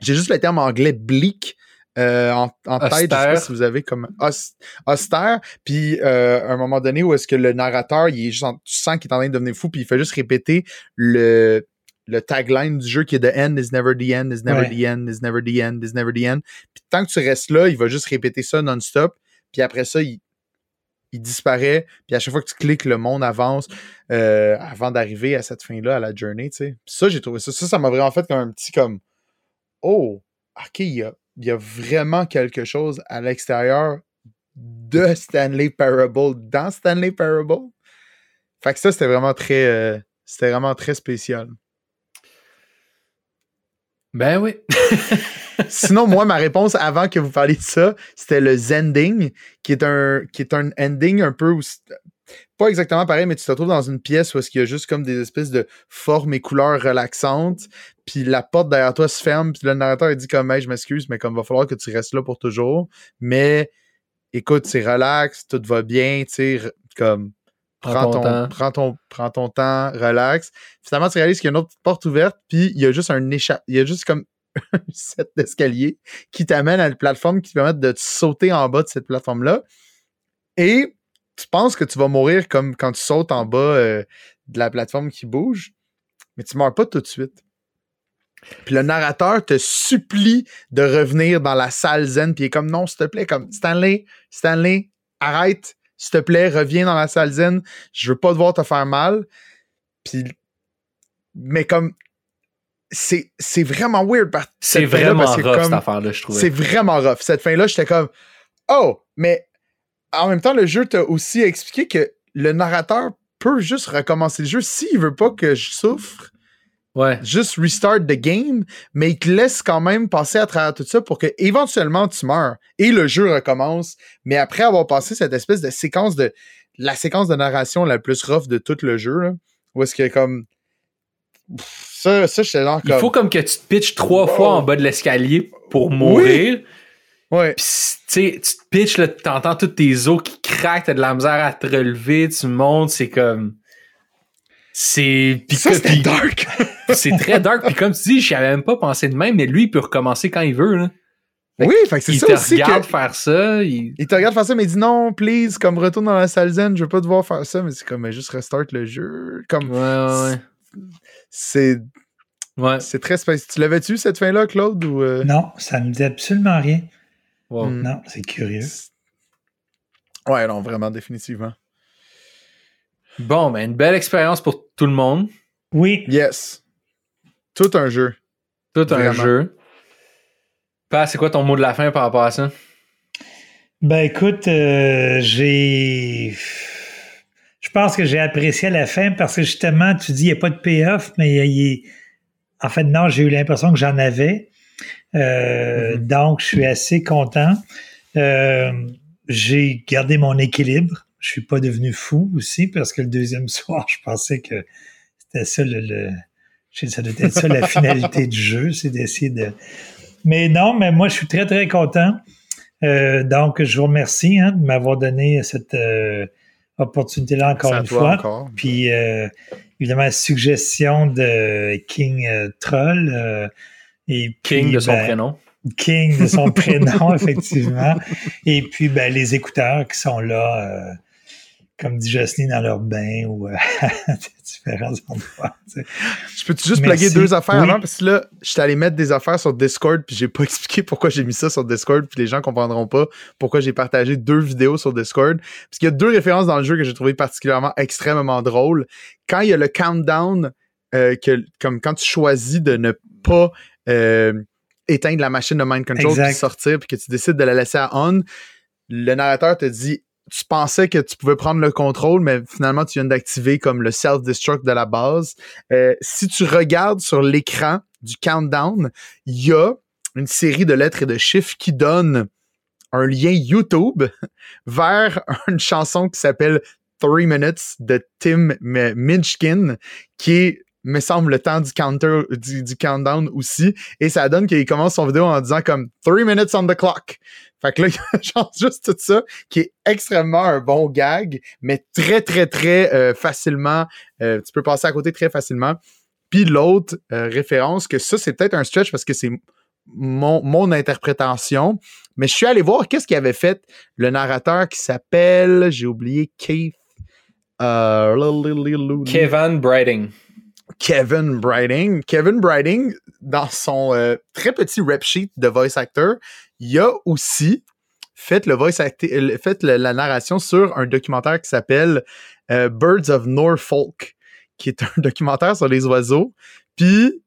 J'ai 0.00 0.14
juste 0.14 0.30
le 0.30 0.38
terme 0.38 0.58
anglais 0.58 0.92
bleak. 0.92 1.56
euh, 1.98 2.30
en, 2.32 2.50
en 2.66 2.78
tête, 2.78 2.90
je 2.92 2.98
sais 3.00 3.06
pas 3.08 3.36
si 3.36 3.50
vous 3.52 3.62
avez 3.62 3.82
comme 3.82 4.06
aus- 4.20 4.54
austère, 4.86 5.40
puis 5.64 5.98
euh, 6.00 6.40
à 6.48 6.52
un 6.52 6.56
moment 6.56 6.80
donné 6.80 7.02
où 7.02 7.12
est-ce 7.14 7.26
que 7.26 7.34
le 7.34 7.52
narrateur, 7.52 8.08
il 8.08 8.28
est 8.28 8.30
juste 8.30 8.44
en- 8.44 8.54
tu 8.64 8.76
sens 8.78 8.96
qu'il 8.98 9.10
est 9.10 9.14
en 9.14 9.18
train 9.18 9.28
de 9.28 9.32
devenir 9.34 9.54
fou, 9.56 9.70
puis 9.70 9.80
il 9.80 9.84
fait 9.84 9.98
juste 9.98 10.12
répéter 10.12 10.62
le, 10.94 11.66
le 12.06 12.20
tagline 12.22 12.78
du 12.78 12.88
jeu 12.88 13.02
qui 13.02 13.16
est 13.16 13.18
The 13.20 13.36
end 13.36 13.56
is 13.56 13.70
never 13.72 13.94
the 13.96 14.12
end, 14.14 14.30
is 14.30 14.44
never 14.44 14.60
Ouais. 14.60 14.70
the 14.70 14.86
end, 14.86 15.08
is 15.08 15.18
never 15.20 15.42
the 15.42 15.60
end, 15.60 15.80
is 15.82 15.92
never 15.92 16.12
the 16.12 16.24
end. 16.26 16.40
Puis 16.74 16.84
tant 16.90 17.04
que 17.04 17.10
tu 17.10 17.18
restes 17.18 17.50
là, 17.50 17.68
il 17.68 17.76
va 17.76 17.88
juste 17.88 18.06
répéter 18.06 18.44
ça 18.44 18.62
non-stop. 18.62 19.14
Puis 19.52 19.60
après 19.60 19.84
ça, 19.84 20.00
il, 20.00 20.20
il 21.12 21.20
disparaît. 21.22 21.86
Puis 22.06 22.16
à 22.16 22.20
chaque 22.20 22.32
fois 22.32 22.42
que 22.42 22.48
tu 22.48 22.54
cliques, 22.54 22.84
le 22.84 22.98
monde 22.98 23.24
avance 23.24 23.68
euh, 24.10 24.56
avant 24.60 24.90
d'arriver 24.90 25.34
à 25.34 25.42
cette 25.42 25.62
fin-là, 25.62 25.96
à 25.96 26.00
la 26.00 26.14
journée, 26.14 26.50
tu 26.50 26.56
sais. 26.58 26.76
Puis 26.84 26.94
ça, 26.94 27.08
j'ai 27.08 27.20
trouvé 27.20 27.40
ça. 27.40 27.52
Ça, 27.52 27.66
ça 27.66 27.78
m'a 27.78 27.90
vraiment 27.90 28.10
fait 28.10 28.26
comme 28.26 28.38
un 28.38 28.50
petit 28.52 28.72
comme 28.72 29.00
Oh, 29.82 30.22
OK, 30.56 30.78
il 30.80 30.94
y 30.94 31.02
a, 31.02 31.12
y 31.36 31.50
a 31.50 31.56
vraiment 31.56 32.26
quelque 32.26 32.64
chose 32.64 33.02
à 33.06 33.20
l'extérieur 33.20 34.00
de 34.54 35.14
Stanley 35.14 35.70
Parable 35.70 36.48
dans 36.48 36.70
Stanley 36.70 37.12
Parable. 37.12 37.70
Fait 38.62 38.74
que 38.74 38.78
ça, 38.80 38.92
c'était 38.92 39.06
vraiment 39.06 39.32
très. 39.34 39.66
euh, 39.66 39.98
c'était 40.26 40.50
vraiment 40.50 40.74
très 40.74 40.94
spécial. 40.94 41.48
Ben 44.12 44.38
oui. 44.38 44.56
Sinon, 45.68 46.06
moi, 46.06 46.24
ma 46.24 46.36
réponse 46.36 46.74
avant 46.74 47.08
que 47.08 47.18
vous 47.18 47.30
parliez 47.30 47.56
de 47.56 47.62
ça, 47.62 47.94
c'était 48.16 48.40
le 48.40 48.56
Zending, 48.56 49.30
qui 49.62 49.72
est 49.72 49.82
un, 49.82 50.22
qui 50.32 50.42
est 50.42 50.54
un 50.54 50.70
ending 50.78 51.22
un 51.22 51.32
peu 51.32 51.50
où 51.50 51.60
pas 52.56 52.68
exactement 52.68 53.06
pareil, 53.06 53.26
mais 53.26 53.34
tu 53.34 53.44
te 53.44 53.50
retrouves 53.50 53.68
dans 53.68 53.82
une 53.82 54.00
pièce 54.00 54.34
où 54.34 54.38
est-ce 54.38 54.50
qu'il 54.50 54.60
y 54.60 54.62
a 54.62 54.66
juste 54.66 54.86
comme 54.86 55.02
des 55.02 55.20
espèces 55.20 55.50
de 55.50 55.66
formes 55.88 56.34
et 56.34 56.40
couleurs 56.40 56.80
relaxantes, 56.80 57.62
puis 58.04 58.24
la 58.24 58.42
porte 58.42 58.68
derrière 58.68 58.94
toi 58.94 59.08
se 59.08 59.22
ferme, 59.22 59.52
puis 59.52 59.66
le 59.66 59.74
narrateur 59.74 60.10
il 60.10 60.16
dit 60.16 60.28
comme 60.28 60.50
hey, 60.50 60.60
je 60.60 60.68
m'excuse, 60.68 61.08
mais 61.08 61.18
comme 61.18 61.34
va 61.34 61.42
falloir 61.42 61.66
que 61.66 61.74
tu 61.74 61.90
restes 61.90 62.14
là 62.14 62.22
pour 62.22 62.38
toujours. 62.38 62.88
Mais 63.20 63.70
écoute, 64.32 64.66
c'est 64.66 64.82
relax, 64.82 65.46
tout 65.48 65.62
va 65.64 65.82
bien, 65.82 66.24
tu 66.26 66.34
sais, 66.34 66.60
comme 66.96 67.32
Prends 67.80 68.10
ton 68.10 68.10
ton, 68.10 68.22
temps. 68.22 68.48
prends 68.48 68.72
ton, 68.72 68.96
prends 69.08 69.30
ton 69.30 69.48
temps, 69.48 69.90
relax. 69.92 70.50
Finalement, 70.82 71.08
tu 71.08 71.16
réalises 71.16 71.40
qu'il 71.40 71.48
y 71.48 71.48
a 71.48 71.52
une 71.52 71.56
autre 71.56 71.74
porte 71.82 72.04
ouverte, 72.04 72.36
puis 72.48 72.72
il 72.74 72.80
y 72.80 72.84
a 72.84 72.92
juste 72.92 73.10
un 73.10 73.30
échappe, 73.30 73.62
il 73.68 73.76
y 73.76 73.80
a 73.80 73.86
juste 73.86 74.04
comme 74.04 74.24
un 74.72 74.80
set 74.92 75.30
d'escalier 75.36 75.98
qui 76.32 76.46
t'amène 76.46 76.80
à 76.80 76.88
une 76.88 76.96
plateforme 76.96 77.40
qui 77.40 77.50
te 77.50 77.54
permet 77.54 77.74
de 77.74 77.92
te 77.92 78.00
sauter 78.00 78.52
en 78.52 78.68
bas 78.68 78.82
de 78.82 78.88
cette 78.88 79.06
plateforme-là. 79.06 79.62
Et 80.56 80.96
tu 81.36 81.46
penses 81.48 81.76
que 81.76 81.84
tu 81.84 81.98
vas 81.98 82.08
mourir 82.08 82.48
comme 82.48 82.76
quand 82.76 82.92
tu 82.92 83.00
sautes 83.00 83.32
en 83.32 83.46
bas 83.46 83.58
euh, 83.58 84.04
de 84.48 84.58
la 84.58 84.70
plateforme 84.70 85.10
qui 85.10 85.26
bouge, 85.26 85.72
mais 86.36 86.44
tu 86.44 86.56
meurs 86.56 86.74
pas 86.74 86.86
tout 86.86 87.00
de 87.00 87.06
suite. 87.06 87.44
Puis 88.64 88.74
le 88.74 88.82
narrateur 88.82 89.44
te 89.44 89.58
supplie 89.58 90.46
de 90.70 90.82
revenir 90.82 91.40
dans 91.40 91.54
la 91.54 91.70
salle 91.70 92.04
zen, 92.04 92.34
puis 92.34 92.44
il 92.44 92.46
est 92.46 92.50
comme 92.50 92.70
non, 92.70 92.86
s'il 92.86 92.98
te 92.98 93.04
plaît, 93.04 93.26
comme 93.26 93.50
Stanley, 93.52 94.06
Stanley, 94.30 94.90
arrête, 95.20 95.76
s'il 95.96 96.12
te 96.12 96.18
plaît, 96.18 96.48
reviens 96.48 96.86
dans 96.86 96.94
la 96.94 97.08
salle 97.08 97.30
zen, 97.30 97.62
je 97.92 98.12
veux 98.12 98.18
pas 98.18 98.32
devoir 98.32 98.54
te 98.54 98.62
faire 98.62 98.86
mal. 98.86 99.26
Puis, 100.04 100.24
mais 101.34 101.66
comme 101.66 101.92
c'est 102.90 103.30
c'est 103.38 103.62
vraiment 103.62 104.04
weird. 104.04 104.30
par- 104.30 104.46
C'est 104.60 104.84
vraiment 104.84 105.24
parce 105.24 105.36
que 105.36 105.42
rough, 105.42 105.54
comme- 105.54 105.64
cette 105.64 105.72
affaire-là, 105.72 106.12
je 106.12 106.22
trouvais. 106.22 106.40
c'est 106.40 106.50
vraiment 106.50 106.98
rough. 107.00 107.18
Cette 107.20 107.40
fin-là, 107.42 107.66
j'étais 107.66 107.86
comme 107.86 108.08
Oh, 108.68 109.00
mais 109.16 109.46
en 110.12 110.28
même 110.28 110.40
temps, 110.40 110.54
le 110.54 110.66
jeu 110.66 110.86
t'a 110.86 111.02
aussi 111.04 111.40
expliqué 111.42 111.86
que 111.88 112.12
le 112.34 112.52
narrateur 112.52 113.10
peut 113.38 113.60
juste 113.60 113.86
recommencer 113.86 114.42
le 114.42 114.48
jeu 114.48 114.60
s'il 114.60 114.98
veut 114.98 115.14
pas 115.14 115.30
que 115.30 115.54
je 115.54 115.70
souffre, 115.72 116.30
Ouais. 116.96 117.18
juste 117.22 117.56
restart 117.58 118.00
the 118.00 118.12
game, 118.20 118.64
mais 118.94 119.10
il 119.12 119.18
te 119.18 119.28
laisse 119.30 119.62
quand 119.62 119.80
même 119.80 120.08
passer 120.08 120.38
à 120.38 120.46
travers 120.46 120.74
tout 120.74 120.84
ça 120.84 121.00
pour 121.00 121.18
que 121.18 121.28
éventuellement 121.38 122.08
tu 122.08 122.26
meurs 122.26 122.56
et 122.78 122.90
le 122.90 123.06
jeu 123.06 123.32
recommence. 123.32 123.96
Mais 124.24 124.36
après 124.36 124.64
avoir 124.64 124.86
passé 124.88 125.14
cette 125.14 125.32
espèce 125.32 125.60
de 125.60 125.70
séquence 125.70 126.16
de 126.16 126.32
la 126.78 126.94
séquence 126.96 127.28
de 127.28 127.36
narration 127.36 127.84
la 127.84 127.98
plus 127.98 128.22
rough 128.24 128.48
de 128.48 128.58
tout 128.58 128.76
le 128.82 128.98
jeu, 128.98 129.18
là, 129.20 129.32
où 129.74 129.82
est-ce 129.84 129.94
que 129.94 130.08
comme 130.08 130.44
ça, 131.58 132.26
ça 132.26 132.42
j'étais 132.42 132.64
Il 132.84 132.92
faut 132.94 133.10
comme 133.10 133.28
que 133.30 133.38
tu 133.38 133.58
te 133.58 133.66
pitches 133.68 133.94
trois 133.94 134.26
Wow. 134.26 134.34
fois 134.36 134.48
en 134.54 134.62
bas 134.62 134.76
de 134.76 134.82
l'escalier 134.82 135.50
pour 135.70 135.90
mourir. 135.90 136.60
ouais. 137.30 137.54
Puis, 137.54 137.64
tu 138.08 138.40
te 138.40 138.48
pitches, 138.70 138.98
là, 138.98 139.08
t'entends 139.08 139.54
tous 139.56 139.68
tes 139.68 140.08
os 140.08 140.20
qui 140.22 140.40
craquent, 140.40 140.84
t'as 140.86 140.94
de 140.94 141.00
la 141.00 141.14
misère 141.14 141.44
à 141.44 141.52
te 141.52 141.66
relever, 141.66 142.28
tu 142.28 142.46
montes, 142.46 142.90
c'est 142.90 143.08
comme. 143.10 143.54
C'est. 144.72 145.44
puis- 145.48 146.02
dark. 146.02 146.46
C'est 146.92 147.16
très 147.18 147.38
dark. 147.38 147.64
Puis 147.66 147.74
comme 147.74 147.92
tu 147.92 148.02
dis, 148.02 148.20
j'y 148.20 148.34
avais 148.34 148.50
même 148.50 148.64
pas 148.64 148.76
pensé 148.76 149.08
de 149.08 149.14
même, 149.16 149.36
mais 149.36 149.46
lui, 149.46 149.64
il 149.64 149.70
peut 149.70 149.78
recommencer 149.78 150.28
quand 150.28 150.40
il 150.40 150.54
veut. 150.56 150.74
Là. 150.76 150.90
oui, 151.60 151.74
fait 151.88 152.00
c'est 152.00 152.12
Il 152.14 152.18
ça 152.18 152.26
te 152.26 152.32
aussi 152.32 152.56
que 152.56 152.62
regarde 152.64 152.84
faire 152.84 153.14
ça. 153.14 153.62
Il... 153.62 153.94
Il 153.96 154.06
te 154.08 154.14
regarde 154.16 154.34
faire 154.34 154.44
ça, 154.44 154.54
mais 154.56 154.64
il 154.64 154.70
dit 154.70 154.76
non, 154.78 155.12
please, 155.12 155.56
comme 155.60 155.78
retourne 155.78 156.06
dans 156.06 156.18
la 156.18 156.26
salle 156.26 156.48
zen, 156.50 156.76
je 156.76 156.82
veux 156.82 156.88
pas 156.88 157.00
devoir 157.00 157.24
faire 157.24 157.46
ça, 157.46 157.62
mais 157.62 157.70
c'est 157.70 157.86
comme 157.86 158.00
mais 158.00 158.10
juste 158.10 158.30
restart 158.30 158.64
le 158.72 158.86
jeu. 158.86 159.42
Comme 159.48 159.70
Ouais, 159.70 159.78
ouais, 159.78 160.40
c'est 161.30 161.78
ouais. 162.56 162.80
c'est 162.80 162.98
très 162.98 163.16
spécial. 163.16 163.48
Tu 163.52 163.60
l'avais-tu 163.60 163.96
cette 163.96 164.18
fin-là, 164.18 164.46
Claude 164.46 164.84
ou 164.84 165.02
euh? 165.02 165.24
Non, 165.24 165.50
ça 165.56 165.80
me 165.80 165.90
dit 165.90 166.04
absolument 166.04 166.60
rien. 166.60 166.82
Wow. 167.48 167.66
Hmm. 167.66 167.82
Non, 167.82 168.02
c'est 168.06 168.22
curieux. 168.22 168.66
Ouais, 170.28 170.46
non, 170.46 170.60
vraiment, 170.60 170.90
définitivement. 170.90 171.52
Bon, 173.18 173.50
ben, 173.50 173.70
une 173.70 173.76
belle 173.76 173.94
expérience 173.94 174.40
pour 174.40 174.66
tout 174.76 174.86
le 174.86 174.92
monde. 174.92 175.28
Oui, 175.72 176.04
Yes. 176.08 176.62
Tout 177.54 177.70
un 177.74 177.88
jeu. 177.88 178.14
Tout 178.74 178.86
un 178.90 179.12
jeu. 179.12 179.56
Pat, 180.88 181.08
c'est 181.08 181.18
quoi 181.18 181.30
ton 181.30 181.42
mot 181.42 181.56
de 181.56 181.60
la 181.60 181.74
fin 181.74 181.90
par 181.90 182.02
rapport 182.02 182.22
à 182.22 182.30
ça? 182.30 182.50
ben 183.82 184.04
écoute, 184.04 184.46
euh, 184.48 185.20
j'ai. 185.20 186.36
Je 187.60 187.68
pense 187.70 187.94
que 187.96 188.04
j'ai 188.04 188.18
apprécié 188.18 188.68
à 188.68 188.70
la 188.70 188.86
fin 188.86 189.10
parce 189.12 189.36
que 189.36 189.42
justement, 189.42 189.94
tu 189.94 190.12
dis 190.12 190.22
il 190.24 190.26
n'y 190.26 190.32
a 190.32 190.36
pas 190.36 190.50
de 190.50 190.56
payoff, 190.58 191.12
mais 191.18 191.46
il 191.48 191.66
est. 191.72 191.82
En 192.62 192.68
fait, 192.68 192.84
non, 192.84 193.08
j'ai 193.08 193.22
eu 193.24 193.28
l'impression 193.28 193.72
que 193.72 193.78
j'en 193.78 193.96
avais. 193.98 194.48
Euh, 195.14 195.96
Mhm. 195.96 196.06
Donc, 196.06 196.40
je 196.40 196.46
suis 196.46 196.64
assez 196.66 197.02
content. 197.02 197.54
Euh, 198.16 198.72
j'ai 199.28 199.84
gardé 199.88 200.18
mon 200.18 200.38
équilibre. 200.38 201.06
Je 201.18 201.28
suis 201.30 201.42
pas 201.42 201.60
devenu 201.60 201.92
fou 201.92 202.30
aussi 202.34 202.66
parce 202.68 202.92
que 202.92 203.02
le 203.02 203.08
deuxième 203.08 203.48
soir, 203.58 203.86
je 203.88 203.96
pensais 204.04 204.40
que 204.40 204.64
c'était 205.18 205.44
ça 205.44 205.64
le, 205.64 205.80
le- 205.80 206.10
je 206.70 206.80
sais, 206.80 206.86
ça 206.86 207.02
doit 207.02 207.12
être 207.18 207.32
ça 207.32 207.48
la 207.48 207.66
finalité 207.66 208.26
du 208.26 208.40
jeu, 208.40 208.72
c'est 208.72 208.90
d'essayer 208.90 209.30
de. 209.30 209.52
Mais 210.24 210.48
non, 210.48 210.72
mais 210.78 210.92
moi 210.92 211.08
je 211.08 211.14
suis 211.14 211.26
très 211.26 211.44
très 211.44 211.66
content. 211.68 212.14
Euh, 212.84 213.24
donc 213.24 213.62
je 213.62 213.76
vous 213.78 213.86
remercie 213.86 214.38
hein, 214.38 214.52
de 214.52 214.64
m'avoir 214.64 214.96
donné 214.96 215.42
cette 215.42 215.74
euh, 215.74 216.26
opportunité-là 216.80 217.52
encore 217.52 217.74
une 217.74 217.86
fois. 217.86 218.14
encore. 218.14 218.50
Puis 218.56 218.92
euh, 218.92 219.28
évidemment 219.80 220.10
suggestion 220.10 221.06
de 221.06 221.76
King 221.86 222.26
euh, 222.26 222.50
Troll. 222.60 223.12
euh, 223.14 223.48
et 224.08 224.36
King 224.42 224.64
puis, 224.64 224.72
de 224.72 224.80
son 224.80 224.92
ben, 224.92 225.04
prénom. 225.04 225.38
King 225.76 226.18
de 226.18 226.26
son 226.26 226.50
prénom, 226.50 227.14
effectivement. 227.14 227.94
Et 228.44 228.62
puis, 228.62 228.88
ben, 228.88 229.12
les 229.12 229.34
écouteurs 229.34 229.86
qui 229.86 229.98
sont 229.98 230.18
là, 230.18 230.64
euh, 230.64 230.94
comme 231.80 231.98
dit 231.98 232.10
Jocelyne, 232.10 232.50
dans 232.50 232.60
leur 232.60 232.78
bain 232.78 233.24
ou 233.26 233.48
euh, 233.48 233.54
à 233.80 233.88
différents 234.44 234.92
endroits. 235.08 235.56
tu 235.72 235.80
sais. 235.80 235.86
Je 236.36 236.44
peux-tu 236.44 236.68
juste 236.68 236.82
Merci. 236.82 237.06
plugger 237.06 237.14
deux 237.14 237.32
affaires 237.32 237.62
Oui. 237.62 237.70
avant? 237.70 237.80
Parce 237.80 237.96
que 237.96 238.04
là, 238.04 238.26
j'étais 238.42 238.60
allé 238.60 238.76
mettre 238.76 238.96
des 238.96 239.12
affaires 239.12 239.40
sur 239.40 239.54
Discord, 239.54 240.02
puis 240.06 240.14
j'ai 240.14 240.28
pas 240.28 240.42
expliqué 240.44 240.82
pourquoi 240.82 241.10
j'ai 241.10 241.24
mis 241.24 241.32
ça 241.32 241.48
sur 241.48 241.64
Discord, 241.64 242.06
puis 242.06 242.20
les 242.20 242.26
gens 242.26 242.40
comprendront 242.42 242.86
pas 242.86 243.06
pourquoi 243.38 243.60
j'ai 243.60 243.72
partagé 243.72 244.16
deux 244.16 244.40
vidéos 244.40 244.76
sur 244.76 244.92
Discord. 244.92 245.38
Parce 245.38 245.78
qu'il 245.78 245.86
y 245.86 245.88
a 245.88 245.92
deux 245.92 246.10
références 246.10 246.46
dans 246.46 246.58
le 246.58 246.64
jeu 246.64 246.76
que 246.76 246.84
j'ai 246.84 246.94
trouvé 246.94 247.14
particulièrement 247.14 247.72
extrêmement 247.76 248.42
drôles. 248.42 248.86
Quand 249.28 249.40
il 249.40 249.48
y 249.48 249.52
a 249.52 249.56
le 249.56 249.68
countdown, 249.68 250.52
euh, 250.94 251.16
que, 251.16 251.44
comme 251.60 251.80
quand 251.80 251.94
tu 251.94 252.04
choisis 252.04 252.60
de 252.60 252.76
ne 252.76 252.92
pas 253.22 253.50
euh, 253.88 254.42
éteindre 254.88 255.20
la 255.20 255.30
machine 255.30 255.56
de 255.56 255.64
mind 255.64 255.86
control 255.86 256.14
puis 256.14 256.34
sortir, 256.34 256.78
puis 256.78 256.88
que 256.88 256.96
tu 256.96 257.10
décides 257.10 257.36
de 257.36 257.44
la 257.44 257.54
laisser 257.54 257.78
à 257.78 257.90
on, 257.92 258.22
le 258.88 259.14
narrateur 259.14 259.56
te 259.56 259.64
dit 259.64 260.02
tu 260.30 260.44
pensais 260.44 260.88
que 260.88 260.98
tu 260.98 261.16
pouvais 261.16 261.36
prendre 261.36 261.60
le 261.60 261.72
contrôle, 261.72 262.20
mais 262.20 262.42
finalement, 262.48 262.84
tu 262.84 262.98
viens 262.98 263.04
d'activer 263.04 263.58
comme 263.58 263.82
le 263.82 263.90
self-destruct 263.90 264.64
de 264.64 264.72
la 264.72 264.86
base. 264.86 265.34
Euh, 265.72 265.94
si 266.00 266.28
tu 266.28 266.44
regardes 266.44 267.00
sur 267.00 267.22
l'écran 267.22 267.80
du 268.02 268.16
countdown, 268.16 268.90
il 269.26 269.46
y 269.46 269.52
a 269.52 269.74
une 270.16 270.26
série 270.26 270.66
de 270.66 270.74
lettres 270.74 271.02
et 271.02 271.06
de 271.06 271.18
chiffres 271.18 271.56
qui 271.58 271.72
donnent 271.72 272.28
un 272.92 273.06
lien 273.06 273.30
YouTube 273.30 274.04
vers 274.66 275.22
une 275.48 275.60
chanson 275.60 276.08
qui 276.08 276.18
s'appelle 276.18 276.60
Three 276.98 277.26
Minutes 277.26 277.76
de 277.78 278.04
Tim 278.18 278.54
Minchkin, 278.60 279.76
qui 280.18 280.32
est, 280.32 280.62
me 280.84 281.00
semble, 281.00 281.30
le 281.30 281.38
temps 281.38 281.60
du 281.60 281.72
counter, 281.72 282.22
du, 282.30 282.76
countdown 282.76 283.28
aussi. 283.32 283.74
Et 284.00 284.08
ça 284.08 284.28
donne 284.28 284.46
qu'il 284.46 284.64
commence 284.64 284.94
son 284.94 285.06
vidéo 285.06 285.24
en 285.24 285.40
disant 285.40 285.60
comme 285.62 285.88
Three 286.04 286.24
minutes 286.24 286.54
on 286.54 286.66
the 286.66 286.74
clock. 286.74 287.18
Fait 287.60 287.72
que 287.72 287.82
là, 287.82 287.88
il 288.14 288.22
chante 288.22 288.52
juste 288.58 288.84
tout 288.84 288.96
ça, 288.98 289.22
qui 289.48 289.60
est 289.60 289.72
extrêmement 289.84 290.44
un 290.44 290.60
bon 290.60 290.88
gag, 290.88 291.40
mais 291.60 291.84
très, 291.94 292.22
très, 292.22 292.46
très 292.46 292.92
euh, 292.94 293.14
facilement, 293.14 293.86
euh, 294.22 294.40
tu 294.40 294.52
peux 294.52 294.62
passer 294.62 294.86
à 294.86 294.92
côté 294.92 295.12
très 295.12 295.28
facilement. 295.28 295.74
Puis 296.30 296.44
l'autre 296.44 296.96
euh, 297.12 297.28
référence, 297.28 297.88
que 297.88 297.98
ça, 297.98 298.16
c'est 298.16 298.32
peut-être 298.32 298.54
un 298.54 298.64
stretch 298.64 298.90
parce 298.90 299.04
que 299.04 299.12
c'est 299.12 299.30
mon, 299.86 300.42
mon 300.42 300.70
interprétation, 300.72 301.78
mais 302.16 302.28
je 302.28 302.34
suis 302.34 302.46
allé 302.46 302.62
voir 302.62 302.86
qu'est-ce 302.86 303.06
qu'il 303.06 303.16
avait 303.16 303.32
fait 303.32 303.62
le 303.96 304.10
narrateur 304.10 304.68
qui 304.68 304.78
s'appelle, 304.78 305.70
j'ai 305.70 305.86
oublié, 305.86 306.30
Keith. 306.38 306.74
Kevin 309.04 309.60
Brighting. 309.60 310.08
Kevin 310.78 311.40
Brighting. 311.40 312.02
Kevin 312.04 312.40
Brighting, 312.40 312.94
dans 313.20 313.48
son 313.48 313.94
euh, 313.94 314.16
très 314.32 314.52
petit 314.52 314.80
rep 314.80 315.02
sheet 315.02 315.30
de 315.36 315.48
voice 315.48 315.76
actor, 315.76 316.14
il 316.58 316.78
a 316.78 316.92
aussi 317.04 317.64
fait 318.14 318.46
le 318.46 318.54
voice 318.54 318.80
euh, 318.80 319.38
fait 319.38 319.62
la 319.62 319.92
narration 319.94 320.38
sur 320.38 320.76
un 320.76 320.86
documentaire 320.86 321.40
qui 321.40 321.48
s'appelle 321.48 322.04
euh, 322.50 322.68
Birds 322.68 323.08
of 323.08 323.24
Norfolk, 323.26 324.14
qui 324.58 324.68
est 324.68 324.82
un 324.82 324.90
documentaire 324.98 325.56
sur 325.56 325.68
les 325.68 325.86
oiseaux. 325.86 326.34
Puis 326.76 327.22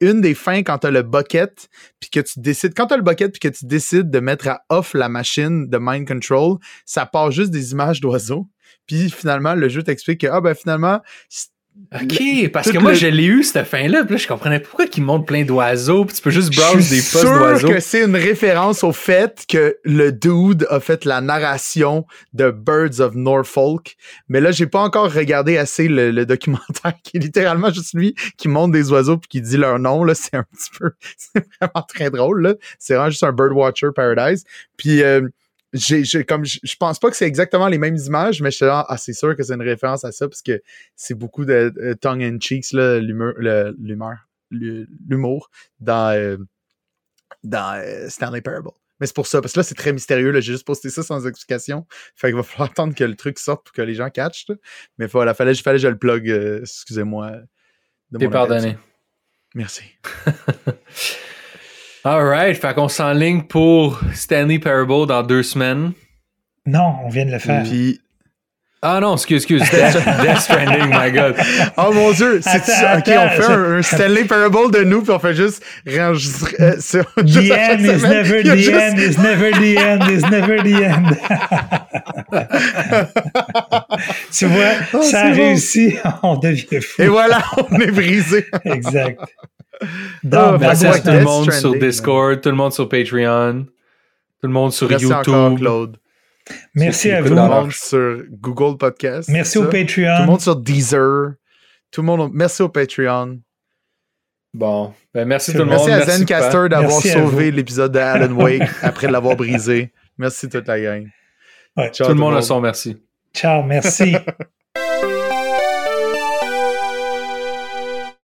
une 0.00 0.20
des 0.20 0.34
fins 0.34 0.62
quand 0.62 0.84
le 0.84 1.02
bucket, 1.02 1.68
puis 1.98 2.10
que 2.10 2.20
tu 2.20 2.40
décides, 2.40 2.74
quand 2.74 2.88
tu 2.88 2.94
as 2.94 2.96
le 2.98 3.02
bucket, 3.02 3.32
puis 3.32 3.40
que 3.40 3.48
tu 3.56 3.64
décides 3.64 4.10
de 4.10 4.20
mettre 4.20 4.48
à 4.48 4.62
off 4.68 4.92
la 4.92 5.08
machine 5.08 5.68
de 5.68 5.78
mind 5.80 6.06
control, 6.06 6.58
ça 6.84 7.06
part 7.06 7.30
juste 7.30 7.50
des 7.50 7.72
images 7.72 8.00
d'oiseaux. 8.00 8.46
Puis 8.86 9.08
finalement, 9.10 9.54
le 9.54 9.68
jeu 9.68 9.82
t'explique 9.82 10.20
que, 10.20 10.26
ah 10.26 10.40
ben 10.42 10.54
finalement, 10.54 11.00
OK, 11.92 12.50
parce 12.52 12.70
que 12.70 12.78
moi, 12.78 12.92
le- 12.92 12.96
je 12.96 13.06
l'ai 13.06 13.24
eu, 13.24 13.42
cette 13.42 13.66
fin-là, 13.66 14.04
puis 14.04 14.14
là, 14.14 14.16
je 14.20 14.26
comprenais 14.28 14.58
pourquoi 14.60 14.84
ils 14.96 15.02
montrent 15.02 15.26
plein 15.26 15.44
d'oiseaux, 15.44 16.04
puis 16.04 16.16
tu 16.16 16.22
peux 16.22 16.30
juste 16.30 16.52
Je 16.52 16.60
browse 16.60 16.88
des 16.90 16.96
postes 16.96 17.18
sûr 17.18 17.38
d'oiseaux. 17.38 17.68
que 17.68 17.80
c'est 17.80 18.02
une 18.04 18.16
référence 18.16 18.82
au 18.84 18.92
fait 18.92 19.44
que 19.48 19.76
le 19.84 20.10
dude 20.12 20.66
a 20.70 20.80
fait 20.80 21.04
la 21.04 21.20
narration 21.20 22.04
de 22.32 22.50
Birds 22.50 23.00
of 23.00 23.14
Norfolk. 23.14 23.96
Mais 24.28 24.40
là, 24.40 24.50
j'ai 24.52 24.66
pas 24.66 24.80
encore 24.80 25.12
regardé 25.12 25.56
assez 25.56 25.86
le, 25.88 26.10
le 26.10 26.26
documentaire 26.26 26.94
qui 27.04 27.16
est 27.16 27.20
littéralement 27.20 27.72
juste 27.72 27.94
lui 27.94 28.14
qui 28.36 28.48
monte 28.48 28.72
des 28.72 28.90
oiseaux 28.92 29.16
puis 29.18 29.28
qui 29.28 29.40
dit 29.40 29.56
leur 29.56 29.78
nom. 29.78 30.04
Là, 30.04 30.14
c'est 30.14 30.34
un 30.34 30.44
petit 30.44 30.70
peu, 30.78 30.90
c'est 31.16 31.44
vraiment 31.60 31.86
très 31.88 32.10
drôle. 32.10 32.42
Là, 32.42 32.54
c'est 32.78 32.94
vraiment 32.94 33.10
juste 33.10 33.24
un 33.24 33.32
Birdwatcher 33.32 33.88
Paradise. 33.94 34.44
Puis 34.76 35.02
euh, 35.02 35.28
j'ai, 35.74 36.04
j'ai- 36.04 36.24
comme 36.24 36.44
je 36.46 36.76
pense 36.78 36.98
pas 36.98 37.10
que 37.10 37.16
c'est 37.16 37.26
exactement 37.26 37.68
les 37.68 37.78
mêmes 37.78 37.96
images, 37.96 38.40
mais 38.40 38.50
je 38.50 38.56
suis 38.56 38.64
là, 38.64 38.86
ah, 38.88 38.96
c'est 38.96 39.12
sûr 39.12 39.36
que 39.36 39.42
c'est 39.42 39.54
une 39.54 39.62
référence 39.62 40.04
à 40.04 40.12
ça 40.12 40.28
parce 40.28 40.40
que 40.40 40.62
c'est 40.96 41.14
beaucoup 41.14 41.44
de, 41.44 41.94
tongue 42.00 42.22
in 42.22 42.38
cheeks 42.40 42.72
là, 42.72 42.98
l'humeur, 43.00 43.34
le- 43.36 43.76
l'humeur, 43.78 44.16
le- 44.50 44.86
l'humour 45.08 45.50
dans 45.80 46.14
euh, 46.16 46.38
dans 47.42 47.76
euh, 47.78 48.08
Stanley 48.08 48.40
Parable. 48.40 48.70
Mais 49.00 49.06
c'est 49.08 49.14
pour 49.16 49.26
ça, 49.26 49.40
parce 49.42 49.54
que 49.54 49.58
là, 49.58 49.64
c'est 49.64 49.74
très 49.74 49.92
mystérieux. 49.92 50.30
là, 50.30 50.40
J'ai 50.40 50.52
juste 50.52 50.64
posté 50.64 50.88
ça 50.88 51.02
sans 51.02 51.26
explication. 51.26 51.84
Fait 52.14 52.28
qu'il 52.28 52.36
va 52.36 52.44
falloir 52.44 52.70
attendre 52.70 52.94
que 52.94 53.02
le 53.02 53.16
truc 53.16 53.40
sorte 53.40 53.64
pour 53.66 53.72
que 53.72 53.82
les 53.82 53.94
gens 53.94 54.08
catchent. 54.08 54.46
là. 54.48 54.54
Mais 54.98 55.06
voilà, 55.06 55.34
fallait, 55.34 55.52
fallait 55.54 55.78
que 55.78 55.82
je 55.82 55.88
le 55.88 55.98
plug. 55.98 56.30
euh, 56.30 56.60
Excusez-moi. 56.60 57.32
T'es 58.20 58.28
pardonné. 58.30 58.78
Merci. 59.56 59.82
Alright, 62.04 62.56
fait 62.60 62.74
qu'on 62.74 62.88
s'enligne 62.88 63.42
pour 63.42 63.98
Stanley 64.12 64.58
Parable 64.58 65.06
dans 65.06 65.22
deux 65.22 65.42
semaines. 65.42 65.92
Non, 66.66 66.96
on 67.04 67.08
vient 67.08 67.24
de 67.24 67.30
le 67.30 67.38
faire. 67.38 67.62
Puis, 67.62 67.98
Ah 68.82 68.98
non, 69.00 69.14
excuse, 69.14 69.36
excuse. 69.44 69.62
Death, 69.70 69.94
Death 70.22 70.40
Stranding, 70.40 70.90
my 70.90 71.10
god. 71.10 71.34
oh 71.78 71.92
mon 71.94 72.12
dieu, 72.12 72.40
c'est 72.42 72.62
ça. 72.62 72.98
Ok, 72.98 73.08
attends, 73.08 73.24
on 73.24 73.28
fait 73.30 73.42
je- 73.42 73.52
un, 73.52 73.78
un 73.78 73.82
Stanley 73.82 74.24
Parable 74.24 74.70
de 74.72 74.84
nous, 74.84 75.00
puis 75.00 75.12
on 75.12 75.18
fait 75.18 75.32
juste 75.34 75.64
réenregistrer. 75.86 76.56
euh, 76.60 76.76
sur- 76.80 77.06
The 77.14 77.26
juste 77.26 77.52
end 77.52 77.78
is 77.78 77.86
semaine. 78.00 78.10
never 78.12 78.42
the 78.42 78.56
juste- 78.56 78.74
end, 78.74 78.96
is 78.98 79.18
never 79.18 79.50
the 79.52 79.78
end, 79.78 80.10
is 80.10 80.22
never 80.30 80.62
the 80.62 80.82
end. 80.84 81.16
tu 84.30 84.44
vois, 84.46 84.72
Oh, 84.92 85.02
ça 85.02 85.20
a 85.22 85.28
bon. 85.30 85.36
réussi, 85.36 85.96
on 86.22 86.36
devient 86.36 86.82
fou. 86.82 87.00
Et 87.02 87.08
voilà, 87.08 87.42
on 87.70 87.80
est 87.80 87.90
brisé. 87.90 88.44
Exact. 88.66 89.20
Ah, 90.32 90.56
Merci 90.60 90.86
à 90.86 90.98
tout 91.00 91.10
le 91.10 91.24
monde 91.24 91.50
sur 91.52 91.74
Discord, 91.78 92.40
tout 92.40 92.48
le 92.48 92.54
monde 92.56 92.72
sur 92.72 92.88
Patreon, 92.88 93.64
tout 94.40 94.46
le 94.46 94.52
monde 94.52 94.72
sur 94.72 94.88
Merci 94.88 95.12
encore, 95.12 95.50
YouTube. 95.50 95.58
Claude. 95.58 95.96
merci 96.74 97.10
à 97.10 97.20
vous. 97.22 97.28
Tout 97.28 97.34
le 97.34 97.40
monde 97.40 97.72
sur 97.72 98.22
Google 98.30 98.76
Podcast. 98.78 99.28
Merci 99.28 99.58
au 99.58 99.62
ça? 99.62 99.68
Tout 99.68 99.76
le 99.76 99.84
Patreon. 99.84 100.26
monde 100.26 100.40
sur 100.40 100.56
Deezer. 100.56 101.32
Tout 101.90 102.02
le 102.02 102.06
monde. 102.06 102.30
Merci 102.34 102.62
au 102.62 102.68
Patreon. 102.68 103.38
Bon, 104.52 104.92
ben 105.12 105.26
merci 105.26 105.52
tout 105.52 105.58
le 105.58 105.64
monde. 105.64 105.88
Merci 105.88 106.10
à 106.10 106.16
Zencaster 106.16 106.68
d'avoir 106.68 107.00
sauvé 107.00 107.50
l'épisode 107.50 107.90
de 107.92 107.98
Alan 107.98 108.32
Wake 108.34 108.62
après 108.82 109.10
l'avoir 109.10 109.36
brisé. 109.36 109.92
Merci 110.16 110.48
toute 110.48 110.68
la 110.68 110.80
gang. 110.80 111.08
Ouais. 111.76 111.90
Ciao 111.90 112.06
Tout 112.06 112.14
le 112.14 112.20
monde 112.20 112.36
a 112.36 112.42
son 112.42 112.60
merci. 112.60 112.96
Ciao, 113.34 113.64
merci. 113.64 114.16